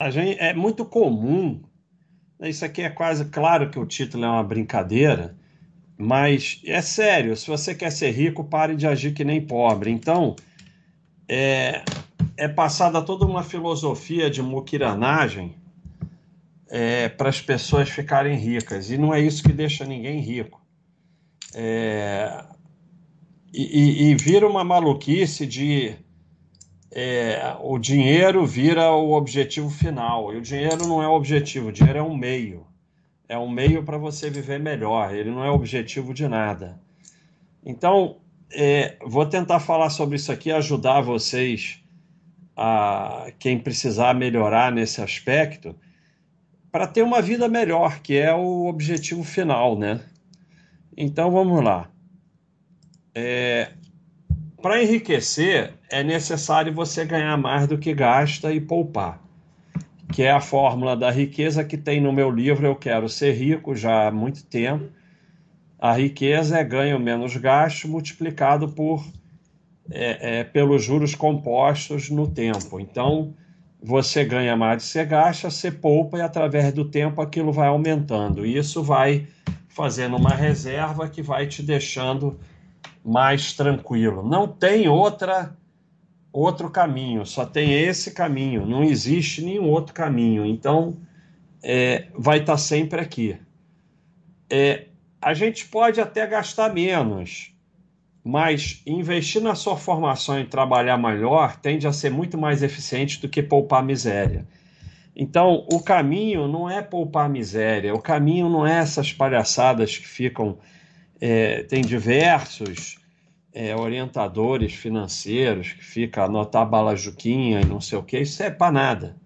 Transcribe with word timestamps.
A 0.00 0.10
gente, 0.10 0.38
é 0.38 0.54
muito 0.54 0.84
comum, 0.84 1.60
né, 2.38 2.48
isso 2.48 2.64
aqui 2.64 2.82
é 2.82 2.88
quase 2.88 3.24
claro 3.24 3.68
que 3.68 3.80
o 3.80 3.84
título 3.84 4.24
é 4.24 4.28
uma 4.28 4.44
brincadeira, 4.44 5.36
mas 5.96 6.62
é 6.64 6.80
sério, 6.80 7.36
se 7.36 7.48
você 7.48 7.74
quer 7.74 7.90
ser 7.90 8.12
rico, 8.12 8.44
pare 8.44 8.76
de 8.76 8.86
agir 8.86 9.12
que 9.12 9.24
nem 9.24 9.44
pobre. 9.44 9.90
Então, 9.90 10.36
é, 11.28 11.82
é 12.36 12.46
passada 12.46 13.02
toda 13.02 13.26
uma 13.26 13.42
filosofia 13.42 14.30
de 14.30 14.40
muquiranagem 14.40 15.56
é, 16.68 17.08
para 17.08 17.28
as 17.28 17.40
pessoas 17.40 17.90
ficarem 17.90 18.38
ricas, 18.38 18.92
e 18.92 18.96
não 18.96 19.12
é 19.12 19.20
isso 19.20 19.42
que 19.42 19.52
deixa 19.52 19.84
ninguém 19.84 20.20
rico. 20.20 20.64
É, 21.52 22.44
e, 23.52 23.62
e, 23.62 24.10
e 24.10 24.14
vira 24.14 24.46
uma 24.46 24.62
maluquice 24.62 25.44
de 25.44 25.96
é, 26.90 27.56
o 27.60 27.78
dinheiro 27.78 28.46
vira 28.46 28.90
o 28.92 29.12
objetivo 29.12 29.70
final. 29.70 30.32
E 30.32 30.36
o 30.36 30.40
dinheiro 30.40 30.86
não 30.86 31.02
é 31.02 31.08
o 31.08 31.12
objetivo, 31.12 31.68
o 31.68 31.72
dinheiro 31.72 31.98
é 31.98 32.02
um 32.02 32.16
meio. 32.16 32.66
É 33.28 33.36
um 33.38 33.48
meio 33.48 33.82
para 33.82 33.98
você 33.98 34.30
viver 34.30 34.58
melhor, 34.58 35.14
ele 35.14 35.30
não 35.30 35.44
é 35.44 35.50
objetivo 35.50 36.14
de 36.14 36.26
nada. 36.26 36.80
Então, 37.64 38.16
é, 38.50 38.96
vou 39.04 39.26
tentar 39.26 39.60
falar 39.60 39.90
sobre 39.90 40.16
isso 40.16 40.32
aqui, 40.32 40.50
ajudar 40.50 41.02
vocês, 41.02 41.82
a 42.56 43.30
quem 43.38 43.58
precisar 43.58 44.14
melhorar 44.14 44.72
nesse 44.72 45.02
aspecto, 45.02 45.76
para 46.72 46.86
ter 46.86 47.02
uma 47.02 47.20
vida 47.20 47.48
melhor, 47.48 48.00
que 48.00 48.16
é 48.16 48.32
o 48.32 48.66
objetivo 48.66 49.22
final, 49.22 49.78
né? 49.78 50.00
Então, 50.96 51.30
vamos 51.30 51.62
lá. 51.62 51.90
É, 53.14 53.72
para 54.60 54.82
enriquecer, 54.82 55.74
é 55.90 56.02
necessário 56.02 56.72
você 56.72 57.04
ganhar 57.04 57.36
mais 57.36 57.66
do 57.66 57.78
que 57.78 57.94
gasta 57.94 58.52
e 58.52 58.60
poupar, 58.60 59.22
que 60.12 60.22
é 60.22 60.30
a 60.30 60.40
fórmula 60.40 60.96
da 60.96 61.10
riqueza 61.10 61.64
que 61.64 61.76
tem 61.76 62.00
no 62.00 62.12
meu 62.12 62.30
livro 62.30 62.66
Eu 62.66 62.74
Quero 62.74 63.08
Ser 63.08 63.32
Rico 63.32 63.76
já 63.76 64.08
há 64.08 64.10
muito 64.10 64.44
tempo. 64.44 64.90
A 65.78 65.92
riqueza 65.92 66.58
é 66.58 66.64
ganho 66.64 66.98
menos 66.98 67.36
gasto 67.36 67.86
multiplicado 67.86 68.68
por 68.68 69.04
é, 69.90 70.40
é, 70.40 70.44
pelos 70.44 70.82
juros 70.82 71.14
compostos 71.14 72.10
no 72.10 72.26
tempo. 72.26 72.78
Então, 72.78 73.34
você 73.82 74.24
ganha 74.24 74.56
mais 74.56 74.78
do 74.78 74.80
que 74.80 74.88
você 74.88 75.04
gasta, 75.04 75.50
você 75.50 75.70
poupa 75.70 76.18
e 76.18 76.20
através 76.20 76.72
do 76.72 76.84
tempo 76.84 77.22
aquilo 77.22 77.52
vai 77.52 77.68
aumentando. 77.68 78.44
E 78.44 78.56
isso 78.56 78.82
vai 78.82 79.28
fazendo 79.68 80.16
uma 80.16 80.34
reserva 80.34 81.08
que 81.08 81.22
vai 81.22 81.46
te 81.46 81.62
deixando 81.62 82.38
mais 83.04 83.52
tranquilo. 83.52 84.22
Não 84.22 84.46
tem 84.46 84.88
outra 84.88 85.56
outro 86.32 86.70
caminho, 86.70 87.24
só 87.26 87.44
tem 87.44 87.72
esse 87.72 88.12
caminho, 88.12 88.66
não 88.66 88.84
existe 88.84 89.42
nenhum 89.42 89.68
outro 89.68 89.94
caminho. 89.94 90.44
Então, 90.44 90.96
é, 91.62 92.06
vai 92.14 92.38
estar 92.38 92.52
tá 92.52 92.58
sempre 92.58 93.00
aqui. 93.00 93.36
É, 94.48 94.86
a 95.20 95.34
gente 95.34 95.66
pode 95.66 96.00
até 96.00 96.26
gastar 96.26 96.72
menos, 96.72 97.52
mas 98.22 98.82
investir 98.86 99.42
na 99.42 99.54
sua 99.54 99.76
formação 99.76 100.38
e 100.38 100.44
trabalhar 100.44 100.96
melhor 100.96 101.56
tende 101.56 101.86
a 101.86 101.92
ser 101.92 102.10
muito 102.10 102.38
mais 102.38 102.62
eficiente 102.62 103.20
do 103.20 103.28
que 103.28 103.42
poupar 103.42 103.82
miséria. 103.82 104.46
Então, 105.16 105.66
o 105.72 105.80
caminho 105.82 106.46
não 106.46 106.70
é 106.70 106.80
poupar 106.80 107.28
miséria, 107.28 107.92
o 107.92 108.00
caminho 108.00 108.48
não 108.48 108.64
é 108.64 108.78
essas 108.78 109.12
palhaçadas 109.12 109.98
que 109.98 110.06
ficam. 110.06 110.58
É, 111.20 111.62
tem 111.64 111.82
diversos 111.82 112.98
é, 113.52 113.74
orientadores 113.74 114.74
financeiros 114.74 115.72
que 115.72 115.84
fica 115.84 116.24
anotar 116.24 116.68
balajuquinha 116.68 117.60
e 117.60 117.64
não 117.64 117.80
sei 117.80 117.98
o 117.98 118.02
que, 118.02 118.18
isso 118.18 118.42
é 118.42 118.50
para 118.50 118.70
nada. 118.72 119.16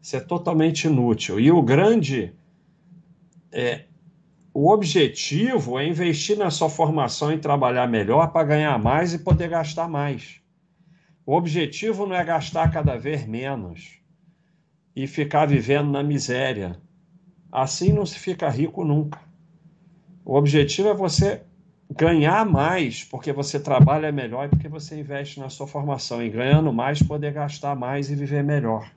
Isso 0.00 0.16
é 0.16 0.20
totalmente 0.20 0.86
inútil. 0.86 1.38
E 1.38 1.50
o 1.52 1.62
grande. 1.62 2.34
É, 3.52 3.84
o 4.52 4.70
objetivo 4.70 5.78
é 5.78 5.86
investir 5.86 6.36
na 6.36 6.50
sua 6.50 6.68
formação 6.68 7.32
e 7.32 7.38
trabalhar 7.38 7.86
melhor 7.86 8.32
para 8.32 8.46
ganhar 8.46 8.78
mais 8.78 9.14
e 9.14 9.18
poder 9.18 9.48
gastar 9.48 9.88
mais. 9.88 10.40
O 11.24 11.34
objetivo 11.34 12.04
não 12.04 12.16
é 12.16 12.24
gastar 12.24 12.70
cada 12.70 12.96
vez 12.96 13.26
menos 13.26 14.00
e 14.94 15.06
ficar 15.06 15.46
vivendo 15.46 15.90
na 15.90 16.02
miséria. 16.02 16.78
Assim 17.50 17.92
não 17.92 18.04
se 18.04 18.18
fica 18.18 18.48
rico 18.48 18.84
nunca. 18.84 19.20
O 20.24 20.36
objetivo 20.36 20.88
é 20.88 20.94
você 20.94 21.42
ganhar 21.90 22.46
mais 22.46 23.04
porque 23.04 23.32
você 23.32 23.58
trabalha 23.58 24.12
melhor 24.12 24.46
e 24.46 24.48
porque 24.48 24.68
você 24.68 24.98
investe 24.98 25.40
na 25.40 25.48
sua 25.48 25.66
formação. 25.66 26.22
E 26.22 26.30
ganhando 26.30 26.72
mais, 26.72 27.02
poder 27.02 27.32
gastar 27.32 27.74
mais 27.74 28.10
e 28.10 28.14
viver 28.14 28.42
melhor. 28.42 28.90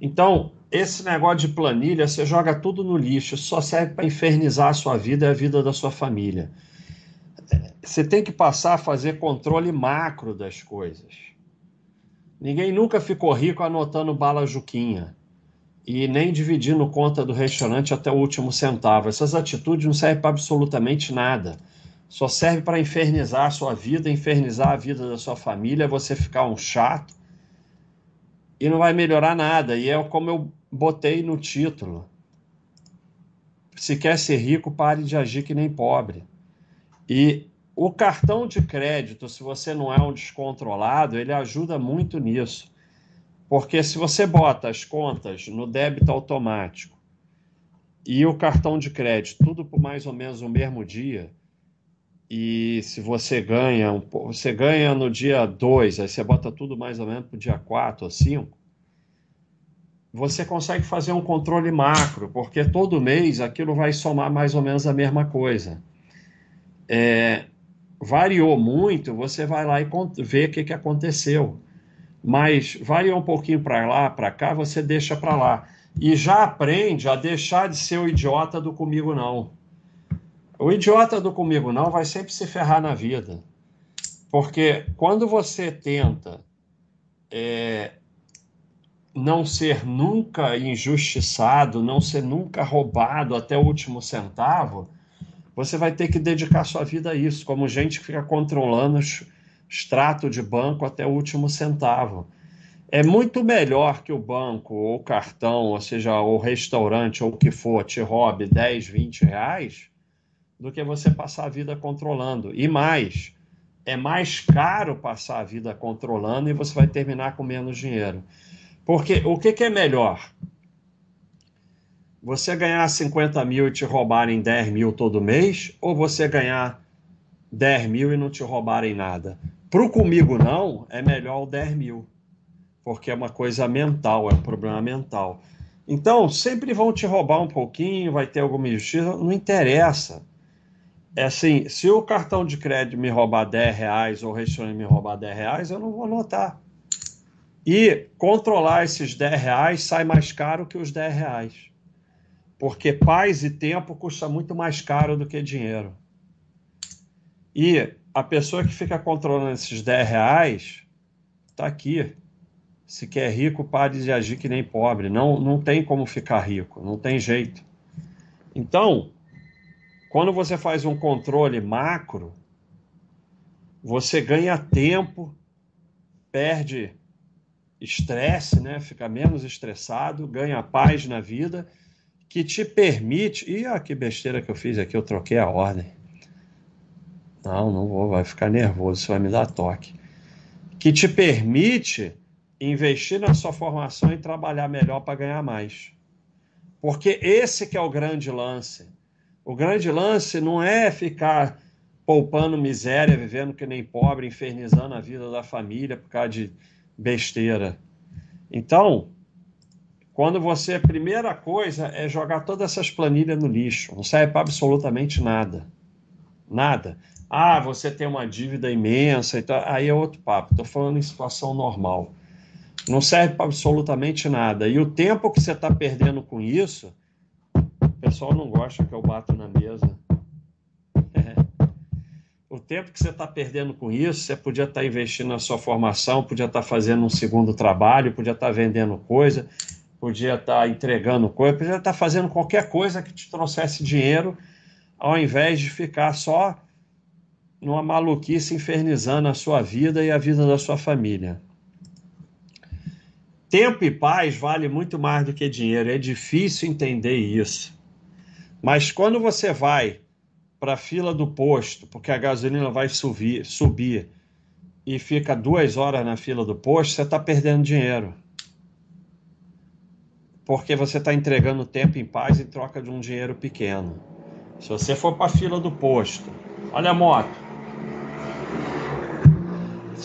Então, 0.00 0.52
esse 0.70 1.04
negócio 1.04 1.48
de 1.48 1.48
planilha, 1.48 2.08
você 2.08 2.24
joga 2.24 2.54
tudo 2.54 2.82
no 2.82 2.96
lixo, 2.96 3.36
só 3.36 3.60
serve 3.60 3.94
para 3.94 4.06
infernizar 4.06 4.68
a 4.68 4.74
sua 4.74 4.96
vida 4.96 5.26
e 5.26 5.28
a 5.28 5.34
vida 5.34 5.62
da 5.62 5.72
sua 5.72 5.90
família. 5.90 6.50
Você 7.82 8.04
tem 8.04 8.22
que 8.22 8.32
passar 8.32 8.74
a 8.74 8.78
fazer 8.78 9.18
controle 9.18 9.72
macro 9.72 10.32
das 10.32 10.62
coisas. 10.62 11.14
Ninguém 12.40 12.72
nunca 12.72 13.00
ficou 13.00 13.32
rico 13.32 13.62
anotando 13.62 14.14
bala 14.14 14.46
juquinha 14.46 15.14
e 15.86 16.06
nem 16.06 16.32
dividindo 16.32 16.88
conta 16.88 17.24
do 17.24 17.32
restaurante 17.32 17.94
até 17.94 18.10
o 18.10 18.16
último 18.16 18.52
centavo. 18.52 19.08
Essas 19.08 19.34
atitudes 19.34 19.86
não 19.86 19.92
servem 19.92 20.20
para 20.20 20.30
absolutamente 20.30 21.12
nada. 21.12 21.56
Só 22.08 22.28
serve 22.28 22.62
para 22.62 22.78
infernizar 22.78 23.46
a 23.46 23.50
sua 23.50 23.74
vida, 23.74 24.10
infernizar 24.10 24.70
a 24.70 24.76
vida 24.76 25.08
da 25.08 25.16
sua 25.16 25.36
família, 25.36 25.86
você 25.86 26.16
ficar 26.16 26.46
um 26.46 26.56
chato 26.56 27.14
e 28.58 28.68
não 28.68 28.78
vai 28.78 28.92
melhorar 28.92 29.34
nada. 29.34 29.76
E 29.76 29.88
é 29.88 30.02
como 30.04 30.28
eu 30.28 30.52
botei 30.70 31.22
no 31.22 31.36
título. 31.36 32.08
Se 33.76 33.96
quer 33.96 34.18
ser 34.18 34.36
rico, 34.36 34.70
pare 34.70 35.02
de 35.02 35.16
agir 35.16 35.42
que 35.42 35.54
nem 35.54 35.70
pobre. 35.70 36.24
E 37.08 37.46
o 37.74 37.90
cartão 37.90 38.46
de 38.46 38.60
crédito, 38.60 39.28
se 39.28 39.42
você 39.42 39.72
não 39.72 39.92
é 39.92 40.00
um 40.00 40.12
descontrolado, 40.12 41.18
ele 41.18 41.32
ajuda 41.32 41.78
muito 41.78 42.18
nisso. 42.18 42.70
Porque 43.50 43.82
se 43.82 43.98
você 43.98 44.28
bota 44.28 44.68
as 44.68 44.84
contas 44.84 45.48
no 45.48 45.66
débito 45.66 46.12
automático 46.12 46.96
e 48.06 48.24
o 48.24 48.36
cartão 48.36 48.78
de 48.78 48.90
crédito, 48.90 49.44
tudo 49.44 49.64
por 49.64 49.80
mais 49.80 50.06
ou 50.06 50.12
menos 50.12 50.40
o 50.40 50.48
mesmo 50.48 50.84
dia, 50.84 51.32
e 52.30 52.80
se 52.84 53.00
você 53.00 53.40
ganha, 53.40 53.90
você 54.08 54.52
ganha 54.52 54.94
no 54.94 55.10
dia 55.10 55.44
2, 55.46 55.98
aí 55.98 56.06
você 56.06 56.22
bota 56.22 56.52
tudo 56.52 56.76
mais 56.76 57.00
ou 57.00 57.06
menos 57.08 57.26
para 57.26 57.34
o 57.34 57.40
dia 57.40 57.58
4 57.58 58.04
ou 58.04 58.10
5, 58.12 58.56
você 60.12 60.44
consegue 60.44 60.84
fazer 60.84 61.10
um 61.10 61.20
controle 61.20 61.72
macro, 61.72 62.28
porque 62.28 62.64
todo 62.64 63.00
mês 63.00 63.40
aquilo 63.40 63.74
vai 63.74 63.92
somar 63.92 64.30
mais 64.30 64.54
ou 64.54 64.62
menos 64.62 64.86
a 64.86 64.92
mesma 64.92 65.24
coisa. 65.24 65.82
É, 66.88 67.46
variou 68.00 68.56
muito, 68.56 69.12
você 69.12 69.44
vai 69.44 69.66
lá 69.66 69.80
e 69.80 69.88
vê 70.22 70.44
o 70.44 70.50
que, 70.52 70.62
que 70.62 70.72
aconteceu 70.72 71.60
mas 72.22 72.76
varia 72.82 73.16
um 73.16 73.22
pouquinho 73.22 73.60
para 73.60 73.86
lá, 73.86 74.10
para 74.10 74.30
cá, 74.30 74.54
você 74.54 74.82
deixa 74.82 75.16
para 75.16 75.36
lá. 75.36 75.68
E 75.98 76.14
já 76.14 76.44
aprende 76.44 77.08
a 77.08 77.16
deixar 77.16 77.68
de 77.68 77.76
ser 77.76 77.98
o 77.98 78.08
idiota 78.08 78.60
do 78.60 78.72
comigo 78.72 79.14
não. 79.14 79.50
O 80.58 80.70
idiota 80.70 81.20
do 81.20 81.32
comigo 81.32 81.72
não 81.72 81.90
vai 81.90 82.04
sempre 82.04 82.32
se 82.32 82.46
ferrar 82.46 82.80
na 82.80 82.94
vida. 82.94 83.42
Porque 84.30 84.84
quando 84.96 85.26
você 85.26 85.72
tenta 85.72 86.40
é, 87.30 87.92
não 89.14 89.44
ser 89.44 89.84
nunca 89.84 90.56
injustiçado, 90.56 91.82
não 91.82 92.00
ser 92.00 92.22
nunca 92.22 92.62
roubado 92.62 93.34
até 93.34 93.56
o 93.56 93.64
último 93.64 94.00
centavo, 94.00 94.88
você 95.56 95.76
vai 95.76 95.92
ter 95.92 96.08
que 96.08 96.18
dedicar 96.18 96.64
sua 96.64 96.84
vida 96.84 97.10
a 97.10 97.14
isso, 97.14 97.44
como 97.44 97.66
gente 97.66 97.98
que 97.98 98.06
fica 98.06 98.22
controlando 98.22 98.98
os 98.98 99.24
extrato 99.70 100.28
de 100.28 100.42
banco 100.42 100.84
até 100.84 101.06
o 101.06 101.10
último 101.10 101.48
centavo. 101.48 102.26
É 102.90 103.04
muito 103.04 103.44
melhor 103.44 104.02
que 104.02 104.12
o 104.12 104.18
banco, 104.18 104.74
ou 104.74 104.96
o 104.96 105.02
cartão, 105.04 105.66
ou 105.66 105.80
seja, 105.80 106.20
o 106.20 106.36
restaurante, 106.38 107.22
ou 107.22 107.30
o 107.30 107.36
que 107.36 107.52
for, 107.52 107.84
te 107.84 108.00
roube 108.00 108.46
10, 108.48 108.88
20 108.88 109.24
reais, 109.24 109.88
do 110.58 110.72
que 110.72 110.82
você 110.82 111.08
passar 111.08 111.44
a 111.44 111.48
vida 111.48 111.76
controlando. 111.76 112.52
E 112.52 112.66
mais, 112.66 113.32
é 113.86 113.96
mais 113.96 114.40
caro 114.40 114.96
passar 114.96 115.38
a 115.38 115.44
vida 115.44 115.72
controlando 115.72 116.50
e 116.50 116.52
você 116.52 116.74
vai 116.74 116.88
terminar 116.88 117.36
com 117.36 117.44
menos 117.44 117.78
dinheiro. 117.78 118.24
Porque 118.84 119.22
o 119.24 119.38
que, 119.38 119.52
que 119.52 119.62
é 119.62 119.70
melhor? 119.70 120.32
Você 122.20 122.56
ganhar 122.56 122.86
50 122.88 123.44
mil 123.44 123.68
e 123.68 123.70
te 123.70 123.84
roubarem 123.84 124.42
10 124.42 124.68
mil 124.70 124.92
todo 124.92 125.20
mês, 125.20 125.76
ou 125.80 125.94
você 125.94 126.26
ganhar 126.26 126.82
10 127.52 127.86
mil 127.86 128.12
e 128.12 128.16
não 128.16 128.28
te 128.28 128.42
roubarem 128.42 128.94
nada? 128.94 129.38
Para 129.70 129.84
o 129.84 129.88
comigo 129.88 130.36
não, 130.36 130.84
é 130.90 131.00
melhor 131.00 131.44
o 131.44 131.46
10 131.46 131.76
mil, 131.76 132.04
porque 132.82 133.08
é 133.08 133.14
uma 133.14 133.28
coisa 133.28 133.68
mental, 133.68 134.28
é 134.28 134.34
um 134.34 134.42
problema 134.42 134.82
mental. 134.82 135.40
Então, 135.86 136.28
sempre 136.28 136.74
vão 136.74 136.92
te 136.92 137.06
roubar 137.06 137.40
um 137.40 137.46
pouquinho, 137.46 138.10
vai 138.10 138.26
ter 138.26 138.40
alguma 138.40 138.66
injustiça, 138.66 139.16
não 139.16 139.30
interessa. 139.32 140.26
É 141.14 141.24
assim, 141.24 141.68
se 141.68 141.88
o 141.88 142.02
cartão 142.02 142.44
de 142.44 142.56
crédito 142.56 142.98
me 142.98 143.10
roubar 143.10 143.44
10 143.44 143.76
reais 143.76 144.22
ou 144.24 144.32
o 144.32 144.34
restaurante 144.34 144.76
me 144.76 144.84
roubar 144.84 145.16
10 145.16 145.36
reais, 145.36 145.70
eu 145.70 145.78
não 145.78 145.92
vou 145.92 146.08
notar. 146.08 146.60
E 147.64 148.08
controlar 148.18 148.84
esses 148.84 149.14
10 149.14 149.40
reais 149.40 149.82
sai 149.84 150.02
mais 150.02 150.32
caro 150.32 150.66
que 150.66 150.78
os 150.78 150.90
10 150.90 151.14
reais. 151.14 151.70
Porque 152.58 152.92
paz 152.92 153.44
e 153.44 153.50
tempo 153.50 153.94
custa 153.94 154.28
muito 154.28 154.52
mais 154.52 154.80
caro 154.80 155.16
do 155.16 155.26
que 155.26 155.40
dinheiro. 155.40 155.94
E 157.54 157.94
a 158.20 158.22
pessoa 158.22 158.62
que 158.62 158.72
fica 158.72 158.98
controlando 158.98 159.52
esses 159.52 159.80
10 159.80 160.08
reais 160.08 160.82
está 161.48 161.66
aqui. 161.66 162.14
Se 162.86 163.06
quer 163.06 163.30
rico, 163.30 163.64
pare 163.64 164.02
de 164.02 164.12
agir 164.12 164.36
que 164.36 164.48
nem 164.48 164.62
pobre. 164.62 165.08
Não, 165.08 165.40
não 165.40 165.60
tem 165.60 165.82
como 165.82 166.04
ficar 166.04 166.40
rico, 166.40 166.84
não 166.84 166.98
tem 166.98 167.18
jeito. 167.18 167.62
Então, 168.54 169.10
quando 170.10 170.32
você 170.32 170.58
faz 170.58 170.84
um 170.84 170.96
controle 170.96 171.60
macro, 171.60 172.32
você 173.82 174.20
ganha 174.20 174.58
tempo, 174.58 175.34
perde 176.30 176.92
estresse, 177.80 178.60
né? 178.60 178.80
Fica 178.80 179.08
menos 179.08 179.44
estressado, 179.44 180.26
ganha 180.26 180.62
paz 180.62 181.06
na 181.06 181.20
vida, 181.20 181.66
que 182.28 182.44
te 182.44 182.66
permite. 182.66 183.50
Ih, 183.50 183.64
ah, 183.64 183.80
que 183.80 183.94
besteira 183.94 184.42
que 184.42 184.50
eu 184.50 184.54
fiz 184.54 184.76
aqui, 184.76 184.94
eu 184.94 185.02
troquei 185.02 185.38
a 185.38 185.48
ordem. 185.48 185.99
Não, 187.44 187.72
não 187.72 187.88
vou, 187.88 188.08
vai 188.08 188.24
ficar 188.24 188.50
nervoso, 188.50 189.00
isso 189.00 189.08
vai 189.12 189.18
me 189.18 189.28
dar 189.28 189.46
toque. 189.46 189.94
Que 190.78 190.92
te 190.92 191.08
permite 191.08 192.12
investir 192.60 193.18
na 193.18 193.32
sua 193.32 193.52
formação 193.52 194.12
e 194.12 194.18
trabalhar 194.18 194.68
melhor 194.68 195.00
para 195.00 195.14
ganhar 195.14 195.42
mais. 195.42 195.92
Porque 196.80 197.18
esse 197.22 197.66
que 197.66 197.76
é 197.76 197.80
o 197.80 197.90
grande 197.90 198.30
lance. 198.30 198.88
O 199.44 199.54
grande 199.54 199.90
lance 199.90 200.40
não 200.40 200.62
é 200.62 200.90
ficar 200.90 201.58
poupando 202.04 202.58
miséria, 202.58 203.16
vivendo 203.16 203.54
que 203.54 203.66
nem 203.66 203.84
pobre, 203.84 204.26
infernizando 204.26 204.94
a 204.94 205.00
vida 205.00 205.30
da 205.30 205.42
família 205.42 205.96
por 205.96 206.08
causa 206.08 206.28
de 206.28 206.52
besteira. 206.96 207.78
Então, 208.50 209.08
quando 210.12 210.40
você, 210.40 210.74
a 210.74 210.80
primeira 210.80 211.34
coisa 211.34 211.86
é 211.86 212.08
jogar 212.08 212.40
todas 212.40 212.72
essas 212.72 212.90
planilhas 212.90 213.38
no 213.38 213.48
lixo, 213.48 213.94
não 213.94 214.02
serve 214.02 214.32
para 214.32 214.42
absolutamente 214.42 215.22
nada. 215.22 215.66
Nada. 216.50 216.98
Ah, 217.32 217.60
você 217.60 217.92
tem 217.92 218.08
uma 218.08 218.26
dívida 218.26 218.68
imensa, 218.72 219.38
então, 219.38 219.62
aí 219.64 219.86
é 219.86 219.94
outro 219.94 220.20
papo. 220.20 220.52
Estou 220.52 220.64
falando 220.64 220.98
em 220.98 221.02
situação 221.02 221.54
normal. 221.54 222.12
Não 222.88 223.00
serve 223.00 223.34
para 223.34 223.44
absolutamente 223.44 224.28
nada. 224.28 224.66
E 224.66 224.80
o 224.80 224.90
tempo 224.90 225.30
que 225.30 225.40
você 225.40 225.52
está 225.52 225.72
perdendo 225.72 226.22
com 226.22 226.40
isso, 226.40 226.92
o 227.54 227.88
pessoal 228.00 228.34
não 228.34 228.50
gosta 228.50 228.84
que 228.84 228.92
eu 228.92 229.00
bato 229.00 229.32
na 229.32 229.46
mesa. 229.46 229.96
o 232.50 232.58
tempo 232.58 232.90
que 232.90 232.98
você 232.98 233.10
está 233.10 233.28
perdendo 233.28 233.74
com 233.74 233.92
isso, 233.92 234.22
você 234.22 234.34
podia 234.34 234.64
estar 234.64 234.80
tá 234.80 234.84
investindo 234.84 235.28
na 235.28 235.38
sua 235.38 235.56
formação, 235.56 236.24
podia 236.24 236.46
estar 236.46 236.62
tá 236.62 236.66
fazendo 236.66 237.04
um 237.04 237.08
segundo 237.08 237.54
trabalho, 237.54 238.12
podia 238.12 238.32
estar 238.32 238.48
tá 238.48 238.52
vendendo 238.52 238.98
coisa, 238.98 239.48
podia 240.00 240.34
estar 240.34 240.68
entregando 240.68 241.28
coisa, 241.28 241.56
podia 241.56 241.76
estar 241.76 241.92
fazendo 241.92 242.28
qualquer 242.28 242.68
coisa 242.68 243.00
que 243.00 243.12
te 243.12 243.30
trouxesse 243.30 243.84
dinheiro, 243.84 244.36
ao 244.98 245.16
invés 245.16 245.60
de 245.60 245.70
ficar 245.70 246.12
só 246.12 246.58
numa 247.60 247.82
maluquice 247.82 248.54
infernizando 248.54 249.28
a 249.28 249.34
sua 249.34 249.60
vida 249.60 250.04
e 250.04 250.10
a 250.10 250.18
vida 250.18 250.46
da 250.46 250.56
sua 250.56 250.78
família. 250.78 251.40
Tempo 253.50 253.84
e 253.84 253.90
paz 253.90 254.36
vale 254.36 254.68
muito 254.68 254.98
mais 254.98 255.26
do 255.26 255.34
que 255.34 255.48
dinheiro. 255.48 255.90
É 255.90 255.98
difícil 255.98 256.70
entender 256.70 257.16
isso. 257.16 257.76
Mas 258.62 258.92
quando 258.92 259.18
você 259.18 259.52
vai 259.52 260.00
para 260.60 260.74
a 260.74 260.76
fila 260.76 261.12
do 261.12 261.26
posto, 261.26 261.86
porque 261.86 262.12
a 262.12 262.18
gasolina 262.18 262.70
vai 262.70 262.88
subir, 262.88 263.44
subir 263.44 264.10
e 264.86 264.98
fica 264.98 265.34
duas 265.34 265.76
horas 265.76 266.04
na 266.04 266.16
fila 266.16 266.44
do 266.44 266.54
posto, 266.54 266.94
você 266.94 267.02
está 267.02 267.18
perdendo 267.18 267.64
dinheiro. 267.64 268.14
Porque 270.44 270.76
você 270.76 270.98
está 270.98 271.12
entregando 271.14 271.64
tempo 271.64 271.98
em 271.98 272.04
paz 272.04 272.38
em 272.38 272.46
troca 272.46 272.80
de 272.82 272.90
um 272.90 273.00
dinheiro 273.00 273.34
pequeno. 273.34 274.00
Se 274.58 274.68
você 274.68 274.94
for 274.94 275.16
para 275.16 275.26
a 275.26 275.36
fila 275.36 275.58
do 275.58 275.72
posto, 275.72 276.36
olha 276.70 276.90
a 276.90 276.94
moto. 276.94 277.39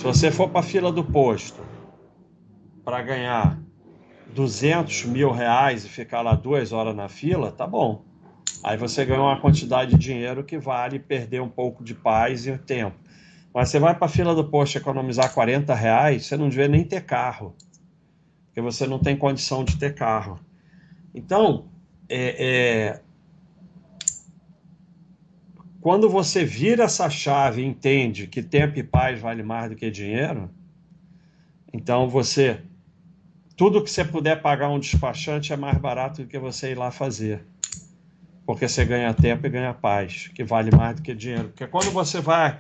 Se 0.06 0.08
você 0.08 0.32
for 0.32 0.50
para 0.50 0.60
a 0.60 0.64
fila 0.64 0.92
do 0.92 1.04
posto 1.04 1.66
para 2.84 3.02
ganhar 3.02 3.60
200 4.36 5.06
mil 5.06 5.32
reais 5.32 5.84
e 5.84 5.90
ficar 5.90 6.22
lá 6.22 6.36
duas 6.36 6.72
horas 6.72 6.96
na 6.96 7.10
fila, 7.10 7.52
tá 7.52 7.66
bom. 7.66 8.06
Aí 8.64 8.78
você 8.78 9.04
ganha 9.04 9.24
uma 9.24 9.42
quantidade 9.42 9.90
de 9.90 9.98
dinheiro 9.98 10.44
que 10.44 10.60
vale 10.60 11.00
perder 11.00 11.42
um 11.42 11.50
pouco 11.50 11.84
de 11.84 11.96
paz 11.96 12.46
e 12.46 12.56
tempo. 12.56 12.96
Mas 13.52 13.70
você 13.70 13.80
vai 13.80 13.96
para 13.96 14.06
a 14.06 14.08
fila 14.08 14.36
do 14.36 14.44
posto 14.44 14.78
economizar 14.78 15.34
40 15.34 15.74
reais, 15.74 16.28
você 16.28 16.38
não 16.38 16.50
devia 16.50 16.68
nem 16.68 16.84
ter 16.84 17.02
carro. 17.02 17.56
Porque 18.46 18.62
você 18.62 18.86
não 18.86 19.00
tem 19.00 19.18
condição 19.18 19.64
de 19.64 19.76
ter 19.76 19.96
carro. 19.96 20.40
Então, 21.16 21.66
é, 22.08 22.46
é... 22.46 23.02
quando 25.86 26.10
você 26.10 26.44
vira 26.44 26.86
essa 26.86 27.08
chave 27.12 27.62
e 27.62 27.66
entende 27.68 28.26
que 28.26 28.42
tempo 28.42 28.80
e 28.80 28.82
paz 28.82 29.22
vale 29.22 29.44
mais 29.44 29.70
do 29.70 29.76
que 29.76 29.92
dinheiro, 29.92 30.50
então 31.72 32.10
você. 32.10 32.60
Tudo 33.56 33.84
que 33.84 33.92
você 33.92 34.04
puder 34.04 34.42
pagar 34.42 34.68
um 34.70 34.80
despachante 34.80 35.54
é 35.54 35.56
mais 35.56 35.78
barato 35.78 36.24
do 36.24 36.28
que 36.28 36.40
você 36.40 36.72
ir 36.72 36.76
lá 36.76 36.90
fazer 36.90 37.46
porque 38.48 38.68
você 38.68 38.84
ganha 38.84 39.14
tempo 39.14 39.46
e 39.46 39.50
ganha 39.50 39.76
paz, 39.76 40.28
que 40.34 40.44
vale 40.44 40.76
mais 40.76 40.96
do 40.96 41.04
que 41.04 41.14
dinheiro. 41.14 41.50
Porque 41.50 41.68
quando 41.68 41.92
você 41.92 42.20
vai 42.20 42.60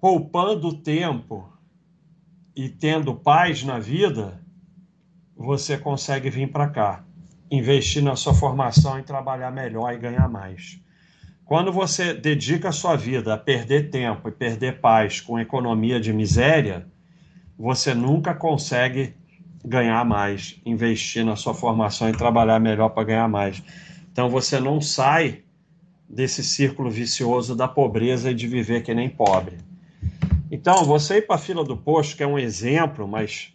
poupando 0.00 0.72
tempo 0.78 1.52
e 2.56 2.70
tendo 2.70 3.14
paz 3.14 3.62
na 3.62 3.78
vida, 3.78 4.40
você 5.36 5.76
consegue 5.76 6.30
vir 6.30 6.50
para 6.50 6.70
cá, 6.70 7.04
investir 7.50 8.02
na 8.02 8.16
sua 8.16 8.32
formação 8.32 8.98
e 8.98 9.02
trabalhar 9.02 9.50
melhor 9.50 9.92
e 9.92 9.98
ganhar 9.98 10.28
mais. 10.30 10.80
Quando 11.50 11.72
você 11.72 12.14
dedica 12.14 12.68
a 12.68 12.72
sua 12.72 12.94
vida 12.94 13.34
a 13.34 13.36
perder 13.36 13.90
tempo 13.90 14.28
e 14.28 14.30
perder 14.30 14.80
paz 14.80 15.20
com 15.20 15.36
economia 15.36 15.98
de 15.98 16.12
miséria, 16.12 16.86
você 17.58 17.92
nunca 17.92 18.32
consegue 18.32 19.16
ganhar 19.64 20.04
mais, 20.04 20.60
investir 20.64 21.24
na 21.24 21.34
sua 21.34 21.52
formação 21.52 22.08
e 22.08 22.12
trabalhar 22.12 22.60
melhor 22.60 22.90
para 22.90 23.02
ganhar 23.02 23.28
mais. 23.28 23.60
Então 24.12 24.30
você 24.30 24.60
não 24.60 24.80
sai 24.80 25.42
desse 26.08 26.44
círculo 26.44 26.88
vicioso 26.88 27.56
da 27.56 27.66
pobreza 27.66 28.30
e 28.30 28.34
de 28.34 28.46
viver 28.46 28.84
que 28.84 28.94
nem 28.94 29.10
pobre. 29.10 29.58
Então, 30.52 30.84
você 30.84 31.16
ir 31.16 31.26
para 31.26 31.34
a 31.34 31.38
fila 31.38 31.64
do 31.64 31.76
posto, 31.76 32.16
que 32.16 32.22
é 32.22 32.26
um 32.28 32.38
exemplo, 32.38 33.08
mas 33.08 33.52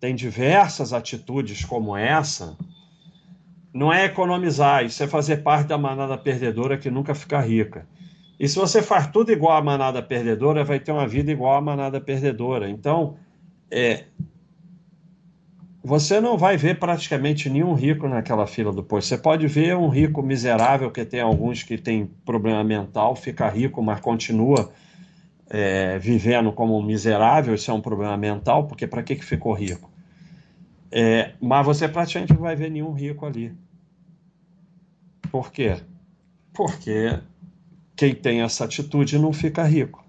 tem 0.00 0.14
diversas 0.14 0.94
atitudes 0.94 1.62
como 1.62 1.94
essa, 1.94 2.56
não 3.76 3.92
é 3.92 4.06
economizar, 4.06 4.84
isso 4.84 5.02
é 5.02 5.06
fazer 5.06 5.42
parte 5.42 5.68
da 5.68 5.76
manada 5.76 6.16
perdedora 6.16 6.78
que 6.78 6.90
nunca 6.90 7.14
fica 7.14 7.38
rica. 7.40 7.86
E 8.40 8.48
se 8.48 8.56
você 8.58 8.80
faz 8.80 9.06
tudo 9.08 9.30
igual 9.30 9.54
à 9.54 9.62
manada 9.62 10.02
perdedora, 10.02 10.64
vai 10.64 10.80
ter 10.80 10.92
uma 10.92 11.06
vida 11.06 11.30
igual 11.30 11.56
à 11.56 11.60
manada 11.60 12.00
perdedora. 12.00 12.70
Então, 12.70 13.16
é, 13.70 14.04
você 15.84 16.20
não 16.20 16.38
vai 16.38 16.56
ver 16.56 16.78
praticamente 16.78 17.50
nenhum 17.50 17.74
rico 17.74 18.08
naquela 18.08 18.46
fila 18.46 18.72
do 18.72 18.82
posto. 18.82 19.08
Você 19.08 19.18
pode 19.18 19.46
ver 19.46 19.76
um 19.76 19.88
rico 19.88 20.22
miserável, 20.22 20.90
que 20.90 21.04
tem 21.04 21.20
alguns 21.20 21.62
que 21.62 21.76
tem 21.76 22.10
problema 22.24 22.64
mental, 22.64 23.14
fica 23.14 23.46
rico, 23.46 23.82
mas 23.82 24.00
continua 24.00 24.72
é, 25.50 25.98
vivendo 25.98 26.50
como 26.50 26.78
um 26.78 26.82
miserável. 26.82 27.54
Isso 27.54 27.70
é 27.70 27.74
um 27.74 27.82
problema 27.82 28.16
mental, 28.16 28.66
porque 28.66 28.86
para 28.86 29.02
que, 29.02 29.16
que 29.16 29.24
ficou 29.24 29.52
rico? 29.52 29.90
É, 30.90 31.32
mas 31.42 31.66
você 31.66 31.86
praticamente 31.86 32.32
não 32.32 32.40
vai 32.40 32.56
ver 32.56 32.70
nenhum 32.70 32.92
rico 32.92 33.26
ali. 33.26 33.52
Por 35.30 35.50
quê? 35.50 35.80
Porque 36.54 37.18
quem 37.94 38.14
tem 38.14 38.42
essa 38.42 38.64
atitude 38.64 39.18
não 39.18 39.32
fica 39.32 39.62
rico 39.64 40.04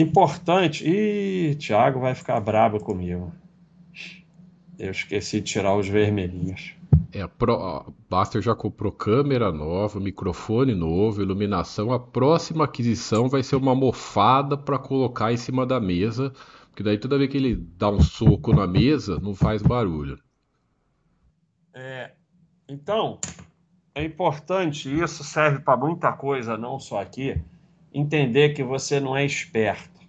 importante. 0.00 0.88
Ih, 0.88 1.54
Thiago 1.56 2.00
vai 2.00 2.14
ficar 2.14 2.40
bravo 2.40 2.78
comigo. 2.80 3.32
Eu 4.78 4.92
esqueci 4.92 5.40
de 5.40 5.46
tirar 5.46 5.76
os 5.76 5.88
vermelhinhos. 5.88 6.74
É, 7.12 7.22
a 7.22 7.28
Pro, 7.28 7.92
Baster 8.08 8.40
já 8.40 8.54
comprou 8.54 8.92
câmera 8.92 9.50
nova, 9.50 9.98
microfone 9.98 10.74
novo, 10.74 11.22
iluminação. 11.22 11.92
A 11.92 11.98
próxima 11.98 12.64
aquisição 12.64 13.28
vai 13.28 13.42
ser 13.42 13.56
uma 13.56 13.74
mofada 13.74 14.56
para 14.56 14.78
colocar 14.78 15.32
em 15.32 15.36
cima 15.36 15.66
da 15.66 15.80
mesa, 15.80 16.32
porque 16.70 16.82
daí 16.82 16.98
toda 16.98 17.18
vez 17.18 17.30
que 17.30 17.36
ele 17.36 17.56
dá 17.76 17.90
um 17.90 18.00
soco 18.00 18.52
na 18.52 18.66
mesa, 18.66 19.18
não 19.20 19.34
faz 19.34 19.62
barulho. 19.62 20.18
É, 21.80 22.10
então, 22.68 23.20
é 23.94 24.02
importante, 24.02 24.92
isso 24.92 25.22
serve 25.22 25.60
para 25.60 25.76
muita 25.76 26.12
coisa, 26.12 26.56
não 26.56 26.80
só 26.80 27.00
aqui 27.00 27.40
entender 27.94 28.48
que 28.48 28.64
você 28.64 28.98
não 28.98 29.16
é 29.16 29.24
esperto. 29.24 30.00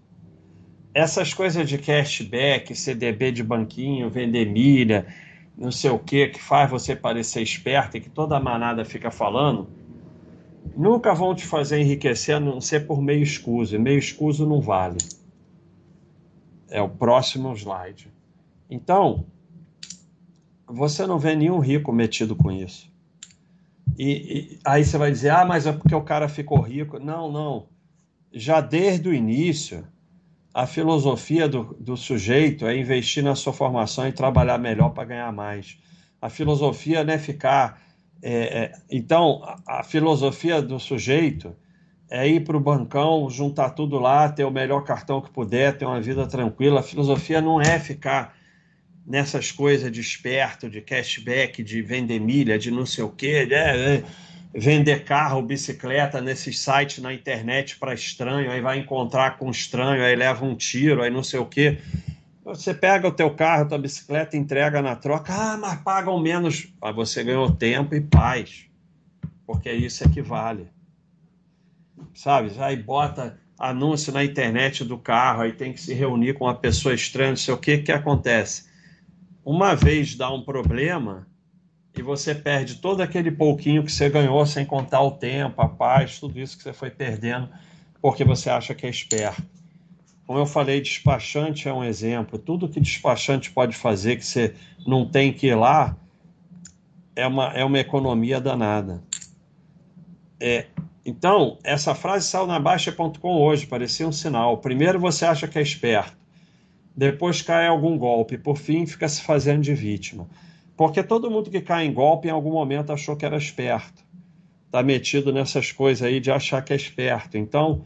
Essas 0.95 1.31
coisas 1.31 1.69
de 1.69 1.77
cashback, 1.77 2.73
CDB 2.73 3.31
de 3.31 3.43
banquinho, 3.43 4.09
vender 4.09 4.45
milha, 4.45 5.05
não 5.55 5.71
sei 5.71 5.91
o 5.91 5.99
que, 5.99 6.29
que 6.29 6.41
faz 6.41 6.71
você 6.71 6.95
parecer 6.95 7.43
esperto 7.43 7.97
e 7.97 8.01
que 8.01 8.09
toda 8.09 8.35
a 8.35 8.39
manada 8.39 8.83
fica 8.83 9.11
falando, 9.11 9.69
nunca 10.75 11.13
vão 11.13 11.35
te 11.35 11.45
fazer 11.45 11.79
enriquecer 11.81 12.37
a 12.37 12.39
não 12.39 12.59
ser 12.59 12.87
por 12.87 12.99
meio 12.99 13.21
escuso. 13.21 13.75
E 13.75 13.77
meio 13.77 13.99
escuso 13.99 14.49
não 14.49 14.59
vale. 14.59 14.97
É 16.67 16.81
o 16.81 16.89
próximo 16.89 17.53
slide. 17.53 18.11
Então, 18.67 19.23
você 20.69 21.07
não 21.07 21.17
vê 21.17 21.35
nenhum 21.35 21.59
rico 21.59 21.91
metido 21.91 22.35
com 22.35 22.51
isso. 22.51 22.91
E, 23.97 24.11
e, 24.11 24.59
aí 24.63 24.85
você 24.85 24.97
vai 24.97 25.11
dizer, 25.11 25.31
ah, 25.31 25.43
mas 25.43 25.65
é 25.65 25.73
porque 25.73 25.95
o 25.95 26.03
cara 26.03 26.29
ficou 26.29 26.61
rico. 26.61 26.99
Não, 26.99 27.31
não. 27.31 27.67
Já 28.31 28.61
desde 28.61 29.09
o 29.09 29.13
início, 29.13 29.85
a 30.53 30.67
filosofia 30.67 31.49
do, 31.49 31.75
do 31.79 31.97
sujeito 31.97 32.67
é 32.67 32.77
investir 32.77 33.23
na 33.23 33.35
sua 33.35 33.51
formação 33.51 34.07
e 34.07 34.11
trabalhar 34.11 34.57
melhor 34.59 34.89
para 34.91 35.05
ganhar 35.05 35.33
mais. 35.33 35.77
A 36.21 36.29
filosofia 36.29 37.03
não 37.03 37.13
é 37.13 37.17
ficar. 37.17 37.81
É, 38.21 38.31
é, 38.33 38.71
então, 38.91 39.41
a, 39.43 39.79
a 39.79 39.83
filosofia 39.83 40.61
do 40.61 40.79
sujeito 40.79 41.55
é 42.09 42.27
ir 42.27 42.43
para 42.43 42.57
o 42.57 42.59
bancão, 42.59 43.29
juntar 43.29 43.71
tudo 43.71 43.99
lá, 43.99 44.29
ter 44.29 44.43
o 44.43 44.51
melhor 44.51 44.83
cartão 44.83 45.21
que 45.21 45.29
puder, 45.29 45.77
ter 45.77 45.85
uma 45.85 46.01
vida 46.01 46.27
tranquila. 46.27 46.79
A 46.79 46.83
filosofia 46.83 47.41
não 47.41 47.59
é 47.59 47.79
ficar 47.79 48.38
nessas 49.09 49.51
coisas 49.51 49.91
de 49.91 49.99
esperto, 49.99 50.69
de 50.69 50.81
cashback, 50.81 51.63
de 51.63 51.81
vender 51.81 52.19
milha, 52.19 52.59
de 52.59 52.69
não 52.69 52.85
sei 52.85 53.03
o 53.03 53.09
quê, 53.09 53.43
né? 53.47 54.03
vender 54.53 55.03
carro, 55.03 55.41
bicicleta 55.41 56.21
nesses 56.21 56.59
sites 56.59 56.99
na 56.99 57.13
internet 57.13 57.77
para 57.77 57.93
estranho, 57.93 58.51
aí 58.51 58.61
vai 58.61 58.79
encontrar 58.79 59.37
com 59.37 59.49
estranho, 59.49 60.03
aí 60.03 60.15
leva 60.15 60.45
um 60.45 60.55
tiro, 60.55 61.01
aí 61.01 61.09
não 61.09 61.23
sei 61.23 61.39
o 61.39 61.45
quê. 61.45 61.79
Você 62.43 62.73
pega 62.73 63.07
o 63.07 63.11
teu 63.11 63.31
carro, 63.31 63.67
tua 63.67 63.77
bicicleta, 63.77 64.37
entrega 64.37 64.81
na 64.81 64.95
troca, 64.95 65.33
ah, 65.33 65.57
mas 65.57 65.79
pagam 65.81 66.19
menos. 66.19 66.67
Mas 66.81 66.95
você 66.95 67.23
ganhou 67.23 67.51
tempo 67.51 67.93
e 67.93 68.01
paz, 68.01 68.65
porque 69.45 69.71
isso 69.71 70.03
equivale. 70.03 70.67
Sabe? 72.13 72.51
Aí 72.59 72.75
bota 72.75 73.39
anúncio 73.57 74.11
na 74.11 74.23
internet 74.23 74.83
do 74.83 74.97
carro, 74.97 75.41
aí 75.41 75.51
tem 75.51 75.73
que 75.73 75.81
se 75.81 75.93
reunir 75.93 76.33
com 76.33 76.45
uma 76.45 76.55
pessoa 76.55 76.93
estranha, 76.93 77.31
não 77.31 77.37
sei 77.37 77.53
o 77.53 77.57
que, 77.57 77.79
que 77.79 77.91
acontece? 77.91 78.68
Uma 79.43 79.75
vez 79.75 80.15
dá 80.15 80.31
um 80.31 80.41
problema 80.41 81.27
e 81.97 82.01
você 82.01 82.35
perde 82.35 82.75
todo 82.75 83.01
aquele 83.01 83.31
pouquinho 83.31 83.83
que 83.83 83.91
você 83.91 84.09
ganhou 84.09 84.45
sem 84.45 84.65
contar 84.65 85.01
o 85.01 85.11
tempo, 85.11 85.61
a 85.61 85.67
paz, 85.67 86.19
tudo 86.19 86.39
isso 86.39 86.57
que 86.57 86.63
você 86.63 86.73
foi 86.73 86.89
perdendo 86.89 87.49
porque 88.01 88.23
você 88.23 88.49
acha 88.49 88.73
que 88.73 88.85
é 88.85 88.89
esperto. 88.89 89.43
Como 90.25 90.39
eu 90.39 90.45
falei, 90.45 90.79
despachante 90.79 91.67
é 91.67 91.73
um 91.73 91.83
exemplo. 91.83 92.37
Tudo 92.37 92.69
que 92.69 92.79
despachante 92.79 93.51
pode 93.51 93.75
fazer 93.75 94.15
que 94.15 94.25
você 94.25 94.53
não 94.85 95.05
tem 95.05 95.33
que 95.33 95.47
ir 95.47 95.55
lá 95.55 95.97
é 97.15 97.25
uma, 97.27 97.47
é 97.47 97.65
uma 97.65 97.79
economia 97.79 98.39
danada. 98.39 99.03
É, 100.39 100.67
então, 101.05 101.57
essa 101.63 101.95
frase 101.95 102.27
saiu 102.27 102.45
na 102.45 102.59
Baixa.com 102.59 103.41
hoje, 103.41 103.65
parecia 103.65 104.07
um 104.07 104.11
sinal. 104.11 104.57
Primeiro 104.59 104.99
você 104.99 105.25
acha 105.25 105.47
que 105.47 105.57
é 105.57 105.61
esperto 105.61 106.18
depois 106.99 107.41
cai 107.41 107.65
algum 107.65 107.97
golpe, 107.97 108.37
por 108.37 108.57
fim 108.57 108.85
fica 108.85 109.07
se 109.07 109.21
fazendo 109.21 109.61
de 109.61 109.73
vítima. 109.73 110.27
Porque 110.75 111.01
todo 111.01 111.31
mundo 111.31 111.49
que 111.49 111.61
cai 111.61 111.85
em 111.85 111.93
golpe 111.93 112.27
em 112.27 112.31
algum 112.31 112.51
momento 112.51 112.91
achou 112.91 113.15
que 113.15 113.25
era 113.25 113.37
esperto. 113.37 114.03
Está 114.65 114.83
metido 114.83 115.31
nessas 115.31 115.71
coisas 115.71 116.05
aí 116.05 116.19
de 116.19 116.29
achar 116.29 116.61
que 116.61 116.73
é 116.73 116.75
esperto. 116.75 117.37
Então, 117.37 117.85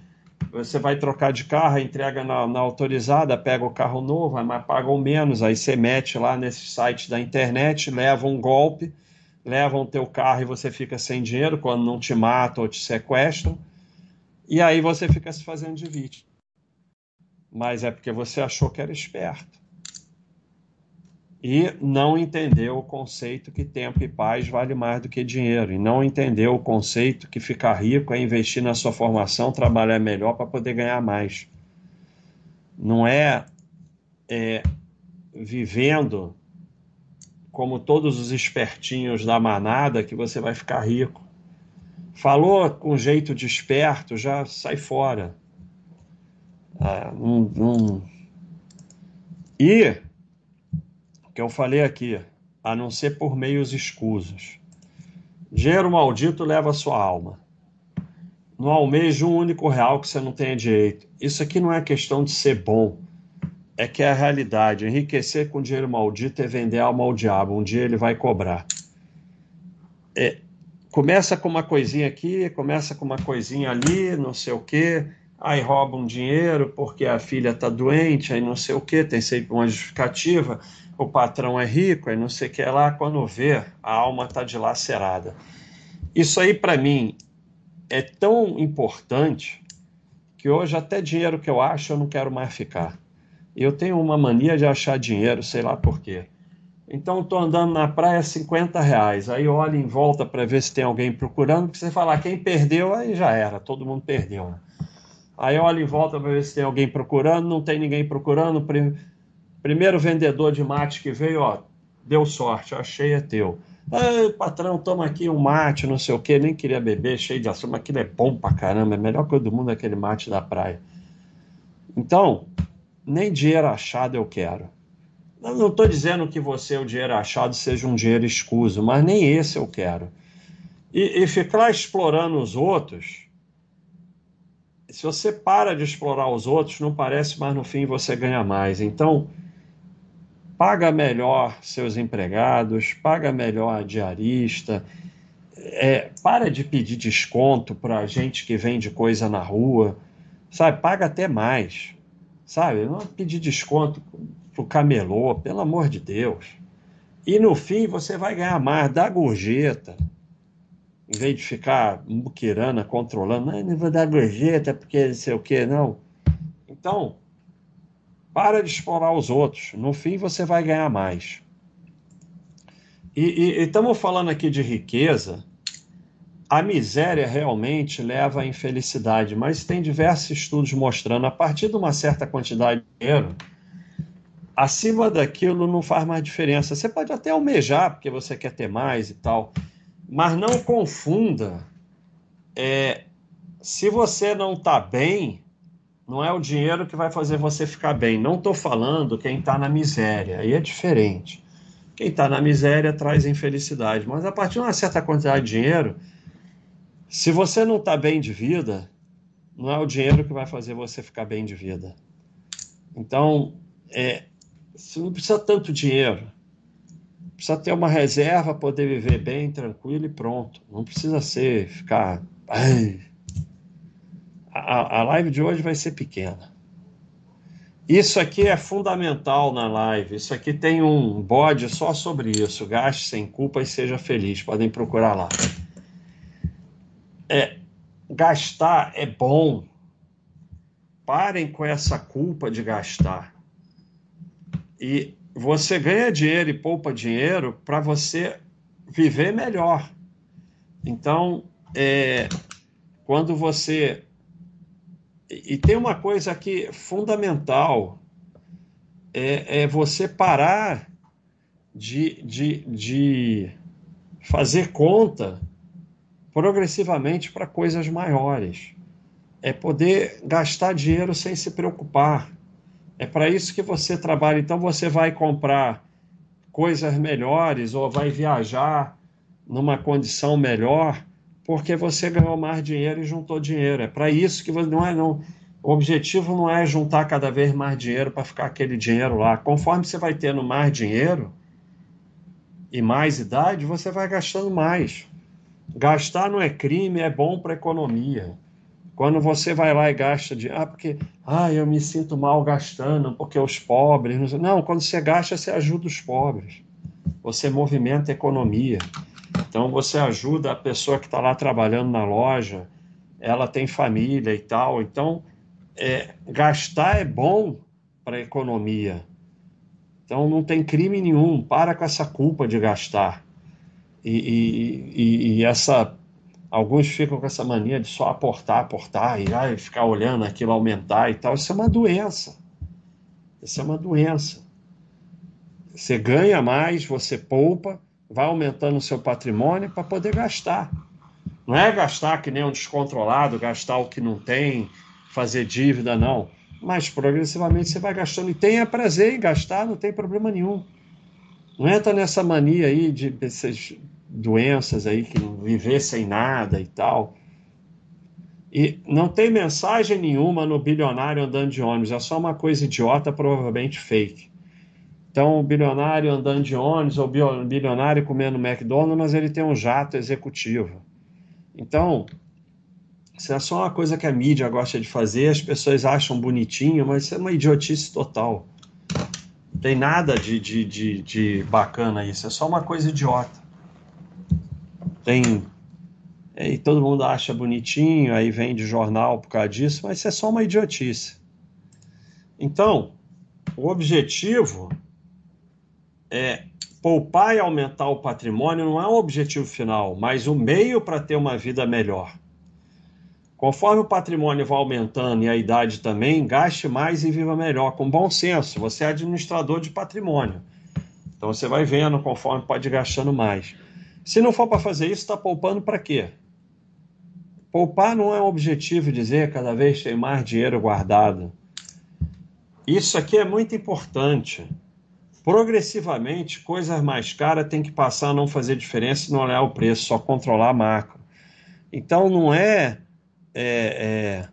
você 0.52 0.80
vai 0.80 0.96
trocar 0.96 1.32
de 1.32 1.44
carro, 1.44 1.78
entrega 1.78 2.24
na, 2.24 2.48
na 2.48 2.60
autorizada, 2.60 3.38
pega 3.38 3.64
o 3.64 3.70
carro 3.70 4.02
novo, 4.02 4.44
mas 4.44 4.66
pagam 4.66 4.98
menos. 4.98 5.44
Aí 5.44 5.56
você 5.56 5.76
mete 5.76 6.18
lá 6.18 6.36
nesse 6.36 6.66
site 6.66 7.08
da 7.08 7.20
internet, 7.20 7.92
leva 7.92 8.26
um 8.26 8.42
golpe, 8.42 8.92
levam 9.46 9.84
o 9.84 9.86
teu 9.86 10.08
carro 10.08 10.42
e 10.42 10.46
você 10.46 10.72
fica 10.72 10.98
sem 10.98 11.22
dinheiro 11.22 11.60
quando 11.60 11.86
não 11.86 12.00
te 12.00 12.16
matam 12.16 12.64
ou 12.64 12.68
te 12.68 12.82
sequestram. 12.84 13.60
E 14.50 14.60
aí 14.60 14.82
você 14.82 15.08
fica 15.08 15.32
se 15.32 15.44
fazendo 15.44 15.76
de 15.76 15.88
vítima 15.88 16.33
mas 17.54 17.84
é 17.84 17.92
porque 17.92 18.12
você 18.12 18.42
achou 18.42 18.70
que 18.70 18.82
era 18.82 18.92
esperto. 18.92 19.62
E 21.42 21.74
não 21.82 22.18
entendeu 22.18 22.78
o 22.78 22.84
conceito 22.84 23.52
que 23.52 23.66
tempo 23.66 24.02
e 24.02 24.08
paz 24.08 24.48
vale 24.48 24.74
mais 24.74 25.02
do 25.02 25.10
que 25.10 25.24
dinheiro. 25.24 25.74
E 25.74 25.78
não 25.78 26.04
entendeu 26.04 26.56
o 26.56 26.60
conceito 26.60 27.30
que 27.30 27.40
ficar 27.40 27.74
rico 27.74 28.14
é 28.14 28.20
investir 28.20 28.64
na 28.64 28.74
sua 28.74 28.94
formação, 28.94 29.52
trabalhar 29.52 30.00
melhor 30.00 30.34
para 30.34 30.48
poder 30.48 30.74
ganhar 30.74 31.02
mais. 31.02 31.48
Não 32.78 33.06
é, 33.06 33.46
é 34.28 34.64
vivendo 35.36 36.34
como 37.52 37.78
todos 37.78 38.20
os 38.20 38.32
espertinhos 38.32 39.26
da 39.26 39.40
manada 39.40 40.02
que 40.02 40.16
você 40.16 40.40
vai 40.40 40.56
ficar 40.56 40.80
rico. 40.80 41.22
Falou 42.16 42.70
com 42.70 42.98
jeito 42.98 43.36
de 43.36 43.46
esperto, 43.46 44.16
já 44.16 44.46
sai 44.46 44.78
fora. 44.78 45.36
Ah, 46.86 47.14
um, 47.18 47.50
um... 47.56 48.02
E, 49.58 49.96
que 51.34 51.40
eu 51.40 51.48
falei 51.48 51.82
aqui, 51.82 52.20
a 52.62 52.76
não 52.76 52.92
ser 52.92 53.18
por 53.18 53.38
meios 53.38 53.72
escusos. 53.72 54.60
Dinheiro 55.50 55.90
maldito 55.90 56.44
leva 56.44 56.72
a 56.72 56.74
sua 56.74 57.02
alma. 57.02 57.40
Não 58.60 58.70
almeja 58.70 59.26
um 59.26 59.34
único 59.34 59.70
real 59.70 60.02
que 60.02 60.10
você 60.10 60.20
não 60.20 60.34
tenha 60.34 60.58
direito. 60.58 61.08
Isso 61.22 61.42
aqui 61.42 61.58
não 61.62 61.72
é 61.72 61.80
questão 61.80 62.22
de 62.22 62.32
ser 62.32 62.62
bom. 62.62 62.98
É 63.78 63.88
que 63.88 64.04
é 64.04 64.12
a 64.12 64.14
realidade. 64.14 64.86
Enriquecer 64.86 65.50
com 65.50 65.62
dinheiro 65.62 65.88
maldito 65.88 66.42
é 66.42 66.48
vender 66.48 66.80
alma 66.80 67.06
ao 67.06 67.14
diabo. 67.14 67.58
Um 67.58 67.64
dia 67.64 67.84
ele 67.84 67.96
vai 67.96 68.14
cobrar. 68.14 68.66
É, 70.18 70.40
começa 70.92 71.38
com 71.38 71.48
uma 71.48 71.64
coisinha 71.64 72.08
aqui, 72.08 72.50
começa 72.50 72.94
com 72.94 73.06
uma 73.06 73.18
coisinha 73.18 73.72
ali, 73.72 74.18
não 74.18 74.34
sei 74.34 74.52
o 74.52 74.60
quê 74.60 75.08
aí 75.44 75.60
roubam 75.60 76.06
dinheiro 76.06 76.72
porque 76.74 77.06
a 77.06 77.20
filha 77.20 77.50
está 77.50 77.68
doente, 77.68 78.34
aí 78.34 78.40
não 78.40 78.56
sei 78.56 78.74
o 78.74 78.80
que, 78.80 79.04
tem 79.04 79.20
sempre 79.20 79.54
uma 79.54 79.68
justificativa, 79.68 80.62
o 80.98 81.06
patrão 81.06 81.60
é 81.60 81.66
rico, 81.66 82.10
aí 82.10 82.16
não 82.16 82.30
sei 82.30 82.48
o 82.48 82.52
que 82.52 82.64
lá, 82.64 82.92
quando 82.92 83.28
vê, 83.28 83.62
a 83.84 83.92
alma 83.92 84.24
está 84.24 84.42
dilacerada. 84.42 85.36
Isso 86.16 86.40
aí, 86.40 86.54
para 86.54 86.78
mim, 86.78 87.18
é 87.90 88.02
tão 88.02 88.58
importante 88.58 89.62
que 90.38 90.50
hoje 90.50 90.78
até 90.78 91.02
dinheiro 91.02 91.38
que 91.38 91.50
eu 91.50 91.60
acho 91.60 91.92
eu 91.92 91.98
não 91.98 92.08
quero 92.08 92.32
mais 92.32 92.54
ficar. 92.54 92.98
Eu 93.54 93.74
tenho 93.74 94.00
uma 94.00 94.18
mania 94.18 94.58
de 94.58 94.66
achar 94.66 94.98
dinheiro, 94.98 95.44
sei 95.44 95.62
lá 95.62 95.76
por 95.76 96.00
quê. 96.00 96.26
Então 96.88 97.20
estou 97.20 97.40
andando 97.40 97.74
na 97.74 97.88
praia 97.88 98.24
50 98.24 98.80
reais, 98.80 99.30
aí 99.30 99.48
olho 99.48 99.76
em 99.76 99.88
volta 99.88 100.26
para 100.26 100.46
ver 100.46 100.62
se 100.62 100.74
tem 100.74 100.84
alguém 100.86 101.12
procurando, 101.12 101.68
porque 101.68 101.80
você 101.80 101.92
falar 101.92 102.22
quem 102.22 102.38
perdeu, 102.38 102.94
aí 102.94 103.14
já 103.14 103.32
era, 103.32 103.60
todo 103.60 103.86
mundo 103.86 104.04
perdeu. 104.06 104.52
Né? 104.52 104.56
Aí 105.38 105.58
olha 105.58 105.82
em 105.82 105.86
volta 105.86 106.20
para 106.20 106.32
ver 106.32 106.44
se 106.44 106.56
tem 106.56 106.64
alguém 106.64 106.88
procurando, 106.88 107.48
não 107.48 107.62
tem 107.62 107.80
ninguém 107.80 108.08
procurando. 108.08 108.66
Primeiro 109.62 110.00
vendedor 110.00 110.52
de 110.52 110.64
mate 110.64 111.02
que 111.02 111.12
veio, 111.12 111.42
ó, 111.42 111.64
deu 112.06 112.26
sorte, 112.26 112.76
achei 112.76 113.14
é 113.14 113.22
teu. 113.22 113.58
Ei, 113.92 114.32
patrão, 114.32 114.78
toma 114.78 115.06
aqui 115.06 115.30
um 115.30 115.38
mate, 115.38 115.88
não 115.88 115.98
sei 115.98 116.16
o 116.16 116.20
que, 116.20 116.40
nem 116.40 116.54
queria 116.54 116.80
beber, 116.80 117.18
cheio 117.18 117.40
de 117.40 117.50
açúcar, 117.50 117.72
mas 117.72 117.80
aquilo 117.82 118.00
é 118.00 118.04
bom 118.04 118.38
pra 118.38 118.54
caramba, 118.54 118.96
é 118.96 118.98
melhor 118.98 119.28
coisa 119.28 119.44
do 119.44 119.52
mundo 119.52 119.70
aquele 119.70 119.96
mate 119.96 120.30
da 120.30 120.42
praia. 120.42 120.80
Então, 121.96 122.46
nem 123.06 123.32
dinheiro 123.32 123.68
achado 123.68 124.16
eu 124.16 124.26
quero. 124.26 124.70
Eu 125.44 125.56
não 125.56 125.68
estou 125.68 125.88
dizendo 125.88 126.28
que 126.28 126.40
você, 126.40 126.78
o 126.78 126.86
dinheiro 126.86 127.14
achado, 127.14 127.54
seja 127.54 127.86
um 127.86 127.96
dinheiro 127.96 128.26
escuso, 128.26 128.82
mas 128.82 129.04
nem 129.04 129.26
esse 129.26 129.58
eu 129.58 129.68
quero. 129.68 130.10
E, 130.94 131.24
e 131.24 131.28
ficar 131.28 131.70
explorando 131.70 132.40
os 132.40 132.56
outros, 132.56 133.23
se 134.94 135.08
você 135.08 135.32
para 135.32 135.76
de 135.76 135.84
explorar 135.84 136.30
os 136.30 136.46
outros, 136.46 136.80
não 136.80 136.94
parece, 136.94 137.40
mas 137.40 137.56
no 137.56 137.64
fim 137.64 137.84
você 137.84 138.16
ganha 138.16 138.44
mais. 138.44 138.80
Então, 138.80 139.28
paga 140.56 140.92
melhor 140.92 141.58
seus 141.64 141.98
empregados, 141.98 142.94
paga 142.94 143.32
melhor 143.32 143.80
a 143.80 143.82
diarista, 143.82 144.86
é, 145.58 146.12
para 146.22 146.52
de 146.52 146.64
pedir 146.64 146.96
desconto 146.96 147.74
para 147.74 148.06
gente 148.06 148.46
que 148.46 148.56
vende 148.56 148.92
coisa 148.92 149.28
na 149.28 149.42
rua, 149.42 149.98
sabe? 150.52 150.80
Paga 150.80 151.08
até 151.08 151.28
mais, 151.28 151.96
sabe? 152.46 152.86
Não 152.86 153.00
pedir 153.00 153.40
desconto 153.40 154.00
pro 154.54 154.64
camelô, 154.64 155.34
pelo 155.34 155.62
amor 155.62 155.90
de 155.90 156.00
Deus. 156.00 156.46
E 157.26 157.40
no 157.40 157.56
fim 157.56 157.88
você 157.88 158.16
vai 158.16 158.36
ganhar 158.36 158.60
mais, 158.60 158.94
dá 158.94 159.10
gorjeta 159.10 159.98
em 161.14 161.18
vez 161.18 161.38
de 161.38 161.44
ficar 161.44 162.04
muquirana, 162.08 162.84
controlando, 162.84 163.52
não, 163.52 163.64
não 163.64 163.78
vou 163.78 163.92
dar 163.92 164.08
gorjeta 164.08 164.74
porque 164.74 165.08
não 165.08 165.14
sei 165.14 165.34
o 165.34 165.40
que, 165.40 165.66
não. 165.66 165.98
Então, 166.68 167.18
para 168.34 168.64
de 168.64 168.72
explorar 168.72 169.14
os 169.14 169.30
outros. 169.30 169.74
No 169.76 169.94
fim, 169.94 170.18
você 170.18 170.44
vai 170.44 170.64
ganhar 170.64 170.90
mais. 170.90 171.42
E 173.16 173.62
estamos 173.62 173.98
falando 174.00 174.30
aqui 174.30 174.50
de 174.50 174.64
riqueza. 174.64 175.44
A 176.50 176.64
miséria 176.64 177.28
realmente 177.28 178.02
leva 178.02 178.42
à 178.42 178.46
infelicidade, 178.46 179.36
mas 179.36 179.64
tem 179.64 179.82
diversos 179.82 180.32
estudos 180.32 180.74
mostrando, 180.74 181.28
a 181.28 181.32
partir 181.32 181.68
de 181.68 181.76
uma 181.76 181.94
certa 181.94 182.26
quantidade 182.26 182.82
de 182.82 182.88
dinheiro, 183.00 183.36
acima 184.56 185.12
daquilo 185.12 185.68
não 185.68 185.82
faz 185.84 186.06
mais 186.06 186.24
diferença. 186.24 186.76
Você 186.76 186.90
pode 186.90 187.12
até 187.12 187.30
almejar, 187.30 187.92
porque 187.92 188.10
você 188.10 188.36
quer 188.36 188.52
ter 188.52 188.68
mais 188.68 189.12
e 189.12 189.14
tal, 189.16 189.54
mas 190.08 190.38
não 190.38 190.60
confunda. 190.60 191.66
É, 192.56 193.06
se 193.62 193.90
você 193.90 194.36
não 194.36 194.54
está 194.54 194.80
bem, 194.80 195.44
não 196.08 196.24
é 196.24 196.32
o 196.32 196.40
dinheiro 196.40 196.86
que 196.86 196.96
vai 196.96 197.12
fazer 197.12 197.38
você 197.38 197.66
ficar 197.66 197.94
bem. 197.94 198.20
Não 198.20 198.36
estou 198.36 198.54
falando 198.54 199.18
quem 199.18 199.40
está 199.40 199.58
na 199.58 199.70
miséria, 199.70 200.40
aí 200.40 200.54
é 200.54 200.60
diferente. 200.60 201.44
Quem 201.96 202.08
está 202.08 202.28
na 202.28 202.42
miséria 202.42 202.92
traz 202.92 203.26
infelicidade, 203.26 204.08
mas 204.08 204.26
a 204.26 204.32
partir 204.32 204.54
de 204.54 204.60
uma 204.60 204.74
certa 204.74 205.02
quantidade 205.02 205.46
de 205.46 205.52
dinheiro, 205.52 205.96
se 207.08 207.32
você 207.32 207.64
não 207.64 207.78
está 207.78 207.96
bem 207.96 208.20
de 208.20 208.34
vida, 208.34 208.90
não 209.56 209.70
é 209.70 209.78
o 209.78 209.86
dinheiro 209.86 210.24
que 210.24 210.34
vai 210.34 210.48
fazer 210.48 210.74
você 210.74 211.04
ficar 211.04 211.26
bem 211.26 211.46
de 211.46 211.54
vida. 211.54 211.96
Então, 212.96 213.54
é, 213.92 214.24
você 214.76 215.00
não 215.00 215.14
precisa 215.14 215.38
tanto 215.38 215.72
dinheiro. 215.72 216.32
Precisa 217.36 217.58
ter 217.58 217.74
uma 217.74 217.90
reserva, 217.90 218.54
poder 218.54 218.88
viver 218.88 219.18
bem, 219.18 219.52
tranquilo 219.52 220.06
e 220.06 220.10
pronto. 220.10 220.62
Não 220.72 220.84
precisa 220.84 221.20
ser, 221.20 221.68
ficar. 221.68 222.22
Ai. 222.48 223.00
A, 224.52 225.00
a 225.00 225.04
live 225.04 225.32
de 225.32 225.42
hoje 225.42 225.62
vai 225.62 225.76
ser 225.76 225.92
pequena. 225.92 226.54
Isso 227.88 228.20
aqui 228.20 228.48
é 228.48 228.56
fundamental 228.56 229.54
na 229.54 229.68
live. 229.68 230.16
Isso 230.16 230.34
aqui 230.34 230.54
tem 230.54 230.82
um 230.82 231.22
bode 231.22 231.68
só 231.70 231.94
sobre 231.94 232.32
isso. 232.32 232.66
Gaste 232.66 233.10
sem 233.10 233.28
culpa 233.28 233.62
e 233.62 233.66
seja 233.66 233.98
feliz. 233.98 234.42
Podem 234.42 234.70
procurar 234.70 235.16
lá. 235.16 235.30
É, 237.28 237.58
gastar 238.10 238.94
é 238.96 239.06
bom. 239.06 239.66
Parem 241.06 241.52
com 241.52 241.66
essa 241.66 242.00
culpa 242.00 242.50
de 242.50 242.64
gastar. 242.64 243.36
E 244.80 245.14
você 245.34 245.80
ganha 245.80 246.12
dinheiro 246.12 246.50
e 246.50 246.54
poupa 246.54 246.94
dinheiro 246.94 247.60
para 247.66 247.80
você 247.80 248.40
viver 248.88 249.34
melhor. 249.34 249.92
Então, 250.86 251.44
é, 251.76 252.30
quando 253.06 253.36
você. 253.36 254.04
E 255.30 255.58
tem 255.58 255.76
uma 255.76 255.96
coisa 255.96 256.32
aqui 256.32 256.72
fundamental: 256.72 258.00
é, 259.14 259.64
é 259.64 259.68
você 259.68 260.08
parar 260.08 260.90
de, 261.74 262.22
de, 262.24 262.58
de 262.68 263.52
fazer 264.22 264.72
conta 264.72 265.42
progressivamente 266.34 267.32
para 267.32 267.48
coisas 267.48 267.88
maiores. 267.90 268.74
É 269.42 269.52
poder 269.52 270.22
gastar 270.24 270.74
dinheiro 270.74 271.14
sem 271.14 271.36
se 271.36 271.52
preocupar. 271.52 272.32
É 273.04 273.06
para 273.06 273.28
isso 273.28 273.54
que 273.54 273.62
você 273.62 273.98
trabalha. 273.98 274.40
Então 274.40 274.58
você 274.58 274.88
vai 274.88 275.12
comprar 275.12 275.84
coisas 276.54 276.98
melhores 276.98 277.74
ou 277.74 277.92
vai 277.92 278.10
viajar 278.10 278.98
numa 279.46 279.78
condição 279.78 280.38
melhor 280.38 281.04
porque 281.46 281.76
você 281.76 282.10
ganhou 282.10 282.38
mais 282.38 282.64
dinheiro 282.64 283.02
e 283.02 283.04
juntou 283.04 283.42
dinheiro. 283.42 283.84
É 283.84 283.88
para 283.88 284.10
isso 284.10 284.42
que 284.42 284.54
você 284.54 284.70
não 284.70 284.88
é 284.88 284.96
não. 284.96 285.22
O 285.62 285.74
objetivo 285.74 286.34
não 286.34 286.50
é 286.50 286.66
juntar 286.66 287.04
cada 287.04 287.30
vez 287.30 287.54
mais 287.54 287.78
dinheiro 287.78 288.10
para 288.10 288.24
ficar 288.24 288.46
aquele 288.46 288.78
dinheiro 288.78 289.18
lá. 289.18 289.36
Conforme 289.36 289.84
você 289.84 289.98
vai 289.98 290.14
tendo 290.14 290.42
mais 290.42 290.72
dinheiro 290.72 291.34
e 292.72 292.82
mais 292.82 293.20
idade, 293.20 293.66
você 293.66 293.92
vai 293.92 294.08
gastando 294.08 294.50
mais. 294.50 295.06
Gastar 295.76 296.30
não 296.30 296.40
é 296.40 296.50
crime, 296.50 297.02
é 297.02 297.10
bom 297.10 297.38
para 297.40 297.52
a 297.52 297.56
economia. 297.56 298.34
Quando 298.96 299.20
você 299.20 299.54
vai 299.54 299.74
lá 299.74 299.90
e 299.90 299.94
gasta 299.94 300.36
de, 300.36 300.50
ah, 300.50 300.66
porque, 300.66 300.98
ah, 301.26 301.52
eu 301.52 301.66
me 301.66 301.82
sinto 301.82 302.16
mal 302.16 302.44
gastando, 302.44 303.14
porque 303.14 303.40
os 303.40 303.58
pobres. 303.58 304.34
Não, 304.34 304.62
quando 304.62 304.82
você 304.82 305.02
gasta, 305.02 305.36
você 305.36 305.50
ajuda 305.50 305.88
os 305.88 306.00
pobres. 306.00 306.62
Você 307.24 307.50
movimenta 307.50 308.12
a 308.12 308.14
economia. 308.14 308.78
Então 309.50 309.72
você 309.72 309.98
ajuda 309.98 310.52
a 310.52 310.56
pessoa 310.56 311.00
que 311.00 311.06
está 311.06 311.20
lá 311.20 311.34
trabalhando 311.34 311.90
na 311.90 312.06
loja, 312.06 312.68
ela 313.20 313.48
tem 313.48 313.66
família 313.66 314.34
e 314.34 314.40
tal. 314.40 314.82
Então, 314.82 315.24
é, 315.76 316.10
gastar 316.28 317.00
é 317.00 317.06
bom 317.06 317.58
para 318.06 318.18
a 318.18 318.22
economia. 318.22 319.04
Então 320.06 320.30
não 320.30 320.44
tem 320.44 320.64
crime 320.64 321.02
nenhum. 321.02 321.42
Para 321.42 321.74
com 321.74 321.84
essa 321.84 322.06
culpa 322.06 322.48
de 322.48 322.60
gastar. 322.60 323.24
E, 324.04 324.12
e, 324.12 324.94
e, 324.96 325.28
e 325.38 325.46
essa 325.46 325.98
Alguns 326.54 326.88
ficam 326.88 327.20
com 327.20 327.26
essa 327.26 327.44
mania 327.44 327.80
de 327.80 327.88
só 327.88 328.10
aportar, 328.10 328.60
aportar 328.60 329.20
e 329.20 329.34
ai, 329.34 329.58
ficar 329.58 329.86
olhando 329.86 330.24
aquilo 330.24 330.52
aumentar 330.52 331.10
e 331.10 331.16
tal. 331.16 331.34
Isso 331.34 331.52
é 331.52 331.56
uma 331.56 331.68
doença. 331.68 332.38
Isso 333.42 333.60
é 333.60 333.64
uma 333.64 333.76
doença. 333.76 334.46
Você 335.74 335.98
ganha 335.98 336.44
mais, 336.44 336.86
você 336.86 337.18
poupa, 337.18 337.82
vai 338.08 338.26
aumentando 338.26 338.78
o 338.78 338.82
seu 338.82 339.00
patrimônio 339.00 339.72
para 339.72 339.84
poder 339.84 340.14
gastar. 340.14 340.70
Não 341.48 341.56
é 341.56 341.72
gastar 341.72 342.22
que 342.22 342.30
nem 342.30 342.44
um 342.44 342.52
descontrolado, 342.52 343.40
gastar 343.40 343.80
o 343.80 343.90
que 343.90 344.00
não 344.00 344.20
tem, 344.20 344.70
fazer 345.10 345.46
dívida, 345.46 345.96
não. 345.96 346.30
Mas 346.62 346.88
progressivamente 346.88 347.70
você 347.70 347.80
vai 347.80 347.96
gastando 347.96 348.30
e 348.30 348.36
tenha 348.36 348.64
prazer 348.64 349.16
em 349.16 349.20
gastar, 349.20 349.66
não 349.66 349.76
tem 349.76 349.92
problema 349.92 350.30
nenhum. 350.30 350.64
Não 351.58 351.68
entra 351.68 351.94
nessa 351.94 352.22
mania 352.22 352.68
aí 352.68 352.92
de 352.92 353.10
doenças 354.14 354.86
aí 354.86 355.04
que 355.04 355.18
viver 355.42 355.80
sem 355.80 356.06
nada 356.06 356.62
e 356.62 356.68
tal. 356.68 357.16
E 358.52 358.80
não 358.88 359.10
tem 359.10 359.32
mensagem 359.32 359.98
nenhuma 359.98 360.46
no 360.46 360.60
bilionário 360.60 361.24
andando 361.24 361.50
de 361.50 361.62
ônibus, 361.62 361.92
é 361.92 362.00
só 362.00 362.20
uma 362.20 362.36
coisa 362.36 362.66
idiota, 362.66 363.12
provavelmente 363.12 363.80
fake. 363.80 364.32
Então, 365.10 365.40
o 365.40 365.44
bilionário 365.44 366.12
andando 366.12 366.44
de 366.44 366.56
ônibus 366.56 367.00
ou 367.00 367.08
bilionário 367.08 368.06
comendo 368.06 368.38
McDonald's, 368.38 369.14
ele 369.16 369.30
tem 369.30 369.44
um 369.44 369.56
jato 369.56 369.98
executivo. 369.98 370.84
Então, 371.56 372.06
isso 373.18 373.34
é 373.34 373.40
só 373.40 373.62
uma 373.62 373.72
coisa 373.72 373.98
que 373.98 374.06
a 374.06 374.12
mídia 374.12 374.48
gosta 374.50 374.80
de 374.80 374.88
fazer, 374.88 375.30
as 375.30 375.42
pessoas 375.42 375.86
acham 375.86 376.20
bonitinho, 376.20 376.86
mas 376.86 377.04
isso 377.04 377.16
é 377.16 377.18
uma 377.18 377.32
idiotice 377.32 377.92
total. 377.92 378.48
Não 379.54 379.62
tem 379.62 379.76
nada 379.76 380.16
de, 380.16 380.40
de, 380.40 380.66
de, 380.66 381.02
de 381.02 381.44
bacana 381.44 382.06
isso, 382.06 382.28
é 382.28 382.30
só 382.30 382.48
uma 382.48 382.62
coisa 382.62 382.90
idiota 382.90 383.43
tem. 385.04 385.44
E 386.36 386.58
todo 386.58 386.82
mundo 386.82 387.04
acha 387.04 387.34
bonitinho, 387.34 388.14
aí 388.14 388.32
vende 388.32 388.66
jornal 388.66 389.20
por 389.20 389.30
causa 389.30 389.50
disso, 389.50 389.82
mas 389.84 390.00
isso 390.00 390.08
é 390.08 390.12
só 390.12 390.30
uma 390.30 390.44
idiotice. 390.44 391.18
Então, 392.40 392.94
o 393.56 393.70
objetivo 393.70 394.70
é 396.10 396.46
poupar 396.82 397.36
e 397.36 397.40
aumentar 397.40 397.88
o 397.88 397.98
patrimônio 397.98 398.66
não 398.66 398.82
é 398.82 398.88
o 398.88 398.96
objetivo 398.96 399.46
final, 399.46 399.96
mas 399.96 400.28
o 400.28 400.36
meio 400.36 400.82
para 400.82 401.00
ter 401.00 401.16
uma 401.16 401.38
vida 401.38 401.66
melhor. 401.66 402.14
Conforme 403.38 403.82
o 403.82 403.86
patrimônio 403.86 404.46
vai 404.46 404.58
aumentando 404.58 405.24
e 405.24 405.30
a 405.30 405.36
idade 405.36 405.82
também, 405.82 406.26
gaste 406.26 406.68
mais 406.68 407.04
e 407.04 407.12
viva 407.12 407.36
melhor, 407.36 407.72
com 407.72 407.90
bom 407.90 408.10
senso. 408.10 408.60
Você 408.60 408.84
é 408.84 408.88
administrador 408.88 409.60
de 409.60 409.70
patrimônio. 409.70 410.42
Então 411.16 411.32
você 411.32 411.48
vai 411.48 411.66
vendo 411.66 412.00
conforme 412.00 412.46
pode 412.46 412.70
gastando 412.70 413.14
mais. 413.14 413.56
Se 414.04 414.22
não 414.22 414.34
for 414.34 414.48
para 414.48 414.60
fazer 414.60 414.86
isso, 414.86 415.02
está 415.02 415.16
poupando 415.16 415.62
para 415.62 415.80
quê? 415.80 416.10
Poupar 417.52 417.96
não 417.96 418.14
é 418.14 418.22
um 418.22 418.26
objetivo 418.26 418.92
dizer 418.92 419.32
cada 419.32 419.54
vez 419.54 419.84
tem 419.84 419.96
mais 419.96 420.26
dinheiro 420.26 420.60
guardado. 420.60 421.32
Isso 422.66 422.98
aqui 422.98 423.18
é 423.18 423.24
muito 423.24 423.56
importante. 423.56 424.46
Progressivamente, 425.24 426.42
coisas 426.42 426.82
mais 426.82 427.14
caras 427.14 427.48
têm 427.48 427.62
que 427.62 427.72
passar 427.72 428.10
a 428.10 428.14
não 428.14 428.28
fazer 428.28 428.56
diferença 428.56 429.10
e 429.10 429.14
não 429.14 429.22
olhar 429.22 429.42
o 429.42 429.52
preço, 429.52 429.86
só 429.86 430.00
controlar 430.00 430.50
a 430.50 430.54
macro. 430.54 431.00
Então 431.72 432.10
não 432.10 432.34
é, 432.34 432.80
é, 433.34 434.26
é 434.26 434.28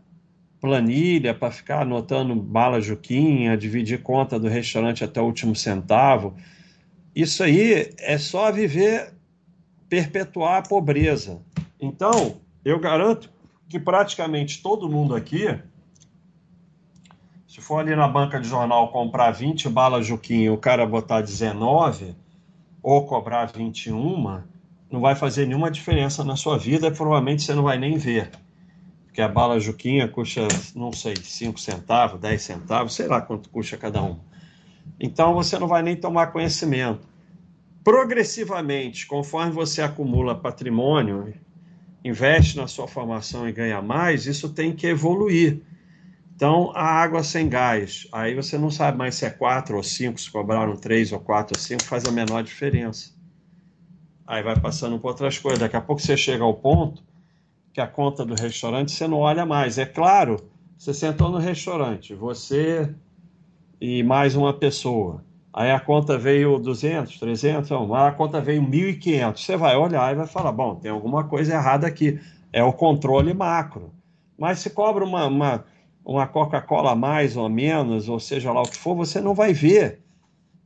planilha 0.61 1.33
para 1.33 1.51
ficar 1.51 1.83
anotando 1.83 2.35
bala 2.35 2.81
juquinha, 2.81 3.57
dividir 3.57 4.03
conta 4.03 4.39
do 4.39 4.49
restaurante 4.49 5.05
até 5.05 5.21
o 5.21 5.25
último 5.25 5.55
centavo. 5.55 6.35
Isso 7.15 7.43
aí 7.43 7.93
é 7.99 8.19
só 8.19 8.51
viver 8.51 9.20
perpetuar 9.91 10.59
a 10.59 10.63
pobreza. 10.63 11.43
Então, 11.81 12.37
eu 12.65 12.79
garanto 12.79 13.29
que 13.69 13.79
praticamente 13.79 14.63
todo 14.63 14.89
mundo 14.89 15.17
aqui, 15.17 15.59
se 17.49 17.61
for 17.61 17.81
ali 17.81 17.97
na 17.97 18.07
banca 18.07 18.41
de 18.41 18.49
jornal 18.49 18.93
comprar 18.93 19.33
20 19.33 19.69
balas 19.69 20.07
Juquinha 20.07 20.53
o 20.53 20.57
cara 20.57 20.87
botar 20.87 21.21
19 21.21 22.15
ou 22.81 23.05
cobrar 23.05 23.47
21, 23.47 24.43
não 24.91 25.01
vai 25.01 25.17
fazer 25.17 25.47
nenhuma 25.47 25.71
diferença 25.71 26.23
na 26.23 26.37
sua 26.37 26.57
vida 26.57 26.91
provavelmente 26.93 27.43
você 27.43 27.53
não 27.53 27.65
vai 27.65 27.77
nem 27.77 27.99
ver. 27.99 28.31
Porque 29.07 29.21
a 29.21 29.29
bala 29.29 29.59
Juquinha 29.59 30.07
custa, 30.07 30.47
não 30.77 30.93
sei, 30.93 31.17
5 31.17 31.59
centavos, 31.59 32.21
10 32.21 32.41
centavos, 32.41 32.95
sei 32.95 33.09
lá 33.09 33.21
quanto 33.21 33.51
custa 33.51 33.77
cada 33.77 34.01
um. 34.01 34.21
Então 35.01 35.35
você 35.35 35.59
não 35.59 35.67
vai 35.67 35.83
nem 35.83 35.97
tomar 35.97 36.29
conhecimento 36.29 37.10
progressivamente, 37.83 39.07
conforme 39.07 39.53
você 39.53 39.83
acumula 39.83 40.35
patrimônio, 40.35 41.35
investe 42.05 42.57
na 42.57 42.67
sua 42.67 42.87
formação 42.87 43.49
e 43.49 43.53
ganha 43.53 43.81
mais, 43.81 44.27
isso 44.27 44.51
tem 44.51 44.75
que 44.75 44.87
evoluir. 44.87 45.63
Então, 46.35 46.73
a 46.75 46.83
água 46.83 47.23
sem 47.23 47.49
gás, 47.49 48.09
aí 48.13 48.35
você 48.35 48.57
não 48.57 48.71
sabe 48.71 48.97
mais 48.97 49.15
se 49.15 49.27
é 49.27 49.31
4 49.31 49.77
ou 49.77 49.83
5, 49.83 50.19
se 50.19 50.31
cobraram 50.31 50.75
3 50.75 51.13
ou 51.13 51.21
4 51.21 51.57
ou 51.57 51.63
5, 51.63 51.83
faz 51.85 52.07
a 52.07 52.11
menor 52.11 52.43
diferença. 52.43 53.13
Aí 54.27 54.43
vai 54.43 54.59
passando 54.59 54.99
por 54.99 55.09
outras 55.09 55.39
coisas. 55.39 55.59
Daqui 55.59 55.77
a 55.77 55.81
pouco 55.81 56.01
você 56.01 56.17
chega 56.17 56.45
ao 56.45 56.55
ponto 56.55 57.03
que 57.73 57.81
a 57.81 57.87
conta 57.87 58.25
do 58.25 58.35
restaurante 58.35 58.93
você 58.93 59.07
não 59.07 59.19
olha 59.19 59.45
mais. 59.45 59.77
É 59.77 59.85
claro 59.85 60.49
Você 60.79 60.95
sentou 60.95 61.31
no 61.31 61.37
restaurante, 61.37 62.15
você 62.15 62.95
e 63.79 64.03
mais 64.03 64.35
uma 64.35 64.55
pessoa. 64.55 65.23
Aí 65.53 65.71
a 65.71 65.81
conta 65.81 66.17
veio 66.17 66.59
200, 66.59 67.19
300, 67.19 67.71
não, 67.71 67.93
a 67.95 68.13
conta 68.13 68.41
veio 68.41 68.63
1.500. 68.63 69.37
Você 69.37 69.57
vai 69.57 69.77
olhar 69.77 70.13
e 70.13 70.17
vai 70.17 70.27
falar: 70.27 70.53
bom, 70.53 70.77
tem 70.77 70.91
alguma 70.91 71.25
coisa 71.25 71.55
errada 71.55 71.87
aqui. 71.87 72.21
É 72.53 72.63
o 72.63 72.73
controle 72.73 73.35
macro. 73.35 73.93
Mas 74.39 74.61
se 74.61 74.71
cobra 74.71 75.05
uma, 75.05 75.27
uma, 75.27 75.65
uma 76.05 76.27
Coca-Cola 76.27 76.95
mais 76.95 77.37
ou 77.37 77.49
menos, 77.49 78.09
ou 78.09 78.19
seja 78.19 78.53
lá 78.53 78.63
o 78.63 78.69
que 78.69 78.79
for, 78.79 78.95
você 78.95 79.21
não 79.21 79.35
vai 79.35 79.53
ver. 79.53 80.01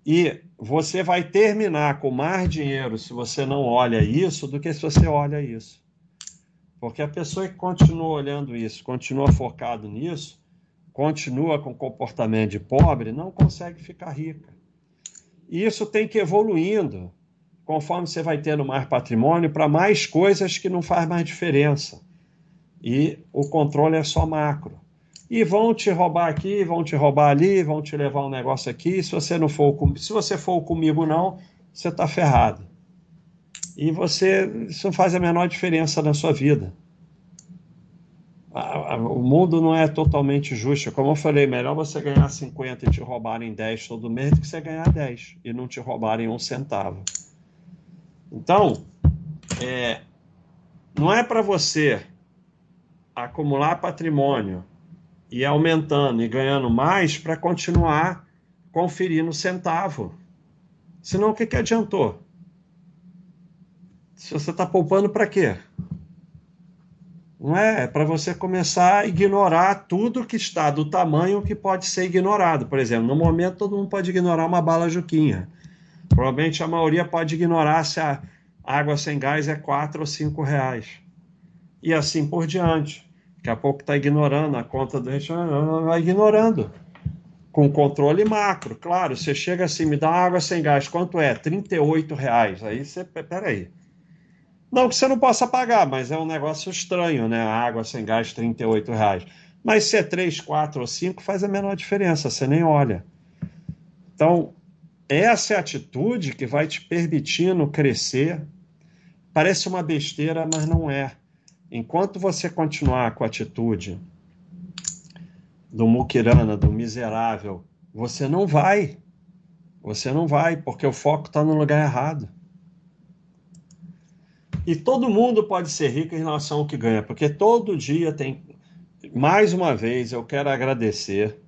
E 0.07 0.40
você 0.59 1.03
vai 1.03 1.25
terminar 1.25 1.99
com 1.99 2.11
mais 2.11 2.49
dinheiro 2.49 2.99
se 2.99 3.12
você 3.12 3.44
não 3.47 3.62
olha 3.62 4.03
isso 4.03 4.47
do 4.47 4.61
que 4.61 4.73
se 4.73 4.83
você 4.83 5.07
olha 5.07 5.40
isso. 5.40 5.83
Porque 6.79 7.01
a 7.01 7.09
pessoa 7.09 7.49
que 7.49 7.55
continua 7.55 8.09
olhando 8.09 8.55
isso, 8.55 8.85
continua 8.85 9.33
focado 9.33 9.88
nisso, 9.88 10.38
continua 10.92 11.59
com 11.59 11.75
comportamento 11.75 12.51
de 12.51 12.61
pobre, 12.61 13.11
não 13.11 13.31
consegue 13.31 13.83
ficar 13.83 14.11
rica. 14.11 14.53
E 15.48 15.64
isso 15.64 15.87
tem 15.87 16.09
que 16.09 16.18
ir 16.18 16.22
evoluindo, 16.22 17.12
conforme 17.64 18.07
você 18.07 18.22
vai 18.22 18.40
tendo 18.40 18.64
mais 18.64 18.87
patrimônio, 18.87 19.50
para 19.50 19.68
mais 19.68 20.07
coisas 20.07 20.59
que 20.59 20.68
não 20.68 20.83
faz 20.83 21.09
mais 21.09 21.24
diferença. 21.24 22.00
E 22.83 23.18
o 23.33 23.48
controle 23.48 23.96
é 23.96 24.04
só 24.04 24.26
macro. 24.26 24.80
E 25.30 25.42
vão 25.42 25.74
te 25.74 25.90
roubar 25.90 26.28
aqui, 26.28 26.64
vão 26.64 26.85
te 26.85 26.94
roubar 26.94 27.30
ali, 27.30 27.62
vão 27.62 27.83
te 27.83 27.96
levar 27.96 28.26
um 28.26 28.30
negócio 28.30 28.70
aqui. 28.70 29.02
Se 29.02 29.12
você 29.12 29.38
não 29.38 29.48
for, 29.48 29.76
se 29.96 30.12
você 30.12 30.37
for 30.37 30.61
comigo 30.62 31.07
não, 31.07 31.38
você 31.72 31.88
está 31.88 32.07
ferrado. 32.07 32.66
E 33.76 33.90
você, 33.90 34.46
isso 34.68 34.87
não 34.87 34.92
faz 34.92 35.14
a 35.14 35.20
menor 35.20 35.48
diferença 35.48 36.02
na 36.02 36.14
sua 36.14 36.33
vida 36.33 36.72
o 38.54 39.18
mundo 39.18 39.60
não 39.60 39.74
é 39.74 39.88
totalmente 39.88 40.54
justo. 40.54 40.92
Como 40.92 41.10
eu 41.10 41.16
falei, 41.16 41.46
melhor 41.46 41.74
você 41.74 42.00
ganhar 42.00 42.28
50 42.28 42.86
e 42.86 42.90
te 42.90 43.00
roubarem 43.00 43.52
10 43.52 43.88
todo 43.88 44.08
mês 44.08 44.30
do 44.30 44.40
que 44.40 44.46
você 44.46 44.60
ganhar 44.60 44.88
10 44.88 45.38
e 45.44 45.52
não 45.52 45.66
te 45.66 45.80
roubarem 45.80 46.28
um 46.28 46.38
centavo. 46.38 47.02
Então, 48.30 48.84
é, 49.60 50.02
não 50.96 51.12
é 51.12 51.24
para 51.24 51.42
você 51.42 52.06
acumular 53.14 53.80
patrimônio 53.80 54.64
e 55.30 55.44
aumentando 55.44 56.22
e 56.22 56.28
ganhando 56.28 56.70
mais 56.70 57.18
para 57.18 57.36
continuar 57.36 58.24
conferindo 58.70 59.32
centavo. 59.32 60.14
Senão, 61.02 61.30
o 61.30 61.34
que, 61.34 61.46
que 61.46 61.56
adiantou? 61.56 62.22
Se 64.14 64.32
você 64.32 64.52
está 64.52 64.64
poupando 64.64 65.08
para 65.10 65.26
quê? 65.26 65.56
Não 67.44 67.54
é? 67.54 67.83
É 67.83 67.87
para 67.87 68.07
você 68.07 68.35
começar 68.35 69.00
a 69.00 69.07
ignorar 69.07 69.85
tudo 69.87 70.24
que 70.24 70.35
está 70.35 70.70
do 70.70 70.87
tamanho 70.87 71.42
que 71.42 71.54
pode 71.54 71.85
ser 71.85 72.07
ignorado. 72.07 72.64
Por 72.64 72.78
exemplo, 72.78 73.07
no 73.07 73.14
momento 73.14 73.59
todo 73.59 73.76
mundo 73.76 73.90
pode 73.90 74.09
ignorar 74.09 74.46
uma 74.46 74.62
bala 74.62 74.88
juquinha. 74.88 75.46
Provavelmente 76.09 76.62
a 76.62 76.66
maioria 76.66 77.04
pode 77.04 77.35
ignorar 77.35 77.85
se 77.85 78.00
a 78.00 78.22
água 78.64 78.96
sem 78.96 79.18
gás 79.18 79.46
é 79.46 79.57
4 79.57 80.00
ou 80.00 80.07
5 80.07 80.42
reais. 80.42 80.87
E 81.83 81.92
assim 81.92 82.26
por 82.26 82.46
diante. 82.46 83.07
Daqui 83.37 83.50
a 83.50 83.57
pouco 83.57 83.83
está 83.83 83.94
ignorando 83.94 84.57
a 84.57 84.64
conta 84.64 84.98
do 84.98 85.11
restaurante, 85.11 85.85
vai 85.85 86.00
ignorando. 86.00 86.70
Com 87.52 87.70
controle 87.70 88.24
macro, 88.24 88.74
claro. 88.74 89.14
Você 89.14 89.35
chega 89.35 89.66
assim, 89.66 89.85
me 89.85 89.98
dá 89.98 90.09
água 90.09 90.40
sem 90.40 90.62
gás, 90.62 90.88
quanto 90.88 91.20
é? 91.20 91.35
38 91.35 92.14
reais. 92.14 92.64
Aí 92.64 92.87
você, 92.87 93.04
peraí. 93.04 93.68
Não 94.74 94.88
que 94.88 94.96
você 94.96 95.06
não 95.06 95.16
possa 95.16 95.46
pagar, 95.46 95.87
mas 95.87 96.10
é 96.10 96.18
um 96.18 96.26
negócio 96.26 96.68
estranho, 96.68 97.28
né? 97.28 97.40
Água 97.40 97.84
sem 97.84 98.04
gás, 98.04 98.32
38 98.32 98.90
reais. 98.90 99.24
Mas 99.62 99.84
se 99.84 99.96
é 99.96 100.02
3, 100.02 100.40
4 100.40 100.80
ou 100.80 100.87
5, 100.87 101.22
faz 101.22 101.44
a 101.44 101.48
menor 101.48 101.76
diferença, 101.76 102.28
você 102.28 102.44
nem 102.44 102.64
olha. 102.64 103.04
Então, 104.12 104.52
essa 105.08 105.54
é 105.54 105.56
a 105.56 105.60
atitude 105.60 106.34
que 106.34 106.44
vai 106.44 106.66
te 106.66 106.80
permitindo 106.80 107.68
crescer. 107.68 108.42
Parece 109.32 109.68
uma 109.68 109.80
besteira, 109.80 110.44
mas 110.52 110.66
não 110.66 110.90
é. 110.90 111.12
Enquanto 111.70 112.18
você 112.18 112.50
continuar 112.50 113.14
com 113.14 113.22
a 113.22 113.28
atitude 113.28 114.00
do 115.72 115.87
muquirana, 115.87 116.56
do 116.56 116.72
miserável, 116.72 117.64
você 117.94 118.26
não 118.26 118.44
vai. 118.44 118.98
Você 119.80 120.10
não 120.10 120.26
vai, 120.26 120.56
porque 120.56 120.84
o 120.84 120.92
foco 120.92 121.28
está 121.28 121.44
no 121.44 121.54
lugar 121.54 121.80
errado. 121.80 122.28
E 124.66 124.74
todo 124.74 125.11
mundo 125.11 125.44
pode 125.44 125.70
ser 125.70 125.88
rico 125.88 126.14
em 126.14 126.18
relação 126.18 126.61
ao 126.61 126.66
que 126.66 126.77
ganha, 126.77 127.03
porque 127.03 127.29
todo 127.29 127.77
dia 127.77 128.12
tem. 128.12 128.42
Mais 129.14 129.53
uma 129.53 129.77
vez, 129.77 130.12
eu 130.12 130.24
quero 130.24 130.48
agradecer 130.48 131.38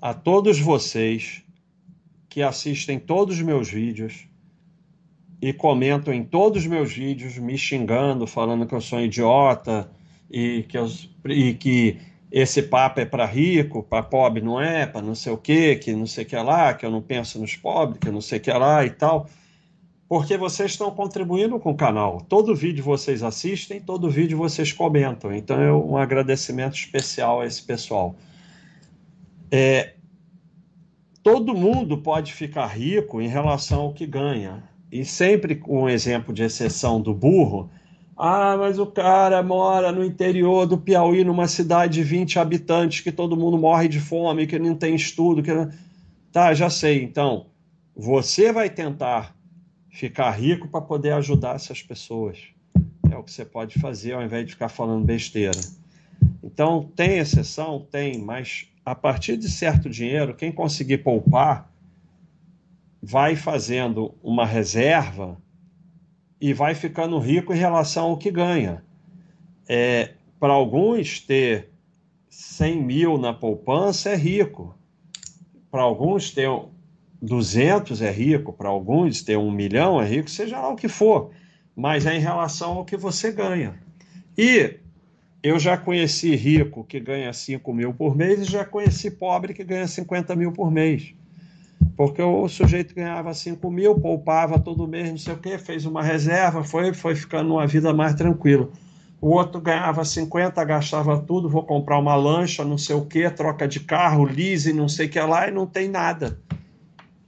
a 0.00 0.12
todos 0.12 0.58
vocês 0.58 1.44
que 2.28 2.42
assistem 2.42 2.98
todos 2.98 3.36
os 3.36 3.42
meus 3.42 3.70
vídeos 3.70 4.26
e 5.40 5.52
comentam 5.52 6.12
em 6.12 6.24
todos 6.24 6.62
os 6.62 6.66
meus 6.66 6.92
vídeos 6.92 7.38
me 7.38 7.56
xingando, 7.56 8.26
falando 8.26 8.66
que 8.66 8.74
eu 8.74 8.80
sou 8.80 8.98
um 8.98 9.02
idiota 9.02 9.88
e 10.28 10.64
que, 10.68 10.76
eu, 10.76 10.90
e 11.26 11.54
que 11.54 11.98
esse 12.32 12.64
papo 12.64 12.98
é 12.98 13.04
para 13.04 13.24
rico, 13.24 13.84
para 13.84 14.02
pobre 14.02 14.42
não 14.42 14.60
é, 14.60 14.84
para 14.84 15.00
não 15.00 15.14
sei 15.14 15.32
o 15.32 15.38
quê, 15.38 15.76
que 15.76 15.92
não 15.92 16.06
sei 16.06 16.24
o 16.24 16.26
que 16.26 16.36
lá, 16.36 16.74
que 16.74 16.84
eu 16.84 16.90
não 16.90 17.00
penso 17.00 17.38
nos 17.38 17.54
pobres, 17.54 18.00
que 18.00 18.10
não 18.10 18.20
sei 18.20 18.38
o 18.38 18.42
que 18.42 18.50
lá 18.50 18.84
e 18.84 18.90
tal 18.90 19.28
porque 20.14 20.36
vocês 20.36 20.70
estão 20.70 20.92
contribuindo 20.92 21.58
com 21.58 21.72
o 21.72 21.76
canal. 21.76 22.20
Todo 22.28 22.54
vídeo 22.54 22.84
vocês 22.84 23.20
assistem, 23.20 23.80
todo 23.80 24.08
vídeo 24.08 24.38
vocês 24.38 24.72
comentam. 24.72 25.34
Então 25.34 25.60
é 25.60 25.72
um 25.72 25.96
agradecimento 25.96 26.74
especial 26.74 27.40
a 27.40 27.46
esse 27.46 27.60
pessoal. 27.60 28.14
É, 29.50 29.94
todo 31.20 31.52
mundo 31.52 31.98
pode 31.98 32.32
ficar 32.32 32.68
rico 32.68 33.20
em 33.20 33.26
relação 33.26 33.80
ao 33.80 33.92
que 33.92 34.06
ganha. 34.06 34.62
E 34.92 35.04
sempre 35.04 35.56
com 35.56 35.82
um 35.82 35.88
exemplo 35.88 36.32
de 36.32 36.44
exceção 36.44 37.00
do 37.00 37.12
burro. 37.12 37.68
Ah, 38.16 38.56
mas 38.56 38.78
o 38.78 38.86
cara 38.86 39.42
mora 39.42 39.90
no 39.90 40.04
interior 40.04 40.64
do 40.64 40.78
Piauí, 40.78 41.24
numa 41.24 41.48
cidade 41.48 41.94
de 41.94 42.04
20 42.04 42.38
habitantes, 42.38 43.00
que 43.00 43.10
todo 43.10 43.36
mundo 43.36 43.58
morre 43.58 43.88
de 43.88 43.98
fome, 43.98 44.46
que 44.46 44.60
não 44.60 44.76
tem 44.76 44.94
estudo. 44.94 45.42
Que... 45.42 45.50
Tá, 46.30 46.54
já 46.54 46.70
sei. 46.70 47.02
Então, 47.02 47.46
você 47.96 48.52
vai 48.52 48.70
tentar 48.70 49.33
ficar 49.94 50.32
rico 50.32 50.66
para 50.66 50.80
poder 50.80 51.12
ajudar 51.12 51.54
essas 51.54 51.80
pessoas. 51.80 52.48
É 53.08 53.16
o 53.16 53.22
que 53.22 53.30
você 53.30 53.44
pode 53.44 53.78
fazer 53.78 54.12
ao 54.12 54.24
invés 54.24 54.44
de 54.44 54.52
ficar 54.52 54.68
falando 54.68 55.04
besteira. 55.04 55.60
Então, 56.42 56.90
tem 56.96 57.18
exceção? 57.18 57.86
Tem, 57.92 58.18
mas 58.18 58.66
a 58.84 58.92
partir 58.92 59.36
de 59.36 59.48
certo 59.48 59.88
dinheiro, 59.88 60.34
quem 60.34 60.50
conseguir 60.50 60.98
poupar 60.98 61.70
vai 63.00 63.36
fazendo 63.36 64.12
uma 64.20 64.44
reserva 64.44 65.40
e 66.40 66.52
vai 66.52 66.74
ficando 66.74 67.16
rico 67.20 67.54
em 67.54 67.58
relação 67.58 68.06
ao 68.06 68.18
que 68.18 68.32
ganha. 68.32 68.84
É, 69.68 70.14
para 70.40 70.52
alguns, 70.52 71.20
ter 71.20 71.70
100 72.28 72.82
mil 72.82 73.16
na 73.16 73.32
poupança 73.32 74.10
é 74.10 74.16
rico. 74.16 74.76
Para 75.70 75.82
alguns, 75.82 76.32
ter 76.32 76.50
200 77.20 78.02
é 78.02 78.10
rico, 78.10 78.52
para 78.52 78.68
alguns 78.68 79.22
ter 79.22 79.38
um 79.38 79.50
milhão 79.50 80.00
é 80.00 80.06
rico, 80.06 80.30
seja 80.30 80.60
lá 80.60 80.68
o 80.68 80.76
que 80.76 80.88
for, 80.88 81.30
mas 81.74 82.06
é 82.06 82.16
em 82.16 82.20
relação 82.20 82.72
ao 82.72 82.84
que 82.84 82.96
você 82.96 83.32
ganha. 83.32 83.74
E 84.36 84.78
eu 85.42 85.58
já 85.58 85.76
conheci 85.76 86.34
rico 86.34 86.84
que 86.84 86.98
ganha 86.98 87.32
5 87.32 87.72
mil 87.72 87.92
por 87.92 88.16
mês 88.16 88.40
e 88.40 88.44
já 88.44 88.64
conheci 88.64 89.10
pobre 89.10 89.52
que 89.54 89.62
ganha 89.62 89.86
50 89.86 90.34
mil 90.34 90.52
por 90.52 90.70
mês. 90.70 91.14
Porque 91.96 92.22
o 92.22 92.48
sujeito 92.48 92.94
ganhava 92.94 93.32
5 93.32 93.70
mil, 93.70 93.94
poupava 94.00 94.58
todo 94.58 94.88
mês, 94.88 95.10
não 95.10 95.18
sei 95.18 95.34
o 95.34 95.38
quê, 95.38 95.58
fez 95.58 95.86
uma 95.86 96.02
reserva, 96.02 96.64
foi, 96.64 96.92
foi 96.92 97.14
ficando 97.14 97.52
uma 97.52 97.66
vida 97.66 97.92
mais 97.92 98.14
tranquila. 98.14 98.68
O 99.20 99.28
outro 99.28 99.60
ganhava 99.60 100.04
50, 100.04 100.62
gastava 100.64 101.18
tudo, 101.18 101.48
vou 101.48 101.62
comprar 101.62 101.98
uma 101.98 102.14
lancha, 102.14 102.64
não 102.64 102.76
sei 102.76 102.96
o 102.96 103.06
quê, 103.06 103.30
troca 103.30 103.68
de 103.68 103.80
carro, 103.80 104.24
lease, 104.24 104.72
não 104.72 104.88
sei 104.88 105.06
o 105.06 105.08
que 105.10 105.20
lá, 105.20 105.48
e 105.48 105.50
não 105.50 105.66
tem 105.66 105.88
nada. 105.88 106.38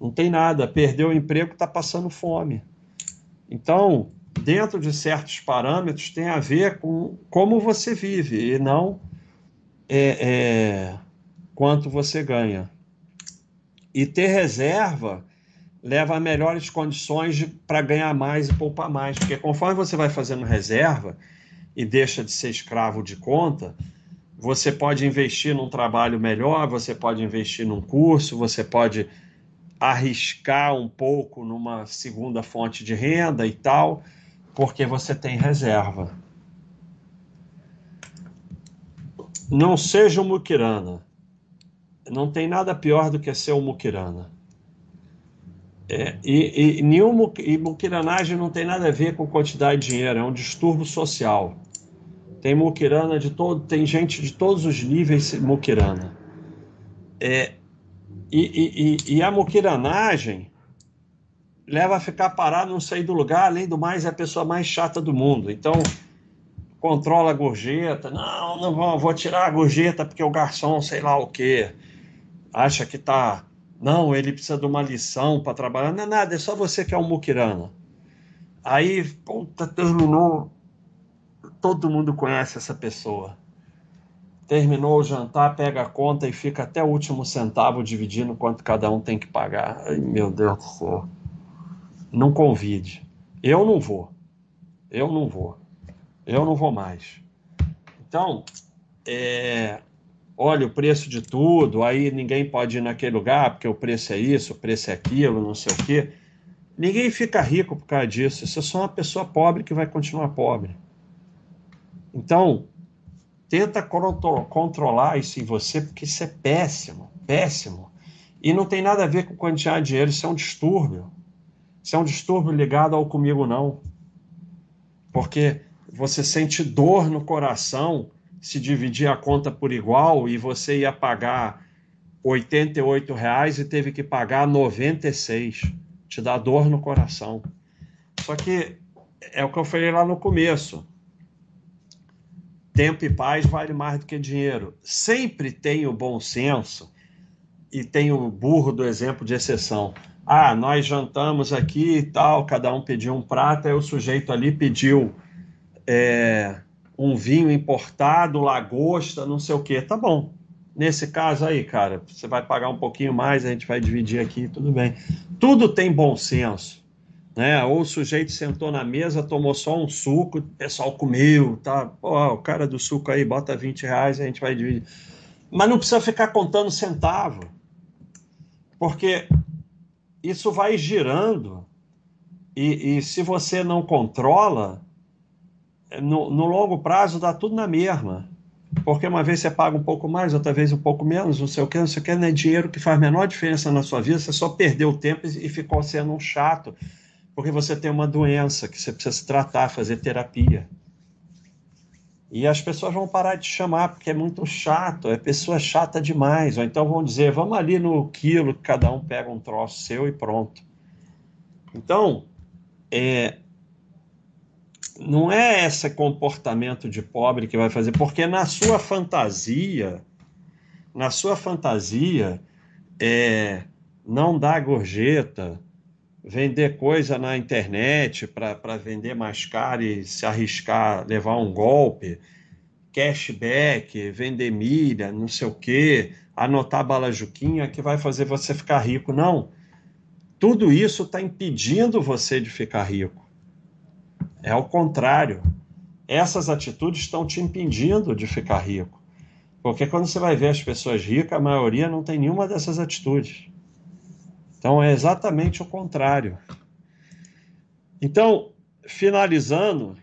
Não 0.00 0.10
tem 0.10 0.30
nada. 0.30 0.66
Perdeu 0.68 1.08
o 1.08 1.12
emprego, 1.12 1.52
está 1.52 1.66
passando 1.66 2.10
fome. 2.10 2.62
Então, 3.50 4.10
dentro 4.40 4.78
de 4.78 4.92
certos 4.92 5.40
parâmetros, 5.40 6.10
tem 6.10 6.28
a 6.28 6.38
ver 6.38 6.78
com 6.78 7.16
como 7.30 7.60
você 7.60 7.94
vive 7.94 8.54
e 8.54 8.58
não 8.58 9.00
é, 9.88 10.08
é, 10.20 10.94
quanto 11.54 11.88
você 11.88 12.22
ganha. 12.22 12.70
E 13.94 14.04
ter 14.04 14.26
reserva 14.26 15.24
leva 15.82 16.16
a 16.16 16.20
melhores 16.20 16.68
condições 16.68 17.46
para 17.66 17.80
ganhar 17.80 18.12
mais 18.12 18.48
e 18.48 18.54
poupar 18.54 18.90
mais. 18.90 19.16
Porque 19.16 19.36
conforme 19.36 19.74
você 19.74 19.96
vai 19.96 20.10
fazendo 20.10 20.44
reserva 20.44 21.16
e 21.76 21.84
deixa 21.84 22.24
de 22.24 22.32
ser 22.32 22.50
escravo 22.50 23.02
de 23.02 23.16
conta, 23.16 23.74
você 24.36 24.72
pode 24.72 25.06
investir 25.06 25.54
num 25.54 25.70
trabalho 25.70 26.18
melhor, 26.18 26.66
você 26.66 26.94
pode 26.94 27.22
investir 27.22 27.66
num 27.66 27.80
curso, 27.80 28.36
você 28.36 28.64
pode 28.64 29.08
arriscar 29.78 30.74
um 30.74 30.88
pouco 30.88 31.44
numa 31.44 31.86
segunda 31.86 32.42
fonte 32.42 32.84
de 32.84 32.94
renda 32.94 33.46
e 33.46 33.52
tal, 33.52 34.02
porque 34.54 34.86
você 34.86 35.14
tem 35.14 35.36
reserva. 35.36 36.10
não 39.50 39.76
seja 39.76 40.20
um 40.20 40.24
muquirana. 40.24 41.04
Não 42.08 42.30
tem 42.30 42.46
nada 42.46 42.74
pior 42.74 43.10
do 43.10 43.18
que 43.18 43.32
ser 43.34 43.52
um 43.52 43.60
muquirana. 43.60 44.30
É, 45.88 46.18
e, 46.24 46.78
e, 46.78 46.82
nenhum, 46.82 47.32
e 47.38 47.56
muquiranagem 47.56 48.36
não 48.36 48.50
tem 48.50 48.64
nada 48.64 48.88
a 48.88 48.90
ver 48.90 49.14
com 49.14 49.26
quantidade 49.26 49.82
de 49.82 49.88
dinheiro, 49.88 50.18
é 50.18 50.24
um 50.24 50.32
distúrbio 50.32 50.84
social. 50.84 51.56
Tem 52.40 52.54
muquirana 52.54 53.18
de 53.18 53.30
todo, 53.30 53.60
tem 53.60 53.86
gente 53.86 54.20
de 54.20 54.32
todos 54.32 54.64
os 54.66 54.82
níveis 54.82 55.32
muquirana. 55.34 56.16
É, 57.20 57.54
e, 58.30 58.96
e, 59.08 59.16
e 59.16 59.22
a 59.22 59.30
muquiranagem 59.30 60.50
leva 61.66 61.96
a 61.96 62.00
ficar 62.00 62.30
parado, 62.30 62.72
não 62.72 62.80
sair 62.80 63.02
do 63.02 63.12
lugar, 63.12 63.46
além 63.46 63.66
do 63.66 63.76
mais, 63.76 64.04
é 64.04 64.08
a 64.08 64.12
pessoa 64.12 64.44
mais 64.44 64.66
chata 64.66 65.00
do 65.00 65.12
mundo. 65.12 65.50
Então, 65.50 65.74
controla 66.80 67.30
a 67.30 67.34
gorjeta. 67.34 68.10
Não, 68.10 68.60
não 68.60 68.74
vou, 68.74 68.98
vou 68.98 69.14
tirar 69.14 69.46
a 69.46 69.50
gorjeta 69.50 70.04
porque 70.04 70.22
o 70.22 70.30
garçom, 70.30 70.80
sei 70.80 71.00
lá 71.00 71.18
o 71.18 71.26
quê, 71.26 71.74
acha 72.52 72.86
que 72.86 72.98
tá. 72.98 73.44
Não, 73.80 74.14
ele 74.14 74.32
precisa 74.32 74.56
de 74.56 74.64
uma 74.64 74.82
lição 74.82 75.42
para 75.42 75.54
trabalhar. 75.54 75.92
Não 75.92 76.04
é 76.04 76.06
nada, 76.06 76.34
é 76.34 76.38
só 76.38 76.54
você 76.54 76.84
que 76.84 76.94
é 76.94 76.98
um 76.98 77.06
muquirana. 77.06 77.70
Aí, 78.64 79.04
puta, 79.04 79.66
terminou. 79.66 80.50
Todo 81.60 81.90
mundo 81.90 82.14
conhece 82.14 82.58
essa 82.58 82.74
pessoa. 82.74 83.36
Terminou 84.46 85.00
o 85.00 85.02
jantar, 85.02 85.56
pega 85.56 85.82
a 85.82 85.88
conta 85.88 86.28
e 86.28 86.32
fica 86.32 86.62
até 86.62 86.82
o 86.82 86.86
último 86.86 87.24
centavo 87.24 87.82
dividindo 87.82 88.36
quanto 88.36 88.62
cada 88.62 88.90
um 88.90 89.00
tem 89.00 89.18
que 89.18 89.26
pagar. 89.26 89.82
Ai, 89.86 89.98
meu 89.98 90.30
Deus 90.30 90.56
do 90.58 90.62
céu. 90.62 91.08
Não 92.12 92.32
convide. 92.32 93.04
Eu 93.42 93.66
não 93.66 93.80
vou. 93.80 94.12
Eu 94.90 95.10
não 95.10 95.28
vou. 95.28 95.58
Eu 96.24 96.44
não 96.44 96.54
vou 96.54 96.70
mais. 96.70 97.20
Então, 98.08 98.44
é, 99.06 99.80
olha 100.36 100.66
o 100.66 100.70
preço 100.70 101.08
de 101.08 101.20
tudo, 101.20 101.82
aí 101.82 102.10
ninguém 102.12 102.48
pode 102.48 102.78
ir 102.78 102.80
naquele 102.80 103.16
lugar 103.16 103.50
porque 103.50 103.66
o 103.66 103.74
preço 103.74 104.12
é 104.12 104.18
isso, 104.18 104.52
o 104.52 104.56
preço 104.56 104.90
é 104.90 104.94
aquilo, 104.94 105.42
não 105.42 105.54
sei 105.54 105.72
o 105.72 105.84
quê. 105.84 106.12
Ninguém 106.78 107.10
fica 107.10 107.40
rico 107.40 107.74
por 107.74 107.86
causa 107.86 108.06
disso. 108.06 108.46
Você 108.46 108.58
é 108.58 108.62
só 108.62 108.78
uma 108.80 108.88
pessoa 108.88 109.24
pobre 109.24 109.64
que 109.64 109.74
vai 109.74 109.86
continuar 109.86 110.28
pobre. 110.28 110.76
Então, 112.14 112.66
Tenta 113.48 113.80
controlar 113.82 115.18
isso 115.18 115.40
em 115.40 115.44
você, 115.44 115.80
porque 115.80 116.04
isso 116.04 116.22
é 116.24 116.26
péssimo, 116.26 117.10
péssimo. 117.26 117.92
E 118.42 118.52
não 118.52 118.66
tem 118.66 118.82
nada 118.82 119.04
a 119.04 119.06
ver 119.06 119.24
com 119.24 119.36
quantidade 119.36 119.84
de 119.84 119.88
dinheiro, 119.90 120.10
isso 120.10 120.26
é 120.26 120.28
um 120.28 120.34
distúrbio. 120.34 121.10
Isso 121.82 121.94
é 121.94 121.98
um 121.98 122.04
distúrbio 122.04 122.52
ligado 122.52 122.96
ao 122.96 123.06
comigo 123.06 123.46
não. 123.46 123.80
Porque 125.12 125.62
você 125.88 126.24
sente 126.24 126.64
dor 126.64 127.08
no 127.08 127.24
coração 127.24 128.10
se 128.40 128.58
dividir 128.58 129.08
a 129.08 129.16
conta 129.16 129.50
por 129.50 129.72
igual 129.72 130.28
e 130.28 130.36
você 130.36 130.80
ia 130.80 130.92
pagar 130.92 131.64
88 132.22 133.14
reais 133.14 133.58
e 133.58 133.64
teve 133.64 133.92
que 133.92 134.02
pagar 134.02 134.46
96. 134.46 135.72
Te 136.08 136.20
dá 136.20 136.36
dor 136.36 136.66
no 136.66 136.80
coração. 136.80 137.42
Só 138.20 138.34
que 138.34 138.76
é 139.32 139.44
o 139.44 139.52
que 139.52 139.58
eu 139.58 139.64
falei 139.64 139.92
lá 139.92 140.04
no 140.04 140.16
começo 140.16 140.86
Tempo 142.76 143.06
e 143.06 143.10
paz 143.10 143.46
vale 143.46 143.72
mais 143.72 144.00
do 144.00 144.04
que 144.04 144.18
dinheiro. 144.18 144.74
Sempre 144.82 145.50
tem 145.50 145.86
o 145.86 145.94
bom 145.94 146.20
senso 146.20 146.92
e 147.72 147.82
tem 147.82 148.12
o 148.12 148.30
burro 148.30 148.70
do 148.70 148.84
exemplo 148.84 149.24
de 149.24 149.32
exceção. 149.32 149.94
Ah, 150.26 150.54
nós 150.54 150.84
jantamos 150.84 151.54
aqui 151.54 151.96
e 151.96 152.02
tal, 152.02 152.44
cada 152.44 152.72
um 152.74 152.82
pediu 152.82 153.14
um 153.14 153.22
prato, 153.22 153.66
aí 153.66 153.72
o 153.72 153.80
sujeito 153.80 154.30
ali 154.30 154.52
pediu 154.52 155.14
é, 155.86 156.60
um 156.98 157.16
vinho 157.16 157.50
importado, 157.50 158.40
lagosta, 158.40 159.24
não 159.24 159.38
sei 159.38 159.54
o 159.54 159.62
quê. 159.62 159.80
Tá 159.80 159.96
bom. 159.96 160.34
Nesse 160.76 161.06
caso 161.06 161.46
aí, 161.46 161.64
cara, 161.64 162.02
você 162.06 162.28
vai 162.28 162.44
pagar 162.44 162.68
um 162.68 162.76
pouquinho 162.76 163.14
mais, 163.14 163.46
a 163.46 163.48
gente 163.48 163.66
vai 163.66 163.80
dividir 163.80 164.20
aqui, 164.20 164.48
tudo 164.48 164.70
bem. 164.70 164.94
Tudo 165.40 165.70
tem 165.70 165.90
bom 165.90 166.14
senso 166.14 166.85
né? 167.36 167.62
Ou 167.62 167.82
o 167.82 167.84
sujeito 167.84 168.32
sentou 168.32 168.72
na 168.72 168.82
mesa, 168.82 169.22
tomou 169.22 169.52
só 169.52 169.78
um 169.78 169.88
suco, 169.88 170.38
o 170.38 170.42
pessoal 170.42 170.92
comeu, 170.96 171.58
tá? 171.58 171.84
Pô, 171.84 172.32
o 172.32 172.38
cara 172.38 172.66
do 172.66 172.78
suco 172.78 173.10
aí 173.10 173.24
bota 173.26 173.54
20 173.54 173.82
reais, 173.82 174.18
a 174.18 174.24
gente 174.24 174.40
vai 174.40 174.54
dividir. 174.54 174.84
Mas 175.50 175.68
não 175.68 175.76
precisa 175.76 176.00
ficar 176.00 176.28
contando 176.28 176.70
centavo, 176.70 177.40
porque 178.78 179.28
isso 180.22 180.50
vai 180.50 180.78
girando 180.78 181.66
e, 182.56 182.96
e 182.96 183.02
se 183.02 183.22
você 183.22 183.62
não 183.62 183.82
controla, 183.82 184.80
no, 186.00 186.30
no 186.30 186.46
longo 186.46 186.78
prazo 186.78 187.20
dá 187.20 187.34
tudo 187.34 187.54
na 187.54 187.68
mesma. 187.68 188.28
Porque 188.84 189.06
uma 189.06 189.22
vez 189.22 189.40
você 189.40 189.50
paga 189.50 189.76
um 189.76 189.82
pouco 189.82 190.08
mais, 190.08 190.34
outra 190.34 190.52
vez 190.52 190.72
um 190.72 190.78
pouco 190.78 191.04
menos, 191.04 191.40
não 191.40 191.46
sei 191.46 191.62
o 191.62 191.66
que, 191.66 191.78
não 191.78 191.86
sei 191.86 192.00
o 192.00 192.04
que, 192.04 192.14
não 192.14 192.28
é 192.28 192.32
dinheiro 192.32 192.68
que 192.68 192.80
faz 192.80 192.96
a 192.96 193.00
menor 193.00 193.26
diferença 193.26 193.70
na 193.70 193.82
sua 193.82 194.00
vida, 194.00 194.18
você 194.18 194.32
só 194.32 194.50
perdeu 194.50 194.92
tempo 194.96 195.26
e 195.26 195.48
ficou 195.48 195.82
sendo 195.82 196.12
um 196.12 196.20
chato 196.20 196.74
porque 197.36 197.50
você 197.50 197.76
tem 197.76 197.90
uma 197.90 198.06
doença 198.06 198.66
que 198.66 198.80
você 198.80 198.90
precisa 198.90 199.26
tratar, 199.26 199.68
fazer 199.68 199.98
terapia. 199.98 200.66
E 202.32 202.46
as 202.46 202.62
pessoas 202.62 202.94
vão 202.94 203.06
parar 203.06 203.34
de 203.34 203.46
chamar 203.46 203.90
porque 203.90 204.08
é 204.08 204.14
muito 204.14 204.44
chato, 204.46 205.10
é 205.10 205.18
pessoa 205.18 205.58
chata 205.58 206.00
demais. 206.00 206.56
Ou 206.56 206.64
então 206.64 206.88
vão 206.88 207.04
dizer, 207.04 207.30
vamos 207.30 207.58
ali 207.58 207.78
no 207.78 208.08
quilo, 208.08 208.54
que 208.54 208.62
cada 208.62 208.90
um 208.90 209.00
pega 209.00 209.30
um 209.30 209.38
troço 209.38 209.82
seu 209.82 210.08
e 210.08 210.12
pronto. 210.12 210.62
Então, 211.74 212.24
é, 212.90 213.36
não 214.98 215.30
é 215.30 215.66
esse 215.66 215.90
comportamento 215.90 216.88
de 216.88 217.02
pobre 217.02 217.46
que 217.46 217.58
vai 217.58 217.68
fazer, 217.68 217.92
porque 217.92 218.26
na 218.26 218.46
sua 218.46 218.78
fantasia, 218.78 220.00
na 220.94 221.10
sua 221.10 221.36
fantasia, 221.36 222.40
é, 222.98 223.64
não 224.06 224.38
dá 224.38 224.58
gorjeta, 224.58 225.60
vender 226.26 226.76
coisa 226.76 227.16
na 227.16 227.36
internet 227.36 228.26
para 228.26 228.76
vender 228.76 229.14
mais 229.14 229.46
caro 229.46 229.84
e 229.84 230.04
se 230.04 230.26
arriscar, 230.26 231.06
levar 231.06 231.36
um 231.36 231.52
golpe, 231.52 232.18
cashback, 232.92 234.10
vender 234.10 234.50
milha, 234.50 235.12
não 235.12 235.28
sei 235.28 235.46
o 235.46 235.54
quê, 235.54 236.14
anotar 236.34 236.84
balajuquinha 236.84 237.68
que 237.68 237.80
vai 237.80 237.96
fazer 237.96 238.24
você 238.24 238.52
ficar 238.52 238.80
rico. 238.80 239.12
Não. 239.12 239.50
Tudo 240.36 240.72
isso 240.72 241.04
está 241.04 241.20
impedindo 241.20 242.02
você 242.02 242.40
de 242.40 242.50
ficar 242.50 242.82
rico. 242.82 243.24
É 244.42 244.54
o 244.54 244.64
contrário. 244.64 245.40
Essas 246.08 246.48
atitudes 246.48 247.02
estão 247.02 247.24
te 247.24 247.40
impedindo 247.40 248.14
de 248.16 248.26
ficar 248.26 248.58
rico. 248.58 249.00
Porque 249.62 249.86
quando 249.86 250.06
você 250.06 250.18
vai 250.18 250.34
ver 250.36 250.48
as 250.48 250.62
pessoas 250.62 251.04
ricas, 251.04 251.38
a 251.38 251.40
maioria 251.40 251.88
não 251.88 252.02
tem 252.02 252.18
nenhuma 252.18 252.48
dessas 252.48 252.78
atitudes. 252.78 253.48
Então 254.66 254.82
é 254.82 254.92
exatamente 254.92 255.62
o 255.62 255.64
contrário. 255.64 256.36
Então, 258.02 258.50
finalizando, 258.84 259.96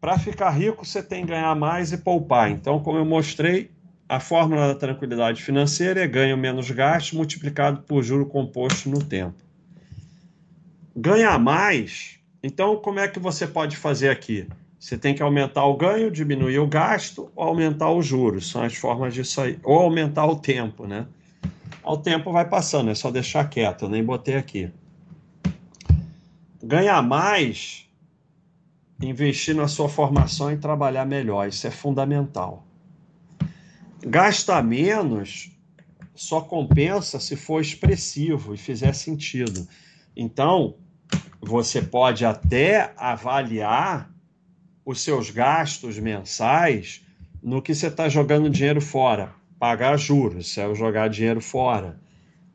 para 0.00 0.16
ficar 0.20 0.50
rico 0.50 0.86
você 0.86 1.02
tem 1.02 1.22
que 1.22 1.32
ganhar 1.32 1.52
mais 1.56 1.90
e 1.90 1.98
poupar. 1.98 2.48
Então, 2.48 2.78
como 2.78 2.96
eu 2.96 3.04
mostrei, 3.04 3.72
a 4.08 4.20
fórmula 4.20 4.68
da 4.68 4.76
tranquilidade 4.76 5.42
financeira 5.42 6.00
é 6.00 6.06
ganho 6.06 6.38
menos 6.38 6.70
gasto 6.70 7.16
multiplicado 7.16 7.82
por 7.82 8.04
juro 8.04 8.26
composto 8.26 8.88
no 8.88 9.02
tempo. 9.02 9.42
Ganhar 10.94 11.36
mais, 11.36 12.20
então 12.44 12.76
como 12.76 13.00
é 13.00 13.08
que 13.08 13.18
você 13.18 13.48
pode 13.48 13.76
fazer 13.76 14.10
aqui? 14.10 14.46
Você 14.78 14.96
tem 14.96 15.12
que 15.12 15.24
aumentar 15.24 15.64
o 15.64 15.76
ganho, 15.76 16.08
diminuir 16.08 16.60
o 16.60 16.68
gasto 16.68 17.32
ou 17.34 17.48
aumentar 17.48 17.90
os 17.90 18.06
juros. 18.06 18.48
São 18.48 18.62
as 18.62 18.76
formas 18.76 19.12
disso 19.12 19.40
aí. 19.40 19.58
Ou 19.64 19.80
aumentar 19.80 20.24
o 20.26 20.36
tempo, 20.36 20.86
né? 20.86 21.08
Ao 21.82 21.96
tempo 21.96 22.32
vai 22.32 22.48
passando, 22.48 22.90
é 22.90 22.94
só 22.96 23.10
deixar 23.12 23.48
quieto, 23.48 23.84
eu 23.84 23.88
nem 23.88 24.04
botei 24.04 24.34
aqui. 24.34 24.70
Ganhar 26.60 27.00
mais, 27.00 27.88
investir 29.00 29.54
na 29.54 29.68
sua 29.68 29.88
formação 29.88 30.50
e 30.50 30.56
trabalhar 30.56 31.04
melhor, 31.04 31.46
isso 31.46 31.64
é 31.64 31.70
fundamental. 31.70 32.66
Gastar 34.04 34.64
menos 34.64 35.52
só 36.12 36.40
compensa 36.40 37.20
se 37.20 37.36
for 37.36 37.60
expressivo 37.60 38.52
e 38.52 38.56
fizer 38.56 38.92
sentido. 38.92 39.68
Então, 40.16 40.74
você 41.40 41.80
pode 41.80 42.24
até 42.24 42.92
avaliar 42.96 44.10
os 44.84 45.00
seus 45.00 45.30
gastos 45.30 45.98
mensais 45.98 47.02
no 47.40 47.62
que 47.62 47.74
você 47.74 47.86
está 47.86 48.08
jogando 48.08 48.50
dinheiro 48.50 48.80
fora 48.80 49.32
pagar 49.58 49.96
juros, 49.96 50.46
isso 50.46 50.60
é 50.60 50.74
jogar 50.74 51.08
dinheiro 51.08 51.40
fora. 51.40 51.98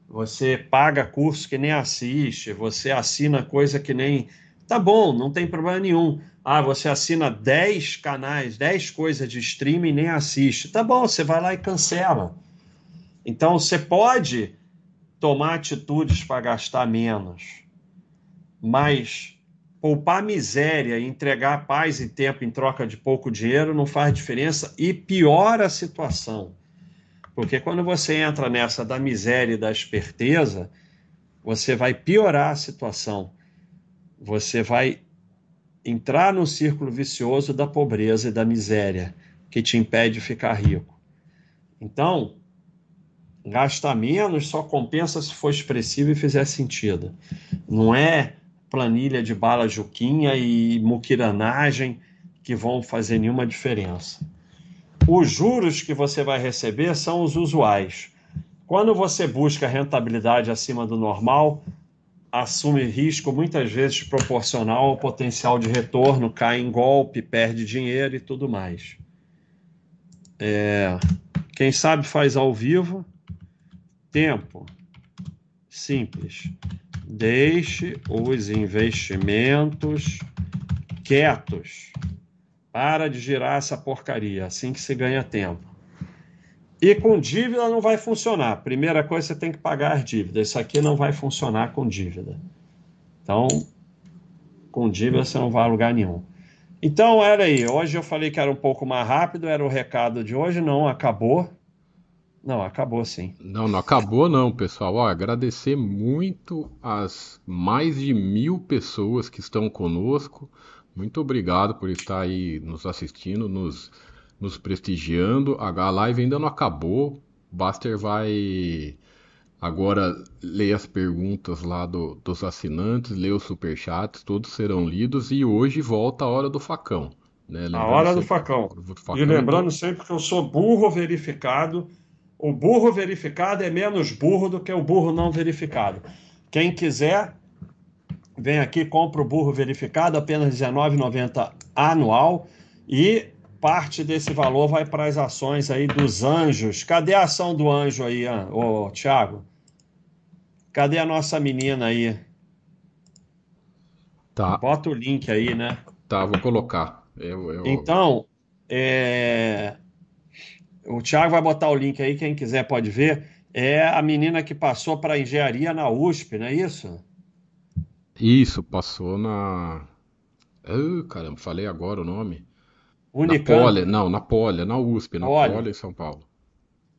Você 0.08 0.58
paga 0.58 1.06
curso 1.06 1.48
que 1.48 1.58
nem 1.58 1.72
assiste, 1.72 2.54
você 2.54 2.92
assina 2.92 3.44
coisa 3.44 3.80
que 3.80 3.94
nem. 3.94 4.28
Tá 4.68 4.78
bom, 4.78 5.14
não 5.14 5.32
tem 5.32 5.48
problema 5.48 5.80
nenhum. 5.80 6.22
Ah, 6.44 6.62
você 6.62 6.90
assina 6.90 7.30
10 7.30 7.98
canais, 7.98 8.58
10 8.58 8.92
coisas 8.92 9.30
de 9.30 9.40
streaming 9.40 9.90
e 9.90 9.94
nem 9.94 10.08
assiste. 10.10 10.70
Tá 10.70 10.84
bom, 10.84 11.08
você 11.08 11.24
vai 11.24 11.42
lá 11.42 11.54
e 11.54 11.58
cancela. 11.58 12.36
Então 13.26 13.60
você 13.60 13.78
pode 13.78 14.56
tomar 15.20 15.56
atitudes 15.56 16.24
para 16.24 16.42
gastar 16.42 16.88
menos, 16.88 17.64
mas 18.62 19.38
Poupar 19.82 20.22
miséria 20.22 21.00
e 21.00 21.08
entregar 21.08 21.66
paz 21.66 22.00
e 22.00 22.08
tempo 22.08 22.46
em 22.46 22.52
troca 22.52 22.86
de 22.86 22.96
pouco 22.96 23.32
dinheiro 23.32 23.74
não 23.74 23.88
faz 23.88 24.14
diferença 24.14 24.76
e 24.78 24.94
piora 24.94 25.66
a 25.66 25.70
situação. 25.70 26.54
Porque 27.42 27.60
quando 27.60 27.84
você 27.84 28.18
entra 28.18 28.52
nessa 28.52 28.86
da 28.86 29.00
miséria 29.00 29.56
e 29.56 29.58
da 29.58 29.72
esperteza, 29.72 30.70
você 31.44 31.76
vai 31.76 31.92
piorar 31.92 32.52
a 32.52 32.56
situação. 32.56 33.32
Você 34.20 34.62
vai 34.62 35.00
entrar 35.84 36.32
no 36.32 36.46
círculo 36.46 36.92
vicioso 36.92 37.52
da 37.52 37.66
pobreza 37.66 38.30
e 38.30 38.32
da 38.32 38.46
miséria, 38.46 39.16
que 39.50 39.60
te 39.60 39.76
impede 39.76 40.14
de 40.14 40.22
ficar 40.22 40.54
rico. 40.54 41.02
Então, 41.82 42.36
gastar 43.44 43.96
menos 43.96 44.48
só 44.48 44.62
compensa 44.62 45.20
se 45.20 45.34
for 45.34 45.50
expressivo 45.50 46.12
e 46.12 46.16
fizer 46.16 46.46
sentido. 46.46 47.12
Não 47.68 47.96
é 47.96 48.36
planilha 48.70 49.24
de 49.24 49.34
bala 49.34 49.68
juquinha 49.68 50.36
e 50.36 50.80
muquiranagem 50.80 52.00
que 52.44 52.54
vão 52.54 52.84
fazer 52.84 53.18
nenhuma 53.18 53.48
diferença. 53.48 54.24
Os 55.08 55.30
juros 55.30 55.82
que 55.82 55.94
você 55.94 56.24
vai 56.24 56.40
receber 56.40 56.96
são 56.96 57.24
os 57.24 57.36
usuais. 57.36 58.12
Quando 58.68 58.94
você 58.94 59.28
busca 59.28 59.68
rentabilidade 59.68 60.50
acima 60.50 60.88
do 60.88 60.96
normal, 60.96 61.64
assume 62.32 62.84
risco 62.86 63.32
muitas 63.34 63.72
vezes 63.72 64.04
proporcional 64.04 64.86
ao 64.86 64.98
potencial 64.98 65.60
de 65.60 65.68
retorno, 65.68 66.32
cai 66.32 66.62
em 66.62 66.72
golpe, 66.72 67.22
perde 67.22 67.66
dinheiro 67.66 68.16
e 68.16 68.20
tudo 68.20 68.48
mais. 68.48 68.96
É, 70.40 70.98
quem 71.56 71.72
sabe 71.72 72.08
faz 72.08 72.38
ao 72.38 72.54
vivo. 72.54 73.06
Tempo. 74.12 74.66
Simples. 75.70 76.50
Deixe 77.06 77.98
os 78.10 78.50
investimentos 78.50 80.20
quietos. 81.04 81.92
Para 82.72 83.10
de 83.10 83.20
girar 83.20 83.58
essa 83.58 83.78
porcaria, 83.78 84.46
assim 84.46 84.72
que 84.72 84.80
se 84.80 84.96
ganha 84.96 85.24
tempo. 85.24 85.72
E 86.82 86.96
com 86.96 87.20
dívida 87.20 87.70
não 87.70 87.80
vai 87.80 87.98
funcionar. 87.98 88.64
Primeira 88.64 89.04
coisa, 89.04 89.28
você 89.28 89.36
tem 89.36 89.52
que 89.52 89.58
pagar 89.58 89.92
as 89.94 90.04
dívidas. 90.04 90.48
Isso 90.48 90.58
aqui 90.58 90.82
não 90.82 90.96
vai 90.96 91.14
funcionar 91.14 91.74
com 91.74 91.88
dívida. 91.88 92.40
Então, 93.22 93.48
com 94.72 94.90
dívida 94.90 95.24
você 95.24 95.38
não 95.38 95.52
vai 95.52 95.64
a 95.64 95.68
lugar 95.68 95.94
nenhum. 95.94 96.24
Então, 96.82 97.24
era 97.24 97.44
aí. 97.44 97.68
Hoje 97.68 97.96
eu 97.96 98.02
falei 98.02 98.32
que 98.32 98.40
era 98.40 98.50
um 98.50 98.56
pouco 98.56 98.84
mais 98.84 99.08
rápido, 99.08 99.48
era 99.48 99.64
o 99.64 99.68
recado 99.68 100.24
de 100.24 100.36
hoje. 100.36 100.60
Não, 100.60 100.88
acabou. 100.88 101.48
Não, 102.44 102.64
acabou 102.64 103.06
sim. 103.06 103.36
Não, 103.40 103.68
não 103.68 103.78
acabou 103.78 104.28
não, 104.28 104.52
pessoal. 104.52 104.96
Ó, 104.96 105.08
agradecer 105.08 105.76
muito 105.76 106.72
as 106.82 107.40
mais 107.46 108.00
de 108.00 108.12
mil 108.12 108.58
pessoas 108.58 109.30
que 109.30 109.40
estão 109.40 109.70
conosco. 109.70 110.50
Muito 110.96 111.22
obrigado 111.22 111.76
por 111.76 111.90
estar 111.90 112.22
aí 112.22 112.60
nos 112.60 112.86
assistindo, 112.86 113.48
nos 113.48 113.92
nos 114.42 114.58
prestigiando. 114.58 115.56
A 115.60 115.92
live 115.92 116.24
ainda 116.24 116.40
não 116.40 116.48
acabou. 116.48 117.22
Baster 117.52 117.98
vai 117.98 118.98
agora 119.62 120.16
ler 120.42 120.74
as 120.74 120.88
perguntas 120.88 121.62
lá 121.62 121.86
do, 121.86 122.16
dos 122.24 122.44
assinantes, 122.44 123.12
ler 123.12 123.32
os 123.32 123.44
superchats, 123.44 124.24
todos 124.24 124.54
serão 124.54 124.90
lidos 124.90 125.32
e 125.32 125.46
hoje 125.46 125.80
volta 125.82 126.26
a 126.26 126.28
hora 126.28 126.50
do 126.50 126.60
facão. 126.60 127.12
Né? 127.48 127.68
a 127.74 127.86
hora 127.86 128.16
do 128.16 128.22
facão. 128.22 128.70
do 128.70 128.96
facão. 128.96 129.22
E 129.22 129.26
lembrando 129.26 129.70
sempre 129.70 130.06
que 130.06 130.12
eu 130.12 130.20
sou 130.20 130.50
burro 130.50 130.90
verificado. 130.90 131.88
O 132.40 132.52
burro 132.52 132.92
verificado 132.92 133.64
é 133.64 133.70
menos 133.70 134.12
burro 134.12 134.50
do 134.50 134.60
que 134.60 134.72
o 134.74 134.82
burro 134.82 135.12
não 135.12 135.32
verificado. 135.32 136.02
Quem 136.50 136.74
quiser, 136.74 137.36
vem 138.42 138.60
aqui, 138.60 138.84
compra 138.84 139.22
o 139.22 139.26
burro 139.26 139.54
verificado, 139.54 140.18
apenas 140.18 140.60
R$19,90 140.60 141.52
anual. 141.76 142.48
E 142.88 143.28
parte 143.62 144.04
desse 144.04 144.34
valor 144.34 144.68
vai 144.68 144.86
para 144.86 145.06
as 145.06 145.18
ações 145.18 145.70
aí 145.70 145.86
dos 145.86 146.24
anjos. 146.24 146.84
Cadê 146.84 147.14
a 147.14 147.24
ação 147.24 147.56
do 147.56 147.70
anjo 147.70 148.04
aí, 148.04 148.26
ô 148.28 148.90
Thiago? 148.90 149.46
Cadê 150.74 150.98
a 150.98 151.06
nossa 151.06 151.40
menina 151.40 151.86
aí? 151.86 152.20
Tá. 154.34 154.58
Bota 154.58 154.90
o 154.90 154.94
link 154.94 155.30
aí, 155.30 155.54
né? 155.54 155.78
Tá, 156.08 156.26
vou 156.26 156.40
colocar. 156.40 157.04
Eu, 157.16 157.52
eu... 157.54 157.68
Então, 157.68 158.26
é... 158.68 159.76
o 160.88 161.02
Thiago 161.02 161.32
vai 161.32 161.42
botar 161.42 161.70
o 161.70 161.76
link 161.76 162.02
aí, 162.02 162.16
quem 162.16 162.34
quiser 162.34 162.64
pode 162.64 162.90
ver. 162.90 163.28
É 163.54 163.86
a 163.88 164.02
menina 164.02 164.42
que 164.42 164.56
passou 164.56 164.98
para 164.98 165.20
engenharia 165.20 165.74
na 165.74 165.90
USP, 165.90 166.38
não 166.38 166.48
é 166.48 166.54
isso? 166.54 167.04
Isso, 168.22 168.62
passou 168.62 169.18
na. 169.18 169.82
Oh, 170.64 171.04
caramba, 171.08 171.38
falei 171.38 171.66
agora 171.66 172.02
o 172.02 172.06
nome. 172.06 172.46
Unicamp. 173.12 173.50
Na 173.50 173.66
Poli, 173.66 173.86
não, 173.86 174.10
na 174.10 174.22
Poli, 174.22 174.64
na 174.64 174.78
USP, 174.78 175.18
na 175.18 175.28
Olha, 175.28 175.54
Poli 175.54 175.72
em 175.72 175.74
São 175.74 175.92
Paulo. 175.92 176.24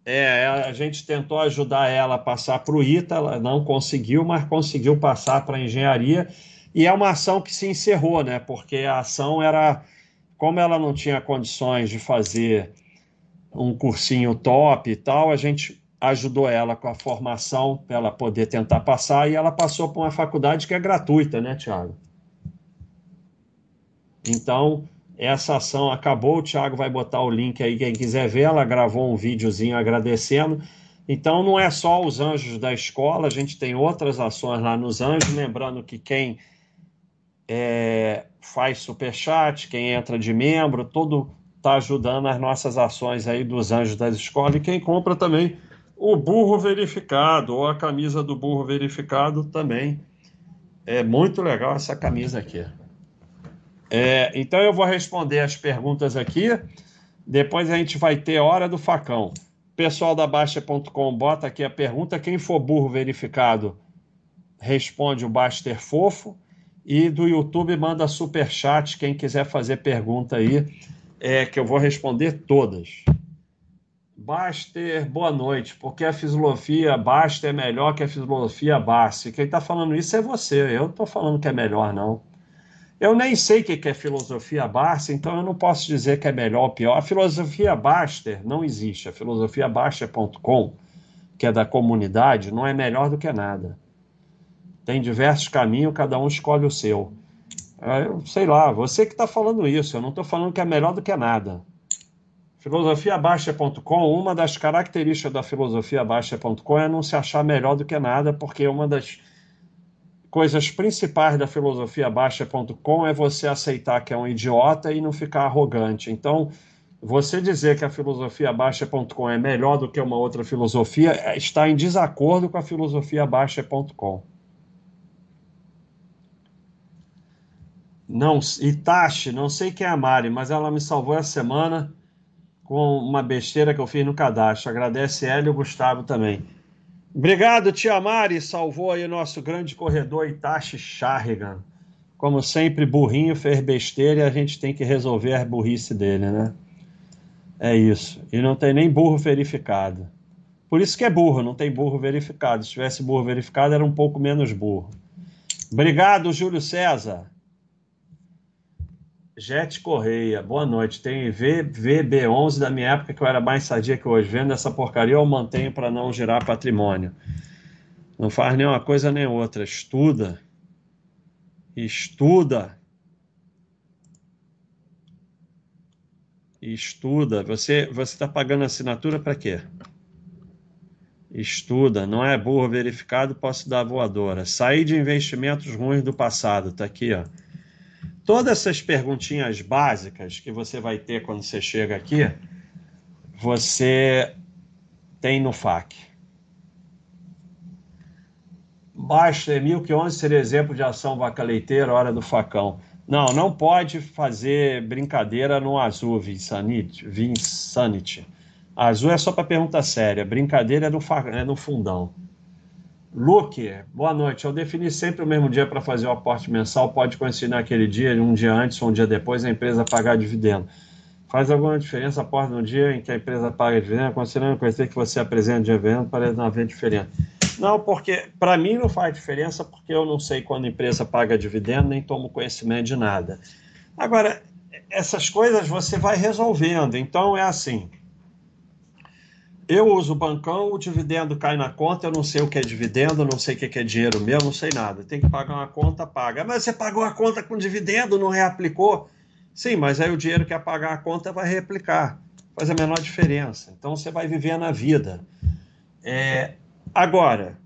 É, 0.05 0.47
a 0.47 0.73
gente 0.73 1.07
tentou 1.07 1.39
ajudar 1.39 1.89
ela 1.89 2.17
a 2.17 2.19
passar 2.19 2.59
para 2.59 2.75
o 2.75 2.83
ITA, 2.83 3.15
ela 3.15 3.39
não 3.39 3.65
conseguiu, 3.65 4.25
mas 4.25 4.45
conseguiu 4.47 4.99
passar 4.99 5.47
para 5.47 5.59
a 5.59 5.61
engenharia. 5.61 6.29
E 6.75 6.87
é 6.87 6.93
uma 6.93 7.11
ação 7.11 7.41
que 7.41 7.55
se 7.55 7.69
encerrou, 7.69 8.25
né? 8.25 8.41
Porque 8.41 8.79
a 8.79 8.99
ação 8.99 9.41
era, 9.41 9.85
como 10.37 10.59
ela 10.59 10.77
não 10.77 10.93
tinha 10.93 11.21
condições 11.21 11.89
de 11.89 12.01
fazer 12.01 12.73
um 13.53 13.77
cursinho 13.77 14.35
top 14.35 14.91
e 14.91 14.97
tal, 14.97 15.31
a 15.31 15.37
gente 15.37 15.82
ajudou 16.03 16.49
ela 16.49 16.75
com 16.75 16.88
a 16.88 16.95
formação 16.97 17.77
para 17.87 17.97
ela 17.97 18.11
poder 18.11 18.47
tentar 18.47 18.81
passar 18.81 19.31
e 19.31 19.37
ela 19.37 19.53
passou 19.53 19.88
para 19.88 20.03
uma 20.03 20.11
faculdade 20.11 20.67
que 20.67 20.75
é 20.75 20.81
gratuita, 20.81 21.41
né, 21.41 21.55
Tiago? 21.55 21.95
Então, 24.29 24.83
essa 25.17 25.57
ação 25.57 25.93
acabou, 25.93 26.38
o 26.38 26.43
Thiago 26.43 26.77
vai 26.77 26.91
botar 26.91 27.23
o 27.23 27.31
link 27.31 27.62
aí, 27.62 27.77
quem 27.77 27.93
quiser 27.93 28.29
ver, 28.29 28.43
ela 28.43 28.65
gravou 28.65 29.12
um 29.12 29.17
videozinho 29.17 29.77
agradecendo. 29.77 30.61
Então 31.09 31.43
não 31.45 31.59
é 31.59 31.71
só 31.71 32.05
os 32.05 32.19
anjos 32.19 32.59
da 32.59 32.73
escola, 32.73 33.29
a 33.29 33.31
gente 33.31 33.57
tem 33.57 33.77
outras 33.77 34.19
ações 34.19 34.61
lá 34.61 34.77
nos 34.77 35.01
anjos, 35.01 35.33
lembrando 35.35 35.85
que 35.85 35.99
quem 35.99 36.37
é, 37.47 38.27
faz 38.41 38.79
superchat, 38.79 39.69
quem 39.69 39.91
entra 39.91 40.19
de 40.19 40.35
membro, 40.35 40.85
todo 40.85 41.31
está 41.57 41.75
ajudando 41.75 42.27
as 42.27 42.41
nossas 42.41 42.77
ações 42.77 43.29
aí 43.29 43.45
dos 43.45 43.71
anjos 43.71 43.95
da 43.95 44.09
escola 44.09 44.57
e 44.57 44.61
quem 44.61 44.81
compra 44.81 45.15
também 45.15 45.57
o 46.05 46.17
burro 46.17 46.59
verificado 46.59 47.55
ou 47.55 47.69
a 47.69 47.77
camisa 47.77 48.25
do 48.25 48.35
burro 48.35 48.65
verificado 48.65 49.45
também. 49.45 50.01
É 50.85 51.01
muito 51.05 51.41
legal 51.41 51.77
essa 51.77 51.95
camisa 51.95 52.41
aqui. 52.41 52.67
É, 53.88 54.33
então 54.35 54.59
eu 54.59 54.73
vou 54.73 54.85
responder 54.85 55.38
as 55.38 55.57
perguntas 55.57 56.17
aqui. 56.17 56.49
Depois 57.25 57.71
a 57.71 57.77
gente 57.77 57.99
vai 57.99 58.17
ter 58.17 58.41
hora 58.41 58.69
do 58.69 58.77
facão. 58.77 59.33
Pessoal 59.77 60.17
da 60.17 60.27
Baixa.com 60.27 61.17
bota 61.17 61.47
aqui 61.47 61.62
a 61.62 61.71
pergunta. 61.71 62.19
Quem 62.19 62.37
for 62.37 62.59
burro 62.59 62.88
verificado 62.88 63.79
responde 64.61 65.25
o 65.25 65.29
Baster 65.29 65.81
Fofo. 65.81 66.37
E 66.85 67.09
do 67.11 67.29
YouTube 67.29 67.77
manda 67.77 68.09
super 68.09 68.51
chat 68.51 68.99
quem 68.99 69.15
quiser 69.15 69.45
fazer 69.45 69.77
pergunta 69.77 70.35
aí, 70.35 70.67
é, 71.21 71.47
que 71.47 71.61
eu 71.61 71.65
vou 71.65 71.79
responder 71.79 72.43
todas. 72.45 73.05
Baster, 74.25 75.11
boa 75.11 75.33
noite. 75.33 75.75
Porque 75.75 76.05
a 76.05 76.13
filosofia 76.13 76.97
Baster 76.97 77.51
é 77.51 77.53
melhor 77.53 77.93
que 77.93 78.05
a 78.05 78.09
filosofia 78.09 78.79
Bassi. 78.79 79.33
Quem 79.33 79.47
está 79.47 79.61
falando 79.61 79.97
isso 79.97 80.17
é 80.17 80.23
você. 80.23 80.77
Eu 80.77 80.83
não 80.83 80.91
estou 80.91 81.07
falando 81.07 81.41
que 81.41 81.49
é 81.49 81.53
melhor, 81.53 81.93
não. 81.93 82.23
Eu 83.01 83.17
nem 83.17 83.35
sei 83.35 83.63
o 83.63 83.65
que 83.65 83.89
é 83.89 83.93
filosofia 83.93 84.69
Baster, 84.69 85.17
então 85.17 85.37
eu 85.37 85.43
não 85.43 85.57
posso 85.57 85.89
dizer 85.89 86.21
que 86.21 86.29
é 86.29 86.33
melhor 86.33 86.63
ou 86.63 86.71
pior. 86.71 86.97
A 86.97 87.03
filosofia 87.03 87.75
Baster 87.75 88.41
não 88.47 88.65
existe. 88.65 89.09
A 89.09 89.13
filosofia 89.13 89.69
Baster.com, 89.69 90.73
que 91.37 91.45
é 91.45 91.51
da 91.51 91.65
comunidade, 91.65 92.55
não 92.55 92.65
é 92.65 92.73
melhor 92.73 93.11
do 93.11 93.19
que 93.19 93.33
nada. 93.33 93.77
Tem 94.85 95.01
diversos 95.01 95.49
caminhos, 95.49 95.95
cada 95.95 96.17
um 96.17 96.29
escolhe 96.29 96.65
o 96.65 96.71
seu. 96.71 97.13
É, 97.81 98.07
eu 98.07 98.25
sei 98.25 98.47
lá, 98.47 98.71
você 98.71 99.05
que 99.05 99.13
está 99.15 99.27
falando 99.27 99.67
isso, 99.67 99.97
eu 99.97 100.01
não 100.01 100.11
estou 100.11 100.23
falando 100.23 100.53
que 100.53 100.61
é 100.61 100.65
melhor 100.65 100.95
do 100.95 101.03
que 101.03 101.17
nada. 101.17 101.61
Filosofiabaixa.com, 102.63 104.15
uma 104.15 104.37
das 104.37 104.57
características 104.57 105.33
da 105.33 105.43
filosofiabaixa.com 105.43 106.79
é 106.79 106.89
não 106.89 107.03
se 107.03 107.17
achar 107.17 107.43
melhor 107.43 107.75
do 107.75 107.85
que 107.85 107.99
nada, 107.99 108.33
porque 108.33 108.69
uma 108.69 108.87
das 108.87 109.21
coisas 110.31 110.71
principais 110.71 111.37
da 111.37 111.49
filosofia 111.49 112.09
baixa.com 112.09 113.05
é 113.05 113.13
você 113.13 113.49
aceitar 113.49 114.05
que 114.05 114.15
é 114.15 114.17
um 114.17 114.29
idiota 114.29 114.93
e 114.93 115.01
não 115.01 115.13
ficar 115.13 115.43
arrogante. 115.43 116.13
Então, 116.13 116.53
você 117.03 117.41
dizer 117.41 117.77
que 117.77 117.85
a 117.85 117.91
filosofia 117.91 118.53
baixa.com 118.53 119.29
é 119.29 119.37
melhor 119.37 119.77
do 119.77 119.91
que 119.91 120.01
uma 120.01 120.17
outra 120.17 120.45
filosofia 120.45 121.11
é, 121.15 121.37
está 121.37 121.69
em 121.69 121.75
desacordo 121.75 122.49
com 122.49 122.59
a 122.59 122.63
filosofia 122.63 123.27
baixa.com. 123.27 124.23
Não, 128.09 128.39
Itachi, 128.61 129.33
não 129.33 129.49
sei 129.49 129.73
quem 129.73 129.85
é 129.85 129.91
a 129.91 129.97
Mari, 129.97 130.31
mas 130.31 130.53
ela 130.53 130.71
me 130.71 130.81
salvou 130.81 131.19
essa 131.19 131.29
semana 131.29 131.93
com 132.73 133.01
uma 133.01 133.23
besteira 133.23 133.75
que 133.75 133.81
eu 133.83 133.87
fiz 133.87 134.03
no 134.03 134.14
cadastro. 134.14 134.70
Agradece 134.70 135.27
ela 135.27 135.47
e 135.47 135.53
Gustavo 135.53 136.05
também. 136.05 136.43
Obrigado, 137.14 137.70
Tia 137.70 138.01
Mari. 138.01 138.41
Salvou 138.41 138.91
aí 138.91 139.07
nosso 139.07 139.43
grande 139.43 139.75
corredor 139.75 140.27
Itachi 140.27 140.79
Charrigan. 140.79 141.59
como 142.16 142.41
sempre, 142.41 142.87
burrinho 142.87 143.37
fez 143.37 143.61
besteira 143.61 144.20
e 144.20 144.23
a 144.23 144.31
gente 144.31 144.59
tem 144.59 144.73
que 144.73 144.85
resolver 144.85 145.35
a 145.35 145.45
burrice 145.45 145.93
dele, 145.93 146.31
né? 146.31 146.55
É 147.61 147.77
isso. 147.77 148.23
E 148.33 148.41
não 148.41 148.57
tem 148.57 148.73
nem 148.73 148.89
burro 148.89 149.18
verificado. 149.18 150.09
Por 150.70 150.81
isso 150.81 150.97
que 150.97 151.05
é 151.05 151.11
burro, 151.11 151.43
não 151.43 151.55
tem 151.55 151.70
burro 151.70 151.99
verificado. 151.99 152.64
Se 152.64 152.70
tivesse 152.70 153.03
burro 153.03 153.25
verificado, 153.25 153.75
era 153.75 153.85
um 153.85 153.93
pouco 153.93 154.18
menos 154.18 154.51
burro. 154.51 154.89
Obrigado, 155.70 156.33
Júlio 156.33 156.62
César. 156.62 157.31
Jet 159.43 159.80
Correia, 159.80 160.40
boa 160.40 160.64
noite. 160.64 161.03
Tem 161.03 161.28
VB11 161.32 162.61
da 162.61 162.70
minha 162.70 162.90
época 162.90 163.12
que 163.12 163.20
eu 163.20 163.26
era 163.26 163.40
mais 163.40 163.64
sadia 163.64 163.99
que 163.99 164.07
hoje. 164.07 164.28
Vendo 164.28 164.53
essa 164.53 164.70
porcaria, 164.70 165.14
eu 165.14 165.26
mantenho 165.26 165.72
para 165.72 165.90
não 165.90 166.12
gerar 166.12 166.45
patrimônio. 166.45 167.12
Não 168.16 168.30
faz 168.30 168.57
nenhuma 168.57 168.78
coisa 168.78 169.11
nem 169.11 169.26
outra. 169.26 169.64
Estuda. 169.64 170.40
Estuda. 171.74 172.78
Estuda. 176.61 177.43
Você 177.43 177.86
você 177.86 178.14
está 178.14 178.28
pagando 178.28 178.62
assinatura 178.62 179.18
para 179.18 179.34
quê? 179.34 179.61
Estuda. 181.32 182.07
Não 182.07 182.24
é 182.24 182.38
burro 182.38 182.68
verificado, 182.68 183.34
posso 183.34 183.68
dar 183.68 183.82
voadora. 183.82 184.45
Sair 184.45 184.84
de 184.84 184.95
investimentos 184.95 185.74
ruins 185.74 186.05
do 186.05 186.14
passado. 186.14 186.68
Está 186.68 186.84
aqui, 186.84 187.12
ó. 187.12 187.24
Todas 188.25 188.59
essas 188.59 188.81
perguntinhas 188.81 189.61
básicas 189.61 190.39
que 190.39 190.53
você 190.53 190.81
vai 190.81 190.99
ter 190.99 191.23
quando 191.23 191.43
você 191.43 191.61
chega 191.61 191.97
aqui, 191.97 192.31
você 193.37 194.35
tem 195.20 195.41
no 195.41 195.53
FAQ. 195.53 195.97
Basta 198.95 199.55
Emil 199.55 199.83
que 199.83 199.93
11 199.93 200.16
seria 200.16 200.39
exemplo 200.39 200.75
de 200.75 200.83
ação 200.83 201.18
vaca 201.18 201.43
leiteira, 201.43 201.93
hora 201.93 202.12
do 202.12 202.23
facão. 202.23 202.79
Não, 203.07 203.27
não 203.27 203.53
pode 203.53 204.01
fazer 204.01 204.87
brincadeira 204.87 205.59
no 205.59 205.79
azul. 205.79 206.20
Vinsanity. 206.20 208.27
Azul 208.77 209.11
é 209.11 209.18
só 209.18 209.33
para 209.33 209.45
pergunta 209.45 209.83
séria, 209.83 210.25
brincadeira 210.25 210.87
é 210.87 210.91
no, 210.91 211.01
é 211.33 211.45
no 211.45 211.57
fundão. 211.57 212.14
Luke, 213.15 213.71
boa 213.93 214.15
noite. 214.15 214.47
Eu 214.47 214.55
defini 214.55 214.91
sempre 214.91 215.23
o 215.23 215.27
mesmo 215.27 215.51
dia 215.51 215.67
para 215.67 215.83
fazer 215.83 216.07
o 216.07 216.11
aporte 216.11 216.51
mensal. 216.51 216.95
Pode 216.95 217.19
coincidir 217.19 217.51
naquele 217.51 217.87
dia, 217.87 218.11
um 218.23 218.33
dia 218.33 218.55
antes 218.55 218.81
ou 218.81 218.89
um 218.89 218.93
dia 218.93 219.07
depois, 219.07 219.45
a 219.45 219.51
empresa 219.51 219.85
pagar 219.85 220.17
dividendo. 220.17 220.67
Faz 221.29 221.51
alguma 221.51 221.79
diferença 221.79 222.23
aporte 222.23 222.51
no 222.53 222.63
dia 222.63 222.97
em 222.97 223.03
que 223.03 223.13
a 223.13 223.17
empresa 223.17 223.51
paga 223.51 223.79
dividendo, 223.83 224.13
considerando 224.13 224.55
o 224.55 224.59
que 224.59 224.95
você 224.95 225.21
apresenta 225.21 225.61
dividendo, 225.61 226.09
parece 226.09 226.35
não 226.35 226.45
haver 226.45 226.67
diferença. 226.67 227.09
Não, 227.59 227.79
porque 227.79 228.29
para 228.41 228.57
mim 228.57 228.79
não 228.79 228.89
faz 228.89 229.15
diferença, 229.15 229.63
porque 229.63 229.93
eu 229.93 230.07
não 230.07 230.19
sei 230.19 230.41
quando 230.41 230.65
a 230.65 230.69
empresa 230.69 231.05
paga 231.05 231.37
dividendo, 231.37 231.89
nem 231.89 232.01
tomo 232.01 232.31
conhecimento 232.31 232.87
de 232.87 232.97
nada. 232.97 233.39
Agora, 233.97 234.43
essas 234.91 235.29
coisas 235.29 235.69
você 235.69 235.99
vai 235.99 236.17
resolvendo. 236.17 236.97
Então 236.97 237.37
é 237.37 237.43
assim. 237.43 237.91
Eu 239.69 239.87
uso 239.87 240.13
o 240.13 240.17
bancão, 240.17 240.73
o 240.73 240.79
dividendo 240.79 241.37
cai 241.37 241.57
na 241.57 241.71
conta, 241.71 242.07
eu 242.07 242.13
não 242.13 242.25
sei 242.25 242.43
o 242.43 242.49
que 242.49 242.59
é 242.59 242.61
dividendo, 242.61 243.25
não 243.25 243.39
sei 243.39 243.55
o 243.55 243.59
que 243.59 243.79
é 243.79 243.85
dinheiro 243.85 244.21
meu, 244.21 244.39
não 244.43 244.53
sei 244.53 244.71
nada. 244.75 245.05
Tem 245.05 245.21
que 245.21 245.29
pagar 245.29 245.55
uma 245.55 245.69
conta, 245.69 246.07
paga. 246.07 246.45
Mas 246.45 246.65
você 246.65 246.73
pagou 246.73 247.05
a 247.05 247.13
conta 247.13 247.43
com 247.43 247.57
dividendo, 247.57 248.19
não 248.19 248.29
reaplicou? 248.29 249.09
Sim, 249.55 249.77
mas 249.77 250.01
aí 250.01 250.11
o 250.11 250.17
dinheiro 250.17 250.45
que 250.45 250.53
é 250.53 250.59
pagar 250.59 250.93
a 250.93 250.99
conta 250.99 251.33
vai 251.33 251.49
reaplicar. 251.49 252.21
Faz 252.57 252.71
a 252.71 252.75
menor 252.75 253.01
diferença. 253.01 253.75
Então 253.79 253.97
você 253.97 254.11
vai 254.11 254.27
viver 254.27 254.59
na 254.59 254.73
vida. 254.73 255.25
É... 256.03 256.55
Agora, 256.95 257.57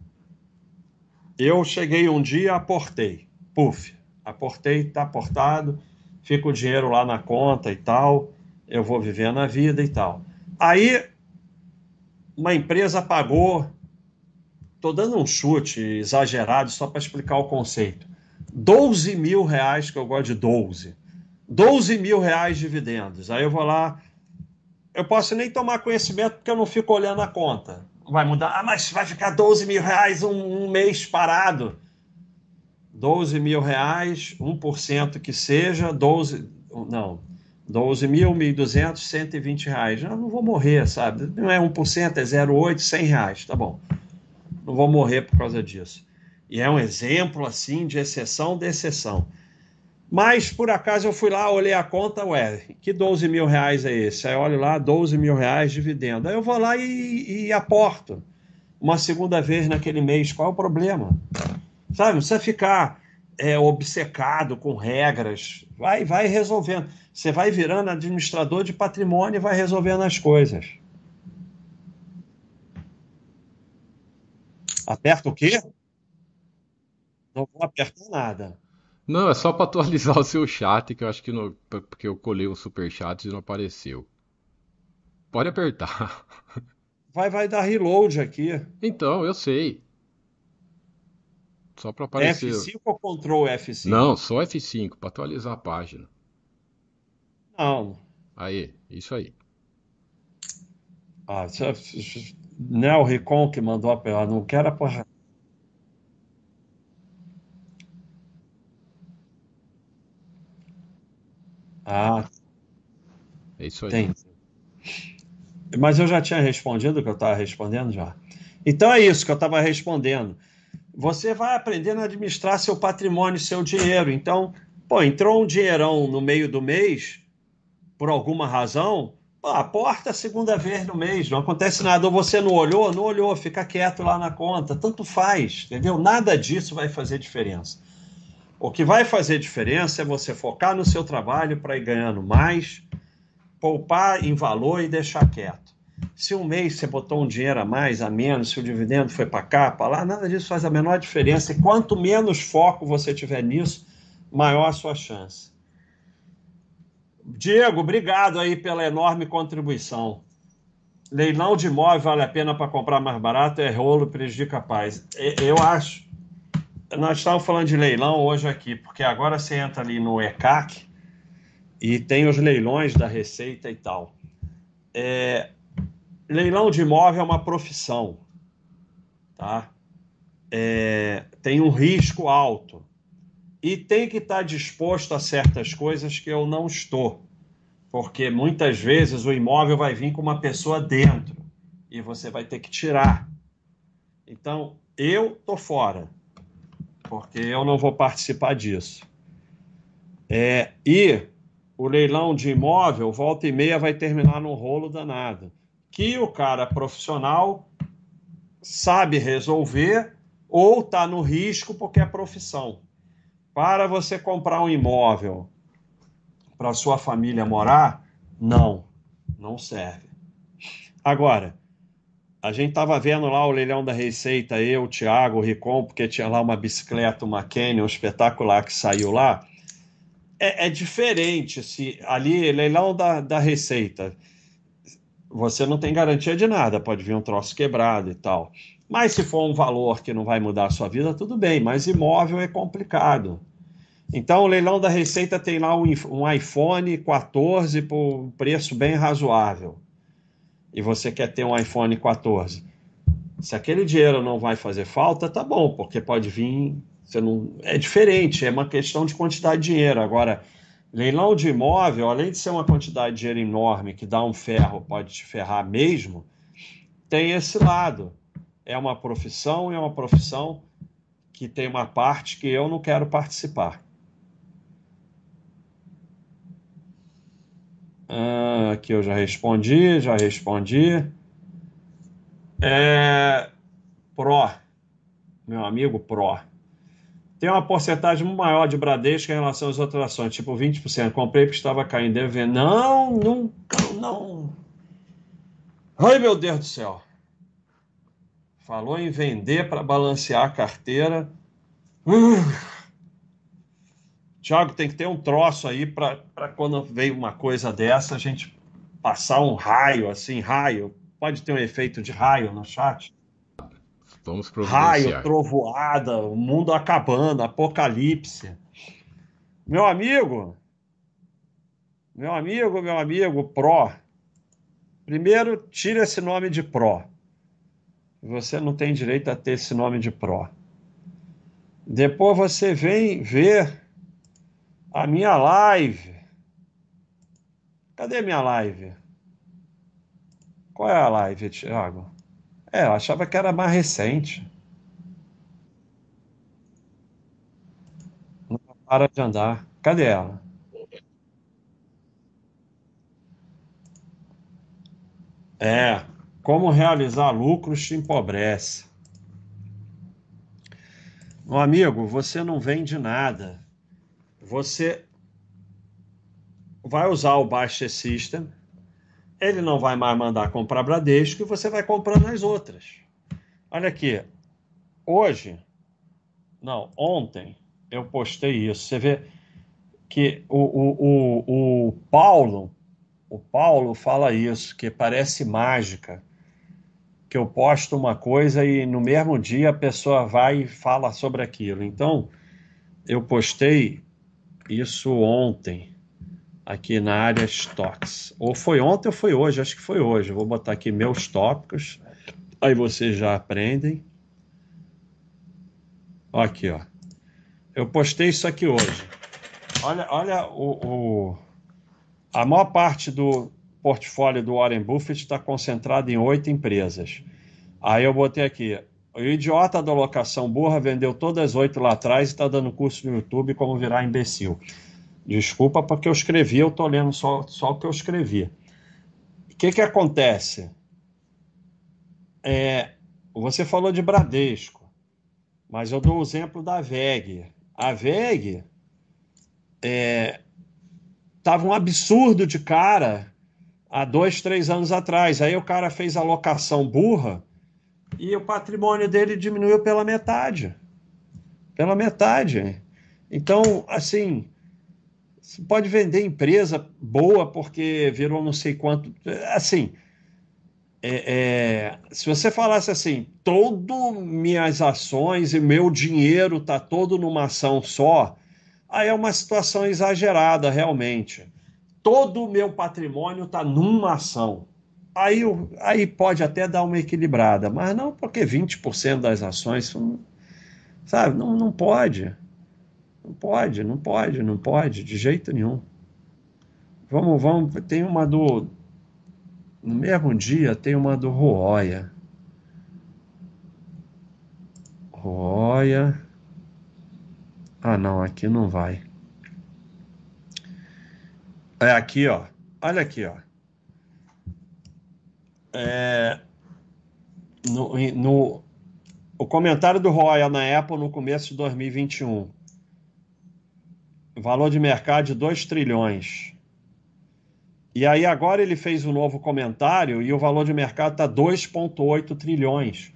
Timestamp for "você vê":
378.85-379.23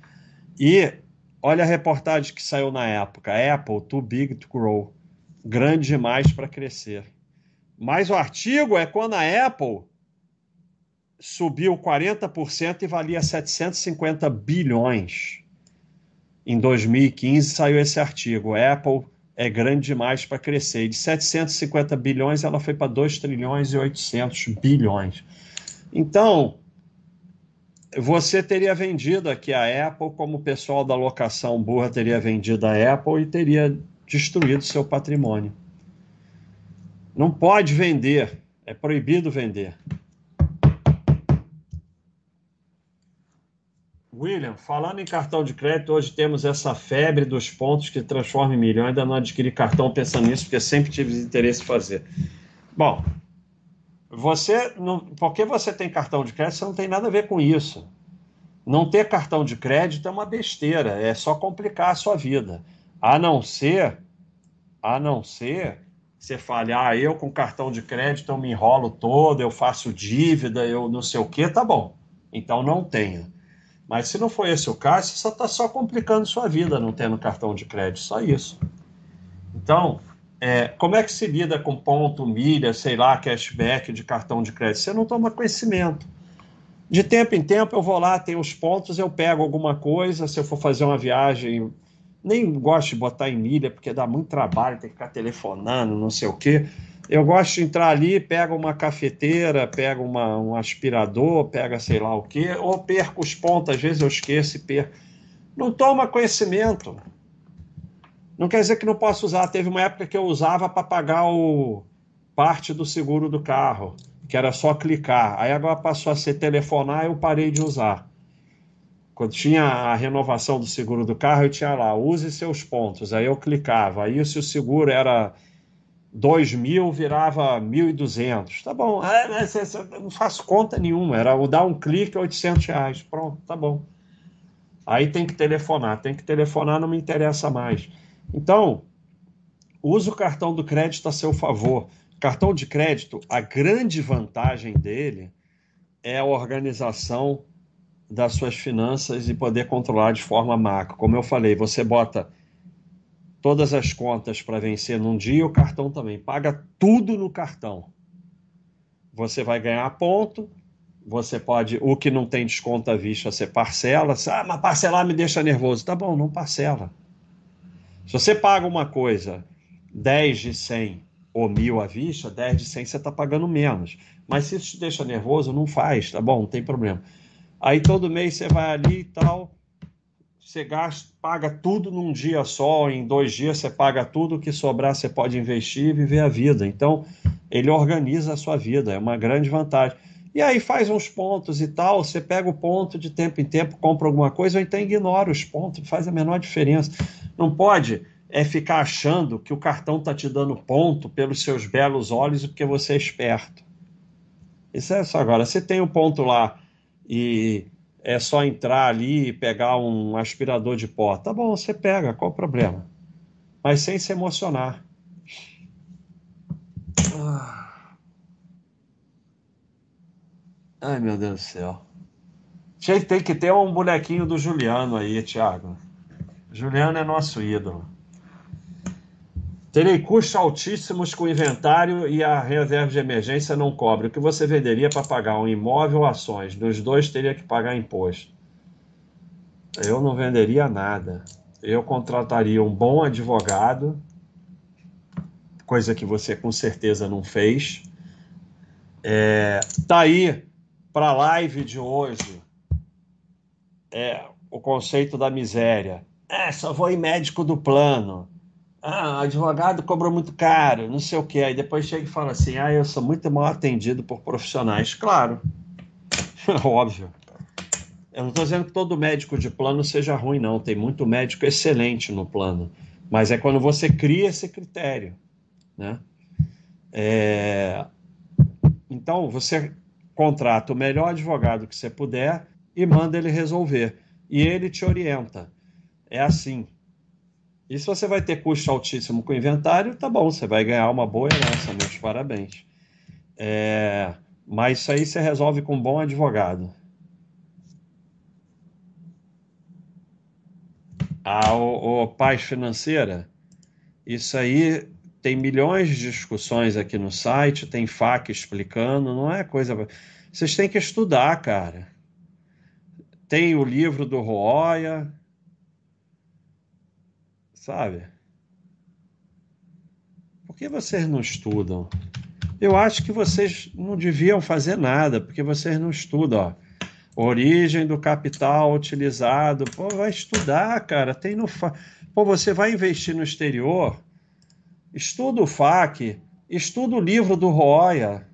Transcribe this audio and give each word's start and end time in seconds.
E 0.59 0.95
olha 1.43 1.63
a 1.63 1.67
reportagem 1.67 2.35
que 2.35 2.43
saiu 2.43 2.73
na 2.73 2.87
época. 2.87 3.31
Apple, 3.55 3.83
too 3.83 4.01
big 4.01 4.35
to 4.37 4.49
grow. 4.49 4.95
Grande 5.45 5.89
demais 5.89 6.33
para 6.33 6.49
crescer. 6.49 7.05
Mas 7.79 8.09
o 8.09 8.15
artigo 8.15 8.79
é 8.79 8.87
quando 8.87 9.13
a 9.13 9.47
Apple 9.47 9.83
subiu 11.19 11.77
40% 11.77 12.83
e 12.83 12.87
valia 12.87 13.21
750 13.21 14.31
bilhões. 14.31 15.45
Em 16.47 16.59
2015 16.59 17.51
saiu 17.51 17.79
esse 17.79 18.01
artigo. 18.01 18.55
Apple 18.55 19.07
é 19.37 19.49
grande 19.49 19.87
demais 19.87 20.25
para 20.25 20.39
crescer. 20.39 20.89
de 20.89 20.97
750 20.97 21.97
bilhões 21.97 22.45
ela 22.45 22.61
foi 22.61 22.75
para 22.75 22.87
2 22.87 23.19
trilhões 23.19 23.73
e 23.73 23.79
800 23.79 24.47
bilhões. 24.61 25.25
Então, 25.93 26.59
você 27.97 28.43
teria 28.43 28.75
vendido 28.75 29.29
aqui 29.29 29.53
a 29.53 29.89
Apple 29.89 30.11
como 30.17 30.37
o 30.37 30.41
pessoal 30.41 30.85
da 30.85 30.95
locação 30.95 31.61
burra 31.63 31.91
teria 31.91 32.21
vendido 32.21 32.67
a 32.67 32.93
Apple 32.93 33.23
e 33.23 33.27
teria 33.27 33.77
destruído 34.07 34.63
seu 34.63 34.85
patrimônio. 34.85 35.53
Não 37.17 37.31
pode 37.31 37.75
vender, 37.75 38.39
é 38.65 38.73
proibido 38.73 39.31
vender. 39.31 39.75
William, 44.21 44.55
falando 44.55 45.01
em 45.01 45.05
cartão 45.07 45.43
de 45.43 45.55
crédito, 45.55 45.95
hoje 45.95 46.13
temos 46.13 46.45
essa 46.45 46.75
febre 46.75 47.25
dos 47.25 47.49
pontos 47.49 47.89
que 47.89 48.03
transforma 48.03 48.55
em 48.55 48.59
milhão. 48.59 48.87
Ainda 48.87 49.03
não 49.03 49.15
adquiri 49.15 49.51
cartão 49.51 49.91
pensando 49.91 50.29
nisso, 50.29 50.45
porque 50.45 50.61
sempre 50.61 50.91
tive 50.91 51.19
interesse 51.19 51.63
em 51.63 51.65
fazer. 51.65 52.05
Bom, 52.77 53.03
você 54.11 54.75
não, 54.77 55.01
porque 55.01 55.47
você 55.47 55.73
tem 55.73 55.89
cartão 55.89 56.23
de 56.23 56.35
crédito, 56.35 56.59
você 56.59 56.65
não 56.67 56.75
tem 56.75 56.87
nada 56.87 57.07
a 57.07 57.11
ver 57.11 57.29
com 57.29 57.41
isso. 57.41 57.89
Não 58.67 58.91
ter 58.91 59.09
cartão 59.09 59.43
de 59.43 59.57
crédito 59.57 60.07
é 60.07 60.11
uma 60.11 60.27
besteira, 60.27 61.01
é 61.01 61.15
só 61.15 61.35
complicar 61.35 61.89
a 61.89 61.95
sua 61.95 62.15
vida. 62.15 62.63
A 63.01 63.19
não 63.19 63.41
ser, 63.41 63.97
a 64.83 65.01
não 65.01 65.25
ser 65.25 65.79
você 66.19 66.37
fale, 66.37 66.75
ah, 66.75 66.95
eu 66.95 67.15
com 67.15 67.33
cartão 67.33 67.73
de 67.73 67.81
crédito 67.81 68.31
eu 68.31 68.37
me 68.37 68.51
enrolo 68.51 68.91
todo, 68.91 69.41
eu 69.41 69.51
faço 69.51 69.91
dívida, 69.91 70.67
eu 70.67 70.87
não 70.87 71.01
sei 71.01 71.19
o 71.19 71.25
que, 71.25 71.49
tá 71.49 71.65
bom. 71.65 71.97
Então 72.31 72.63
não 72.63 72.85
tenha. 72.85 73.40
Mas 73.91 74.07
se 74.07 74.19
não 74.19 74.29
for 74.29 74.47
esse 74.47 74.71
o 74.71 74.75
caso, 74.77 75.11
você 75.17 75.27
está 75.27 75.49
só 75.49 75.69
complicando 75.69 76.25
sua 76.25 76.47
vida 76.47 76.79
não 76.79 76.93
tendo 76.93 77.19
cartão 77.19 77.53
de 77.53 77.65
crédito, 77.65 77.99
só 77.99 78.21
isso. 78.21 78.57
Então, 79.53 79.99
é, 80.41 80.69
como 80.69 80.95
é 80.95 81.03
que 81.03 81.11
se 81.11 81.27
lida 81.27 81.59
com 81.59 81.75
ponto, 81.75 82.25
milha, 82.25 82.73
sei 82.73 82.95
lá, 82.95 83.17
cashback 83.17 83.93
de 83.93 84.05
cartão 84.05 84.45
de 84.45 84.53
crédito? 84.53 84.79
Você 84.79 84.93
não 84.93 85.05
toma 85.05 85.29
conhecimento. 85.29 86.07
De 86.89 87.03
tempo 87.03 87.35
em 87.35 87.43
tempo 87.43 87.75
eu 87.75 87.83
vou 87.83 87.99
lá, 87.99 88.17
tem 88.21 88.37
os 88.37 88.55
pontos, 88.55 88.97
eu 88.97 89.11
pego 89.11 89.43
alguma 89.43 89.75
coisa, 89.75 90.29
se 90.29 90.39
eu 90.39 90.45
for 90.45 90.57
fazer 90.57 90.85
uma 90.85 90.97
viagem, 90.97 91.73
nem 92.23 92.53
gosto 92.53 92.91
de 92.91 92.95
botar 92.95 93.29
em 93.29 93.37
milha, 93.37 93.73
porque 93.73 93.93
dá 93.93 94.07
muito 94.07 94.29
trabalho, 94.29 94.79
tem 94.79 94.89
que 94.89 94.95
ficar 94.95 95.09
telefonando, 95.09 95.97
não 95.97 96.11
sei 96.11 96.29
o 96.29 96.35
quê. 96.35 96.69
Eu 97.11 97.25
gosto 97.25 97.57
de 97.57 97.65
entrar 97.65 97.89
ali, 97.89 98.21
pega 98.21 98.55
uma 98.55 98.73
cafeteira, 98.73 99.67
pega 99.67 100.01
uma, 100.01 100.39
um 100.39 100.55
aspirador, 100.55 101.49
pega 101.49 101.81
sei 101.81 101.99
lá 101.99 102.15
o 102.15 102.23
quê, 102.23 102.55
ou 102.57 102.85
perco 102.85 103.21
os 103.21 103.35
pontos, 103.35 103.75
às 103.75 103.83
vezes 103.83 104.01
eu 104.01 104.07
esqueço 104.07 104.57
e 104.57 104.61
perco. 104.61 104.93
Não 105.57 105.73
toma 105.73 106.07
conhecimento. 106.07 106.95
Não 108.39 108.47
quer 108.47 108.61
dizer 108.61 108.77
que 108.77 108.87
não 108.87 108.95
posso 108.95 109.27
usar. 109.27 109.49
Teve 109.49 109.69
uma 109.69 109.81
época 109.81 110.07
que 110.07 110.17
eu 110.17 110.23
usava 110.23 110.69
para 110.69 110.85
pagar 110.85 111.25
o 111.25 111.83
parte 112.37 112.73
do 112.73 112.87
seguro 112.87 113.29
do 113.29 113.41
carro, 113.41 113.97
que 114.29 114.37
era 114.37 114.53
só 114.53 114.73
clicar. 114.73 115.35
Aí 115.41 115.51
agora 115.51 115.75
passou 115.75 116.13
a 116.13 116.17
ser 116.17 116.35
telefonar, 116.35 117.07
eu 117.07 117.17
parei 117.17 117.51
de 117.51 117.61
usar. 117.61 118.09
Quando 119.17 119.33
tinha 119.33 119.65
a 119.65 119.97
renovação 119.97 120.61
do 120.61 120.67
seguro 120.67 121.05
do 121.05 121.17
carro, 121.17 121.43
eu 121.43 121.51
tinha 121.51 121.75
lá, 121.75 121.93
use 121.93 122.31
seus 122.31 122.63
pontos. 122.63 123.13
Aí 123.13 123.25
eu 123.25 123.35
clicava. 123.37 124.05
Aí 124.05 124.25
se 124.25 124.39
o 124.39 124.43
seguro 124.45 124.93
era 124.93 125.35
2 126.13 126.55
mil 126.55 126.93
virava 126.93 127.61
1.200. 127.61 128.63
Tá 128.63 128.75
bom, 128.75 129.03
é, 129.05 129.27
é, 129.27 129.99
não 130.01 130.11
faço 130.11 130.45
conta 130.45 130.79
nenhuma, 130.79 131.17
era 131.17 131.37
dar 131.47 131.65
um 131.65 131.75
clique 131.75 132.19
800 132.19 132.67
reais. 132.67 133.03
Pronto, 133.03 133.41
tá 133.47 133.55
bom. 133.55 133.85
Aí 134.85 135.07
tem 135.09 135.25
que 135.25 135.35
telefonar, 135.35 136.01
tem 136.01 136.15
que 136.15 136.25
telefonar, 136.25 136.81
não 136.81 136.89
me 136.89 136.99
interessa 136.99 137.49
mais. 137.49 137.89
Então, 138.35 138.83
use 139.83 140.09
o 140.09 140.15
cartão 140.15 140.55
do 140.55 140.65
crédito 140.65 141.09
a 141.09 141.13
seu 141.13 141.33
favor. 141.33 141.89
Cartão 142.19 142.53
de 142.53 142.67
crédito, 142.67 143.21
a 143.29 143.41
grande 143.41 144.03
vantagem 144.03 144.75
dele 144.75 145.31
é 146.03 146.19
a 146.19 146.25
organização 146.25 147.45
das 148.11 148.33
suas 148.33 148.57
finanças 148.57 149.29
e 149.29 149.35
poder 149.35 149.69
controlar 149.69 150.13
de 150.13 150.23
forma 150.23 150.57
macro. 150.57 150.97
Como 150.97 151.15
eu 151.15 151.23
falei, 151.23 151.55
você 151.55 151.85
bota 151.85 152.29
todas 153.41 153.73
as 153.73 153.93
contas 153.93 154.43
para 154.43 154.61
vencer 154.61 154.99
num 154.99 155.17
dia, 155.17 155.45
o 155.45 155.51
cartão 155.51 155.91
também. 155.91 156.19
Paga 156.19 156.65
tudo 156.79 157.17
no 157.17 157.31
cartão. 157.31 157.87
Você 159.13 159.43
vai 159.43 159.61
ganhar 159.61 159.89
ponto. 159.99 160.49
Você 161.07 161.41
pode, 161.41 161.79
o 161.81 161.97
que 161.97 162.11
não 162.11 162.27
tem 162.27 162.45
desconto 162.45 162.91
à 162.91 162.97
vista, 162.97 163.33
você 163.33 163.47
parcela. 163.47 164.15
Ah, 164.29 164.45
mas 164.45 164.61
parcelar 164.61 165.07
me 165.07 165.15
deixa 165.15 165.43
nervoso. 165.43 165.85
Tá 165.85 165.97
bom, 165.97 166.15
não 166.17 166.29
parcela. 166.29 166.93
Se 168.07 168.13
você 168.13 168.35
paga 168.35 168.67
uma 168.67 168.87
coisa 168.87 169.45
10 169.95 170.39
de 170.39 170.55
100 170.55 171.03
ou 171.33 171.49
mil 171.49 171.81
à 171.81 171.87
vista, 171.87 172.31
10 172.31 172.57
de 172.59 172.65
100 172.65 172.85
você 172.85 172.97
está 172.99 173.11
pagando 173.11 173.49
menos. 173.49 173.97
Mas 174.29 174.45
se 174.45 174.57
isso 174.57 174.73
te 174.73 174.81
deixa 174.81 175.05
nervoso, 175.05 175.53
não 175.53 175.67
faz, 175.67 176.11
tá 176.11 176.21
bom? 176.21 176.41
Não 176.41 176.47
tem 176.47 176.63
problema. 176.63 177.03
Aí 177.61 177.81
todo 177.81 178.11
mês 178.11 178.35
você 178.35 178.49
vai 178.49 178.73
ali 178.73 179.01
e 179.01 179.05
tal 179.05 179.55
você 180.51 180.65
gasta, 180.65 181.13
paga 181.23 181.49
tudo 181.49 181.93
num 181.93 182.13
dia 182.13 182.43
só, 182.43 182.91
em 182.91 183.07
dois 183.07 183.33
dias 183.33 183.59
você 183.59 183.71
paga 183.71 184.05
tudo, 184.05 184.35
o 184.35 184.39
que 184.41 184.51
sobrar 184.51 184.97
você 184.97 185.09
pode 185.09 185.39
investir 185.39 185.91
e 185.91 185.93
viver 185.93 186.19
a 186.19 186.29
vida. 186.29 186.67
Então, 186.67 187.05
ele 187.49 187.71
organiza 187.71 188.33
a 188.33 188.37
sua 188.37 188.57
vida, 188.57 188.93
é 188.93 188.99
uma 188.99 189.17
grande 189.17 189.49
vantagem. 189.49 189.97
E 190.35 190.43
aí 190.43 190.59
faz 190.59 190.91
uns 190.91 191.09
pontos 191.09 191.61
e 191.61 191.69
tal, 191.69 192.03
você 192.03 192.21
pega 192.21 192.49
o 192.49 192.53
ponto 192.53 192.99
de 192.99 193.11
tempo 193.11 193.41
em 193.41 193.45
tempo, 193.45 193.77
compra 193.77 194.09
alguma 194.09 194.29
coisa, 194.29 194.59
ou 194.59 194.63
então 194.63 194.81
ignora 194.81 195.31
os 195.31 195.45
pontos, 195.45 195.89
faz 195.89 196.09
a 196.09 196.13
menor 196.13 196.41
diferença. 196.41 196.91
Não 197.39 197.55
pode 197.55 198.03
é 198.29 198.45
ficar 198.45 198.81
achando 198.81 199.39
que 199.39 199.53
o 199.53 199.57
cartão 199.57 199.99
está 199.99 200.13
te 200.13 200.29
dando 200.29 200.57
ponto 200.57 201.09
pelos 201.09 201.43
seus 201.43 201.65
belos 201.65 202.11
olhos 202.11 202.45
porque 202.45 202.65
você 202.65 202.95
é 202.95 202.97
esperto. 202.97 203.63
Isso 204.75 204.93
é 204.95 205.05
só 205.05 205.19
agora. 205.19 205.47
Você 205.47 205.61
tem 205.61 205.81
um 205.81 205.87
ponto 205.87 206.23
lá 206.23 206.59
e 207.09 207.67
é 208.03 208.19
só 208.19 208.45
entrar 208.45 208.87
ali 208.87 209.29
e 209.29 209.33
pegar 209.33 209.77
um 209.77 210.17
aspirador 210.17 210.77
de 210.77 210.89
pó. 210.89 211.17
Tá 211.17 211.33
bom, 211.33 211.57
você 211.57 211.75
pega, 211.75 212.15
qual 212.15 212.31
o 212.31 212.35
problema? 212.35 212.87
Mas 213.63 213.81
sem 213.81 213.99
se 213.99 214.13
emocionar. 214.13 214.85
Ah. 217.15 217.97
Ai, 220.81 220.99
meu 220.99 221.19
Deus 221.19 221.33
do 221.33 221.39
céu. 221.39 221.83
Tem 223.07 223.23
que 223.23 223.35
ter 223.35 223.53
um 223.53 223.73
bonequinho 223.73 224.25
do 224.25 224.39
Juliano 224.39 224.97
aí, 224.97 225.23
Thiago. 225.23 225.77
Juliano 226.51 226.99
é 226.99 227.05
nosso 227.05 227.43
ídolo. 227.43 227.87
Terei 229.73 230.01
custos 230.01 230.35
altíssimos 230.35 231.15
com 231.15 231.29
inventário 231.29 232.09
e 232.09 232.25
a 232.25 232.41
reserva 232.41 232.91
de 232.91 232.99
emergência 232.99 233.55
não 233.55 233.71
cobre. 233.71 234.09
O 234.09 234.11
que 234.11 234.19
você 234.19 234.45
venderia 234.45 234.91
para 234.91 235.05
pagar 235.05 235.39
um 235.39 235.47
imóvel 235.47 236.01
ou 236.01 236.07
ações? 236.07 236.57
Dos 236.57 236.81
dois 236.81 237.09
teria 237.09 237.35
que 237.35 237.45
pagar 237.45 237.77
imposto. 237.77 238.33
Eu 239.79 240.01
não 240.01 240.17
venderia 240.17 240.69
nada. 240.69 241.25
Eu 241.63 241.85
contrataria 241.85 242.61
um 242.61 242.75
bom 242.75 243.05
advogado, 243.05 244.03
coisa 245.65 245.95
que 245.95 246.05
você 246.05 246.35
com 246.35 246.51
certeza 246.51 247.09
não 247.09 247.23
fez. 247.23 247.85
É, 249.05 249.61
tá 249.87 250.01
aí 250.01 250.45
para 250.93 251.11
a 251.11 251.13
live 251.13 251.63
de 251.63 251.79
hoje 251.79 252.43
é, 253.93 254.25
o 254.51 254.59
conceito 254.59 255.17
da 255.17 255.31
miséria. 255.31 256.05
É, 256.29 256.51
só 256.51 256.73
vou 256.73 256.91
em 256.91 256.97
médico 256.97 257.45
do 257.45 257.57
plano 257.57 258.29
ah, 258.83 259.21
advogado 259.21 259.83
cobrou 259.83 260.11
muito 260.11 260.33
caro, 260.33 260.89
não 260.89 260.99
sei 260.99 261.19
o 261.19 261.27
que. 261.27 261.43
Aí 261.43 261.55
depois 261.55 261.87
chega 261.87 262.05
e 262.05 262.07
fala 262.07 262.33
assim: 262.33 262.57
ah, 262.57 262.73
eu 262.73 262.85
sou 262.85 263.03
muito 263.03 263.31
mal 263.31 263.45
atendido 263.45 264.03
por 264.03 264.21
profissionais. 264.21 264.95
Claro, 264.95 265.41
óbvio. 266.65 267.11
Eu 268.13 268.23
não 268.23 268.31
estou 268.31 268.45
dizendo 268.45 268.65
que 268.65 268.73
todo 268.73 268.97
médico 268.97 269.39
de 269.39 269.51
plano 269.51 269.85
seja 269.85 270.17
ruim, 270.17 270.41
não. 270.41 270.59
Tem 270.59 270.75
muito 270.75 271.07
médico 271.07 271.47
excelente 271.47 272.11
no 272.11 272.27
plano. 272.27 272.71
Mas 273.09 273.31
é 273.31 273.39
quando 273.39 273.61
você 273.61 273.89
cria 273.89 274.29
esse 274.29 274.49
critério. 274.49 275.15
Né? 275.77 275.99
É... 276.93 277.87
Então, 278.89 279.31
você 279.31 279.73
contrata 280.15 280.73
o 280.73 280.77
melhor 280.77 281.11
advogado 281.11 281.67
que 281.67 281.75
você 281.75 281.89
puder 281.89 282.49
e 282.75 282.85
manda 282.85 283.17
ele 283.17 283.31
resolver. 283.31 283.99
E 284.29 284.43
ele 284.43 284.69
te 284.69 284.85
orienta. 284.85 285.51
É 286.11 286.21
assim. 286.21 286.67
E 287.71 287.79
se 287.79 287.87
você 287.87 288.09
vai 288.09 288.21
ter 288.21 288.43
custo 288.43 288.69
altíssimo 288.69 289.23
com 289.23 289.33
o 289.33 289.37
inventário, 289.37 289.95
tá 289.95 290.11
bom, 290.11 290.29
você 290.29 290.45
vai 290.45 290.65
ganhar 290.65 290.91
uma 290.91 291.07
boa 291.07 291.29
herança, 291.29 291.73
meus 291.73 291.97
parabéns. 291.99 292.67
É... 293.39 294.13
Mas 294.45 294.81
isso 294.81 294.91
aí 294.91 295.07
você 295.07 295.21
resolve 295.21 295.63
com 295.63 295.77
um 295.77 295.81
bom 295.81 296.01
advogado. 296.01 296.75
A, 301.23 301.55
o 301.55 302.09
paz 302.09 302.43
financeira, 302.43 303.31
isso 304.05 304.37
aí 304.37 304.89
tem 305.23 305.37
milhões 305.37 305.91
de 305.91 306.11
discussões 306.11 306.77
aqui 306.77 306.99
no 306.99 307.13
site, 307.13 307.69
tem 307.69 307.87
FAQ 307.87 308.33
explicando, 308.33 309.15
não 309.15 309.33
é 309.33 309.45
coisa. 309.45 309.87
Vocês 310.33 310.57
têm 310.57 310.69
que 310.69 310.79
estudar, 310.79 311.41
cara. 311.41 311.87
Tem 313.29 313.55
o 313.55 313.63
livro 313.63 314.05
do 314.05 314.21
Roya, 314.21 315.13
sabe? 317.71 318.03
Por 320.45 320.57
que 320.57 320.69
vocês 320.69 321.09
não 321.09 321.21
estudam? 321.21 321.89
Eu 322.61 322.77
acho 322.77 323.05
que 323.05 323.13
vocês 323.13 323.71
não 323.75 323.97
deviam 323.97 324.41
fazer 324.41 324.77
nada, 324.77 325.21
porque 325.21 325.43
vocês 325.43 325.79
não 325.79 325.89
estudam. 325.89 326.57
Ó. 327.17 327.29
Origem 327.29 327.87
do 327.87 327.97
capital 327.97 328.75
utilizado. 328.75 329.65
Pô, 329.77 329.89
vai 329.89 330.11
estudar, 330.11 330.81
cara. 330.81 331.15
Tem 331.15 331.37
no. 331.37 331.47
Pô, 332.13 332.25
você 332.25 332.53
vai 332.53 332.73
investir 332.73 333.15
no 333.15 333.23
exterior? 333.23 334.03
Estuda 334.93 335.41
o 335.41 335.47
FAC, 335.47 336.21
estuda 336.49 336.97
o 336.97 337.01
livro 337.01 337.37
do 337.37 337.51
Roya. 337.51 338.27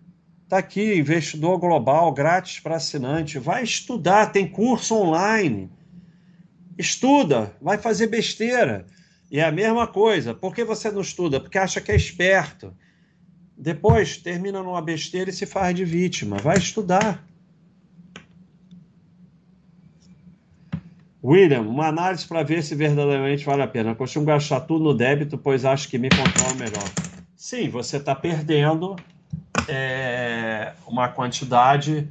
Tá 0.49 0.59
aqui, 0.59 0.99
investidor 0.99 1.59
global, 1.59 2.13
grátis 2.13 2.59
para 2.59 2.77
assinante. 2.77 3.39
Vai 3.39 3.63
estudar, 3.65 4.33
tem 4.33 4.49
curso 4.49 4.95
online. 4.95 5.71
Estuda, 6.79 7.55
vai 7.61 7.77
fazer 7.77 8.07
besteira. 8.07 8.87
E 9.31 9.41
é 9.41 9.45
a 9.45 9.53
mesma 9.53 9.87
coisa. 9.87 10.35
Por 10.35 10.55
que 10.55 10.65
você 10.65 10.91
não 10.91 11.01
estuda? 11.01 11.41
Porque 11.41 11.59
acha 11.59 11.81
que 11.81 11.91
é 11.91 11.97
esperto. 11.97 12.73
Depois 13.57 14.17
termina 14.19 14.63
numa 14.63 14.83
besteira 14.83 15.31
e 15.31 15.33
se 15.33 15.47
faz 15.47 15.75
de 15.75 15.85
vítima. 15.85 16.37
Vai 16.39 16.59
estudar. 16.59 17.25
William, 21.25 21.63
uma 21.63 21.89
análise 21.89 22.27
para 22.27 22.45
ver 22.45 22.63
se 22.63 22.75
verdadeiramente 22.75 23.45
vale 23.45 23.63
a 23.63 23.67
pena. 23.67 23.91
Eu 23.91 23.97
costumo 23.97 24.25
gastar 24.25 24.61
tudo 24.61 24.85
no 24.85 24.95
débito, 24.95 25.37
pois 25.37 25.65
acho 25.65 25.89
que 25.89 25.99
me 25.99 26.09
controla 26.09 26.55
melhor. 26.55 26.89
Sim, 27.35 27.69
você 27.69 27.97
está 27.97 28.15
perdendo 28.15 28.95
é, 29.69 30.73
uma 30.87 31.09
quantidade 31.09 32.09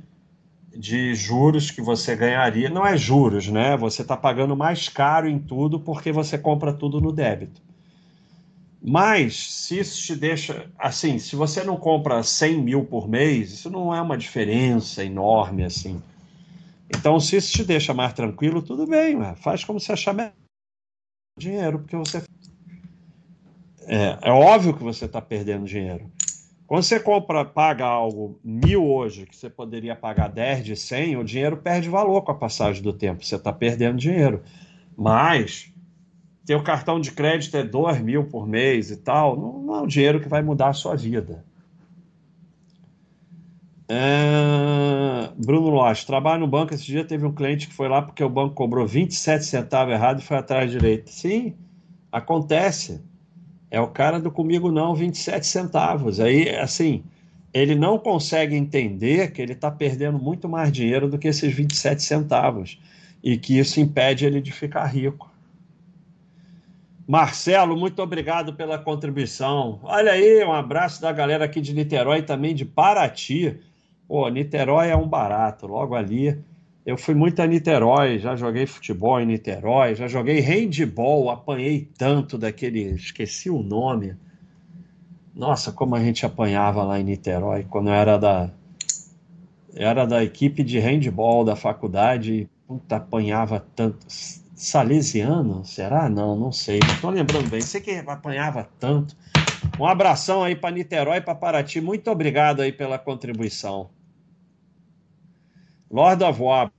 de 0.76 1.16
juros 1.16 1.72
que 1.72 1.82
você 1.82 2.16
ganharia. 2.16 2.70
Não 2.70 2.86
é 2.86 2.98
juros, 2.98 3.48
né? 3.48 3.78
Você 3.78 4.02
está 4.02 4.18
pagando 4.18 4.56
mais 4.56 4.90
caro 4.90 5.30
em 5.30 5.40
tudo 5.40 5.80
porque 5.80 6.12
você 6.12 6.38
compra 6.38 6.74
tudo 6.74 7.00
no 7.00 7.12
débito. 7.12 7.62
Mas, 8.88 9.36
se 9.36 9.80
isso 9.80 10.04
te 10.04 10.16
deixa. 10.16 10.70
Assim, 10.78 11.18
se 11.18 11.36
você 11.36 11.64
não 11.64 11.76
compra 11.76 12.22
100 12.22 12.62
mil 12.62 12.86
por 12.86 13.08
mês, 13.08 13.52
isso 13.52 13.70
não 13.70 13.96
é 13.96 14.00
uma 14.00 14.18
diferença 14.18 15.04
enorme 15.04 15.64
assim. 15.64 16.02
Então, 16.90 17.20
se 17.20 17.36
isso 17.36 17.52
te 17.52 17.64
deixa 17.64 17.94
mais 17.94 18.14
tranquilo, 18.14 18.62
tudo 18.62 18.86
bem, 18.86 19.18
faz 19.38 19.64
como 19.64 19.80
você 19.80 19.92
achar 19.92 20.14
melhor 20.14 20.34
dinheiro, 21.40 21.80
porque 21.80 21.96
você. 21.96 22.24
É, 23.88 24.30
é 24.30 24.32
óbvio 24.32 24.76
que 24.76 24.84
você 24.84 25.06
está 25.06 25.20
perdendo 25.22 25.66
dinheiro. 25.66 26.12
Quando 26.68 26.84
você 26.84 27.00
compra, 27.00 27.46
paga 27.46 27.86
algo 27.86 28.40
mil 28.44 28.86
hoje, 28.86 29.26
que 29.26 29.36
você 29.36 29.50
poderia 29.50 29.96
pagar 29.96 30.30
10 30.30 30.66
de 30.66 30.76
100, 30.76 31.18
o 31.18 31.24
dinheiro 31.24 31.58
perde 31.58 31.90
valor 31.90 32.24
com 32.24 32.32
a 32.32 32.36
passagem 32.36 32.82
do 32.82 32.92
tempo. 32.92 33.24
Você 33.24 33.36
está 33.36 33.54
perdendo 33.54 33.98
dinheiro. 33.98 34.42
Mas, 34.98 35.72
teu 36.44 36.64
cartão 36.64 37.00
de 37.00 37.12
crédito 37.12 37.56
é 37.56 37.64
2 37.64 38.02
mil 38.02 38.26
por 38.26 38.48
mês 38.48 38.90
e 38.90 38.98
tal, 38.98 39.40
não, 39.40 39.62
não 39.62 39.76
é 39.76 39.82
um 39.82 39.88
dinheiro 39.88 40.20
que 40.20 40.28
vai 40.28 40.42
mudar 40.42 40.70
a 40.70 40.74
sua 40.74 40.96
vida. 40.96 41.46
É... 43.88 45.30
Bruno 45.38 45.70
Loss, 45.70 46.04
trabalho 46.04 46.42
no 46.42 46.48
banco. 46.48 46.74
Esse 46.74 46.86
dia 46.86 47.06
teve 47.06 47.26
um 47.26 47.32
cliente 47.32 47.68
que 47.68 47.74
foi 47.74 47.88
lá 47.88 48.02
porque 48.02 48.24
o 48.24 48.30
banco 48.30 48.56
cobrou 48.56 48.88
27 48.88 49.46
centavos 49.46 49.94
errado 49.94 50.20
e 50.20 50.24
foi 50.24 50.38
atrás 50.38 50.72
direito. 50.72 51.12
Sim, 51.12 51.56
acontece. 52.12 53.04
É 53.76 53.80
o 53.82 53.90
cara 53.90 54.22
do 54.22 54.32
comigo 54.32 54.72
não, 54.72 54.96
27 54.96 55.46
centavos. 55.46 56.22
Aí, 56.22 56.48
assim, 56.56 57.04
ele 57.54 57.76
não 57.76 58.00
consegue 58.00 58.56
entender 58.56 59.34
que 59.34 59.42
ele 59.42 59.52
está 59.52 59.70
perdendo 59.70 60.18
muito 60.18 60.48
mais 60.48 60.72
dinheiro 60.72 61.10
do 61.10 61.20
que 61.20 61.28
esses 61.28 61.54
27 61.54 62.02
centavos 62.02 62.80
e 63.22 63.38
que 63.38 63.60
isso 63.60 63.82
impede 63.82 64.26
ele 64.26 64.40
de 64.40 64.54
ficar 64.54 64.86
rico. 64.86 65.30
Marcelo, 67.06 67.76
muito 67.76 68.02
obrigado 68.02 68.54
pela 68.54 68.78
contribuição. 68.78 69.82
Olha 69.84 70.14
aí, 70.14 70.42
um 70.46 70.54
abraço 70.54 71.02
da 71.02 71.12
galera 71.12 71.44
aqui 71.44 71.60
de 71.60 71.74
Niterói 71.74 72.22
também 72.22 72.56
de 72.56 72.64
Paraty. 72.64 73.60
Pô, 74.08 74.30
Niterói 74.30 74.88
é 74.88 74.96
um 74.96 75.06
barato, 75.06 75.68
logo 75.68 75.96
ali. 75.96 76.42
Eu 76.86 76.98
fui 76.98 77.16
muito 77.16 77.42
a 77.42 77.48
Niterói, 77.48 78.20
já 78.20 78.36
joguei 78.36 78.68
futebol 78.68 79.20
em 79.20 79.26
Niterói, 79.26 79.96
já 79.96 80.08
joguei 80.08 80.40
handball, 80.40 81.32
apanhei 81.32 81.90
tanto 81.98 82.38
daquele, 82.38 82.92
esqueci 82.92 83.50
o 83.50 83.64
nome. 83.64 84.16
Nossa, 85.34 85.72
como 85.72 85.96
a 85.96 86.00
gente 86.00 86.26
apanhava 86.26 86.84
lá 86.84 87.00
em 87.00 87.04
Niterói, 87.04 87.66
quando 87.68 87.88
eu 87.88 87.94
era 87.96 88.18
da 88.18 88.52
era 89.76 90.06
da 90.06 90.24
equipe 90.24 90.64
de 90.64 90.80
handball 90.80 91.44
da 91.44 91.56
faculdade, 91.56 92.48
puta, 92.68 92.98
apanhava 92.98 93.66
tanto. 93.76 94.06
Salesiano? 94.08 95.66
Será? 95.66 96.08
Não, 96.08 96.36
não 96.38 96.52
sei. 96.52 96.80
Não 96.80 96.94
estou 96.94 97.10
lembrando 97.10 97.50
bem. 97.50 97.60
Sei 97.60 97.82
que 97.82 97.92
apanhava 97.92 98.70
tanto. 98.80 99.18
Um 99.78 99.86
abração 99.86 100.44
aí 100.44 100.56
para 100.56 100.74
Niterói 100.74 101.18
e 101.18 101.22
para 101.22 101.36
Paraty. 101.36 101.82
Muito 101.82 102.10
obrigado 102.10 102.62
aí 102.62 102.72
pela 102.72 102.98
contribuição. 102.98 103.90
Lord 105.92 106.24
of 106.24 106.42
War. 106.42 106.72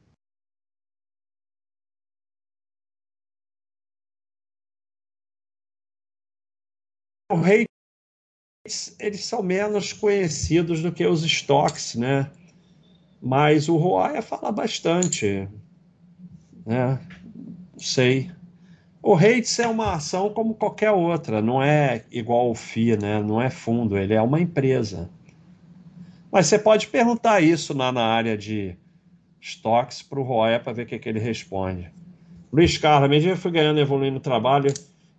Rei 7.35 7.67
eles 8.99 9.25
são 9.25 9.43
menos 9.43 9.93
conhecidos 9.93 10.83
do 10.83 10.91
que 10.91 11.07
os 11.07 11.25
estoques, 11.25 11.95
né? 11.95 12.31
Mas 13.23 13.69
o 13.69 13.77
Roaya 13.77 14.21
fala 14.23 14.51
bastante, 14.51 15.49
né? 16.65 16.99
Sei. 17.77 18.31
O 19.03 19.15
REITs 19.15 19.59
é 19.61 19.69
uma 19.69 19.93
ação 19.93 20.31
como 20.31 20.55
qualquer 20.55 20.91
outra, 20.91 21.41
não 21.41 21.63
é 21.63 22.05
igual 22.11 22.51
o 22.51 22.55
FII, 22.57 22.97
né? 22.97 23.23
não 23.23 23.41
é 23.41 23.49
fundo, 23.49 23.97
ele 23.97 24.15
é 24.15 24.21
uma 24.21 24.41
empresa. 24.41 25.09
Mas 26.31 26.49
você 26.49 26.59
pode 26.59 26.89
perguntar 26.89 27.41
isso 27.41 27.73
na 27.73 27.93
área 28.03 28.37
de 28.37 28.77
estoques 29.41 30.03
para 30.03 30.19
o 30.19 30.25
Roya 30.25 30.59
para 30.59 30.73
ver 30.73 30.83
o 30.83 30.87
que, 30.87 30.99
que 30.99 31.09
ele 31.09 31.21
responde. 31.21 31.89
Luiz 32.53 32.77
Carlos, 32.79 33.07
à 33.07 33.09
medida 33.09 33.33
que 33.33 33.39
eu 33.39 33.43
fui 33.43 33.53
ganhando, 33.53 33.79
evoluindo 33.79 34.15
no 34.15 34.21
trabalho 34.21 34.75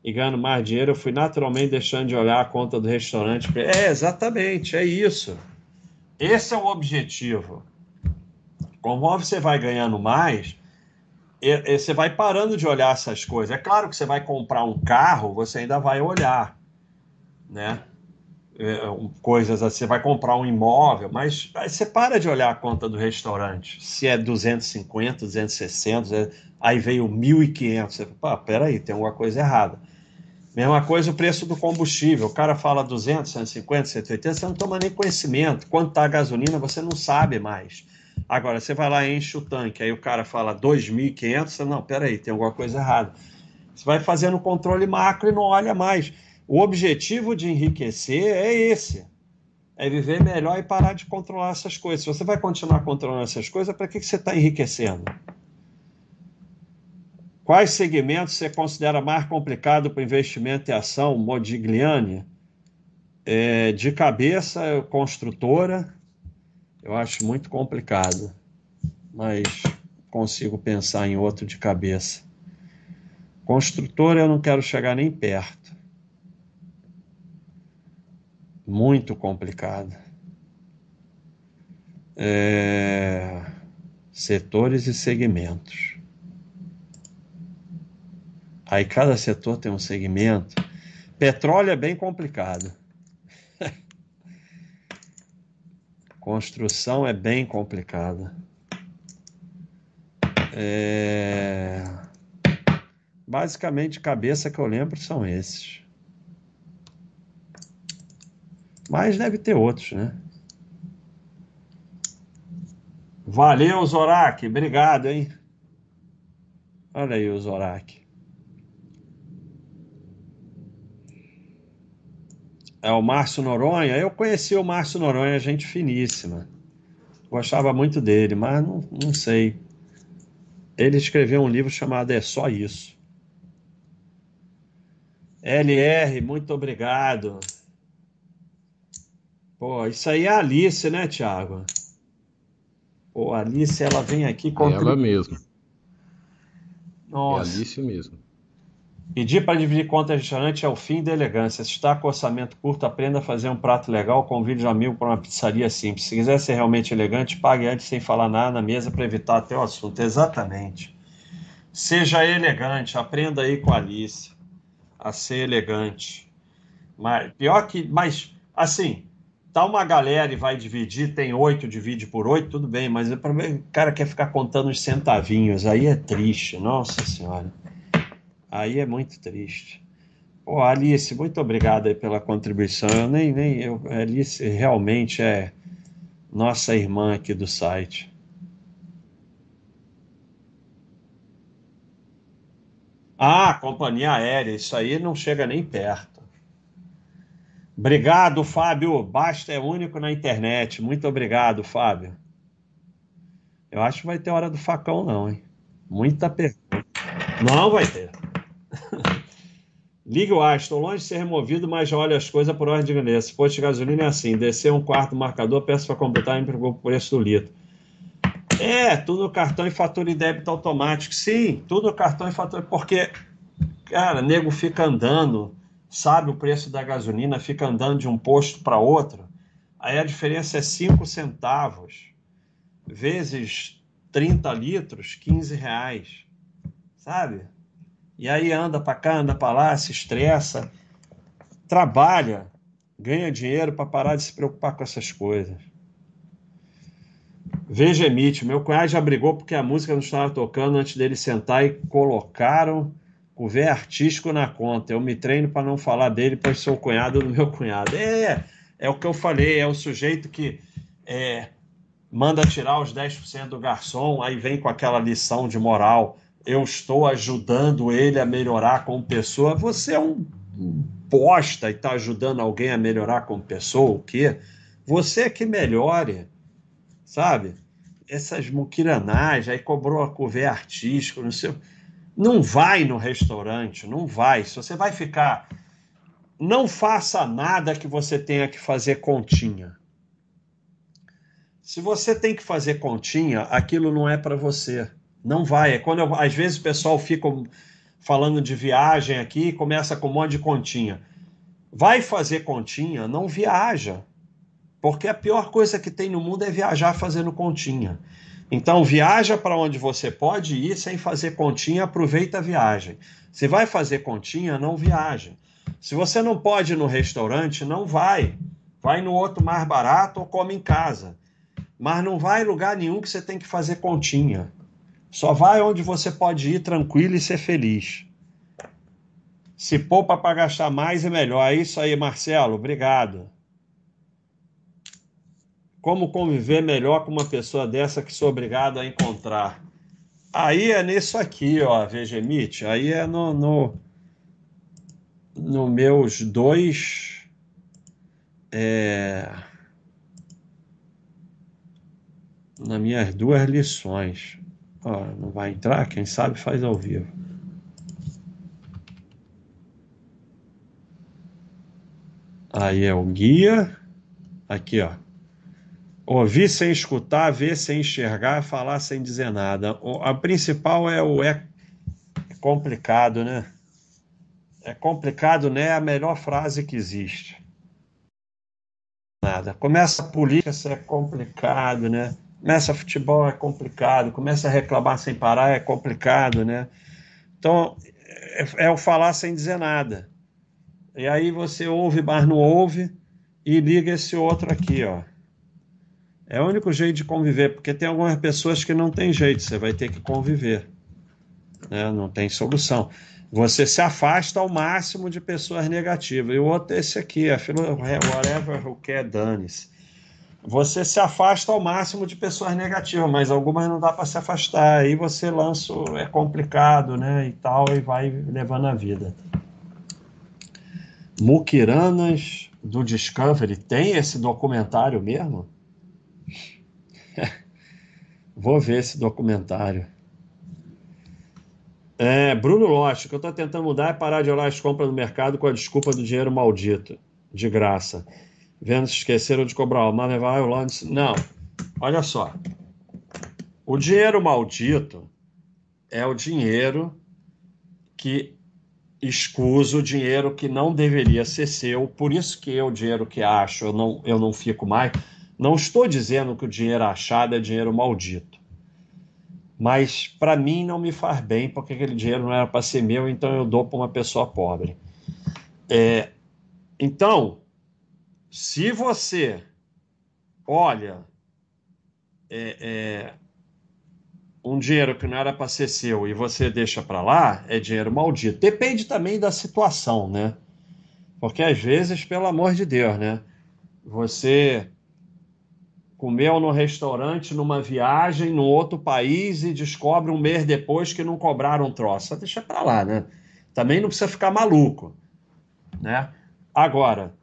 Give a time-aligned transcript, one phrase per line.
[0.08, 3.49] e ganhando mais dinheiro, eu fui naturalmente deixando de olhar a conta do restaurante.
[3.60, 5.38] É, exatamente, é isso.
[6.18, 7.62] Esse é o objetivo.
[8.82, 10.55] Conforme você vai ganhando mais,
[11.78, 13.53] você vai parando de olhar essas coisas.
[13.53, 16.58] É claro que você vai comprar um carro, você ainda vai olhar,
[17.49, 17.82] né?
[18.58, 18.80] É,
[19.22, 22.88] coisas assim, você vai comprar um imóvel, mas aí você para de olhar a conta
[22.88, 23.84] do restaurante.
[23.84, 26.32] Se é 250, 260,
[26.62, 27.91] aí veio 1.500.
[27.91, 29.78] Você fala, peraí, tem alguma coisa errada.
[30.58, 32.26] Mesma coisa o preço do combustível.
[32.26, 35.68] O cara fala 200, 150, 180, você não toma nem conhecimento.
[35.68, 37.86] Quanto está a gasolina, você não sabe mais.
[38.28, 42.18] Agora, você vai lá e enche o tanque, aí o cara fala 2.500, não, peraí,
[42.18, 43.14] tem alguma coisa errada.
[43.76, 46.12] Você vai fazendo controle macro e não olha mais.
[46.47, 49.05] O objetivo de enriquecer é esse.
[49.76, 52.03] É viver melhor e parar de controlar essas coisas.
[52.03, 55.03] Se você vai continuar controlando essas coisas, para que, que você está enriquecendo?
[57.48, 61.18] Quais segmentos você considera mais complicado para investimento e ação?
[61.18, 62.26] Modigliani?
[63.26, 65.95] É, de cabeça, construtora,
[66.84, 68.34] eu acho muito complicado,
[69.14, 69.64] mas
[70.12, 72.22] consigo pensar em outro de cabeça.
[73.45, 75.74] Construtora, eu não quero chegar nem perto.
[78.68, 79.95] Muito complicado.
[82.18, 83.41] É...
[84.12, 85.97] Setores e segmentos.
[88.70, 90.55] Aí cada setor tem um segmento.
[91.18, 92.72] Petróleo é bem complicado.
[96.20, 98.36] Construção é bem complicada.
[100.53, 101.84] É...
[103.26, 105.82] Basicamente, cabeça que eu lembro são esses.
[108.89, 110.15] Mas deve ter outros, né?
[113.26, 114.45] Valeu, Zorak.
[114.47, 115.30] Obrigado, hein?
[116.93, 118.07] Olha aí o Zorak.
[122.88, 123.98] É o Márcio Noronha.
[123.98, 126.48] Eu conheci o Márcio Noronha, gente finíssima.
[127.30, 129.58] Gostava muito dele, mas não, não sei.
[130.78, 132.98] Ele escreveu um livro chamado É Só Isso.
[135.44, 137.42] LR, muito obrigado.
[139.60, 141.66] Pô, isso aí é a Alice, né, Thiago?
[143.12, 144.70] Pô, a Alice, ela vem aqui com.
[144.70, 145.38] É ela mesmo.
[147.10, 147.52] Nossa.
[147.52, 148.18] É Alice mesmo.
[149.18, 151.63] Pedir para dividir conta de restaurante é o fim da elegância.
[151.63, 155.07] Se está com orçamento curto, aprenda a fazer um prato legal, convide um amigo para
[155.07, 156.05] uma pizzaria simples.
[156.05, 159.57] Se quiser ser realmente elegante, pague antes sem falar nada na mesa para evitar até
[159.57, 159.99] o assunto.
[160.03, 160.95] Exatamente.
[161.74, 164.34] Seja elegante, aprenda aí com a Alice
[164.99, 166.32] a ser elegante.
[166.95, 169.03] Mas, pior que, mas assim,
[169.51, 173.18] tá uma galera e vai dividir, tem oito, divide por oito, tudo bem, mas o
[173.72, 177.51] cara quer ficar contando os centavinhos, aí é triste, nossa senhora.
[178.50, 179.86] Aí é muito triste.
[180.45, 182.89] Pô, Alice, muito obrigado aí pela contribuição.
[182.89, 185.52] Eu nem, nem, eu, Alice realmente é
[186.32, 188.14] nossa irmã aqui do site.
[193.18, 196.22] Ah, companhia aérea, isso aí não chega nem perto.
[197.76, 199.04] Obrigado, Fábio.
[199.04, 200.82] Basta é único na internet.
[200.82, 202.16] Muito obrigado, Fábio.
[203.72, 205.43] Eu acho que vai ter hora do facão, não, hein?
[205.89, 206.86] Muita pergunta.
[207.43, 208.16] Não vai ter.
[210.05, 212.86] Ligue o ar, estou longe de ser removido, mas já olho as coisas por ordem
[212.86, 213.34] de grandeza.
[213.36, 217.17] Posto de gasolina é assim, descer um quarto do marcador, peço para completar o preço
[217.17, 217.51] do litro.
[218.57, 221.13] É, tudo no cartão e fatura e débito automático.
[221.13, 223.09] Sim, tudo no cartão e fatura, porque,
[223.86, 225.53] cara, nego fica andando,
[225.89, 229.25] sabe o preço da gasolina, fica andando de um posto para outro,
[229.78, 232.11] aí a diferença é 5 centavos,
[232.86, 236.23] vezes 30 litros, 15 reais,
[236.95, 237.41] sabe?
[238.18, 240.72] E aí anda para cá, anda para lá, se estressa,
[241.68, 242.47] trabalha,
[242.97, 245.55] ganha dinheiro para parar de se preocupar com essas coisas.
[247.70, 251.65] Veja Emite, meu cunhado já brigou porque a música não estava tocando antes dele sentar
[251.65, 252.93] e colocaram
[253.36, 254.93] o V artístico na conta.
[254.93, 257.95] Eu me treino para não falar dele, pois sou cunhado do meu cunhado.
[257.95, 258.43] É,
[258.80, 260.59] é o que eu falei, é o sujeito que
[261.05, 261.49] é,
[262.11, 266.18] manda tirar os 10% do garçom, aí vem com aquela lição de moral
[266.48, 269.54] eu estou ajudando ele a melhorar como pessoa.
[269.54, 270.26] Você é um
[270.56, 274.39] bosta e está ajudando alguém a melhorar como pessoa, o quê?
[274.86, 276.30] Você é que melhore,
[277.04, 277.56] sabe?
[278.10, 281.54] Essas muquiranagens, aí cobrou a cover artístico, não sei.
[282.16, 284.45] Não vai no restaurante, não vai.
[284.45, 285.50] Se você vai ficar.
[286.39, 289.76] Não faça nada que você tenha que fazer continha.
[291.62, 294.89] Se você tem que fazer continha, aquilo não é para você.
[295.24, 295.74] Não vai.
[295.74, 297.28] É quando eu, às vezes o pessoal fica
[297.99, 301.01] falando de viagem aqui, começa com um monte de continha.
[301.72, 304.03] Vai fazer continha, não viaja.
[304.82, 307.99] Porque a pior coisa que tem no mundo é viajar fazendo continha.
[308.49, 312.97] Então, viaja para onde você pode ir sem fazer continha, aproveita a viagem.
[313.32, 315.32] Se vai fazer continha, não viaja.
[315.82, 318.36] Se você não pode ir no restaurante, não vai.
[318.82, 321.18] Vai no outro mais barato ou come em casa.
[321.78, 324.51] Mas não vai em lugar nenhum que você tem que fazer continha.
[325.18, 328.05] Só vai onde você pode ir tranquilo e ser feliz.
[329.55, 331.43] Se poupa para gastar mais é melhor.
[331.51, 332.53] É isso aí, Marcelo.
[332.53, 333.28] Obrigado.
[335.82, 339.59] Como conviver melhor com uma pessoa dessa que sou obrigado a encontrar?
[340.32, 342.63] Aí é nisso aqui, ó, Vegemite.
[342.63, 343.82] Aí é no, no,
[345.36, 347.24] no meus dois.
[348.51, 349.34] É,
[352.59, 354.38] nas minhas duas lições.
[354.88, 355.86] Ó, não vai entrar?
[355.90, 357.12] Quem sabe faz ao vivo.
[362.54, 363.76] Aí é o guia.
[364.48, 364.94] Aqui, ó.
[366.06, 369.78] Ouvir sem escutar, ver sem enxergar, falar sem dizer nada.
[370.02, 371.46] A principal é o é,
[372.30, 373.52] é complicado, né?
[374.64, 375.64] É complicado, né?
[375.64, 377.46] É a melhor frase que existe.
[379.22, 379.54] Nada.
[379.54, 382.16] Começa a política, isso é complicado, né?
[382.40, 384.12] Começa futebol, é complicado.
[384.12, 386.68] Começa a reclamar sem parar, é complicado, né?
[387.40, 387.76] Então,
[388.38, 390.10] é, é o falar sem dizer nada.
[390.96, 392.92] E aí você ouve, mas não ouve,
[393.46, 395.02] e liga esse outro aqui, ó.
[396.30, 399.58] É o único jeito de conviver, porque tem algumas pessoas que não tem jeito, você
[399.58, 400.68] vai ter que conviver.
[401.70, 401.90] Né?
[401.92, 402.90] Não tem solução.
[403.32, 406.36] Você se afasta ao máximo de pessoas negativas.
[406.36, 409.70] E o outro é esse aqui, é whatever who quer, dane-se.
[410.44, 414.80] Você se afasta ao máximo de pessoas negativas, mas algumas não dá para se afastar.
[414.80, 417.28] Aí você lança, é complicado, né?
[417.28, 419.14] E tal, e vai levando a vida.
[421.20, 425.48] Mukiranas do Discovery tem esse documentário mesmo?
[428.36, 429.88] Vou ver esse documentário.
[431.98, 434.88] É, Bruno Lotti, o que eu estou tentando mudar é parar de olhar as compras
[434.88, 437.00] no mercado com a desculpa do dinheiro maldito,
[437.34, 438.06] de graça.
[438.62, 440.84] Vendo se esqueceram de cobrar o Maneval Londres.
[440.84, 441.14] Não,
[441.80, 442.34] olha só.
[443.66, 445.10] O dinheiro maldito
[445.91, 446.95] é o dinheiro
[447.95, 448.36] que
[449.01, 451.88] escusa o dinheiro que não deveria ser seu.
[451.88, 454.91] Por isso que eu, o dinheiro que acho, eu não, eu não fico mais
[455.38, 458.39] não estou dizendo que o dinheiro achado é dinheiro maldito.
[459.60, 463.08] Mas para mim não me faz bem, porque aquele dinheiro não era para ser meu,
[463.08, 464.76] então eu dou para uma pessoa pobre.
[465.70, 466.10] É,
[466.80, 467.39] então,
[468.38, 469.44] se você
[470.46, 471.04] olha
[472.30, 473.14] é, é,
[474.44, 477.92] um dinheiro que não era para ser seu e você deixa para lá, é dinheiro
[477.92, 478.38] maldito.
[478.38, 480.36] Depende também da situação, né?
[481.20, 483.22] Porque às vezes, pelo amor de Deus, né?
[483.84, 484.70] Você
[485.98, 491.18] comeu no restaurante numa viagem num outro país e descobre um mês depois que não
[491.18, 492.16] cobraram troço.
[492.16, 493.04] Deixa para lá, né?
[493.52, 494.96] Também não precisa ficar maluco,
[495.82, 496.12] né?
[496.54, 497.18] Agora,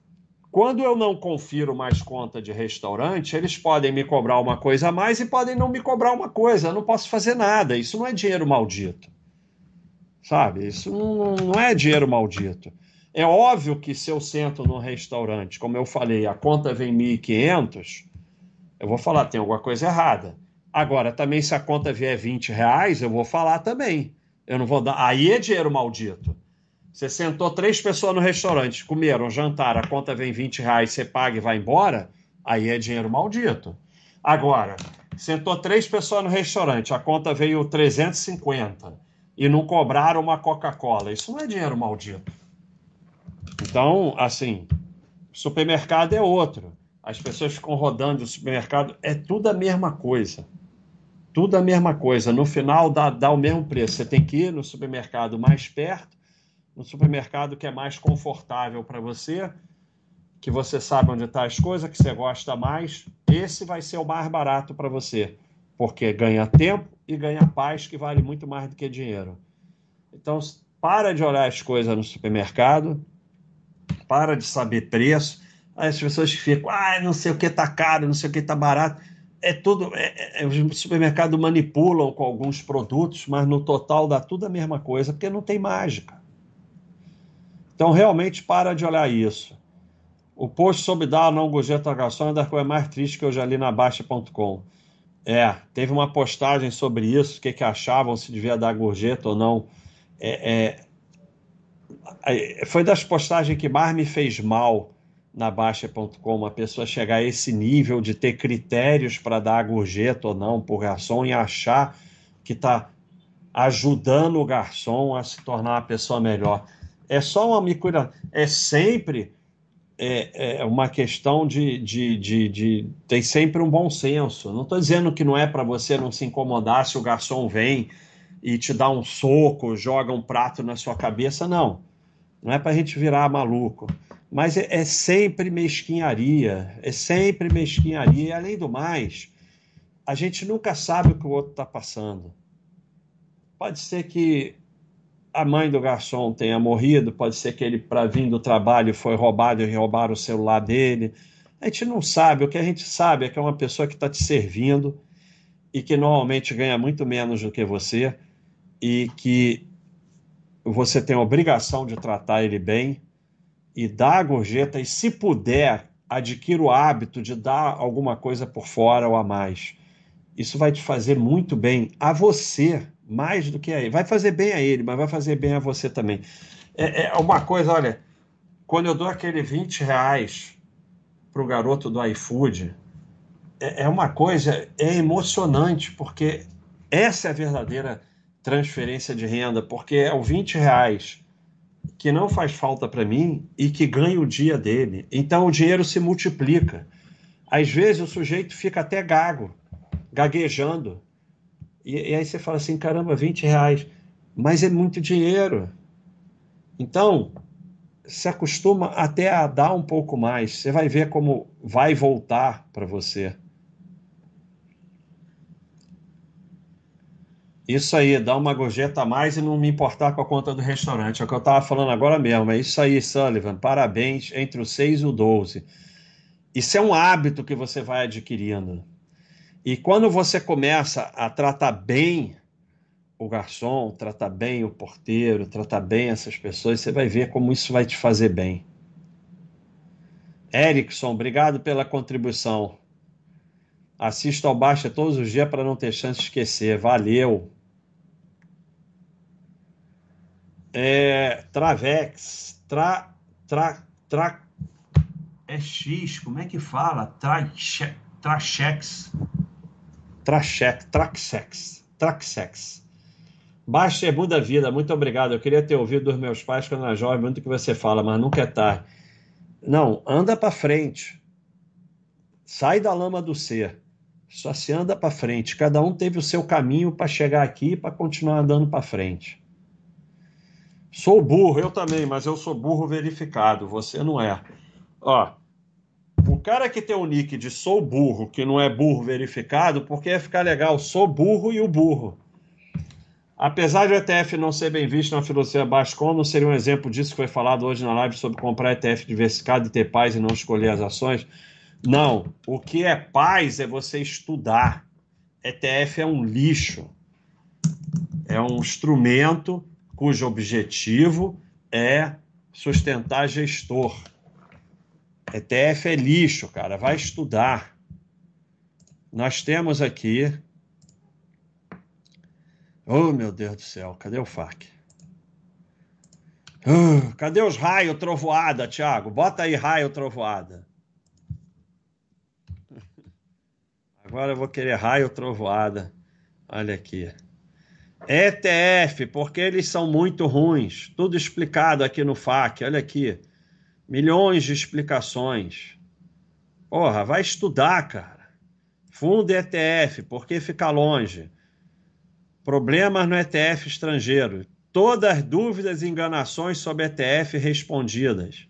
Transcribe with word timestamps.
quando 0.54 0.84
eu 0.84 0.94
não 0.94 1.16
confiro 1.16 1.74
mais 1.74 2.00
conta 2.00 2.40
de 2.40 2.52
restaurante, 2.52 3.34
eles 3.34 3.58
podem 3.58 3.90
me 3.90 4.04
cobrar 4.04 4.38
uma 4.38 4.56
coisa 4.56 4.90
a 4.90 4.92
mais 4.92 5.18
e 5.18 5.26
podem 5.26 5.56
não 5.56 5.68
me 5.68 5.80
cobrar 5.80 6.12
uma 6.12 6.28
coisa. 6.28 6.68
Eu 6.68 6.72
não 6.72 6.84
posso 6.84 7.08
fazer 7.08 7.34
nada. 7.34 7.76
Isso 7.76 7.98
não 7.98 8.06
é 8.06 8.12
dinheiro 8.12 8.46
maldito. 8.46 9.10
Sabe? 10.22 10.64
Isso 10.64 10.92
não, 10.92 11.34
não 11.34 11.60
é 11.60 11.74
dinheiro 11.74 12.06
maldito. 12.06 12.72
É 13.12 13.26
óbvio 13.26 13.80
que 13.80 13.96
se 13.96 14.12
eu 14.12 14.20
sento 14.20 14.62
num 14.62 14.78
restaurante, 14.78 15.58
como 15.58 15.76
eu 15.76 15.84
falei, 15.84 16.24
a 16.24 16.34
conta 16.34 16.72
vem 16.72 16.96
1.500, 16.96 18.04
eu 18.78 18.86
vou 18.86 18.96
falar, 18.96 19.24
tem 19.24 19.40
alguma 19.40 19.58
coisa 19.58 19.86
errada. 19.86 20.36
Agora, 20.72 21.10
também 21.10 21.42
se 21.42 21.52
a 21.52 21.58
conta 21.58 21.92
vier 21.92 22.16
20 22.16 22.52
reais, 22.52 23.02
eu 23.02 23.10
vou 23.10 23.24
falar 23.24 23.58
também. 23.58 24.14
Eu 24.46 24.60
não 24.60 24.66
vou 24.66 24.80
dar. 24.80 25.04
Aí 25.04 25.32
é 25.32 25.40
dinheiro 25.40 25.68
maldito. 25.68 26.43
Você 26.94 27.08
sentou 27.08 27.50
três 27.50 27.82
pessoas 27.82 28.14
no 28.14 28.20
restaurante, 28.20 28.84
comeram, 28.84 29.28
jantaram, 29.28 29.80
a 29.80 29.86
conta 29.86 30.14
vem 30.14 30.32
20 30.32 30.62
reais, 30.62 30.92
você 30.92 31.04
paga 31.04 31.36
e 31.36 31.40
vai 31.40 31.56
embora, 31.56 32.08
aí 32.44 32.68
é 32.70 32.78
dinheiro 32.78 33.10
maldito. 33.10 33.76
Agora, 34.22 34.76
sentou 35.16 35.56
três 35.56 35.88
pessoas 35.88 36.22
no 36.22 36.30
restaurante, 36.30 36.94
a 36.94 36.98
conta 36.98 37.34
veio 37.34 37.64
350 37.64 38.94
e 39.36 39.48
não 39.48 39.66
cobraram 39.66 40.20
uma 40.20 40.38
Coca-Cola. 40.38 41.12
Isso 41.12 41.32
não 41.32 41.40
é 41.40 41.46
dinheiro 41.48 41.76
maldito. 41.76 42.32
Então, 43.68 44.14
assim, 44.16 44.68
supermercado 45.32 46.12
é 46.12 46.22
outro 46.22 46.72
as 47.04 47.20
pessoas 47.20 47.52
ficam 47.54 47.74
rodando 47.74 48.24
o 48.24 48.26
supermercado, 48.26 48.96
é 49.02 49.14
tudo 49.14 49.48
a 49.50 49.52
mesma 49.52 49.92
coisa. 49.92 50.46
Tudo 51.34 51.56
a 51.56 51.60
mesma 51.60 51.94
coisa. 51.94 52.32
No 52.32 52.46
final 52.46 52.88
dá, 52.88 53.10
dá 53.10 53.30
o 53.30 53.36
mesmo 53.36 53.62
preço. 53.64 53.96
Você 53.96 54.06
tem 54.06 54.24
que 54.24 54.44
ir 54.44 54.52
no 54.52 54.64
supermercado 54.64 55.38
mais 55.38 55.68
perto, 55.68 56.13
no 56.76 56.84
supermercado 56.84 57.56
que 57.56 57.66
é 57.66 57.70
mais 57.70 57.98
confortável 57.98 58.82
para 58.82 59.00
você, 59.00 59.50
que 60.40 60.50
você 60.50 60.80
sabe 60.80 61.10
onde 61.10 61.24
estão 61.24 61.42
tá 61.42 61.46
as 61.46 61.58
coisas, 61.58 61.90
que 61.90 61.96
você 61.96 62.12
gosta 62.12 62.54
mais. 62.56 63.06
Esse 63.30 63.64
vai 63.64 63.80
ser 63.80 63.96
o 63.96 64.04
mais 64.04 64.28
barato 64.28 64.74
para 64.74 64.88
você, 64.88 65.36
porque 65.76 66.12
ganha 66.12 66.46
tempo 66.46 66.88
e 67.06 67.16
ganha 67.16 67.46
paz, 67.46 67.86
que 67.86 67.96
vale 67.96 68.22
muito 68.22 68.46
mais 68.46 68.68
do 68.68 68.76
que 68.76 68.88
dinheiro. 68.88 69.38
Então, 70.12 70.38
para 70.80 71.14
de 71.14 71.24
olhar 71.24 71.48
as 71.48 71.62
coisas 71.62 71.96
no 71.96 72.04
supermercado, 72.04 73.04
para 74.06 74.36
de 74.36 74.44
saber 74.44 74.90
preço 74.90 75.44
as 75.76 75.98
pessoas 75.98 76.32
ficam, 76.32 76.70
ah, 76.70 77.00
não 77.02 77.12
sei 77.12 77.32
o 77.32 77.36
que 77.36 77.46
está 77.46 77.66
caro, 77.66 78.06
não 78.06 78.14
sei 78.14 78.30
o 78.30 78.32
que 78.32 78.38
está 78.38 78.54
barato. 78.54 79.02
É 79.42 79.52
tudo. 79.52 79.90
É, 79.94 80.42
é, 80.42 80.46
os 80.46 80.78
supermercados 80.78 81.38
manipulam 81.38 82.12
com 82.12 82.24
alguns 82.24 82.62
produtos, 82.62 83.26
mas 83.26 83.46
no 83.46 83.60
total 83.60 84.06
dá 84.06 84.20
tudo 84.20 84.46
a 84.46 84.48
mesma 84.48 84.78
coisa, 84.78 85.12
porque 85.12 85.28
não 85.28 85.42
tem 85.42 85.58
mágica. 85.58 86.22
Então, 87.74 87.90
realmente, 87.90 88.42
para 88.42 88.74
de 88.74 88.84
olhar 88.84 89.10
isso. 89.10 89.58
O 90.36 90.48
post 90.48 90.82
sobre 90.82 91.06
dar 91.06 91.32
não 91.32 91.50
gorjeta 91.50 91.94
garçom 91.94 92.30
é 92.30 92.32
das 92.32 92.48
coisas 92.48 92.66
mais 92.66 92.88
tristes 92.88 93.18
que 93.18 93.24
eu 93.24 93.32
já 93.32 93.44
li 93.44 93.56
na 93.56 93.70
Baixa.com. 93.70 94.62
É, 95.24 95.54
teve 95.72 95.92
uma 95.92 96.12
postagem 96.12 96.70
sobre 96.70 97.06
isso, 97.06 97.38
o 97.38 97.40
que, 97.40 97.52
que 97.52 97.64
achavam, 97.64 98.16
se 98.16 98.30
devia 98.30 98.56
dar 98.56 98.74
gorjeta 98.74 99.30
ou 99.30 99.36
não. 99.36 99.66
É, 100.20 100.76
é, 102.26 102.66
foi 102.66 102.84
das 102.84 103.02
postagens 103.04 103.58
que 103.58 103.68
mais 103.68 103.94
me 103.94 104.04
fez 104.04 104.40
mal 104.40 104.90
na 105.32 105.50
Baixa.com 105.50 106.36
uma 106.36 106.50
pessoa 106.50 106.86
chegar 106.86 107.16
a 107.16 107.22
esse 107.22 107.52
nível 107.52 108.00
de 108.00 108.14
ter 108.14 108.34
critérios 108.34 109.18
para 109.18 109.40
dar 109.40 109.64
gorjeta 109.64 110.28
ou 110.28 110.34
não 110.34 110.60
por 110.60 110.78
garçom 110.78 111.24
e 111.24 111.32
achar 111.32 111.96
que 112.44 112.52
está 112.52 112.90
ajudando 113.52 114.40
o 114.40 114.44
garçom 114.44 115.14
a 115.16 115.24
se 115.24 115.42
tornar 115.42 115.72
uma 115.72 115.82
pessoa 115.82 116.20
melhor. 116.20 116.64
É 117.08 117.20
só 117.20 117.50
uma 117.50 117.60
micura, 117.60 118.12
é 118.32 118.46
sempre 118.46 119.32
é, 119.98 120.58
é 120.60 120.64
uma 120.64 120.88
questão 120.88 121.46
de, 121.46 121.78
de, 121.78 122.16
de, 122.16 122.48
de, 122.48 122.88
Tem 123.06 123.22
sempre 123.22 123.62
um 123.62 123.70
bom 123.70 123.88
senso. 123.88 124.52
Não 124.52 124.62
estou 124.62 124.78
dizendo 124.78 125.12
que 125.12 125.24
não 125.24 125.36
é 125.36 125.46
para 125.46 125.62
você 125.62 125.96
não 125.96 126.10
se 126.10 126.24
incomodar 126.24 126.86
se 126.86 126.98
o 126.98 127.02
garçom 127.02 127.48
vem 127.48 127.88
e 128.42 128.58
te 128.58 128.74
dá 128.74 128.90
um 128.90 129.02
soco, 129.02 129.76
joga 129.76 130.12
um 130.12 130.22
prato 130.22 130.62
na 130.62 130.76
sua 130.76 130.96
cabeça, 130.96 131.46
não. 131.46 131.80
Não 132.42 132.52
é 132.52 132.58
para 132.58 132.72
a 132.72 132.74
gente 132.74 132.98
virar 132.98 133.28
maluco 133.30 133.86
mas 134.34 134.56
é, 134.56 134.66
é 134.68 134.84
sempre 134.84 135.48
mesquinharia, 135.48 136.76
é 136.82 136.90
sempre 136.90 137.48
mesquinharia. 137.54 138.30
E 138.30 138.32
além 138.32 138.58
do 138.58 138.68
mais, 138.68 139.32
a 140.04 140.12
gente 140.16 140.44
nunca 140.44 140.74
sabe 140.74 141.12
o 141.12 141.14
que 141.14 141.24
o 141.24 141.30
outro 141.30 141.52
está 141.52 141.64
passando. 141.64 142.34
Pode 143.56 143.78
ser 143.78 144.02
que 144.02 144.56
a 145.34 145.44
mãe 145.44 145.68
do 145.68 145.80
garçom 145.80 146.32
tenha 146.32 146.58
morrido, 146.60 147.10
pode 147.10 147.34
ser 147.34 147.56
que 147.56 147.64
ele, 147.64 147.76
para 147.76 148.06
vir 148.06 148.30
do 148.30 148.38
trabalho, 148.38 148.94
foi 148.94 149.16
roubado 149.16 149.62
e 149.62 149.74
roubaram 149.74 150.14
o 150.14 150.16
celular 150.16 150.60
dele. 150.60 151.12
A 151.60 151.66
gente 151.66 151.84
não 151.84 152.00
sabe. 152.00 152.44
O 152.44 152.48
que 152.48 152.56
a 152.56 152.62
gente 152.62 152.84
sabe 152.84 153.26
é 153.26 153.28
que 153.28 153.36
é 153.36 153.42
uma 153.42 153.56
pessoa 153.56 153.88
que 153.88 153.94
está 153.94 154.08
te 154.08 154.22
servindo 154.22 154.96
e 155.72 155.82
que 155.82 155.96
normalmente 155.96 156.54
ganha 156.54 156.78
muito 156.78 157.04
menos 157.04 157.42
do 157.42 157.50
que 157.50 157.64
você 157.64 158.14
e 158.80 159.10
que 159.16 159.66
você 160.64 161.02
tem 161.02 161.16
a 161.16 161.20
obrigação 161.20 161.84
de 161.84 161.96
tratar 161.96 162.44
ele 162.44 162.60
bem 162.60 163.02
e 163.74 163.88
dar 163.88 164.18
a 164.18 164.22
gorjeta 164.22 164.80
e, 164.80 164.86
se 164.86 165.10
puder, 165.10 165.90
adquira 166.08 166.62
o 166.62 166.70
hábito 166.70 167.20
de 167.20 167.34
dar 167.34 167.74
alguma 167.76 168.16
coisa 168.16 168.46
por 168.46 168.68
fora 168.68 169.08
ou 169.08 169.16
a 169.16 169.24
mais. 169.24 169.74
Isso 170.36 170.56
vai 170.58 170.70
te 170.70 170.80
fazer 170.80 171.18
muito 171.18 171.56
bem 171.56 171.90
a 171.98 172.12
você, 172.12 172.86
mais 173.06 173.50
do 173.50 173.58
que 173.58 173.72
a 173.72 173.80
ele. 173.80 173.90
Vai 173.90 174.04
fazer 174.04 174.30
bem 174.32 174.52
a 174.52 174.60
ele, 174.60 174.82
mas 174.82 174.96
vai 174.96 175.08
fazer 175.08 175.36
bem 175.36 175.54
a 175.54 175.58
você 175.58 175.88
também. 175.88 176.20
É, 176.76 177.06
é 177.06 177.12
uma 177.14 177.40
coisa, 177.40 177.72
olha, 177.72 178.00
quando 178.66 178.86
eu 178.86 178.94
dou 178.94 179.08
aquele 179.08 179.42
20 179.42 179.84
reais 179.84 180.56
para 181.32 181.42
o 181.42 181.46
garoto 181.46 181.90
do 181.90 182.04
iFood, 182.06 182.74
é, 183.60 183.82
é 183.82 183.88
uma 183.88 184.08
coisa, 184.08 184.68
é 184.78 184.96
emocionante, 184.96 185.92
porque 185.92 186.46
essa 186.90 187.28
é 187.28 187.30
a 187.30 187.34
verdadeira 187.34 188.00
transferência 188.42 189.14
de 189.14 189.26
renda, 189.26 189.62
porque 189.62 189.96
é 189.96 190.12
o 190.12 190.22
20 190.22 190.58
reais 190.58 191.24
que 191.98 192.12
não 192.12 192.28
faz 192.28 192.52
falta 192.52 192.88
para 192.88 193.04
mim 193.04 193.48
e 193.56 193.70
que 193.70 193.86
ganha 193.86 194.20
o 194.20 194.26
dia 194.26 194.58
dele. 194.58 195.06
Então 195.10 195.46
o 195.46 195.50
dinheiro 195.50 195.84
se 195.84 196.00
multiplica. 196.00 196.86
Às 197.50 197.70
vezes 197.70 198.02
o 198.02 198.06
sujeito 198.06 198.54
fica 198.54 198.80
até 198.80 199.02
gago, 199.02 199.54
gaguejando. 200.12 201.00
E, 201.84 202.10
e 202.10 202.14
aí 202.14 202.24
você 202.24 202.38
fala 202.38 202.56
assim: 202.56 202.78
caramba, 202.78 203.14
20 203.14 203.44
reais. 203.44 203.86
Mas 204.34 204.62
é 204.62 204.70
muito 204.70 205.00
dinheiro. 205.00 205.70
Então, 206.78 207.32
se 208.04 208.28
acostuma 208.28 208.86
até 208.88 209.30
a 209.30 209.46
dar 209.46 209.72
um 209.74 209.82
pouco 209.82 210.16
mais. 210.16 210.58
Você 210.58 210.72
vai 210.72 210.88
ver 210.88 211.08
como 211.08 211.48
vai 211.62 211.94
voltar 211.94 212.68
para 212.72 212.86
você. 212.86 213.36
Isso 217.66 217.96
aí, 217.96 218.18
dar 218.20 218.36
uma 218.36 218.52
gorjeta 218.52 219.00
a 219.00 219.06
mais 219.06 219.38
e 219.38 219.42
não 219.42 219.58
me 219.58 219.68
importar 219.68 220.12
com 220.12 220.20
a 220.20 220.26
conta 220.26 220.54
do 220.54 220.60
restaurante. 220.60 221.22
É 221.22 221.24
o 221.24 221.28
que 221.28 221.32
eu 221.32 221.38
estava 221.38 221.64
falando 221.64 221.90
agora 221.90 222.18
mesmo. 222.18 222.50
É 222.50 222.58
isso 222.58 222.78
aí, 222.78 223.00
Sullivan. 223.00 223.56
Parabéns 223.56 224.30
entre 224.34 224.60
o 224.60 224.66
6 224.66 225.00
e 225.00 225.06
o 225.06 225.12
12. 225.12 225.64
Isso 226.54 226.76
é 226.76 226.80
um 226.80 226.92
hábito 226.92 227.42
que 227.42 227.54
você 227.54 227.80
vai 227.80 228.04
adquirindo. 228.04 228.84
E 229.64 229.76
quando 229.76 230.10
você 230.10 230.38
começa 230.38 231.02
a 231.14 231.30
tratar 231.30 231.72
bem 231.72 232.36
o 233.18 233.28
garçom, 233.28 233.90
tratar 233.92 234.28
bem 234.28 234.62
o 234.62 234.70
porteiro, 234.70 235.46
tratar 235.46 235.80
bem 235.80 236.10
essas 236.10 236.36
pessoas, 236.36 236.80
você 236.80 236.92
vai 236.92 237.08
ver 237.08 237.30
como 237.30 237.50
isso 237.50 237.72
vai 237.72 237.86
te 237.86 237.96
fazer 237.96 238.28
bem. 238.28 238.66
Erickson, 240.52 241.12
obrigado 241.12 241.60
pela 241.60 241.84
contribuição. 241.84 242.78
Assisto 243.98 244.46
ao 244.46 244.54
Baixa 244.54 244.90
todos 244.90 245.16
os 245.16 245.30
dias 245.30 245.48
para 245.48 245.64
não 245.64 245.76
ter 245.76 245.92
chance 245.92 246.20
de 246.20 246.26
esquecer. 246.26 246.76
Valeu. 246.78 247.50
É, 250.72 251.44
Travex, 251.52 252.62
tra, 252.68 253.14
tra, 253.46 253.86
tra, 254.08 254.42
é 255.46 255.58
X, 255.60 256.18
como 256.18 256.40
é 256.40 256.44
que 256.44 256.58
fala? 256.58 257.06
Trachex, 257.06 257.94
Trachex, 258.20 259.12
Trachex, 260.24 260.86
Traxex, 260.90 261.84
Traxex. 261.98 262.84
Baixa 263.66 264.10
muda 264.10 264.36
a 264.36 264.40
vida, 264.40 264.70
muito 264.70 264.92
obrigado. 264.92 265.32
Eu 265.32 265.40
queria 265.40 265.62
ter 265.62 265.76
ouvido 265.76 266.06
dos 266.06 266.18
meus 266.18 266.42
pais 266.42 266.66
quando 266.68 266.84
era 266.84 266.94
jovem, 266.94 267.20
muito 267.20 267.40
que 267.40 267.48
você 267.48 267.74
fala, 267.74 268.02
mas 268.02 268.20
nunca 268.20 268.42
é 268.42 268.46
tarde. 268.46 268.84
Não, 269.66 270.02
anda 270.06 270.36
para 270.36 270.50
frente. 270.50 271.22
Sai 272.44 272.80
da 272.80 272.92
lama 272.92 273.22
do 273.22 273.34
ser. 273.34 273.78
Só 274.28 274.52
se 274.52 274.72
anda 274.72 274.96
para 274.96 275.10
frente. 275.10 275.56
Cada 275.56 275.80
um 275.80 275.94
teve 275.94 276.18
o 276.18 276.22
seu 276.22 276.42
caminho 276.42 276.92
para 276.92 277.06
chegar 277.06 277.42
aqui 277.42 277.72
e 277.72 277.76
para 277.76 277.90
continuar 277.90 278.40
andando 278.40 278.66
para 278.66 278.82
frente. 278.82 279.42
Sou 280.92 281.22
burro, 281.22 281.58
eu 281.58 281.70
também, 281.70 282.06
mas 282.06 282.26
eu 282.26 282.36
sou 282.36 282.54
burro 282.54 282.86
verificado, 282.86 283.66
você 283.66 284.02
não 284.02 284.20
é. 284.20 284.40
Ó, 285.00 285.32
o 286.26 286.38
cara 286.38 286.68
que 286.68 286.80
tem 286.80 286.96
o 286.96 287.06
nick 287.06 287.36
de 287.36 287.50
sou 287.50 287.80
burro, 287.80 288.28
que 288.28 288.44
não 288.44 288.60
é 288.60 288.68
burro 288.68 289.02
verificado, 289.02 289.82
porque 289.82 290.08
ia 290.08 290.20
ficar 290.20 290.42
legal, 290.42 290.78
sou 290.78 291.06
burro 291.06 291.52
e 291.52 291.60
o 291.60 291.68
burro. 291.68 292.18
Apesar 293.36 293.86
de 293.86 293.92
o 293.92 293.96
ETF 293.96 294.36
não 294.36 294.52
ser 294.52 294.70
bem 294.70 294.86
visto 294.86 295.14
na 295.14 295.22
filosofia 295.22 295.66
Bascom, 295.66 296.14
não 296.14 296.24
seria 296.24 296.46
um 296.46 296.52
exemplo 296.52 296.90
disso 296.90 297.10
que 297.10 297.16
foi 297.16 297.26
falado 297.26 297.66
hoje 297.66 297.84
na 297.84 297.92
live 297.92 298.16
sobre 298.16 298.40
comprar 298.40 298.72
ETF 298.72 299.06
diversificado 299.06 299.66
e 299.66 299.70
ter 299.70 299.90
paz 299.90 300.14
e 300.14 300.20
não 300.20 300.32
escolher 300.32 300.70
as 300.70 300.80
ações? 300.80 301.26
Não. 301.84 302.32
O 302.46 302.58
que 302.58 302.84
é 302.84 302.94
paz 302.94 303.58
é 303.58 303.66
você 303.66 304.00
estudar. 304.00 304.86
ETF 305.42 306.00
é 306.00 306.06
um 306.06 306.24
lixo. 306.24 306.88
É 308.26 308.40
um 308.40 308.60
instrumento 308.60 309.62
cujo 309.96 310.26
objetivo 310.26 311.38
é 311.70 312.12
sustentar 312.52 313.28
gestor. 313.28 313.94
ETF 315.32 315.88
é 315.88 315.96
lixo, 315.96 316.48
cara. 316.48 316.76
Vai 316.76 316.96
estudar. 316.96 317.76
Nós 319.12 319.42
temos 319.42 319.80
aqui. 319.80 320.32
Oh, 322.86 323.12
meu 323.12 323.32
Deus 323.32 323.56
do 323.56 323.62
céu, 323.62 323.94
cadê 323.94 324.18
o 324.18 324.24
FAC? 324.24 324.66
Uh, 326.66 327.14
cadê 327.16 327.42
os 327.42 327.56
raios 327.56 327.98
trovoada, 327.98 328.66
Thiago? 328.66 329.10
Bota 329.10 329.42
aí 329.42 329.54
raio 329.54 329.90
trovoada. 329.90 330.66
Agora 334.04 334.32
eu 334.32 334.36
vou 334.36 334.48
querer 334.48 334.74
raio 334.76 335.08
trovoada. 335.08 335.92
Olha 336.48 336.74
aqui. 336.74 337.12
ETF, 338.08 339.06
porque 339.06 339.40
eles 339.40 339.68
são 339.68 339.90
muito 339.90 340.26
ruins. 340.26 340.92
Tudo 340.96 341.16
explicado 341.16 341.82
aqui 341.82 342.04
no 342.04 342.14
FAQ, 342.14 342.64
olha 342.64 342.78
aqui. 342.78 343.18
Milhões 343.88 344.44
de 344.44 344.52
explicações. 344.52 345.78
Porra, 346.70 347.04
vai 347.04 347.20
estudar, 347.20 347.86
cara. 347.88 348.28
Fundo 348.90 349.30
ETF, 349.30 350.02
porque 350.02 350.40
fica 350.40 350.70
longe. 350.70 351.30
Problemas 352.42 353.08
no 353.08 353.16
ETF 353.16 353.68
estrangeiro. 353.68 354.46
Todas 354.72 355.22
dúvidas 355.22 355.82
e 355.82 355.88
enganações 355.88 356.58
sobre 356.58 356.86
ETF 356.86 357.38
respondidas. 357.38 358.48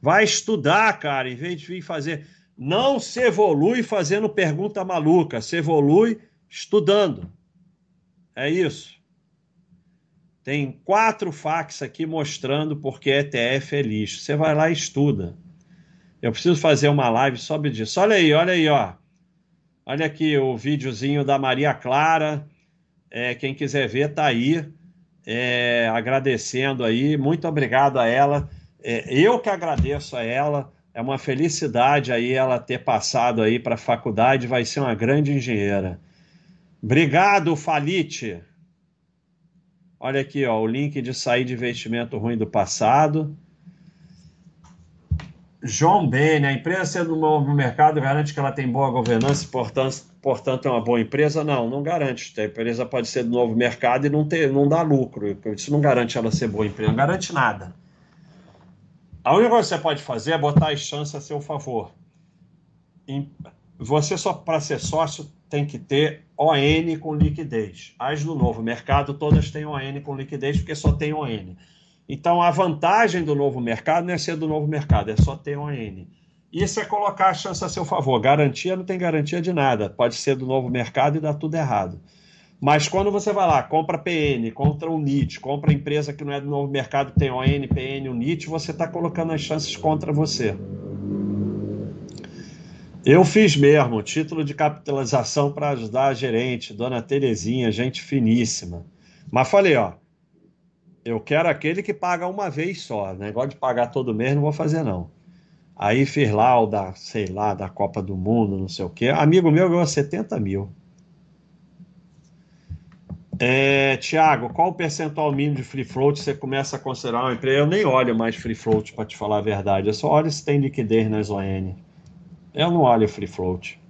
Vai 0.00 0.24
estudar, 0.24 0.98
cara, 0.98 1.30
em 1.30 1.34
vez 1.34 1.60
de 1.60 1.66
vir 1.66 1.82
fazer. 1.82 2.26
Não 2.56 3.00
se 3.00 3.20
evolui 3.20 3.82
fazendo 3.82 4.28
pergunta 4.28 4.84
maluca, 4.84 5.40
se 5.40 5.56
evolui 5.56 6.20
estudando. 6.48 7.32
É 8.34 8.48
isso. 8.48 8.97
Tem 10.48 10.80
quatro 10.82 11.30
fax 11.30 11.82
aqui 11.82 12.06
mostrando 12.06 12.74
porque 12.74 13.10
ETF 13.10 13.76
é 13.76 13.82
lixo. 13.82 14.20
Você 14.20 14.34
vai 14.34 14.54
lá 14.54 14.70
e 14.70 14.72
estuda. 14.72 15.36
Eu 16.22 16.32
preciso 16.32 16.58
fazer 16.58 16.88
uma 16.88 17.10
live 17.10 17.36
sobre 17.36 17.68
disso. 17.68 18.00
Olha 18.00 18.16
aí, 18.16 18.32
olha 18.32 18.54
aí, 18.54 18.66
ó. 18.66 18.94
Olha 19.84 20.06
aqui 20.06 20.38
o 20.38 20.56
videozinho 20.56 21.22
da 21.22 21.38
Maria 21.38 21.74
Clara. 21.74 22.46
É, 23.10 23.34
quem 23.34 23.54
quiser 23.54 23.86
ver, 23.88 24.14
tá 24.14 24.24
aí. 24.24 24.66
É, 25.26 25.86
agradecendo 25.92 26.82
aí. 26.82 27.18
Muito 27.18 27.46
obrigado 27.46 27.98
a 27.98 28.06
ela. 28.06 28.48
É, 28.82 29.04
eu 29.12 29.38
que 29.40 29.50
agradeço 29.50 30.16
a 30.16 30.22
ela. 30.22 30.72
É 30.94 31.02
uma 31.02 31.18
felicidade 31.18 32.10
aí 32.10 32.32
ela 32.32 32.58
ter 32.58 32.78
passado 32.78 33.42
aí 33.42 33.58
para 33.58 33.74
a 33.74 33.76
faculdade. 33.76 34.46
Vai 34.46 34.64
ser 34.64 34.80
uma 34.80 34.94
grande 34.94 35.30
engenheira. 35.30 36.00
Obrigado, 36.82 37.54
Falite. 37.54 38.47
Olha 40.00 40.20
aqui, 40.20 40.44
ó, 40.44 40.60
o 40.60 40.66
link 40.66 41.02
de 41.02 41.12
sair 41.12 41.44
de 41.44 41.54
investimento 41.54 42.16
ruim 42.18 42.36
do 42.36 42.46
passado. 42.46 43.36
João 45.60 46.08
Bene, 46.08 46.46
a 46.46 46.52
empresa 46.52 46.84
sendo 46.86 47.16
novo 47.16 47.48
no 47.48 47.54
mercado 47.54 48.00
garante 48.00 48.32
que 48.32 48.38
ela 48.38 48.52
tem 48.52 48.70
boa 48.70 48.92
governança 48.92 49.48
portanto, 49.50 50.04
portanto 50.22 50.68
é 50.68 50.70
uma 50.70 50.80
boa 50.80 51.00
empresa? 51.00 51.42
Não, 51.42 51.68
não 51.68 51.82
garante. 51.82 52.40
A 52.40 52.44
empresa 52.44 52.86
pode 52.86 53.08
ser 53.08 53.24
do 53.24 53.30
novo 53.30 53.56
mercado 53.56 54.06
e 54.06 54.10
não, 54.10 54.24
ter, 54.24 54.52
não 54.52 54.68
dar 54.68 54.82
lucro. 54.82 55.36
Isso 55.52 55.72
não 55.72 55.80
garante 55.80 56.16
ela 56.16 56.30
ser 56.30 56.46
boa 56.46 56.64
empresa, 56.64 56.90
não 56.90 56.96
garante 56.96 57.32
nada. 57.32 57.74
A 59.24 59.34
única 59.34 59.50
coisa 59.50 59.68
que 59.68 59.74
você 59.74 59.82
pode 59.82 60.02
fazer 60.02 60.32
é 60.32 60.38
botar 60.38 60.70
as 60.70 60.78
chances 60.78 61.14
a 61.16 61.20
seu 61.20 61.40
favor. 61.40 61.92
Você 63.76 64.16
só 64.16 64.32
para 64.32 64.60
ser 64.60 64.78
sócio 64.78 65.28
tem 65.48 65.66
que 65.66 65.78
ter 65.78 66.24
ON 66.36 66.98
com 67.00 67.14
liquidez. 67.14 67.94
As 67.98 68.24
do 68.24 68.34
novo 68.34 68.62
mercado 68.62 69.14
todas 69.14 69.50
têm 69.50 69.64
ON 69.64 70.00
com 70.02 70.16
liquidez 70.16 70.58
porque 70.58 70.74
só 70.74 70.92
tem 70.92 71.12
ON. 71.12 71.54
Então 72.08 72.40
a 72.40 72.50
vantagem 72.50 73.24
do 73.24 73.34
novo 73.34 73.60
mercado 73.60 74.06
não 74.06 74.14
é 74.14 74.18
ser 74.18 74.36
do 74.36 74.48
novo 74.48 74.66
mercado, 74.66 75.10
é 75.10 75.16
só 75.16 75.36
ter 75.36 75.58
ON. 75.58 76.06
Isso 76.52 76.80
é 76.80 76.84
colocar 76.84 77.28
a 77.28 77.34
chance 77.34 77.62
a 77.62 77.68
seu 77.68 77.84
favor. 77.84 78.18
Garantia 78.20 78.74
não 78.74 78.84
tem 78.84 78.98
garantia 78.98 79.40
de 79.40 79.52
nada. 79.52 79.90
Pode 79.90 80.14
ser 80.14 80.34
do 80.34 80.46
novo 80.46 80.70
mercado 80.70 81.18
e 81.18 81.20
dar 81.20 81.34
tudo 81.34 81.54
errado. 81.56 82.00
Mas 82.60 82.88
quando 82.88 83.12
você 83.12 83.32
vai 83.32 83.46
lá, 83.46 83.62
compra 83.62 83.98
PN, 83.98 84.50
compra 84.52 84.90
o 84.90 84.98
NIT, 84.98 85.38
compra 85.38 85.72
empresa 85.72 86.12
que 86.12 86.24
não 86.24 86.32
é 86.32 86.40
do 86.40 86.48
novo 86.48 86.70
mercado, 86.72 87.12
tem 87.16 87.30
ON, 87.30 87.44
PN, 87.44 88.08
o 88.10 88.14
NIT, 88.14 88.48
você 88.48 88.72
está 88.72 88.88
colocando 88.88 89.32
as 89.32 89.40
chances 89.40 89.76
contra 89.76 90.12
você. 90.12 90.56
Eu 93.04 93.24
fiz 93.24 93.56
mesmo, 93.56 94.02
título 94.02 94.44
de 94.44 94.54
capitalização 94.54 95.52
para 95.52 95.70
ajudar 95.70 96.08
a 96.08 96.14
gerente, 96.14 96.74
dona 96.74 97.00
Terezinha, 97.00 97.70
gente 97.70 98.02
finíssima. 98.02 98.84
Mas 99.30 99.48
falei, 99.48 99.76
ó, 99.76 99.92
eu 101.04 101.20
quero 101.20 101.48
aquele 101.48 101.82
que 101.82 101.94
paga 101.94 102.26
uma 102.26 102.50
vez 102.50 102.82
só. 102.82 103.14
Negócio 103.14 103.50
de 103.50 103.56
pagar 103.56 103.88
todo 103.88 104.14
mês 104.14 104.34
não 104.34 104.42
vou 104.42 104.52
fazer, 104.52 104.82
não. 104.82 105.10
Aí 105.76 106.04
fiz 106.04 106.30
lá 106.32 106.60
o 106.60 106.66
da, 106.66 106.92
sei 106.94 107.26
lá, 107.26 107.54
da 107.54 107.68
Copa 107.68 108.02
do 108.02 108.16
Mundo, 108.16 108.58
não 108.58 108.68
sei 108.68 108.84
o 108.84 108.90
quê. 108.90 109.08
Amigo 109.08 109.50
meu 109.50 109.70
ganhou 109.70 109.86
70 109.86 110.38
mil. 110.40 110.68
É, 113.38 113.96
Tiago, 113.98 114.52
qual 114.52 114.70
o 114.70 114.74
percentual 114.74 115.30
mínimo 115.32 115.54
de 115.54 115.62
free 115.62 115.84
float 115.84 116.20
você 116.20 116.34
começa 116.34 116.74
a 116.74 116.78
considerar 116.80 117.22
uma 117.22 117.32
empresa? 117.32 117.58
Eu 117.58 117.66
nem 117.66 117.84
olho 117.84 118.16
mais 118.18 118.34
free 118.34 118.56
float, 118.56 118.92
para 118.92 119.04
te 119.04 119.16
falar 119.16 119.38
a 119.38 119.42
verdade. 119.42 119.86
Eu 119.86 119.94
só 119.94 120.10
olho 120.10 120.30
se 120.30 120.44
tem 120.44 120.58
liquidez 120.58 121.08
nas 121.08 121.30
ON. 121.30 121.74
Eu 122.58 122.72
não 122.72 122.80
olho 122.80 123.08
free 123.08 123.28
float. 123.28 123.80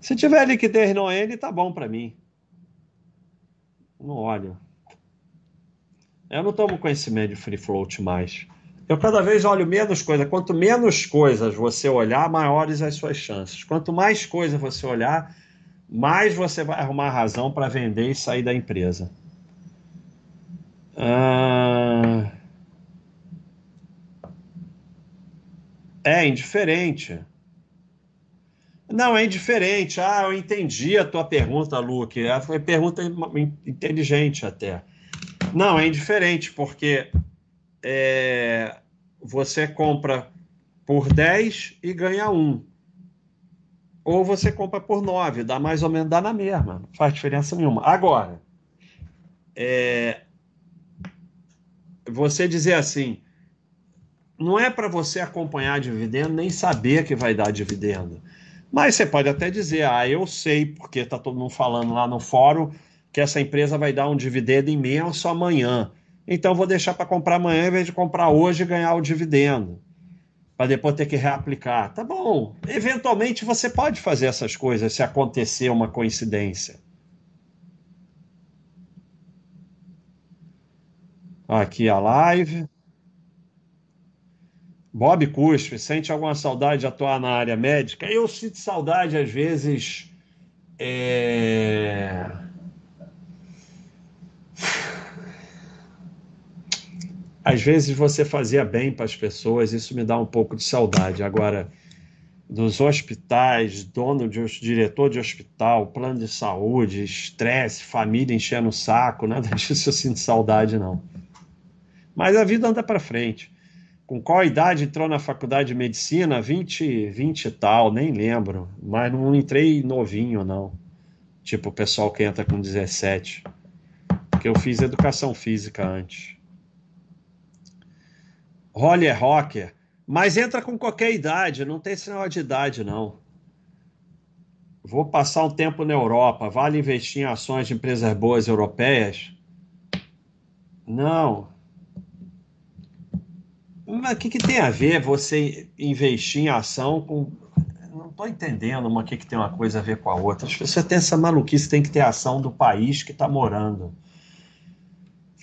Se 0.00 0.16
tiver 0.16 0.48
liquidez 0.48 0.94
no 0.94 1.04
ON, 1.04 1.36
tá 1.38 1.52
bom 1.52 1.70
para 1.70 1.86
mim. 1.86 2.16
Não 4.00 4.14
olho. 4.14 4.56
Eu 6.30 6.42
não 6.42 6.54
tomo 6.54 6.78
conhecimento 6.78 7.28
de 7.28 7.36
free 7.36 7.58
float 7.58 8.00
mais. 8.00 8.46
Eu 8.88 8.96
cada 8.96 9.20
vez 9.20 9.44
olho 9.44 9.66
menos 9.66 10.00
coisas. 10.00 10.26
Quanto 10.26 10.54
menos 10.54 11.04
coisas 11.04 11.54
você 11.54 11.86
olhar, 11.86 12.30
maiores 12.30 12.80
as 12.80 12.94
suas 12.94 13.18
chances. 13.18 13.62
Quanto 13.62 13.92
mais 13.92 14.24
coisas 14.24 14.58
você 14.58 14.86
olhar, 14.86 15.36
mais 15.86 16.34
você 16.34 16.64
vai 16.64 16.80
arrumar 16.80 17.10
razão 17.10 17.52
para 17.52 17.68
vender 17.68 18.10
e 18.10 18.14
sair 18.14 18.42
da 18.42 18.54
empresa. 18.54 19.12
Ah... 20.96 22.32
É 26.02 26.26
indiferente. 26.26 27.20
Não, 28.92 29.16
é 29.16 29.24
indiferente. 29.24 30.00
Ah, 30.00 30.22
eu 30.24 30.32
entendi 30.32 30.98
a 30.98 31.04
tua 31.04 31.24
pergunta, 31.24 31.78
Luke. 31.78 32.20
Foi 32.44 32.58
pergunta 32.58 33.02
inteligente 33.66 34.44
até. 34.44 34.82
Não, 35.54 35.78
é 35.78 35.86
indiferente, 35.86 36.52
porque 36.52 37.10
é, 37.82 38.76
você 39.22 39.68
compra 39.68 40.28
por 40.84 41.12
10 41.12 41.78
e 41.82 41.92
ganha 41.92 42.30
1. 42.30 42.64
Ou 44.04 44.24
você 44.24 44.50
compra 44.50 44.80
por 44.80 45.02
9, 45.02 45.44
dá 45.44 45.60
mais 45.60 45.82
ou 45.82 45.90
menos, 45.90 46.08
dá 46.08 46.20
na 46.20 46.32
mesma. 46.32 46.80
Não 46.80 46.88
faz 46.96 47.14
diferença 47.14 47.54
nenhuma. 47.54 47.82
Agora, 47.84 48.40
é, 49.54 50.22
você 52.08 52.48
dizer 52.48 52.74
assim, 52.74 53.20
não 54.38 54.58
é 54.58 54.70
para 54.70 54.88
você 54.88 55.20
acompanhar 55.20 55.80
dividendo 55.80 56.32
nem 56.32 56.50
saber 56.50 57.04
que 57.04 57.14
vai 57.14 57.34
dar 57.34 57.52
dividendo. 57.52 58.20
Mas 58.70 58.94
você 58.94 59.04
pode 59.04 59.28
até 59.28 59.50
dizer, 59.50 59.84
ah, 59.84 60.08
eu 60.08 60.26
sei, 60.26 60.66
porque 60.66 61.00
está 61.00 61.18
todo 61.18 61.38
mundo 61.38 61.50
falando 61.50 61.92
lá 61.92 62.06
no 62.06 62.20
fórum 62.20 62.70
que 63.12 63.20
essa 63.20 63.40
empresa 63.40 63.76
vai 63.76 63.92
dar 63.92 64.08
um 64.08 64.16
dividendo 64.16 64.70
imenso 64.70 65.28
amanhã. 65.28 65.90
Então 66.26 66.54
vou 66.54 66.66
deixar 66.66 66.94
para 66.94 67.06
comprar 67.06 67.36
amanhã 67.36 67.66
em 67.66 67.70
vez 67.70 67.86
de 67.86 67.92
comprar 67.92 68.30
hoje 68.30 68.62
e 68.62 68.66
ganhar 68.66 68.94
o 68.94 69.00
dividendo. 69.00 69.82
Para 70.56 70.66
depois 70.66 70.94
ter 70.94 71.06
que 71.06 71.16
reaplicar. 71.16 71.92
Tá 71.92 72.04
bom. 72.04 72.54
Eventualmente 72.68 73.44
você 73.44 73.68
pode 73.68 74.00
fazer 74.00 74.26
essas 74.26 74.54
coisas 74.54 74.92
se 74.92 75.02
acontecer 75.02 75.70
uma 75.70 75.88
coincidência. 75.88 76.78
Aqui 81.48 81.88
a 81.88 81.98
live. 81.98 82.68
Bob 84.92 85.26
Cuspe, 85.28 85.78
sente 85.78 86.10
alguma 86.10 86.34
saudade 86.34 86.80
de 86.80 86.86
atuar 86.86 87.20
na 87.20 87.30
área 87.30 87.56
médica? 87.56 88.06
Eu 88.06 88.26
sinto 88.26 88.58
saudade, 88.58 89.16
às 89.16 89.30
vezes. 89.30 90.10
É... 90.78 92.26
Às 97.44 97.62
vezes 97.62 97.96
você 97.96 98.24
fazia 98.24 98.64
bem 98.64 98.92
para 98.92 99.04
as 99.04 99.16
pessoas, 99.16 99.72
isso 99.72 99.94
me 99.94 100.04
dá 100.04 100.18
um 100.18 100.26
pouco 100.26 100.56
de 100.56 100.62
saudade. 100.62 101.22
Agora, 101.22 101.70
dos 102.48 102.80
hospitais, 102.80 103.84
dono 103.84 104.28
de 104.28 104.44
diretor 104.60 105.08
de 105.08 105.18
hospital, 105.18 105.86
plano 105.86 106.18
de 106.18 106.28
saúde, 106.28 107.04
estresse, 107.04 107.84
família 107.84 108.34
enchendo 108.34 108.68
o 108.68 108.72
saco, 108.72 109.26
nada 109.26 109.48
disso 109.54 109.88
eu 109.88 109.92
sinto 109.92 110.18
saudade, 110.18 110.76
não. 110.78 111.00
Mas 112.14 112.36
a 112.36 112.44
vida 112.44 112.68
anda 112.68 112.82
para 112.82 112.98
frente. 112.98 113.49
Com 114.10 114.20
qual 114.20 114.42
idade 114.42 114.82
entrou 114.82 115.08
na 115.08 115.20
faculdade 115.20 115.68
de 115.68 115.74
medicina? 115.76 116.42
20, 116.42 117.10
20 117.10 117.44
e 117.44 117.50
tal, 117.52 117.92
nem 117.92 118.10
lembro. 118.10 118.68
Mas 118.82 119.12
não 119.12 119.32
entrei 119.36 119.84
novinho, 119.84 120.42
não. 120.42 120.72
Tipo 121.44 121.68
o 121.68 121.72
pessoal 121.72 122.10
que 122.10 122.24
entra 122.24 122.44
com 122.44 122.60
17. 122.60 123.44
Porque 124.28 124.48
eu 124.48 124.58
fiz 124.58 124.80
educação 124.80 125.32
física 125.32 125.86
antes. 125.86 126.36
Roller 128.74 129.16
rocker. 129.16 129.76
Mas 130.04 130.36
entra 130.36 130.60
com 130.60 130.76
qualquer 130.76 131.14
idade, 131.14 131.64
não 131.64 131.78
tem 131.78 131.94
sinal 131.94 132.28
de 132.28 132.40
idade, 132.40 132.82
não. 132.82 133.20
Vou 134.82 135.04
passar 135.04 135.44
um 135.44 135.50
tempo 135.50 135.84
na 135.84 135.94
Europa. 135.94 136.50
Vale 136.50 136.80
investir 136.80 137.22
em 137.22 137.26
ações 137.26 137.68
de 137.68 137.74
empresas 137.74 138.12
boas 138.14 138.48
europeias? 138.48 139.32
Não. 140.84 141.49
Mas 143.98 144.12
o 144.12 144.16
que, 144.16 144.28
que 144.28 144.38
tem 144.38 144.58
a 144.58 144.70
ver 144.70 145.00
você 145.00 145.68
investir 145.78 146.42
em 146.42 146.48
ação 146.48 147.00
com. 147.00 147.30
Não 147.92 148.08
estou 148.08 148.28
entendendo 148.28 148.86
o 148.86 149.04
que, 149.04 149.16
que 149.16 149.26
tem 149.26 149.38
uma 149.38 149.50
coisa 149.50 149.80
a 149.80 149.82
ver 149.82 149.98
com 149.98 150.10
a 150.10 150.14
outra. 150.14 150.46
As 150.46 150.54
pessoas 150.54 150.86
têm 150.86 150.98
essa 150.98 151.16
maluquice, 151.16 151.68
tem 151.68 151.82
que 151.82 151.90
ter 151.90 152.00
ação 152.00 152.40
do 152.40 152.50
país 152.50 153.02
que 153.02 153.10
está 153.12 153.28
morando. 153.28 153.94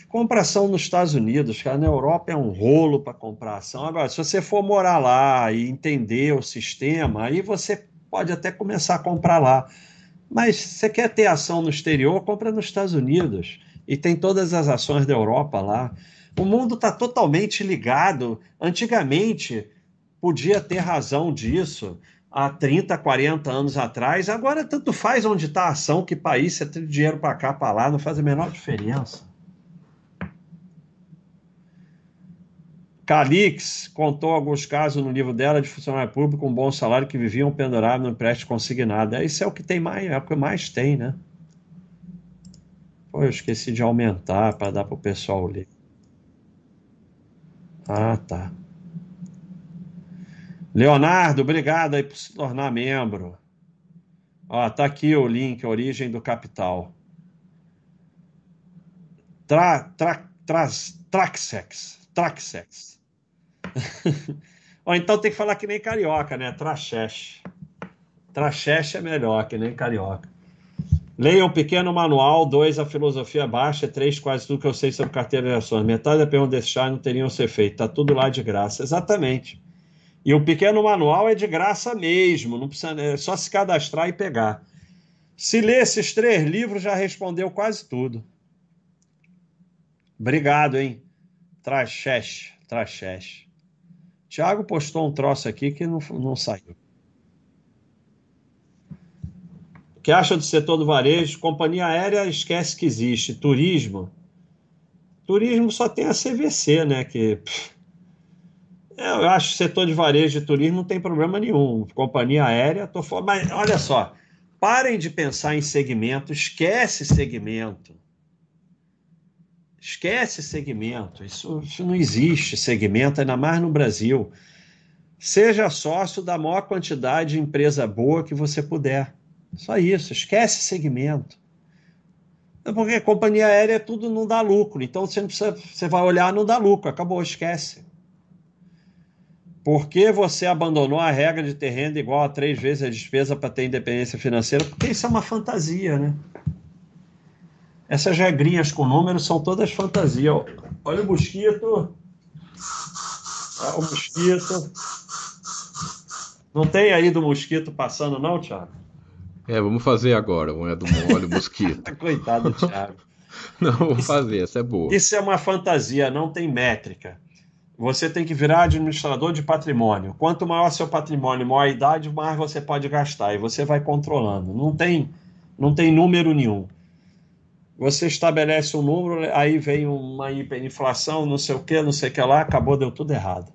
Compra 0.08 0.40
ação 0.40 0.70
nos 0.70 0.84
Estados 0.84 1.14
Unidos, 1.14 1.62
cara, 1.62 1.78
na 1.78 1.86
Europa 1.86 2.32
é 2.32 2.36
um 2.36 2.50
rolo 2.50 3.02
para 3.02 3.14
comprar 3.14 3.58
ação. 3.58 3.86
Agora, 3.86 4.08
se 4.08 4.18
você 4.18 4.42
for 4.42 4.64
morar 4.64 4.98
lá 5.00 5.52
e 5.52 5.68
entender 5.70 6.34
o 6.34 6.42
sistema, 6.42 7.26
aí 7.26 7.42
você 7.42 7.86
pode 8.10 8.32
até 8.32 8.50
começar 8.50 8.96
a 8.96 9.00
comprar 9.00 9.38
lá. 9.38 9.68
Mas 10.30 10.56
você 10.56 10.90
quer 10.90 11.14
ter 11.14 11.28
ação 11.28 11.62
no 11.62 11.70
exterior, 11.70 12.22
compra 12.22 12.52
nos 12.52 12.66
Estados 12.66 12.94
Unidos. 12.94 13.60
E 13.86 13.98
tem 13.98 14.16
todas 14.16 14.54
as 14.54 14.70
ações 14.70 15.06
da 15.06 15.14
Europa 15.14 15.60
lá. 15.60 15.94
O 16.38 16.46
mundo 16.46 16.76
está 16.76 16.92
totalmente 16.92 17.64
ligado. 17.64 18.40
Antigamente, 18.62 19.68
podia 20.22 20.62
ter 20.62 20.78
razão 20.78 21.34
disso 21.34 22.00
há 22.32 22.50
30, 22.50 22.96
40 22.98 23.50
anos 23.50 23.78
atrás. 23.78 24.30
Agora, 24.30 24.64
tanto 24.64 24.94
faz 24.94 25.26
onde 25.26 25.48
está 25.48 25.64
a 25.64 25.70
ação, 25.70 26.06
que 26.06 26.16
país, 26.16 26.54
você 26.54 26.66
tem 26.66 26.86
dinheiro 26.86 27.18
para 27.18 27.34
cá, 27.34 27.54
para 27.54 27.72
lá, 27.72 27.90
não 27.90 27.98
faz 27.98 28.20
a 28.20 28.22
menor 28.22 28.52
diferença. 28.52 29.26
Calix 33.08 33.88
contou 33.88 34.32
alguns 34.32 34.66
casos 34.66 35.02
no 35.02 35.10
livro 35.10 35.34
dela 35.34 35.62
de 35.62 35.70
funcionário 35.70 36.12
público 36.12 36.42
com 36.42 36.50
um 36.50 36.54
bom 36.54 36.70
salário 36.72 37.08
que 37.08 37.18
viviam 37.18 37.50
pendurados 37.52 38.06
no 38.06 38.12
empréstimo 38.12 38.50
consignado. 38.50 39.16
Isso 39.16 39.44
é 39.44 39.48
o 39.48 39.52
que 39.52 39.64
tem 39.64 39.80
mais, 39.80 40.12
é 40.12 40.18
o 40.18 40.22
que 40.22 40.36
mais 40.36 40.70
tem, 40.70 40.98
né? 40.98 41.16
Pô, 43.10 43.24
eu 43.24 43.30
esqueci 43.30 43.72
de 43.72 43.82
aumentar 43.82 44.58
para 44.58 44.72
dar 44.72 44.84
para 44.84 44.94
o 44.94 44.98
pessoal 44.98 45.48
ler. 45.48 45.68
Ah, 47.88 48.18
tá. 48.18 48.52
Leonardo, 50.74 51.42
obrigado 51.42 51.96
aí 51.96 52.04
por 52.04 52.16
se 52.16 52.34
tornar 52.34 52.72
membro. 52.72 53.38
Ó, 54.50 54.70
tá 54.70 54.86
aqui 54.86 55.16
o 55.16 55.28
link, 55.28 55.66
Origem 55.66 56.12
do 56.12 56.22
Capital. 56.22 56.94
Tra, 59.48 59.84
tra, 59.98 60.30
traz, 60.46 61.00
Traxex. 61.10 62.10
Traxex. 62.14 63.00
Ó, 64.86 64.94
então 64.94 65.20
tem 65.20 65.32
que 65.32 65.38
falar 65.38 65.56
que 65.56 65.68
nem 65.68 65.80
carioca, 65.80 66.38
né? 66.38 66.52
Traxex. 66.52 67.42
Traxex 68.34 68.96
é 68.96 69.02
melhor 69.02 69.48
que 69.48 69.58
nem 69.58 69.74
carioca. 69.74 70.30
Leia 71.18 71.44
um 71.44 71.50
pequeno 71.50 71.92
manual, 71.92 72.46
dois, 72.46 72.78
a 72.78 72.86
filosofia 72.86 73.48
baixa, 73.48 73.88
três, 73.88 74.20
quase 74.20 74.46
tudo 74.46 74.62
que 74.62 74.68
eu 74.68 74.74
sei 74.74 74.92
sobre 74.92 75.12
carteira 75.12 75.48
de 75.48 75.56
ações. 75.56 75.84
Metade 75.84 76.20
da 76.20 76.28
pergunta 76.28 76.52
desse 76.52 76.68
chá 76.68 76.90
não 76.90 77.00
teriam 77.00 77.28
ser 77.28 77.48
feito. 77.48 77.78
Tá 77.78 77.88
tudo 77.88 78.14
lá 78.14 78.30
de 78.30 78.44
graça. 78.44 78.84
Exatamente. 78.84 79.60
E 80.24 80.34
o 80.34 80.44
pequeno 80.44 80.84
manual 80.84 81.28
é 81.28 81.34
de 81.34 81.48
graça 81.48 81.96
mesmo, 81.96 82.58
não 82.58 82.68
precisa, 82.68 82.92
é 83.02 83.18
só 83.18 83.36
se 83.36 83.50
cadastrar 83.50 84.10
e 84.10 84.14
pegar. 84.14 84.64
Se 85.36 85.62
ler 85.62 85.82
esses 85.82 86.14
três 86.14 86.44
livros, 86.44 86.84
já 86.84 86.94
respondeu 86.94 87.50
quase 87.50 87.88
tudo. 87.88 88.24
Obrigado, 90.20 90.78
hein? 90.78 91.02
Traxex, 91.64 92.52
Traxex. 92.68 93.46
Tiago 94.28 94.64
postou 94.64 95.08
um 95.08 95.14
troço 95.14 95.48
aqui 95.48 95.72
que 95.72 95.88
não, 95.88 96.00
não 96.12 96.36
saiu. 96.36 96.76
Que 100.08 100.12
acha 100.14 100.38
do 100.38 100.44
setor 100.44 100.78
do 100.78 100.86
varejo? 100.86 101.38
Companhia 101.38 101.86
aérea 101.86 102.26
esquece 102.26 102.78
que 102.78 102.86
existe. 102.86 103.36
Turismo. 103.36 104.10
Turismo 105.26 105.70
só 105.70 105.90
tem 105.90 106.06
a 106.06 106.14
CVC, 106.14 106.86
né? 106.86 107.04
Que 107.04 107.42
eu 108.96 109.28
acho 109.28 109.52
que 109.52 109.58
setor 109.58 109.86
de 109.86 109.94
varejo 109.94 110.38
e 110.38 110.46
turismo 110.46 110.78
não 110.78 110.84
tem 110.86 110.98
problema 110.98 111.38
nenhum. 111.42 111.86
Companhia 111.94 112.46
aérea, 112.46 112.88
tô 112.88 113.04
fora. 113.04 113.26
Mas 113.26 113.52
olha 113.52 113.78
só, 113.78 114.14
parem 114.62 114.98
de 114.98 115.10
pensar 115.10 115.58
em 115.58 115.62
segmento, 115.62 116.32
esquece 116.32 117.04
segmento. 117.04 117.94
Esquece 119.78 120.42
segmento. 120.42 121.22
Isso, 121.22 121.60
isso 121.66 121.84
não 121.84 121.94
existe 121.94 122.56
segmento, 122.56 123.20
ainda 123.20 123.36
mais 123.36 123.60
no 123.60 123.70
Brasil. 123.70 124.32
Seja 125.20 125.70
sócio 125.70 126.24
da 126.24 126.38
maior 126.38 126.62
quantidade 126.62 127.32
de 127.32 127.42
empresa 127.42 127.86
boa 127.86 128.24
que 128.24 128.34
você 128.34 128.64
puder. 128.64 129.17
Só 129.56 129.78
isso, 129.78 130.14
esquece 130.14 130.62
segmento. 130.62 131.38
É 132.66 132.74
porque 132.74 133.00
companhia 133.00 133.48
aérea 133.48 133.80
tudo 133.80 134.10
não 134.10 134.28
dá 134.28 134.42
lucro. 134.42 134.84
Então 134.84 135.06
você 135.06 135.22
precisa, 135.22 135.52
você 135.52 135.88
vai 135.88 136.04
olhar, 136.04 136.34
não 136.34 136.46
dá 136.46 136.58
lucro, 136.58 136.90
acabou, 136.90 137.22
esquece. 137.22 137.86
Por 139.64 139.88
que 139.88 140.12
você 140.12 140.46
abandonou 140.46 141.00
a 141.00 141.12
regra 141.12 141.44
de 141.44 141.54
ter 141.54 141.70
renda 141.70 142.00
igual 142.00 142.24
a 142.24 142.30
três 142.30 142.60
vezes 142.60 142.84
a 142.84 142.90
despesa 142.90 143.36
para 143.36 143.50
ter 143.50 143.66
independência 143.66 144.20
financeira? 144.20 144.66
Porque 144.66 144.88
isso 144.88 145.06
é 145.06 145.10
uma 145.10 145.22
fantasia, 145.22 145.98
né? 145.98 146.14
Essas 147.90 148.18
regrinhas 148.18 148.72
com 148.72 148.86
números 148.86 149.26
são 149.26 149.42
todas 149.42 149.72
fantasia. 149.72 150.34
Olha 150.84 151.02
o 151.02 151.06
mosquito. 151.06 151.96
Olha 153.62 153.76
o 153.78 153.82
mosquito. 153.82 154.72
Não 156.54 156.66
tem 156.66 156.92
aí 156.92 157.12
do 157.12 157.22
mosquito 157.22 157.72
passando, 157.72 158.20
não, 158.20 158.42
Thiago? 158.42 158.72
É, 159.48 159.62
vamos 159.62 159.84
fazer 159.84 160.14
agora. 160.14 160.54
Moeda 160.54 160.86
do 160.86 161.08
molho, 161.08 161.30
mosquito. 161.30 161.96
Coitado 161.98 162.50
do 162.50 162.68
Thiago. 162.68 162.98
Não, 163.62 163.72
vamos 163.72 164.06
fazer, 164.06 164.44
essa 164.44 164.60
é 164.60 164.64
boa. 164.64 164.94
Isso 164.96 165.16
é 165.16 165.20
uma 165.20 165.38
fantasia, 165.38 166.10
não 166.10 166.32
tem 166.32 166.52
métrica 166.52 167.20
você 167.78 168.10
tem 168.10 168.26
que 168.26 168.34
virar 168.34 168.64
administrador 168.64 169.32
de 169.32 169.44
patrimônio. 169.44 170.16
Quanto 170.18 170.48
maior 170.48 170.72
seu 170.72 170.88
patrimônio, 170.88 171.46
maior 171.46 171.62
a 171.62 171.70
idade, 171.70 172.12
mais 172.12 172.36
você 172.36 172.60
pode 172.60 172.90
gastar 172.90 173.36
e 173.36 173.38
você 173.38 173.64
vai 173.64 173.80
controlando. 173.80 174.52
Não 174.52 174.76
tem, 174.76 175.10
não 175.58 175.76
tem 175.76 175.92
número 175.92 176.34
nenhum. 176.34 176.68
Você 177.78 178.08
estabelece 178.08 178.76
um 178.76 178.82
número, 178.82 179.32
aí 179.32 179.60
vem 179.60 179.86
uma 179.86 180.32
hiperinflação, 180.32 181.28
não 181.28 181.38
sei 181.38 181.54
o 181.54 181.60
que, 181.60 181.80
não 181.84 181.92
sei 181.92 182.10
o 182.10 182.12
que 182.12 182.22
lá, 182.22 182.42
acabou, 182.42 182.76
deu 182.76 182.90
tudo 182.90 183.14
errado. 183.14 183.54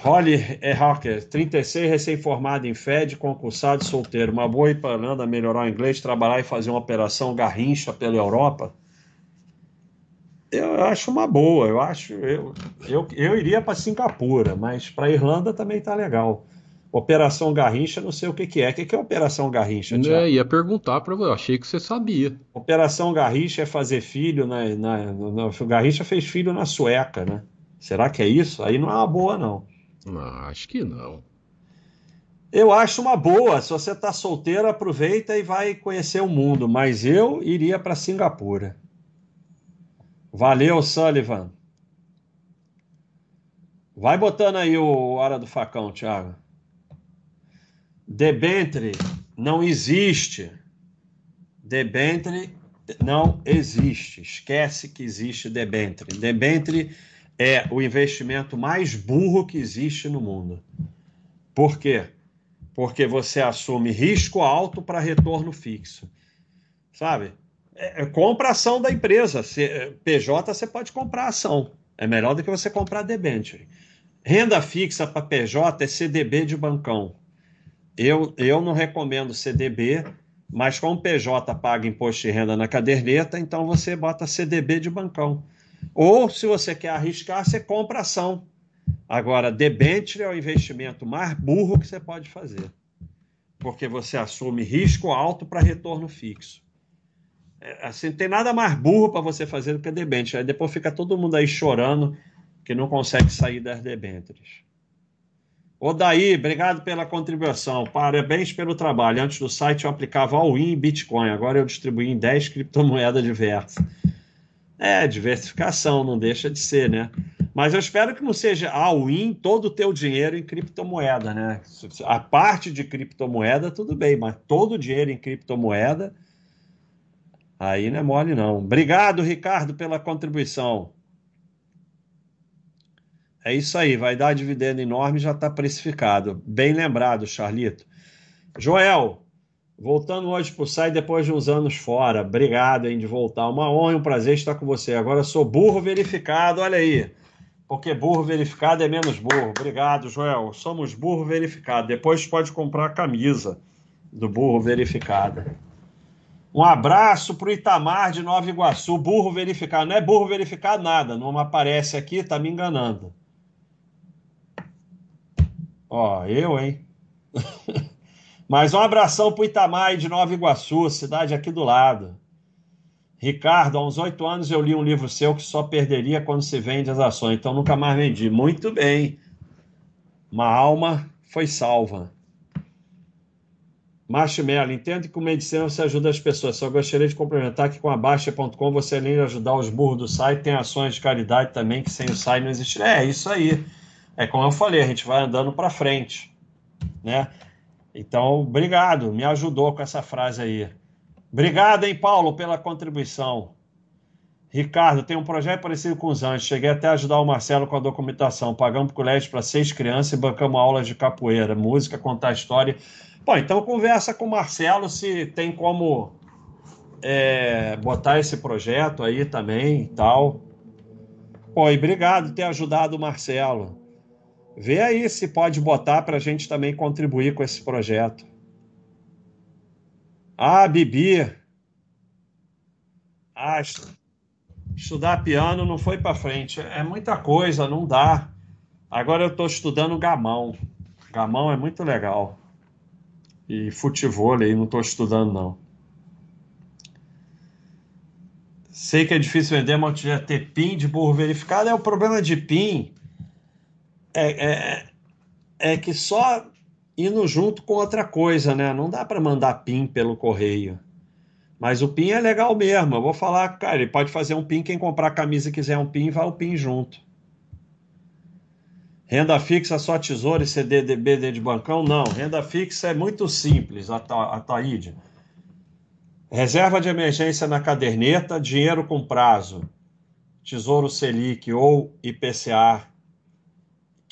Holly 0.00 0.58
é 0.60 0.72
hacker, 0.72 1.24
36, 1.28 1.90
recém-formado 1.90 2.66
em 2.66 2.74
Fed, 2.74 3.16
concursado, 3.16 3.84
solteiro. 3.84 4.32
Uma 4.32 4.46
boa 4.46 4.70
ir 4.70 4.80
para 4.80 5.26
melhorar 5.26 5.64
o 5.64 5.68
inglês, 5.68 6.00
trabalhar 6.00 6.38
e 6.40 6.42
fazer 6.42 6.70
uma 6.70 6.78
operação 6.78 7.34
garrincha 7.34 7.92
pela 7.92 8.16
Europa 8.16 8.72
eu 10.50 10.82
acho 10.84 11.10
uma 11.10 11.26
boa. 11.26 11.66
Eu 11.66 11.80
acho. 11.80 12.14
Eu, 12.14 12.54
eu, 12.88 13.06
eu 13.14 13.36
iria 13.36 13.60
para 13.60 13.74
Singapura, 13.74 14.56
mas 14.56 14.90
para 14.90 15.10
Irlanda 15.10 15.52
também 15.52 15.80
tá 15.80 15.94
legal. 15.94 16.46
Operação 16.90 17.52
Garrincha, 17.52 18.00
não 18.00 18.10
sei 18.10 18.30
o 18.30 18.34
que, 18.34 18.46
que 18.46 18.62
é. 18.62 18.70
O 18.70 18.74
que, 18.74 18.86
que 18.86 18.94
é 18.94 18.98
Operação 18.98 19.50
Garrincha? 19.50 19.94
É, 19.94 20.30
ia 20.30 20.44
perguntar 20.44 21.02
para 21.02 21.14
você, 21.14 21.32
achei 21.32 21.58
que 21.58 21.66
você 21.66 21.78
sabia. 21.78 22.34
Operação 22.54 23.12
Garrincha 23.12 23.62
é 23.62 23.66
fazer 23.66 24.00
filho 24.00 24.46
na, 24.46 24.64
na, 24.74 25.12
na, 25.12 25.50
Garrincha 25.66 26.02
fez 26.02 26.24
filho 26.24 26.50
na 26.54 26.64
sueca, 26.64 27.26
né? 27.26 27.42
Será 27.78 28.08
que 28.08 28.22
é 28.22 28.26
isso? 28.26 28.62
Aí 28.64 28.78
não 28.78 28.88
é 28.88 28.94
uma 28.94 29.06
boa, 29.06 29.36
não. 29.36 29.66
Não, 30.08 30.20
acho 30.20 30.68
que 30.68 30.82
não. 30.82 31.22
Eu 32.50 32.72
acho 32.72 33.02
uma 33.02 33.16
boa. 33.16 33.60
Se 33.60 33.70
você 33.70 33.92
está 33.92 34.12
solteiro, 34.12 34.68
aproveita 34.68 35.36
e 35.36 35.42
vai 35.42 35.74
conhecer 35.74 36.20
o 36.20 36.28
mundo. 36.28 36.68
Mas 36.68 37.04
eu 37.04 37.42
iria 37.42 37.78
para 37.78 37.94
Singapura. 37.94 38.76
Valeu, 40.32 40.82
Sullivan. 40.82 41.50
Vai 43.96 44.16
botando 44.16 44.56
aí 44.56 44.78
o 44.78 45.14
Hora 45.14 45.38
do 45.38 45.46
Facão, 45.46 45.92
Thiago. 45.92 46.34
Debentre 48.06 48.92
não 49.36 49.62
existe. 49.62 50.50
Debentre 51.62 52.56
não 53.04 53.42
existe. 53.44 54.22
Esquece 54.22 54.88
que 54.88 55.02
existe 55.02 55.50
debentre. 55.50 56.16
Debentre 56.16 56.96
é 57.38 57.66
o 57.70 57.80
investimento 57.80 58.56
mais 58.56 58.94
burro 58.94 59.46
que 59.46 59.56
existe 59.56 60.08
no 60.08 60.20
mundo. 60.20 60.62
Por 61.54 61.78
quê? 61.78 62.04
Porque 62.74 63.06
você 63.06 63.40
assume 63.40 63.90
risco 63.92 64.40
alto 64.40 64.82
para 64.82 64.98
retorno 64.98 65.52
fixo. 65.52 66.10
Sabe? 66.92 67.32
É, 67.74 68.02
é, 68.02 68.06
compra 68.06 68.50
ação 68.50 68.82
da 68.82 68.90
empresa. 68.90 69.42
Se, 69.42 69.64
é, 69.64 69.92
PJ 70.02 70.52
você 70.52 70.66
pode 70.66 70.90
comprar 70.90 71.28
ação. 71.28 71.72
É 71.96 72.06
melhor 72.06 72.34
do 72.34 72.42
que 72.42 72.50
você 72.50 72.68
comprar 72.68 73.02
debenture. 73.02 73.68
Renda 74.24 74.60
fixa 74.60 75.06
para 75.06 75.22
PJ 75.22 75.84
é 75.84 75.86
CDB 75.86 76.44
de 76.44 76.56
bancão. 76.56 77.16
Eu, 77.96 78.34
eu 78.36 78.60
não 78.60 78.72
recomendo 78.72 79.34
CDB, 79.34 80.04
mas 80.50 80.78
como 80.78 81.00
PJ 81.00 81.54
paga 81.56 81.86
imposto 81.86 82.22
de 82.22 82.30
renda 82.30 82.56
na 82.56 82.68
caderneta, 82.68 83.38
então 83.38 83.66
você 83.66 83.96
bota 83.96 84.26
CDB 84.26 84.78
de 84.80 84.90
bancão. 84.90 85.44
Ou, 85.94 86.28
se 86.28 86.46
você 86.46 86.74
quer 86.74 86.90
arriscar, 86.90 87.44
você 87.44 87.58
compra 87.58 88.00
ação. 88.00 88.46
Agora, 89.08 89.50
debenture 89.50 90.22
é 90.22 90.28
o 90.28 90.36
investimento 90.36 91.06
mais 91.06 91.34
burro 91.34 91.78
que 91.78 91.86
você 91.86 91.98
pode 91.98 92.28
fazer, 92.28 92.70
porque 93.58 93.88
você 93.88 94.16
assume 94.16 94.62
risco 94.62 95.10
alto 95.10 95.46
para 95.46 95.60
retorno 95.60 96.08
fixo. 96.08 96.62
É, 97.60 97.86
assim, 97.86 98.12
tem 98.12 98.28
nada 98.28 98.52
mais 98.52 98.74
burro 98.74 99.10
para 99.10 99.20
você 99.20 99.46
fazer 99.46 99.72
do 99.72 99.80
que 99.80 99.90
debênture. 99.90 100.38
Aí 100.38 100.44
depois 100.44 100.72
fica 100.72 100.92
todo 100.92 101.18
mundo 101.18 101.36
aí 101.36 101.46
chorando 101.46 102.16
que 102.64 102.74
não 102.74 102.88
consegue 102.88 103.30
sair 103.30 103.60
das 103.60 103.80
debêntures. 103.80 104.62
Ô 105.80 105.92
Daí, 105.94 106.34
obrigado 106.34 106.82
pela 106.82 107.06
contribuição. 107.06 107.84
Parabéns 107.84 108.52
pelo 108.52 108.74
trabalho. 108.74 109.22
Antes 109.22 109.38
do 109.38 109.48
site 109.48 109.84
eu 109.84 109.90
aplicava 109.90 110.36
all-in 110.36 110.76
Bitcoin. 110.76 111.30
Agora 111.30 111.58
eu 111.58 111.64
distribuí 111.64 112.08
em 112.08 112.18
10 112.18 112.48
criptomoedas 112.48 113.22
diversas. 113.22 113.84
É, 114.78 115.06
diversificação, 115.08 116.04
não 116.04 116.18
deixa 116.18 116.48
de 116.48 116.58
ser, 116.58 116.88
né? 116.88 117.10
Mas 117.52 117.74
eu 117.74 117.80
espero 117.80 118.14
que 118.14 118.22
não 118.22 118.32
seja 118.32 118.70
all-in 118.70 119.34
todo 119.34 119.64
o 119.64 119.70
teu 119.70 119.92
dinheiro 119.92 120.36
em 120.36 120.42
criptomoeda, 120.42 121.34
né? 121.34 121.60
A 122.04 122.20
parte 122.20 122.70
de 122.70 122.84
criptomoeda, 122.84 123.70
tudo 123.70 123.96
bem, 123.96 124.16
mas 124.16 124.36
todo 124.46 124.74
o 124.74 124.78
dinheiro 124.78 125.10
em 125.10 125.16
criptomoeda 125.16 126.14
Aí 127.58 127.90
não 127.90 127.98
é 127.98 128.02
mole, 128.02 128.34
não. 128.34 128.58
Obrigado, 128.58 129.20
Ricardo, 129.20 129.74
pela 129.74 129.98
contribuição. 129.98 130.92
É 133.44 133.52
isso 133.52 133.76
aí, 133.76 133.96
vai 133.96 134.14
dar 134.14 134.34
dividendo 134.34 134.80
enorme, 134.80 135.18
já 135.18 135.32
está 135.32 135.50
precificado. 135.50 136.40
Bem 136.46 136.72
lembrado, 136.72 137.26
Charlito. 137.26 137.84
Joel, 138.56 139.26
voltando 139.78 140.28
hoje 140.28 140.50
para 140.52 140.64
o 140.64 140.66
site 140.66 140.94
depois 140.94 141.24
de 141.24 141.32
uns 141.32 141.48
anos 141.48 141.76
fora. 141.76 142.22
Obrigado 142.22 142.88
hein, 142.88 142.98
de 142.98 143.06
voltar. 143.06 143.48
Uma 143.48 143.70
honra 143.70 143.92
e 143.92 143.96
um 143.96 144.02
prazer 144.02 144.34
estar 144.34 144.56
com 144.56 144.66
você. 144.66 144.94
Agora 144.94 145.22
sou 145.22 145.44
burro 145.44 145.80
verificado, 145.80 146.60
olha 146.60 146.78
aí. 146.78 147.10
Porque 147.68 147.94
burro 147.94 148.24
verificado 148.24 148.82
é 148.82 148.88
menos 148.88 149.18
burro. 149.18 149.50
Obrigado, 149.56 150.08
Joel. 150.08 150.52
Somos 150.52 150.94
burro 150.94 151.24
verificado. 151.24 151.86
Depois 151.86 152.26
pode 152.26 152.50
comprar 152.50 152.86
a 152.86 152.90
camisa 152.90 153.60
do 154.12 154.28
burro 154.28 154.60
verificado. 154.60 155.44
Um 156.52 156.64
abraço 156.64 157.34
para 157.34 157.48
o 157.48 157.52
Itamar 157.52 158.10
de 158.10 158.22
Nova 158.22 158.48
Iguaçu, 158.48 158.96
burro 158.96 159.30
verificado. 159.30 159.86
Não 159.86 159.96
é 159.96 160.00
burro 160.00 160.26
verificado 160.26 160.82
nada, 160.82 161.16
não 161.16 161.38
aparece 161.38 161.96
aqui, 161.96 162.24
tá 162.24 162.38
me 162.38 162.48
enganando. 162.48 163.12
Ó, 165.90 166.24
eu, 166.24 166.58
hein? 166.58 166.84
Mas 168.48 168.72
um 168.72 168.78
abração 168.78 169.30
para 169.30 169.42
o 169.42 169.44
Itamar 169.44 169.94
de 169.98 170.08
Nova 170.08 170.32
Iguaçu, 170.32 170.88
cidade 170.88 171.34
aqui 171.34 171.52
do 171.52 171.62
lado. 171.62 172.16
Ricardo, 173.18 173.76
há 173.76 173.86
uns 173.86 173.98
oito 173.98 174.26
anos 174.26 174.50
eu 174.50 174.62
li 174.62 174.74
um 174.74 174.82
livro 174.82 175.06
seu 175.08 175.34
que 175.34 175.42
só 175.42 175.64
perderia 175.64 176.20
quando 176.20 176.40
se 176.40 176.58
vende 176.58 176.90
as 176.90 176.98
ações, 176.98 177.34
então 177.34 177.52
nunca 177.52 177.76
mais 177.76 177.96
vendi. 177.96 178.30
Muito 178.30 178.72
bem. 178.72 179.18
Uma 180.32 180.46
alma 180.46 181.10
foi 181.24 181.46
salva. 181.46 182.10
Marshmallow, 184.08 184.72
entende 184.72 185.08
que 185.08 185.12
com 185.12 185.20
medicina 185.20 185.64
você 185.64 185.82
ajuda 185.82 186.08
as 186.08 186.18
pessoas. 186.18 186.56
Só 186.56 186.70
gostaria 186.70 187.06
de 187.06 187.14
complementar 187.14 187.68
que 187.68 187.78
com 187.78 187.90
a 187.90 187.96
Baixa.com 187.96 188.72
você, 188.72 188.96
além 188.96 189.14
de 189.14 189.20
ajudar 189.20 189.54
os 189.54 189.68
burros 189.68 189.98
do 189.98 190.08
site, 190.08 190.40
tem 190.40 190.54
ações 190.54 190.94
de 190.94 191.02
caridade 191.02 191.52
também, 191.52 191.82
que 191.82 191.90
sem 191.90 192.06
o 192.06 192.16
site 192.16 192.44
não 192.44 192.50
existiria. 192.50 192.86
É 192.86 193.04
isso 193.04 193.28
aí. 193.28 193.62
É 194.16 194.26
como 194.26 194.44
eu 194.44 194.50
falei, 194.50 194.80
a 194.80 194.86
gente 194.86 195.04
vai 195.04 195.22
andando 195.22 195.52
para 195.52 195.68
frente. 195.68 196.32
Né? 197.04 197.28
Então, 197.94 198.42
obrigado, 198.42 199.12
me 199.12 199.24
ajudou 199.24 199.74
com 199.74 199.82
essa 199.82 200.02
frase 200.02 200.42
aí. 200.42 200.68
Obrigado, 201.32 201.84
hein, 201.84 201.94
Paulo, 201.94 202.34
pela 202.34 202.56
contribuição. 202.56 203.54
Ricardo, 204.50 205.02
tem 205.02 205.16
um 205.16 205.24
projeto 205.24 205.60
parecido 205.60 205.94
com 205.96 206.06
os 206.06 206.22
anjos. 206.22 206.46
Cheguei 206.46 206.70
até 206.70 206.88
a 206.88 206.92
ajudar 206.92 207.20
o 207.20 207.24
Marcelo 207.24 207.66
com 207.66 207.76
a 207.76 207.80
documentação. 207.80 208.54
Pagamos 208.54 208.92
colégio 208.92 209.30
para 209.30 209.42
seis 209.42 209.72
crianças 209.72 210.14
e 210.14 210.16
bancamos 210.16 210.58
aulas 210.58 210.86
de 210.86 210.94
capoeira, 210.94 211.54
música, 211.54 211.98
contar 211.98 212.32
história. 212.32 212.76
Bom, 213.24 213.36
então 213.36 213.60
conversa 213.60 214.14
com 214.14 214.24
o 214.24 214.30
Marcelo 214.30 214.88
se 214.88 215.26
tem 215.26 215.52
como 215.52 216.12
é, 217.02 217.76
botar 217.76 218.18
esse 218.18 218.38
projeto 218.38 219.02
aí 219.02 219.26
também 219.26 219.82
e 219.82 219.86
tal. 219.88 220.40
Pô, 221.54 221.68
e 221.68 221.76
obrigado 221.76 222.28
por 222.28 222.34
ter 222.34 222.44
ajudado 222.44 222.96
o 222.96 222.98
Marcelo. 222.98 223.77
Vê 224.60 224.82
aí 224.82 225.08
se 225.08 225.28
pode 225.28 225.60
botar 225.60 226.02
para 226.02 226.16
a 226.16 226.20
gente 226.20 226.48
também 226.48 226.74
contribuir 226.74 227.32
com 227.32 227.44
esse 227.44 227.62
projeto. 227.62 228.26
Ah, 230.36 230.66
Bibi. 230.66 231.32
Ah, 233.32 233.62
estudar 234.76 235.22
piano 235.22 235.64
não 235.64 235.78
foi 235.78 235.98
para 235.98 236.12
frente. 236.12 236.60
É 236.60 236.82
muita 236.82 237.16
coisa, 237.16 237.68
não 237.68 237.86
dá. 237.86 238.28
Agora 238.90 239.22
eu 239.22 239.28
estou 239.28 239.46
estudando 239.46 239.96
gamão. 239.96 240.56
Gamão 241.12 241.52
é 241.52 241.56
muito 241.56 241.84
legal. 241.84 242.36
E 243.48 243.70
futebol 243.70 244.42
aí 244.42 244.56
não 244.56 244.64
estou 244.64 244.80
estudando 244.80 245.32
não. 245.32 245.58
Sei 248.72 249.06
que 249.06 249.14
é 249.14 249.18
difícil 249.20 249.56
vender, 249.56 249.76
mas 249.76 250.00
ter 250.26 250.50
PIN 250.50 250.76
de 250.76 250.88
burro 250.88 251.14
verificado. 251.14 251.68
É 251.68 251.74
o 251.74 251.78
problema 251.78 252.20
de 252.20 252.36
PIN 252.36 252.97
é, 254.18 254.44
é, 254.44 255.72
é 255.72 255.76
que 255.76 255.94
só 255.94 256.46
indo 256.96 257.26
junto 257.26 257.62
com 257.62 257.74
outra 257.74 258.04
coisa, 258.04 258.54
né? 258.54 258.72
Não 258.72 258.90
dá 258.90 259.04
para 259.04 259.20
mandar 259.20 259.64
PIN 259.64 259.86
pelo 259.86 260.16
correio. 260.16 260.78
Mas 261.58 261.82
o 261.82 261.88
PIN 261.88 262.10
é 262.10 262.20
legal 262.20 262.54
mesmo. 262.56 262.96
Eu 262.96 263.02
vou 263.02 263.12
falar, 263.12 263.48
cara, 263.58 263.76
ele 263.76 263.86
pode 263.86 264.10
fazer 264.10 264.34
um 264.34 264.44
PIN. 264.44 264.62
Quem 264.62 264.78
comprar 264.78 265.10
camisa 265.12 265.48
e 265.48 265.52
quiser 265.52 265.78
um 265.78 265.86
PIN, 265.86 266.10
vai 266.10 266.26
o 266.26 266.32
PIN 266.32 266.56
junto. 266.56 267.00
Renda 269.06 269.40
fixa 269.40 269.78
só 269.78 269.98
tesouro 269.98 270.42
e 270.42 270.46
CDB 270.46 271.32
de 271.32 271.40
bancão? 271.40 271.82
Não. 271.82 272.04
Renda 272.04 272.42
fixa 272.42 272.88
é 272.88 272.94
muito 272.94 273.28
simples, 273.28 273.88
a, 273.90 273.96
a 273.96 274.40
Taíde. 274.40 274.94
Reserva 276.30 276.78
de 276.78 276.90
emergência 276.90 277.46
na 277.46 277.58
caderneta, 277.58 278.38
dinheiro 278.38 278.84
com 278.84 279.02
prazo, 279.02 279.62
Tesouro 280.44 280.90
Selic 280.90 281.50
ou 281.50 281.98
IPCA 282.02 282.86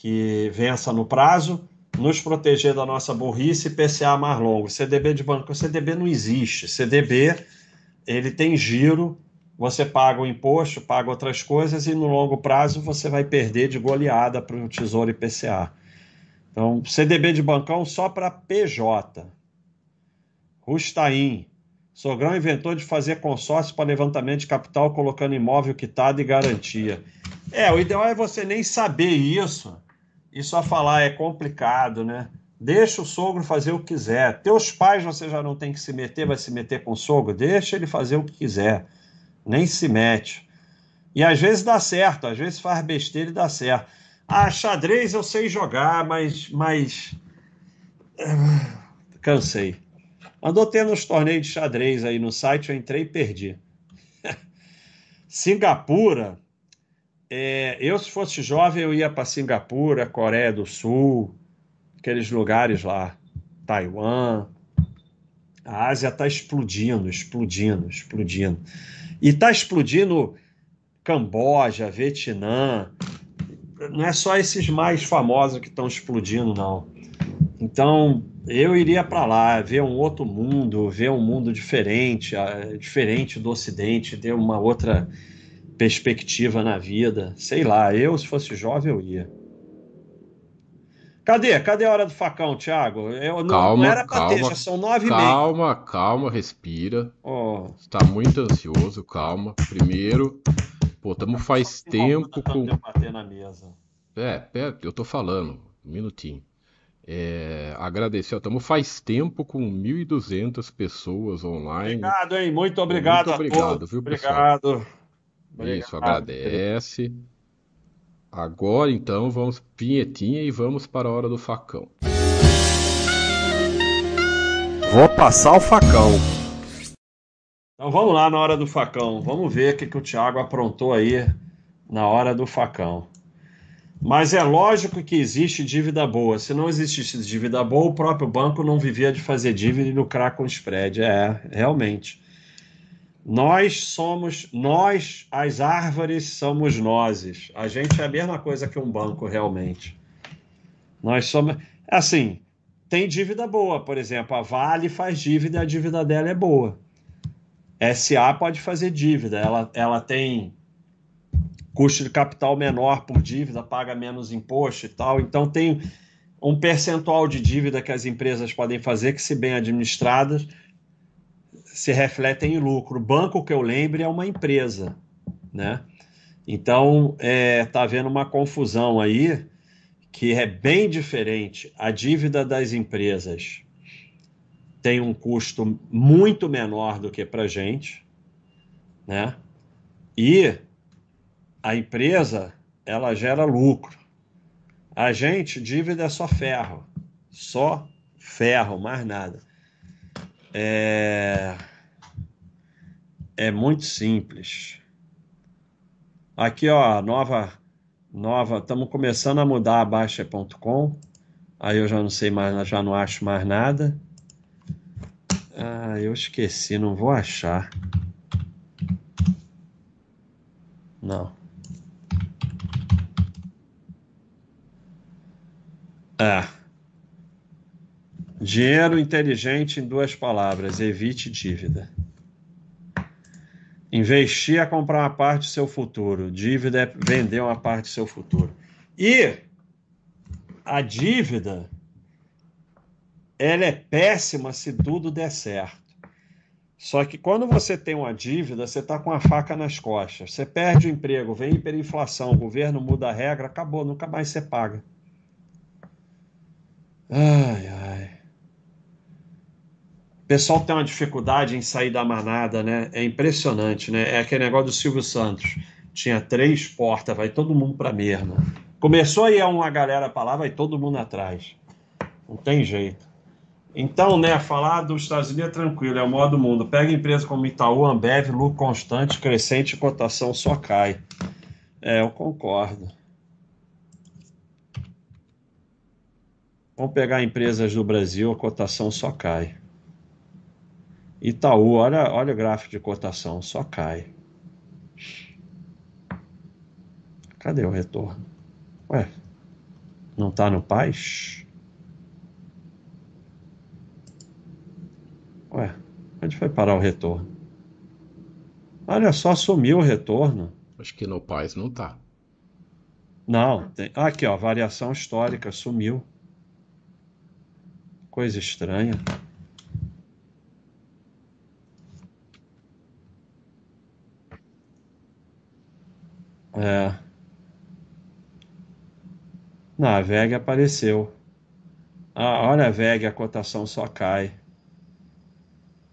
que 0.06 0.52
vença 0.54 0.92
no 0.92 1.04
prazo, 1.04 1.68
nos 1.98 2.20
proteger 2.20 2.72
da 2.72 2.86
nossa 2.86 3.12
burrice 3.12 3.66
e 3.66 3.70
PCA 3.72 4.16
mais 4.16 4.38
longo. 4.38 4.70
CDB 4.70 5.12
de 5.12 5.24
banco, 5.24 5.52
CDB 5.52 5.96
não 5.96 6.06
existe. 6.06 6.68
CDB, 6.68 7.34
ele 8.06 8.30
tem 8.30 8.56
giro, 8.56 9.18
você 9.58 9.84
paga 9.84 10.20
o 10.20 10.26
imposto, 10.26 10.80
paga 10.80 11.10
outras 11.10 11.42
coisas 11.42 11.88
e 11.88 11.94
no 11.96 12.06
longo 12.06 12.36
prazo 12.36 12.80
você 12.80 13.08
vai 13.08 13.24
perder 13.24 13.66
de 13.66 13.80
goleada 13.80 14.40
para 14.40 14.54
o 14.54 14.68
Tesouro 14.68 15.10
IPCA. 15.10 15.72
Então, 16.52 16.84
CDB 16.84 17.32
de 17.32 17.42
bancão 17.42 17.84
só 17.84 18.08
para 18.08 18.30
PJ. 18.30 19.26
Rustain. 20.60 21.46
Sogrão 21.92 22.36
inventou 22.36 22.76
de 22.76 22.84
fazer 22.84 23.16
consórcio 23.16 23.74
para 23.74 23.88
levantamento 23.88 24.38
de 24.38 24.46
capital 24.46 24.94
colocando 24.94 25.34
imóvel 25.34 25.74
quitado 25.74 26.20
e 26.20 26.24
garantia. 26.24 27.02
É, 27.50 27.72
o 27.72 27.80
ideal 27.80 28.04
é 28.04 28.14
você 28.14 28.44
nem 28.44 28.62
saber 28.62 29.10
isso 29.10 29.76
e 30.36 30.42
só 30.42 30.62
falar 30.62 31.00
é 31.00 31.08
complicado, 31.08 32.04
né? 32.04 32.28
Deixa 32.60 33.00
o 33.00 33.06
sogro 33.06 33.42
fazer 33.42 33.72
o 33.72 33.78
que 33.78 33.94
quiser. 33.94 34.42
Teus 34.42 34.70
pais 34.70 35.02
você 35.02 35.30
já 35.30 35.42
não 35.42 35.56
tem 35.56 35.72
que 35.72 35.80
se 35.80 35.94
meter, 35.94 36.26
vai 36.26 36.36
se 36.36 36.50
meter 36.50 36.84
com 36.84 36.92
o 36.92 36.96
sogro? 36.96 37.32
Deixa 37.32 37.74
ele 37.74 37.86
fazer 37.86 38.16
o 38.16 38.22
que 38.22 38.34
quiser. 38.34 38.84
Nem 39.46 39.66
se 39.66 39.88
mete. 39.88 40.46
E 41.14 41.24
às 41.24 41.40
vezes 41.40 41.64
dá 41.64 41.80
certo, 41.80 42.26
às 42.26 42.36
vezes 42.36 42.60
faz 42.60 42.84
besteira 42.84 43.30
e 43.30 43.32
dá 43.32 43.48
certo. 43.48 43.90
Ah, 44.28 44.50
xadrez 44.50 45.14
eu 45.14 45.22
sei 45.22 45.48
jogar, 45.48 46.04
mas. 46.04 46.50
mas... 46.50 47.14
Cansei. 49.22 49.76
Andou 50.42 50.66
tendo 50.66 50.92
uns 50.92 51.06
torneios 51.06 51.46
de 51.46 51.52
xadrez 51.54 52.04
aí 52.04 52.18
no 52.18 52.30
site, 52.30 52.68
eu 52.68 52.76
entrei 52.76 53.02
e 53.02 53.06
perdi. 53.06 53.58
Singapura, 55.26 56.38
é, 57.28 57.76
eu, 57.80 57.98
se 57.98 58.10
fosse 58.10 58.42
jovem, 58.42 58.82
eu 58.82 58.94
ia 58.94 59.10
para 59.10 59.24
Singapura, 59.24 60.06
Coreia 60.06 60.52
do 60.52 60.64
Sul, 60.64 61.34
aqueles 61.98 62.30
lugares 62.30 62.84
lá, 62.84 63.16
Taiwan. 63.66 64.46
A 65.64 65.88
Ásia 65.88 66.08
está 66.08 66.26
explodindo, 66.26 67.08
explodindo, 67.08 67.88
explodindo. 67.88 68.60
E 69.20 69.30
está 69.30 69.50
explodindo 69.50 70.34
Camboja, 71.02 71.90
Vietnã. 71.90 72.90
Não 73.90 74.04
é 74.04 74.12
só 74.12 74.36
esses 74.36 74.68
mais 74.68 75.02
famosos 75.02 75.58
que 75.58 75.68
estão 75.68 75.88
explodindo, 75.88 76.54
não. 76.54 76.86
Então, 77.58 78.24
eu 78.46 78.76
iria 78.76 79.02
para 79.02 79.26
lá, 79.26 79.60
ver 79.60 79.82
um 79.82 79.96
outro 79.96 80.24
mundo, 80.24 80.88
ver 80.88 81.10
um 81.10 81.20
mundo 81.20 81.52
diferente, 81.52 82.36
diferente 82.78 83.40
do 83.40 83.50
Ocidente, 83.50 84.16
ter 84.16 84.32
uma 84.32 84.60
outra 84.60 85.08
perspectiva 85.76 86.62
na 86.62 86.78
vida. 86.78 87.32
Sei 87.36 87.62
lá, 87.64 87.94
eu, 87.94 88.16
se 88.16 88.26
fosse 88.26 88.54
jovem, 88.54 88.92
eu 88.92 89.00
ia. 89.00 89.30
Cadê? 91.24 91.58
Cadê 91.58 91.84
a 91.84 91.90
hora 91.90 92.06
do 92.06 92.12
facão, 92.12 92.56
Thiago? 92.56 93.10
Eu, 93.10 93.38
não, 93.42 93.48
calma, 93.48 93.84
não 93.84 93.90
era 93.90 94.06
pra 94.06 94.18
calma, 94.18 94.34
ter, 94.36 94.44
já 94.44 94.54
são 94.54 94.76
nove 94.76 95.08
Calma, 95.08 95.50
e 95.50 95.64
meia. 95.64 95.74
calma, 95.74 96.30
respira. 96.30 97.12
Oh. 97.20 97.66
Está 97.76 97.98
muito 98.04 98.40
ansioso, 98.42 99.02
calma. 99.02 99.52
Primeiro, 99.68 100.40
pô, 101.00 101.12
estamos 101.12 101.44
faz 101.44 101.82
tempo 101.82 102.40
com. 102.42 102.66
Bater 102.66 103.12
na 103.12 103.24
mesa. 103.24 103.74
É, 104.14 104.44
é, 104.54 104.74
eu 104.80 104.92
tô 104.92 105.02
falando, 105.02 105.58
um 105.84 105.90
minutinho. 105.90 106.44
É, 107.04 107.74
agradecer, 107.76 108.36
estamos 108.36 108.64
faz 108.64 109.00
tempo 109.00 109.44
com 109.44 109.60
1.200 109.60 110.72
pessoas 110.74 111.44
online. 111.44 111.96
Obrigado, 111.96 112.36
hein? 112.36 112.52
Muito 112.52 112.80
obrigado. 112.80 113.26
Muito 113.26 113.34
obrigado, 113.34 113.86
viu, 113.86 114.02
pessoal? 114.02 114.58
Obrigado. 114.58 114.86
Isso, 115.60 115.96
agradece. 115.96 117.12
Agora 118.30 118.90
então 118.90 119.30
vamos 119.30 119.62
vinhetinha 119.76 120.42
e 120.42 120.50
vamos 120.50 120.86
para 120.86 121.08
a 121.08 121.12
hora 121.12 121.28
do 121.28 121.38
facão. 121.38 121.88
Vou 124.92 125.08
passar 125.08 125.56
o 125.56 125.60
facão. 125.60 126.12
Então 127.74 127.90
vamos 127.90 128.14
lá 128.14 128.28
na 128.28 128.38
hora 128.38 128.56
do 128.56 128.66
facão. 128.66 129.20
Vamos 129.22 129.52
ver 129.52 129.74
o 129.74 129.76
que, 129.76 129.86
que 129.86 129.96
o 129.96 130.02
Thiago 130.02 130.38
aprontou 130.38 130.92
aí 130.92 131.26
na 131.88 132.06
hora 132.06 132.34
do 132.34 132.46
facão. 132.46 133.06
Mas 134.00 134.34
é 134.34 134.42
lógico 134.42 135.02
que 135.02 135.16
existe 135.16 135.64
dívida 135.64 136.06
boa. 136.06 136.38
Se 136.38 136.52
não 136.52 136.68
existisse 136.68 137.18
dívida 137.18 137.64
boa, 137.64 137.86
o 137.86 137.94
próprio 137.94 138.28
banco 138.28 138.62
não 138.62 138.78
vivia 138.78 139.10
de 139.10 139.20
fazer 139.20 139.52
dívida 139.52 139.88
e 139.88 139.92
lucrar 139.92 140.36
com 140.36 140.44
spread. 140.46 141.02
É, 141.02 141.40
realmente. 141.50 142.22
Nós 143.28 143.82
somos, 143.82 144.48
nós, 144.52 145.26
as 145.32 145.60
árvores 145.60 146.28
somos 146.28 146.78
nós. 146.78 147.50
A 147.56 147.66
gente 147.66 148.00
é 148.00 148.04
a 148.04 148.08
mesma 148.08 148.38
coisa 148.38 148.68
que 148.68 148.78
um 148.78 148.88
banco, 148.88 149.26
realmente. 149.26 149.98
Nós 151.02 151.26
somos. 151.26 151.56
Assim, 151.88 152.38
tem 152.88 153.08
dívida 153.08 153.44
boa, 153.44 153.84
por 153.84 153.98
exemplo, 153.98 154.36
a 154.36 154.42
Vale 154.42 154.88
faz 154.88 155.18
dívida 155.18 155.58
e 155.58 155.60
a 155.62 155.64
dívida 155.64 156.04
dela 156.04 156.28
é 156.28 156.34
boa. 156.34 156.78
SA 157.96 158.32
pode 158.34 158.60
fazer 158.60 158.92
dívida, 158.92 159.40
ela, 159.40 159.70
ela 159.74 160.00
tem 160.00 160.54
custo 161.74 162.04
de 162.04 162.10
capital 162.10 162.56
menor 162.56 163.06
por 163.06 163.20
dívida, 163.20 163.60
paga 163.60 163.94
menos 163.96 164.30
imposto 164.30 164.86
e 164.86 164.88
tal. 164.88 165.20
Então, 165.20 165.50
tem 165.50 165.82
um 166.40 166.58
percentual 166.60 167.26
de 167.26 167.40
dívida 167.40 167.82
que 167.82 167.90
as 167.90 168.04
empresas 168.04 168.52
podem 168.52 168.78
fazer 168.78 169.14
que, 169.14 169.20
se 169.20 169.34
bem 169.34 169.54
administradas, 169.54 170.46
se 171.76 171.92
refletem 171.92 172.54
em 172.54 172.58
lucro. 172.58 172.98
Banco 172.98 173.44
que 173.44 173.52
eu 173.52 173.60
lembre 173.60 174.02
é 174.02 174.08
uma 174.08 174.26
empresa, 174.26 174.96
né? 175.52 175.82
Então, 176.48 177.14
está 177.18 177.26
é, 177.26 177.64
tá 177.66 177.82
havendo 177.82 178.08
uma 178.08 178.24
confusão 178.24 178.98
aí 178.98 179.44
que 180.10 180.32
é 180.32 180.46
bem 180.46 180.88
diferente. 180.88 181.70
A 181.76 181.90
dívida 181.90 182.46
das 182.46 182.72
empresas 182.72 183.60
tem 184.80 185.02
um 185.02 185.12
custo 185.12 185.78
muito 185.90 186.48
menor 186.48 186.98
do 186.98 187.10
que 187.10 187.26
para 187.26 187.46
gente, 187.46 188.06
né? 189.06 189.36
E 190.16 190.54
a 191.62 191.76
empresa, 191.76 192.54
ela 192.86 193.14
gera 193.14 193.44
lucro. 193.44 193.98
A 194.94 195.12
gente, 195.12 195.60
dívida 195.60 196.04
é 196.04 196.08
só 196.08 196.26
ferro. 196.26 196.86
Só 197.28 197.86
ferro, 198.18 198.78
mais 198.78 199.04
nada. 199.04 199.45
É, 200.58 201.54
é 203.36 203.50
muito 203.50 203.84
simples. 203.84 204.80
Aqui, 206.34 206.70
ó, 206.70 207.02
nova, 207.02 207.52
nova, 208.10 208.56
estamos 208.56 208.88
começando 208.88 209.38
a 209.38 209.44
mudar 209.44 209.82
a 209.82 209.84
Baixa.com. 209.84 210.98
Aí 211.60 211.76
eu 211.76 211.86
já 211.86 211.96
não 212.02 212.08
sei 212.08 212.30
mais, 212.30 212.66
já 212.66 212.82
não 212.82 212.94
acho 212.94 213.22
mais 213.22 213.46
nada. 213.46 214.00
Ah, 215.54 216.00
eu 216.00 216.14
esqueci, 216.14 216.78
não 216.78 216.96
vou 216.96 217.10
achar. 217.10 217.68
Não. 221.02 221.36
É. 226.18 226.55
Dinheiro 228.40 228.98
inteligente 228.98 229.80
em 229.80 229.86
duas 229.86 230.14
palavras: 230.14 230.80
evite 230.80 231.30
dívida. 231.30 231.90
Investir 233.90 234.58
é 234.58 234.66
comprar 234.66 235.00
uma 235.00 235.10
parte 235.10 235.42
do 235.42 235.46
seu 235.46 235.66
futuro. 235.66 236.30
Dívida 236.30 236.82
é 236.82 236.86
vender 236.86 237.40
uma 237.40 237.56
parte 237.56 237.82
do 237.82 237.88
seu 237.88 238.06
futuro. 238.06 238.54
E 238.98 239.38
a 240.64 240.82
dívida, 240.82 241.70
ela 243.38 243.64
é 243.64 243.72
péssima 243.72 244.52
se 244.52 244.72
tudo 244.72 245.10
der 245.10 245.30
certo. 245.30 245.86
Só 246.76 247.04
que 247.06 247.16
quando 247.16 247.46
você 247.46 247.78
tem 247.78 247.94
uma 247.94 248.12
dívida, 248.12 248.66
você 248.66 248.80
está 248.80 248.98
com 248.98 249.10
a 249.10 249.18
faca 249.18 249.56
nas 249.56 249.78
costas. 249.78 250.34
Você 250.34 250.44
perde 250.44 250.88
o 250.88 250.90
emprego, 250.90 251.34
vem 251.34 251.54
hiperinflação, 251.54 252.32
o 252.32 252.36
governo 252.36 252.80
muda 252.80 253.08
a 253.08 253.12
regra, 253.12 253.46
acabou, 253.46 253.84
nunca 253.84 254.06
mais 254.06 254.28
você 254.28 254.42
paga. 254.42 254.84
Ai, 257.08 257.66
ai. 257.68 258.15
Pessoal 260.26 260.60
tem 260.60 260.74
uma 260.74 260.82
dificuldade 260.82 261.56
em 261.56 261.62
sair 261.62 261.90
da 261.90 262.04
manada, 262.04 262.62
né? 262.62 262.90
É 262.92 263.04
impressionante, 263.04 263.92
né? 263.92 264.16
É 264.16 264.18
aquele 264.18 264.44
negócio 264.44 264.66
do 264.66 264.72
Silvio 264.72 265.02
Santos. 265.02 265.56
Tinha 265.94 266.20
três 266.20 266.66
portas, 266.66 267.16
vai 267.16 267.28
todo 267.28 267.54
mundo 267.54 267.74
para 267.74 267.90
a 267.90 267.92
mesma. 267.92 268.36
Começou 268.80 269.26
a 269.26 269.30
ir 269.30 269.42
uma 269.44 269.70
galera 269.70 270.08
para 270.08 270.24
lá, 270.24 270.36
vai 270.36 270.50
todo 270.50 270.78
mundo 270.78 270.98
atrás. 270.98 271.54
Não 272.28 272.36
tem 272.36 272.64
jeito. 272.64 273.06
Então, 273.72 274.18
né, 274.18 274.38
falar 274.38 274.82
dos 274.82 275.02
Estados 275.02 275.30
Unidos 275.30 275.50
é 275.50 275.52
tranquilo, 275.52 275.98
é 275.98 276.02
o 276.02 276.08
modo 276.08 276.38
mundo. 276.38 276.66
Pega 276.66 276.90
empresa 276.90 277.26
como 277.26 277.46
Itaú, 277.46 277.86
Ambev, 277.86 278.30
lucro 278.30 278.56
constante, 278.56 279.20
crescente, 279.20 279.76
cotação 279.76 280.34
só 280.34 280.56
cai. 280.56 280.98
É, 281.80 282.00
eu 282.00 282.10
concordo. 282.10 282.88
Vamos 286.76 286.92
pegar 286.92 287.22
empresas 287.22 287.72
do 287.74 287.84
Brasil, 287.84 288.32
a 288.32 288.36
cotação 288.36 288.90
só 288.90 289.12
cai. 289.12 289.54
Itaú, 291.26 291.72
olha, 291.72 292.08
olha 292.12 292.32
o 292.32 292.36
gráfico 292.36 292.70
de 292.70 292.78
cotação, 292.78 293.42
só 293.42 293.64
cai. 293.64 294.14
Cadê 297.36 297.66
o 297.66 297.70
retorno? 297.70 298.24
Ué, 298.88 299.08
não 300.16 300.28
está 300.28 300.48
no 300.48 300.62
Paz? 300.62 301.44
Ué, 305.50 305.74
onde 306.22 306.36
foi 306.36 306.48
parar 306.48 306.76
o 306.76 306.78
retorno? 306.78 307.28
Olha 308.86 309.12
só, 309.12 309.34
sumiu 309.34 309.78
o 309.78 309.82
retorno. 309.82 310.52
Acho 310.78 310.94
que 310.94 311.08
no 311.08 311.20
Paz 311.20 311.56
não 311.56 311.68
tá. 311.68 311.98
Não, 313.26 313.68
tem... 313.70 313.90
aqui 313.96 314.24
ó, 314.26 314.36
variação 314.36 314.92
histórica, 314.92 315.50
sumiu. 315.50 316.04
Coisa 318.12 318.38
estranha. 318.38 318.92
É. 326.56 326.94
Não, 329.78 329.88
a 329.88 330.00
VEG 330.00 330.34
apareceu. 330.34 331.12
Ah, 332.14 332.48
olha 332.48 332.66
a 332.66 332.70
VEG, 332.70 333.04
a 333.04 333.12
cotação 333.12 333.66
só 333.66 333.86
cai. 333.86 334.32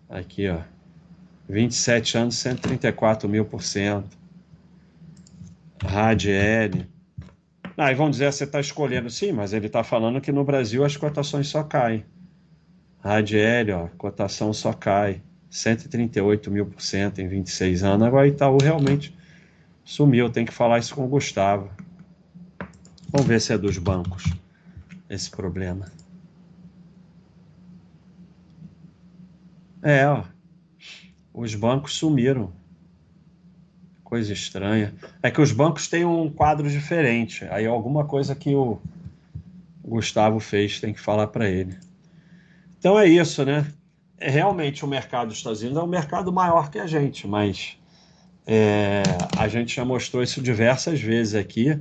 Aqui, 0.09 0.47
ó. 0.47 0.61
27 1.49 2.17
anos, 2.17 2.35
134 2.35 3.27
mil 3.27 3.43
por 3.43 3.61
cento. 3.61 4.17
RADL. 5.83 6.87
Aí 7.75 7.93
vão 7.93 8.09
dizer, 8.09 8.31
você 8.31 8.45
está 8.45 8.61
escolhendo. 8.61 9.09
Sim, 9.09 9.33
mas 9.33 9.51
ele 9.51 9.67
está 9.67 9.83
falando 9.83 10.21
que 10.21 10.31
no 10.31 10.45
Brasil 10.45 10.85
as 10.85 10.95
cotações 10.95 11.47
só 11.47 11.61
caem. 11.63 12.05
RADL, 13.03 13.73
ó, 13.73 13.87
cotação 13.97 14.53
só 14.53 14.71
cai. 14.71 15.21
138 15.49 16.49
mil 16.49 16.65
por 16.65 16.81
cento 16.81 17.19
em 17.19 17.27
26 17.27 17.83
anos. 17.83 18.07
Agora 18.07 18.27
Itaú 18.27 18.57
realmente 18.57 19.13
sumiu. 19.83 20.29
Tem 20.29 20.45
que 20.45 20.53
falar 20.53 20.79
isso 20.79 20.95
com 20.95 21.05
o 21.05 21.07
Gustavo. 21.07 21.69
Vamos 23.09 23.27
ver 23.27 23.39
se 23.39 23.53
é 23.53 23.57
dos 23.57 23.77
bancos 23.77 24.23
esse 25.09 25.29
problema. 25.29 25.85
É, 29.81 30.07
ó. 30.07 30.23
Os 31.33 31.53
bancos 31.55 31.95
sumiram. 31.95 32.51
Coisa 34.03 34.31
estranha. 34.31 34.93
É 35.21 35.29
que 35.29 35.41
os 35.41 35.51
bancos 35.51 35.87
têm 35.87 36.05
um 36.05 36.29
quadro 36.29 36.69
diferente. 36.69 37.45
Aí 37.49 37.65
alguma 37.65 38.05
coisa 38.05 38.35
que 38.35 38.55
o 38.55 38.79
Gustavo 39.83 40.39
fez 40.39 40.79
tem 40.79 40.93
que 40.93 40.99
falar 40.99 41.27
para 41.27 41.49
ele. 41.49 41.77
Então 42.79 42.97
é 42.97 43.07
isso, 43.07 43.43
né? 43.43 43.65
É, 44.17 44.29
realmente 44.29 44.85
o 44.85 44.87
mercado 44.87 45.27
dos 45.29 45.37
Estados 45.37 45.61
Unidos 45.61 45.77
é 45.77 45.83
um 45.83 45.87
mercado 45.87 46.31
maior 46.31 46.69
que 46.69 46.79
a 46.79 46.87
gente, 46.87 47.27
mas 47.27 47.77
é, 48.45 49.03
a 49.37 49.47
gente 49.47 49.75
já 49.75 49.85
mostrou 49.85 50.21
isso 50.21 50.41
diversas 50.41 50.99
vezes 50.99 51.35
aqui, 51.35 51.79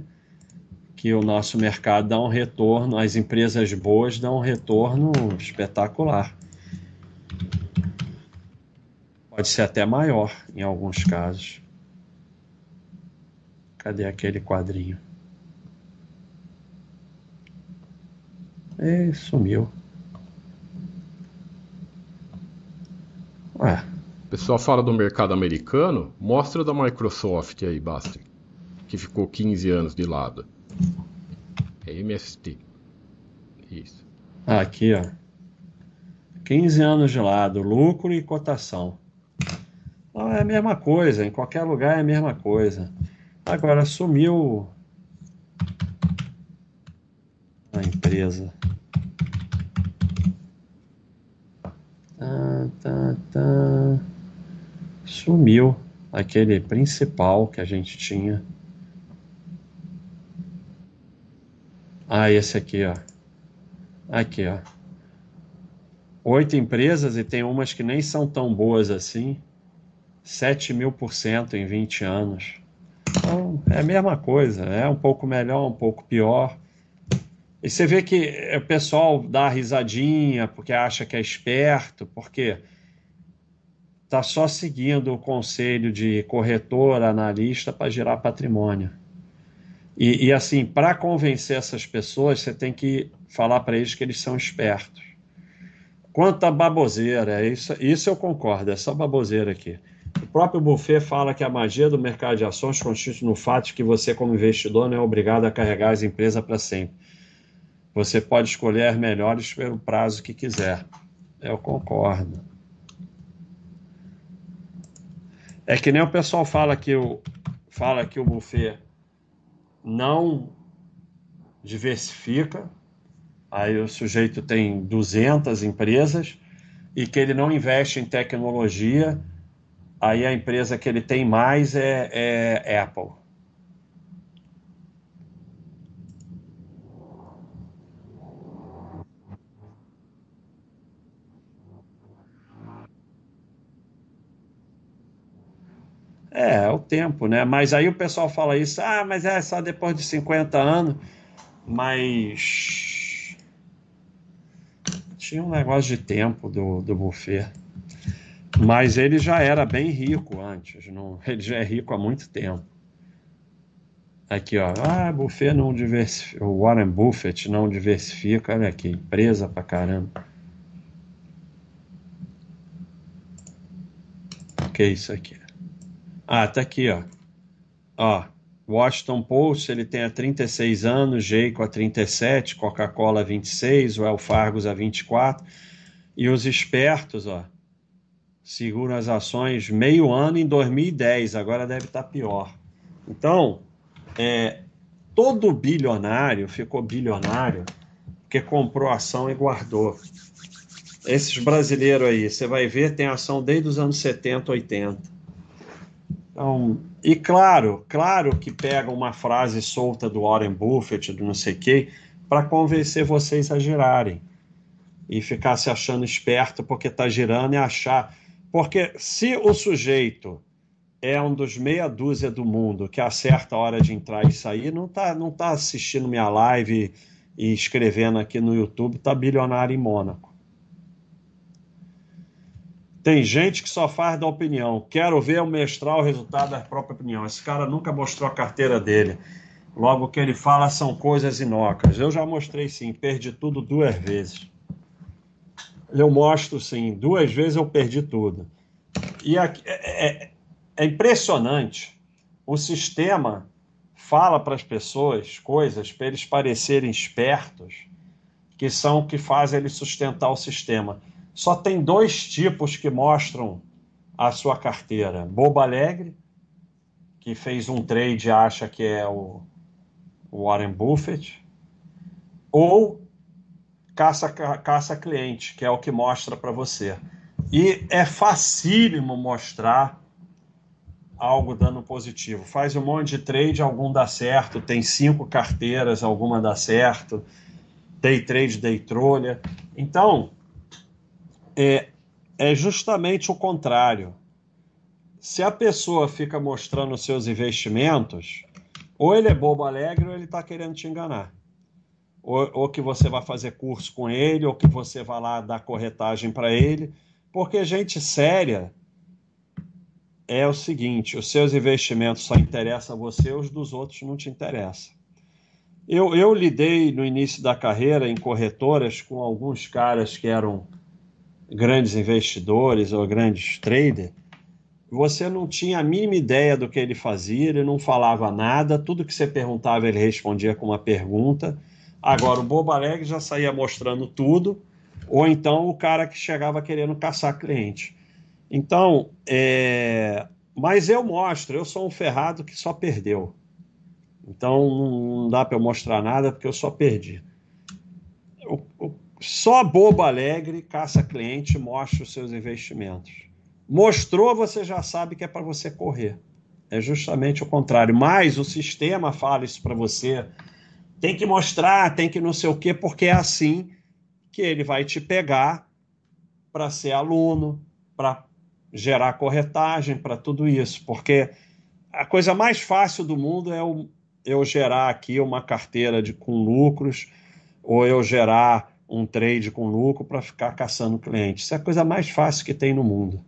que 0.96 1.12
o 1.12 1.20
nosso 1.20 1.58
mercado 1.58 2.08
dá 2.08 2.20
um 2.20 2.28
retorno, 2.28 2.96
as 2.96 3.16
empresas 3.16 3.72
boas 3.72 4.18
dão 4.18 4.36
um 4.36 4.40
retorno 4.40 5.10
espetacular. 5.36 6.36
Pode 9.28 9.48
ser 9.48 9.62
até 9.62 9.84
maior 9.84 10.32
em 10.54 10.62
alguns 10.62 11.02
casos. 11.04 11.60
Cadê 13.78 14.04
aquele 14.04 14.40
quadrinho? 14.40 14.96
E 18.78 19.12
sumiu. 19.12 19.68
Ué. 23.58 23.84
Pessoal 24.32 24.58
fala 24.58 24.82
do 24.82 24.94
mercado 24.94 25.34
americano, 25.34 26.14
mostra 26.18 26.64
da 26.64 26.72
Microsoft 26.72 27.62
aí, 27.64 27.78
Basta. 27.78 28.18
Que 28.88 28.96
ficou 28.96 29.28
15 29.28 29.68
anos 29.68 29.94
de 29.94 30.06
lado. 30.06 30.46
É 31.86 31.92
MST. 32.00 32.56
Isso. 33.70 34.06
Aqui, 34.46 34.94
ó. 34.94 35.04
15 36.46 36.80
anos 36.80 37.10
de 37.10 37.20
lado, 37.20 37.60
lucro 37.60 38.10
e 38.10 38.22
cotação. 38.22 38.96
Não, 40.14 40.32
é 40.32 40.40
a 40.40 40.44
mesma 40.44 40.76
coisa, 40.76 41.26
em 41.26 41.30
qualquer 41.30 41.64
lugar 41.64 41.98
é 41.98 42.00
a 42.00 42.04
mesma 42.04 42.34
coisa. 42.34 42.90
Agora 43.44 43.84
sumiu 43.84 44.66
a 47.70 47.82
empresa. 47.82 48.50
Tá, 52.16 52.68
tá, 52.80 53.16
tá. 53.30 54.11
Sumiu 55.12 55.76
aquele 56.10 56.58
principal 56.58 57.46
que 57.46 57.60
a 57.60 57.66
gente 57.66 57.98
tinha. 57.98 58.42
Ah, 62.08 62.30
esse 62.30 62.56
aqui, 62.56 62.82
ó. 62.86 62.94
Aqui, 64.08 64.46
ó. 64.46 64.58
Oito 66.24 66.56
empresas 66.56 67.18
e 67.18 67.24
tem 67.24 67.42
umas 67.42 67.74
que 67.74 67.82
nem 67.82 68.00
são 68.00 68.26
tão 68.26 68.54
boas 68.54 68.90
assim. 68.90 69.36
7 70.24 70.72
mil 70.72 70.90
por 70.90 71.12
cento 71.12 71.58
em 71.58 71.66
20 71.66 72.04
anos. 72.04 72.54
Então, 73.10 73.62
é 73.70 73.80
a 73.80 73.82
mesma 73.82 74.16
coisa, 74.16 74.64
é 74.64 74.88
um 74.88 74.96
pouco 74.96 75.26
melhor, 75.26 75.68
um 75.68 75.74
pouco 75.74 76.04
pior. 76.04 76.56
E 77.62 77.68
você 77.68 77.86
vê 77.86 78.02
que 78.02 78.56
o 78.56 78.62
pessoal 78.62 79.22
dá 79.22 79.46
risadinha 79.50 80.48
porque 80.48 80.72
acha 80.72 81.04
que 81.04 81.14
é 81.14 81.20
esperto, 81.20 82.06
porque 82.06 82.56
está 84.12 84.22
só 84.22 84.46
seguindo 84.46 85.14
o 85.14 85.16
conselho 85.16 85.90
de 85.90 86.22
corretor, 86.24 87.02
analista 87.02 87.72
para 87.72 87.88
gerar 87.88 88.18
patrimônio. 88.18 88.90
E, 89.96 90.26
e 90.26 90.32
assim, 90.32 90.66
para 90.66 90.94
convencer 90.94 91.56
essas 91.56 91.86
pessoas, 91.86 92.40
você 92.40 92.52
tem 92.52 92.74
que 92.74 93.10
falar 93.26 93.60
para 93.60 93.74
eles 93.74 93.94
que 93.94 94.04
eles 94.04 94.20
são 94.20 94.36
espertos. 94.36 95.02
Quanto 96.12 96.44
à 96.44 96.50
baboseira, 96.50 97.42
isso, 97.42 97.74
isso 97.80 98.10
eu 98.10 98.14
concordo, 98.14 98.70
é 98.70 98.76
só 98.76 98.92
baboseira 98.92 99.52
aqui. 99.52 99.78
O 100.22 100.26
próprio 100.26 100.60
Buffet 100.60 101.00
fala 101.00 101.32
que 101.32 101.42
a 101.42 101.48
magia 101.48 101.88
do 101.88 101.98
mercado 101.98 102.36
de 102.36 102.44
ações 102.44 102.82
consiste 102.82 103.24
no 103.24 103.34
fato 103.34 103.68
de 103.68 103.72
que 103.72 103.82
você, 103.82 104.14
como 104.14 104.34
investidor, 104.34 104.90
não 104.90 104.98
é 104.98 105.00
obrigado 105.00 105.46
a 105.46 105.50
carregar 105.50 105.90
as 105.90 106.02
empresas 106.02 106.44
para 106.44 106.58
sempre. 106.58 106.94
Você 107.94 108.20
pode 108.20 108.50
escolher 108.50 108.88
as 108.88 108.96
melhores 108.96 109.54
pelo 109.54 109.78
prazo 109.78 110.22
que 110.22 110.34
quiser. 110.34 110.84
Eu 111.40 111.56
concordo. 111.56 112.51
É 115.66 115.76
que 115.76 115.92
nem 115.92 116.02
o 116.02 116.10
pessoal 116.10 116.44
fala 116.44 116.76
que 116.76 116.94
o, 116.94 117.20
fala 117.68 118.06
que 118.06 118.18
o 118.18 118.24
Buffet 118.24 118.78
não 119.84 120.50
diversifica, 121.62 122.68
aí 123.50 123.78
o 123.78 123.86
sujeito 123.86 124.42
tem 124.42 124.82
200 124.84 125.62
empresas 125.62 126.38
e 126.96 127.06
que 127.06 127.18
ele 127.18 127.34
não 127.34 127.50
investe 127.50 128.00
em 128.00 128.04
tecnologia 128.04 129.20
aí 130.00 130.26
a 130.26 130.32
empresa 130.32 130.76
que 130.76 130.88
ele 130.88 131.00
tem 131.00 131.24
mais 131.24 131.76
é, 131.76 132.62
é 132.64 132.78
Apple. 132.80 133.21
É, 146.42 146.64
é 146.64 146.68
o 146.70 146.78
tempo, 146.78 147.28
né? 147.28 147.44
Mas 147.44 147.72
aí 147.72 147.86
o 147.86 147.94
pessoal 147.94 148.28
fala 148.28 148.56
isso, 148.56 148.80
ah, 148.82 149.04
mas 149.04 149.24
é 149.24 149.40
só 149.40 149.60
depois 149.60 149.94
de 149.94 150.02
50 150.02 150.58
anos. 150.58 150.96
Mas. 151.64 153.36
Tinha 155.16 155.42
um 155.42 155.50
negócio 155.50 155.96
de 155.96 156.02
tempo 156.02 156.48
do, 156.48 156.82
do 156.82 156.96
buffet. 156.96 157.46
Mas 158.58 158.98
ele 158.98 159.18
já 159.18 159.40
era 159.40 159.64
bem 159.64 159.90
rico 159.90 160.40
antes, 160.40 160.92
não, 160.92 161.18
ele 161.24 161.40
já 161.40 161.56
é 161.56 161.62
rico 161.62 161.94
há 161.94 161.98
muito 161.98 162.28
tempo. 162.28 162.64
Aqui, 164.28 164.58
ó. 164.58 164.72
Ah, 164.82 165.12
Buffet 165.12 165.52
não 165.52 165.74
diversifica. 165.74 166.42
O 166.44 166.60
Warren 166.62 166.88
Buffett 166.88 167.50
não 167.50 167.68
diversifica. 167.68 168.54
Olha 168.54 168.68
aqui, 168.68 168.88
empresa 168.88 169.46
pra 169.46 169.62
caramba. 169.62 170.24
O 174.64 174.70
que 174.70 174.84
é 174.84 174.88
isso 174.88 175.12
aqui? 175.12 175.41
Ah, 176.34 176.48
tá 176.48 176.62
aqui, 176.62 176.88
ó. 176.88 177.02
Ó, 177.94 178.24
Washington 178.66 179.22
Post, 179.22 179.70
ele 179.70 179.84
tem 179.84 180.02
a 180.02 180.08
36 180.08 180.86
anos, 180.86 181.26
Jayco 181.26 181.62
a 181.62 181.68
37, 181.68 182.56
Coca-Cola 182.56 183.20
a 183.20 183.22
26, 183.22 183.98
o 183.98 184.06
El 184.06 184.16
a 184.66 184.72
24. 184.72 185.44
E 186.16 186.30
os 186.30 186.46
espertos, 186.46 187.26
ó, 187.26 187.44
seguram 188.42 188.94
as 188.94 189.08
ações 189.08 189.68
meio 189.68 190.10
ano 190.10 190.38
em 190.38 190.46
2010, 190.46 191.34
agora 191.36 191.66
deve 191.66 191.84
estar 191.84 192.02
tá 192.02 192.08
pior. 192.08 192.50
Então, 193.06 193.60
é, 194.18 194.60
todo 195.14 195.52
bilionário 195.52 196.48
ficou 196.48 196.80
bilionário 196.80 197.66
porque 198.22 198.40
comprou 198.40 198.88
ação 198.88 199.28
e 199.28 199.34
guardou. 199.34 200.00
Esses 201.04 201.36
brasileiros 201.44 202.08
aí, 202.08 202.30
você 202.30 202.46
vai 202.46 202.66
ver, 202.66 202.94
tem 202.94 203.06
ação 203.06 203.42
desde 203.42 203.68
os 203.68 203.78
anos 203.78 203.98
70, 203.98 204.50
80. 204.50 205.11
Então, 206.32 206.80
e 207.04 207.14
claro, 207.14 207.84
claro 207.88 208.38
que 208.38 208.50
pega 208.50 208.90
uma 208.90 209.12
frase 209.12 209.60
solta 209.60 210.08
do 210.08 210.22
Warren 210.22 210.54
Buffett, 210.54 211.12
do 211.12 211.24
não 211.24 211.34
sei 211.34 211.54
quê, 211.54 211.90
para 212.28 212.44
convencer 212.44 213.04
vocês 213.04 213.52
a 213.52 213.58
girarem 213.58 214.22
e 215.08 215.20
ficar 215.20 215.58
se 215.58 215.68
achando 215.68 216.04
esperto 216.04 216.64
porque 216.64 216.88
está 216.88 217.06
girando 217.06 217.52
e 217.52 217.58
achar. 217.58 218.16
Porque 218.50 218.92
se 218.96 219.36
o 219.36 219.52
sujeito 219.52 220.42
é 221.02 221.20
um 221.20 221.34
dos 221.34 221.58
meia 221.58 221.86
dúzia 221.86 222.30
do 222.30 222.44
mundo 222.44 222.88
que 222.88 223.00
acerta 223.00 223.54
a 223.54 223.58
hora 223.58 223.80
de 223.80 223.92
entrar 223.92 224.24
e 224.26 224.32
sair, 224.32 224.72
não 224.72 224.86
está 224.86 225.14
não 225.14 225.30
tá 225.30 225.50
assistindo 225.50 226.08
minha 226.08 226.28
live 226.30 226.94
e 227.36 227.52
escrevendo 227.52 228.18
aqui 228.18 228.40
no 228.40 228.54
YouTube, 228.54 228.96
está 228.96 229.14
bilionário 229.14 229.74
em 229.74 229.78
Mônaco. 229.78 230.31
Tem 233.02 233.24
gente 233.24 233.62
que 233.62 233.68
só 233.68 233.88
faz 233.88 234.18
da 234.18 234.26
opinião. 234.26 234.86
Quero 234.88 235.20
ver 235.20 235.42
o 235.42 235.46
mestrar 235.46 235.96
o 235.96 236.02
resultado 236.02 236.50
da 236.50 236.60
própria 236.60 236.94
opinião. 236.94 237.26
Esse 237.26 237.42
cara 237.42 237.66
nunca 237.66 237.92
mostrou 237.92 238.28
a 238.28 238.32
carteira 238.32 238.78
dele. 238.78 239.18
Logo, 239.76 240.04
o 240.04 240.08
que 240.08 240.20
ele 240.20 240.34
fala 240.34 240.70
são 240.70 240.94
coisas 240.94 241.40
inócuas. 241.40 241.98
Eu 241.98 242.10
já 242.10 242.24
mostrei 242.24 242.68
sim, 242.68 242.92
perdi 242.92 243.32
tudo 243.32 243.60
duas 243.60 243.96
vezes. 243.96 244.48
Eu 245.90 246.10
mostro 246.10 246.60
sim, 246.60 246.94
duas 246.94 247.32
vezes 247.32 247.56
eu 247.56 247.66
perdi 247.66 248.02
tudo. 248.02 248.46
E 249.24 249.36
é, 249.36 249.52
é, 249.64 250.30
é 250.76 250.84
impressionante. 250.84 251.98
O 252.46 252.56
sistema 252.56 253.50
fala 253.94 254.38
para 254.38 254.54
as 254.54 254.62
pessoas 254.62 255.38
coisas 255.38 255.90
para 255.90 256.06
eles 256.06 256.24
parecerem 256.24 256.90
espertos, 256.90 257.86
que 258.56 258.70
são 258.70 259.00
o 259.00 259.06
que 259.06 259.18
faz 259.18 259.52
ele 259.52 259.68
sustentar 259.68 260.30
o 260.30 260.36
sistema. 260.36 261.00
Só 261.34 261.56
tem 261.56 261.82
dois 261.82 262.28
tipos 262.28 262.76
que 262.76 262.90
mostram 262.90 263.62
a 264.16 264.30
sua 264.30 264.56
carteira: 264.56 265.24
Bobo 265.24 265.60
Alegre, 265.60 266.14
que 267.20 267.34
fez 267.34 267.68
um 267.68 267.82
trade 267.82 268.28
e 268.28 268.30
acha 268.30 268.68
que 268.68 268.82
é 268.82 269.06
o 269.06 269.42
Warren 270.32 270.72
Buffett, 270.72 271.42
ou 272.50 273.00
caça, 273.94 274.28
caça 274.30 274.96
cliente, 274.96 275.54
que 275.54 275.64
é 275.64 275.70
o 275.70 275.78
que 275.78 275.90
mostra 275.90 276.36
para 276.36 276.50
você. 276.50 276.98
E 277.52 277.84
é 277.90 278.04
facílimo 278.04 279.16
mostrar 279.16 280.00
algo 281.18 281.54
dando 281.54 281.82
positivo. 281.82 282.44
Faz 282.44 282.74
um 282.74 282.84
monte 282.84 283.10
de 283.10 283.18
trade, 283.18 283.62
algum 283.62 283.92
dá 283.92 284.06
certo, 284.06 284.60
tem 284.60 284.82
cinco 284.82 285.26
carteiras, 285.26 286.02
alguma 286.02 286.40
dá 286.40 286.56
certo, 286.56 287.24
day 288.00 288.20
trade, 288.22 288.58
day 288.58 288.78
trolha. 288.78 289.40
Então, 289.76 290.30
é, 291.56 291.88
é 292.38 292.54
justamente 292.54 293.30
o 293.30 293.34
contrário. 293.34 294.14
Se 295.20 295.42
a 295.42 295.50
pessoa 295.50 296.08
fica 296.08 296.40
mostrando 296.40 296.96
seus 296.98 297.26
investimentos, 297.26 298.44
ou 298.98 299.14
ele 299.14 299.28
é 299.28 299.34
bobo 299.34 299.64
alegre 299.64 300.06
ou 300.06 300.14
ele 300.14 300.24
está 300.24 300.42
querendo 300.42 300.74
te 300.74 300.86
enganar. 300.86 301.32
Ou, 302.22 302.48
ou, 302.52 302.68
que 302.68 302.80
você 302.80 303.08
vai 303.08 303.22
fazer 303.22 303.52
curso 303.56 303.92
com 303.94 304.08
ele, 304.08 304.46
ou 304.46 304.54
que 304.54 304.68
você 304.68 305.02
vai 305.02 305.20
lá 305.20 305.40
dar 305.40 305.60
corretagem 305.60 306.30
para 306.30 306.52
ele, 306.52 306.92
porque 307.32 307.64
gente 307.64 308.00
séria 308.00 308.72
é 310.28 310.46
o 310.46 310.54
seguinte: 310.54 311.16
os 311.16 311.28
seus 311.28 311.52
investimentos 311.52 312.22
só 312.22 312.36
interessam 312.36 312.94
a 312.94 312.98
você, 312.98 313.32
os 313.32 313.50
dos 313.50 313.72
outros 313.72 314.00
não 314.02 314.16
te 314.16 314.28
interessam. 314.28 314.92
Eu, 315.88 316.14
eu 316.14 316.32
lidei 316.32 316.92
no 316.92 317.04
início 317.04 317.42
da 317.42 317.56
carreira 317.56 318.08
em 318.08 318.16
corretoras 318.16 319.02
com 319.02 319.18
alguns 319.18 319.66
caras 319.66 320.16
que 320.16 320.28
eram 320.28 320.68
grandes 321.54 321.94
investidores 321.94 322.92
ou 322.92 323.06
grandes 323.06 323.58
traders. 323.58 324.10
Você 324.90 325.28
não 325.28 325.46
tinha 325.46 325.78
a 325.78 325.82
mínima 325.82 326.14
ideia 326.16 326.56
do 326.56 326.68
que 326.68 326.78
ele 326.78 326.94
fazia, 326.94 327.48
ele 327.48 327.64
não 327.64 327.78
falava 327.78 328.30
nada, 328.30 328.78
tudo 328.78 329.04
que 329.04 329.14
você 329.14 329.26
perguntava 329.26 329.88
ele 329.88 329.98
respondia 329.98 330.54
com 330.54 330.66
uma 330.66 330.78
pergunta. 330.78 331.58
Agora, 332.02 332.40
o 332.40 332.72
Alegre 332.72 333.04
já 333.04 333.20
saía 333.20 333.52
mostrando 333.52 334.06
tudo, 334.06 334.60
ou 335.08 335.26
então 335.26 335.68
o 335.68 335.74
cara 335.74 336.06
que 336.06 336.18
chegava 336.18 336.60
querendo 336.60 336.94
caçar 336.94 337.38
cliente. 337.38 337.96
Então, 338.50 339.08
é... 339.26 340.26
mas 340.54 340.90
eu 340.90 341.02
mostro, 341.02 341.56
eu 341.56 341.64
sou 341.64 341.86
um 341.86 341.90
ferrado 341.90 342.44
que 342.44 342.54
só 342.54 342.72
perdeu. 342.72 343.34
Então 344.26 344.68
não 344.68 345.28
dá 345.28 345.44
para 345.44 345.56
eu 345.56 345.62
mostrar 345.62 346.02
nada 346.02 346.30
porque 346.30 346.46
eu 346.46 346.52
só 346.52 346.70
perdi. 346.70 347.22
Só 349.22 349.62
bobo 349.62 350.02
alegre 350.02 350.62
caça 350.62 351.02
cliente 351.02 351.56
mostra 351.56 352.02
os 352.02 352.12
seus 352.12 352.32
investimentos. 352.32 353.12
Mostrou, 353.68 354.34
você 354.34 354.64
já 354.64 354.82
sabe 354.82 355.14
que 355.14 355.22
é 355.22 355.28
para 355.28 355.42
você 355.42 355.70
correr. 355.70 356.18
É 356.68 356.80
justamente 356.80 357.42
o 357.42 357.46
contrário. 357.46 357.94
Mas 357.94 358.36
o 358.36 358.44
sistema 358.44 359.12
fala 359.12 359.44
isso 359.44 359.62
para 359.62 359.74
você. 359.74 360.26
Tem 361.00 361.16
que 361.16 361.24
mostrar, 361.24 361.94
tem 361.94 362.08
que 362.08 362.20
não 362.20 362.32
sei 362.32 362.50
o 362.50 362.56
quê, 362.56 362.74
porque 362.74 363.06
é 363.06 363.12
assim 363.12 363.70
que 364.32 364.42
ele 364.42 364.64
vai 364.64 364.84
te 364.84 365.00
pegar 365.00 365.68
para 366.52 366.68
ser 366.68 366.90
aluno, 366.90 367.64
para 367.96 368.24
gerar 368.72 369.12
corretagem 369.14 369.96
para 369.96 370.16
tudo 370.16 370.48
isso, 370.48 370.84
porque 370.84 371.30
a 371.92 372.06
coisa 372.06 372.34
mais 372.34 372.60
fácil 372.60 373.04
do 373.04 373.16
mundo 373.16 373.52
é 373.52 373.62
o, 373.62 373.88
eu 374.24 374.44
gerar 374.44 374.88
aqui 374.88 375.20
uma 375.20 375.42
carteira 375.42 376.02
de, 376.02 376.12
com 376.14 376.42
lucros 376.42 377.12
ou 377.62 377.86
eu 377.86 378.02
gerar 378.02 378.71
um 378.92 379.06
trade 379.06 379.50
com 379.50 379.66
lucro 379.68 380.04
para 380.04 380.20
ficar 380.20 380.52
caçando 380.52 380.98
clientes. 380.98 381.44
Isso 381.44 381.54
é 381.54 381.56
a 381.56 381.60
coisa 381.60 381.82
mais 381.82 382.10
fácil 382.10 382.44
que 382.44 382.52
tem 382.52 382.74
no 382.74 382.84
mundo. 382.84 383.24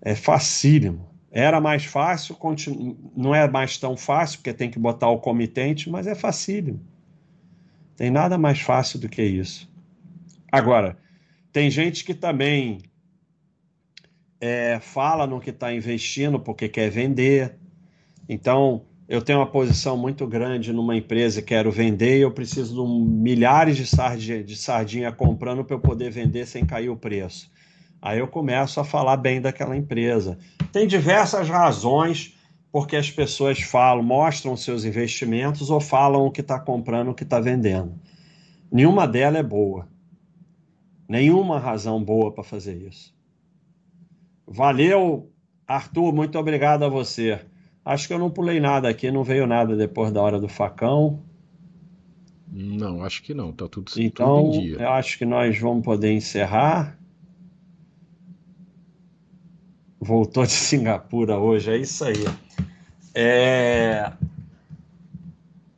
É 0.00 0.14
facílimo. 0.14 1.10
Era 1.32 1.60
mais 1.60 1.84
fácil, 1.84 2.36
continu... 2.36 2.96
não 3.16 3.34
é 3.34 3.48
mais 3.48 3.76
tão 3.76 3.96
fácil, 3.96 4.38
porque 4.38 4.54
tem 4.54 4.70
que 4.70 4.78
botar 4.78 5.08
o 5.08 5.18
comitente, 5.18 5.90
mas 5.90 6.06
é 6.06 6.14
facílimo. 6.14 6.80
Tem 7.96 8.08
nada 8.08 8.38
mais 8.38 8.60
fácil 8.60 9.00
do 9.00 9.08
que 9.08 9.22
isso. 9.22 9.68
Agora, 10.50 10.96
tem 11.52 11.68
gente 11.68 12.04
que 12.04 12.14
também 12.14 12.78
é, 14.40 14.78
fala 14.80 15.26
no 15.26 15.40
que 15.40 15.50
está 15.50 15.72
investindo 15.72 16.38
porque 16.38 16.68
quer 16.68 16.88
vender. 16.88 17.56
Então, 18.28 18.84
eu 19.10 19.20
tenho 19.20 19.40
uma 19.40 19.46
posição 19.46 19.96
muito 19.96 20.24
grande 20.24 20.72
numa 20.72 20.96
empresa, 20.96 21.42
quero 21.42 21.72
vender 21.72 22.18
e 22.18 22.20
eu 22.20 22.30
preciso 22.30 22.74
de 22.74 22.80
um, 22.80 23.00
milhares 23.04 23.76
de 23.76 23.84
sardinha, 23.84 24.40
de 24.40 24.54
sardinha 24.54 25.10
comprando 25.10 25.64
para 25.64 25.74
eu 25.74 25.80
poder 25.80 26.12
vender 26.12 26.46
sem 26.46 26.64
cair 26.64 26.90
o 26.90 26.96
preço. 26.96 27.50
Aí 28.00 28.20
eu 28.20 28.28
começo 28.28 28.78
a 28.78 28.84
falar 28.84 29.16
bem 29.16 29.40
daquela 29.40 29.76
empresa. 29.76 30.38
Tem 30.70 30.86
diversas 30.86 31.48
razões 31.48 32.38
porque 32.70 32.94
as 32.94 33.10
pessoas 33.10 33.60
falam, 33.60 34.00
mostram 34.00 34.56
seus 34.56 34.84
investimentos 34.84 35.70
ou 35.70 35.80
falam 35.80 36.24
o 36.24 36.30
que 36.30 36.40
está 36.40 36.60
comprando, 36.60 37.10
o 37.10 37.14
que 37.14 37.24
está 37.24 37.40
vendendo. 37.40 37.92
Nenhuma 38.70 39.08
delas 39.08 39.40
é 39.40 39.42
boa. 39.42 39.88
Nenhuma 41.08 41.58
razão 41.58 42.00
boa 42.00 42.30
para 42.30 42.44
fazer 42.44 42.76
isso. 42.76 43.12
Valeu, 44.46 45.32
Arthur, 45.66 46.12
muito 46.12 46.38
obrigado 46.38 46.84
a 46.84 46.88
você. 46.88 47.40
Acho 47.84 48.06
que 48.06 48.14
eu 48.14 48.18
não 48.18 48.30
pulei 48.30 48.60
nada 48.60 48.88
aqui, 48.88 49.10
não 49.10 49.24
veio 49.24 49.46
nada 49.46 49.74
depois 49.74 50.12
da 50.12 50.20
hora 50.20 50.38
do 50.38 50.48
facão. 50.48 51.22
Não, 52.52 53.04
acho 53.04 53.22
que 53.22 53.32
não, 53.32 53.52
tá 53.52 53.68
tudo, 53.68 53.90
então, 53.96 54.44
tudo 54.44 54.56
em 54.56 54.60
dia. 54.60 54.76
Eu 54.80 54.90
acho 54.90 55.16
que 55.16 55.24
nós 55.24 55.58
vamos 55.58 55.84
poder 55.84 56.12
encerrar. 56.12 56.98
Voltou 60.00 60.44
de 60.44 60.52
Singapura 60.52 61.38
hoje, 61.38 61.70
é 61.70 61.76
isso 61.76 62.04
aí. 62.04 62.24
É... 63.14 64.12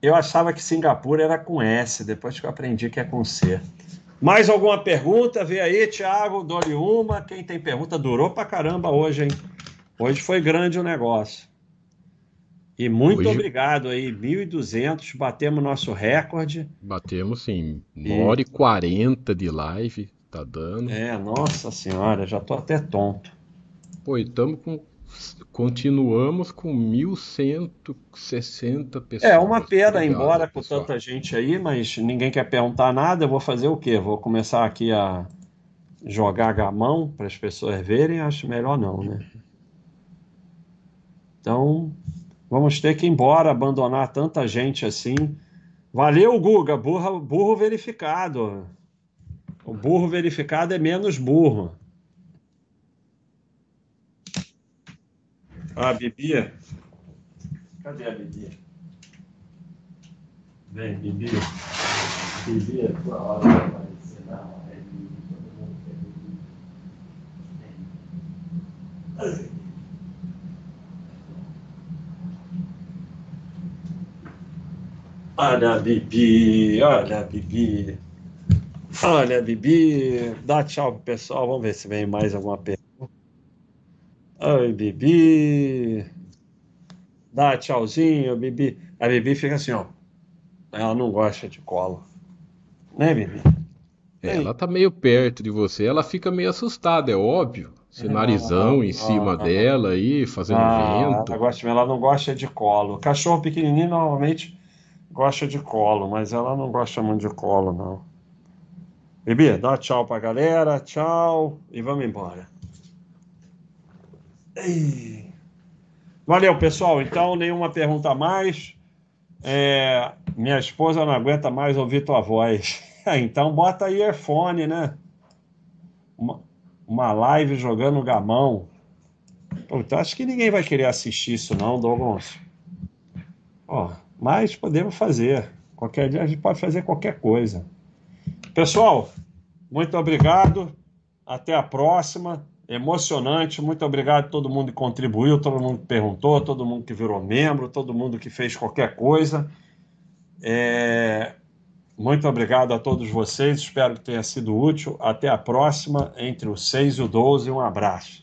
Eu 0.01 0.15
achava 0.15 0.53
que 0.53 0.63
Singapura 0.63 1.23
era 1.23 1.39
com 1.39 1.63
S, 1.63 2.05
depois 2.05 2.41
que 2.41 2.47
eu 2.47 2.51
aprendi 2.51 2.91
que 2.91 2.99
é 2.99 3.05
com 3.05 3.25
C. 3.25 3.61
Mais 4.21 4.49
alguma 4.49 4.83
pergunta? 4.83 5.45
Vê 5.45 5.61
aí, 5.61 5.87
Thiago, 5.87 6.43
dou-lhe 6.43 6.75
uma. 6.75 7.21
Quem 7.21 7.45
tem 7.45 7.61
pergunta 7.61 7.99
durou 7.99 8.31
pra 8.31 8.45
caramba 8.45 8.91
hoje, 8.91 9.25
hein? 9.25 9.31
Hoje 9.99 10.21
foi 10.21 10.41
grande 10.41 10.79
o 10.79 10.83
negócio. 10.83 11.52
E 12.79 12.89
muito 12.89 13.21
Hoje- 13.21 13.29
obrigado 13.31 13.89
aí, 13.89 14.11
1.200, 14.11 15.15
batemos 15.17 15.63
nosso 15.63 15.93
recorde. 15.93 16.69
Batemos 16.81 17.43
sim, 17.43 17.83
1 17.97 18.23
hora 18.23 18.41
e 18.41 18.45
40 18.45 19.35
de 19.35 19.51
live, 19.51 20.09
tá 20.31 20.43
dando. 20.43 20.91
É, 20.91 21.17
nossa 21.19 21.71
senhora, 21.71 22.27
já 22.27 22.41
tô 22.41 22.55
até 22.55 22.79
tonto. 22.79 23.31
Pô, 24.05 24.17
e 24.19 24.25
tamo 24.25 24.57
com. 24.57 24.81
Continuamos 25.53 26.51
com 26.51 26.75
1.160 26.75 28.99
pessoas. 29.03 29.31
É 29.31 29.39
uma 29.39 29.61
pena 29.61 29.89
Obrigado, 29.99 30.11
embora 30.11 30.49
com 30.49 30.61
pessoal. 30.61 30.81
tanta 30.81 30.99
gente 30.99 31.37
aí, 31.37 31.59
mas 31.59 31.99
ninguém 31.99 32.31
quer 32.31 32.49
perguntar 32.49 32.95
nada. 32.95 33.27
Eu 33.27 33.29
vou 33.29 33.39
fazer 33.39 33.69
o 33.69 33.77
quê? 33.77 33.99
Vou 33.99 34.17
começar 34.17 34.65
aqui 34.65 34.91
a 34.91 35.27
jogar 36.07 36.51
gamão 36.55 37.13
para 37.15 37.27
as 37.27 37.37
pessoas 37.37 37.87
verem? 37.87 38.21
Acho 38.21 38.49
melhor 38.49 38.79
não, 38.79 39.03
né? 39.03 39.19
Então, 41.41 41.93
vamos 42.53 42.79
ter 42.83 42.95
que 42.95 43.07
ir 43.07 43.09
embora, 43.09 43.51
abandonar 43.51 44.13
tanta 44.13 44.47
gente 44.47 44.85
assim. 44.85 45.15
Valeu, 45.91 46.39
Guga, 46.39 46.77
burro, 46.77 47.19
burro 47.19 47.57
verificado. 47.57 48.67
O 49.65 49.73
burro 49.73 50.07
verificado 50.07 50.75
é 50.75 50.79
menos 50.79 51.17
burro. 51.17 51.75
Ah, 55.75 55.95
Bibi. 55.95 56.53
Cadê 57.83 58.05
a 58.05 58.11
Bibi? 58.11 58.59
Vem, 60.73 60.99
Bibi. 60.99 61.31
Bibi, 62.45 62.81
é 62.83 62.89
tua 63.03 63.17
hora 63.17 63.49
aparecer. 63.49 64.21
Não, 64.27 64.61
é 64.71 64.75
Bibi. 64.75 65.09
Todo 65.31 65.49
mundo 65.57 65.75
quer 65.87 65.95
Bibi. 69.39 69.62
Olha 75.45 75.75
a 75.75 75.79
Bibi, 75.81 76.81
olha 76.83 77.19
a 77.19 77.25
Bibi. 77.25 77.99
Olha 79.03 79.39
a 79.39 79.43
Bibi. 79.43 80.37
Dá 80.45 80.63
tchau 80.63 80.93
pro 80.93 81.03
pessoal. 81.03 81.49
Vamos 81.49 81.63
ver 81.63 81.75
se 81.75 81.89
vem 81.89 82.07
mais 82.07 82.33
alguma 82.33 82.57
pergunta. 82.57 83.11
Oi, 84.39 84.73
Bibi. 84.73 86.07
Dá 87.33 87.57
tchauzinho, 87.57 88.37
Bibi. 88.37 88.79
A 89.01 89.09
Bibi 89.09 89.35
fica 89.35 89.57
assim, 89.57 89.73
ó. 89.73 89.87
Ela 90.71 90.95
não 90.95 91.11
gosta 91.11 91.49
de 91.49 91.61
colo. 91.61 92.05
Né, 92.97 93.13
Bibi? 93.13 93.43
É, 94.23 94.37
ela 94.37 94.55
tá 94.55 94.69
meio 94.69 94.93
perto 94.93 95.43
de 95.43 95.51
você, 95.51 95.85
ela 95.85 96.05
fica 96.05 96.31
meio 96.31 96.51
assustada, 96.51 97.11
é 97.11 97.17
óbvio. 97.17 97.73
Esse 97.91 98.07
narizão 98.07 98.85
em 98.85 98.93
cima 98.93 99.37
dela 99.37 99.89
aí, 99.91 100.25
fazendo 100.25 100.61
Ah, 100.61 101.17
vento. 101.17 101.33
ela, 101.33 101.39
gosta, 101.39 101.69
ela 101.69 101.85
não 101.85 101.99
gosta 101.99 102.33
de 102.33 102.47
colo. 102.47 102.99
Cachorro 102.99 103.43
pequenininho 103.43 103.89
normalmente 103.91 104.57
gosta 105.13 105.47
de 105.47 105.59
colo, 105.59 106.09
mas 106.09 106.33
ela 106.33 106.57
não 106.57 106.71
gosta 106.71 107.03
muito 107.03 107.29
de 107.29 107.35
colo, 107.35 107.73
não. 107.73 108.03
Bibi, 109.25 109.57
dá 109.57 109.77
tchau 109.77 110.05
pra 110.05 110.19
galera, 110.19 110.81
tchau 110.81 111.61
e 111.71 111.81
vamos 111.81 112.05
embora. 112.05 112.49
Valeu, 116.27 116.59
pessoal. 116.59 117.01
Então, 117.01 117.37
nenhuma 117.37 117.71
pergunta 117.71 118.11
a 118.11 118.15
mais. 118.15 118.75
É, 119.43 120.13
minha 120.37 120.59
esposa 120.59 121.05
não 121.05 121.13
aguenta 121.13 121.51
mais 121.51 121.77
ouvir 121.77 122.05
tua 122.05 122.21
voz. 122.21 122.83
Então, 123.05 123.53
bota 123.53 123.87
aí 123.87 124.01
earphone, 124.01 124.65
né? 124.65 124.97
Uma, 126.17 126.41
uma 126.87 127.13
live 127.13 127.57
jogando 127.57 128.01
gamão. 128.01 128.69
Puta, 129.67 129.97
acho 129.97 130.15
que 130.15 130.25
ninguém 130.25 130.53
vai 130.53 130.63
querer 130.63 130.85
assistir 130.85 131.35
isso, 131.35 131.53
não, 131.57 131.81
Douglas. 131.81 132.39
Ó, 133.67 133.91
mas 134.23 134.55
podemos 134.55 134.95
fazer. 134.95 135.51
Qualquer 135.75 136.09
dia 136.09 136.23
a 136.23 136.27
gente 136.27 136.41
pode 136.41 136.61
fazer 136.61 136.83
qualquer 136.83 137.19
coisa. 137.19 137.67
Pessoal, 138.55 139.11
muito 139.69 139.99
obrigado. 139.99 140.71
Até 141.27 141.57
a 141.57 141.63
próxima. 141.63 142.47
Emocionante. 142.69 143.61
Muito 143.61 143.85
obrigado 143.85 144.27
a 144.27 144.29
todo 144.29 144.49
mundo 144.49 144.69
que 144.69 144.75
contribuiu, 144.75 145.41
todo 145.41 145.59
mundo 145.59 145.81
que 145.81 145.87
perguntou, 145.87 146.41
todo 146.41 146.65
mundo 146.65 146.85
que 146.85 146.95
virou 146.95 147.21
membro, 147.21 147.69
todo 147.69 147.93
mundo 147.93 148.17
que 148.17 148.31
fez 148.31 148.55
qualquer 148.55 148.95
coisa. 148.95 149.51
É, 150.41 151.35
Muito 151.99 152.29
obrigado 152.29 152.73
a 152.73 152.79
todos 152.79 153.11
vocês. 153.11 153.59
Espero 153.59 153.95
que 153.95 154.03
tenha 154.03 154.23
sido 154.23 154.57
útil. 154.57 154.97
Até 155.01 155.29
a 155.29 155.37
próxima. 155.37 156.13
Entre 156.17 156.49
o 156.49 156.57
6 156.57 156.99
e 156.99 157.03
o 157.03 157.09
12. 157.09 157.51
Um 157.51 157.61
abraço. 157.61 158.22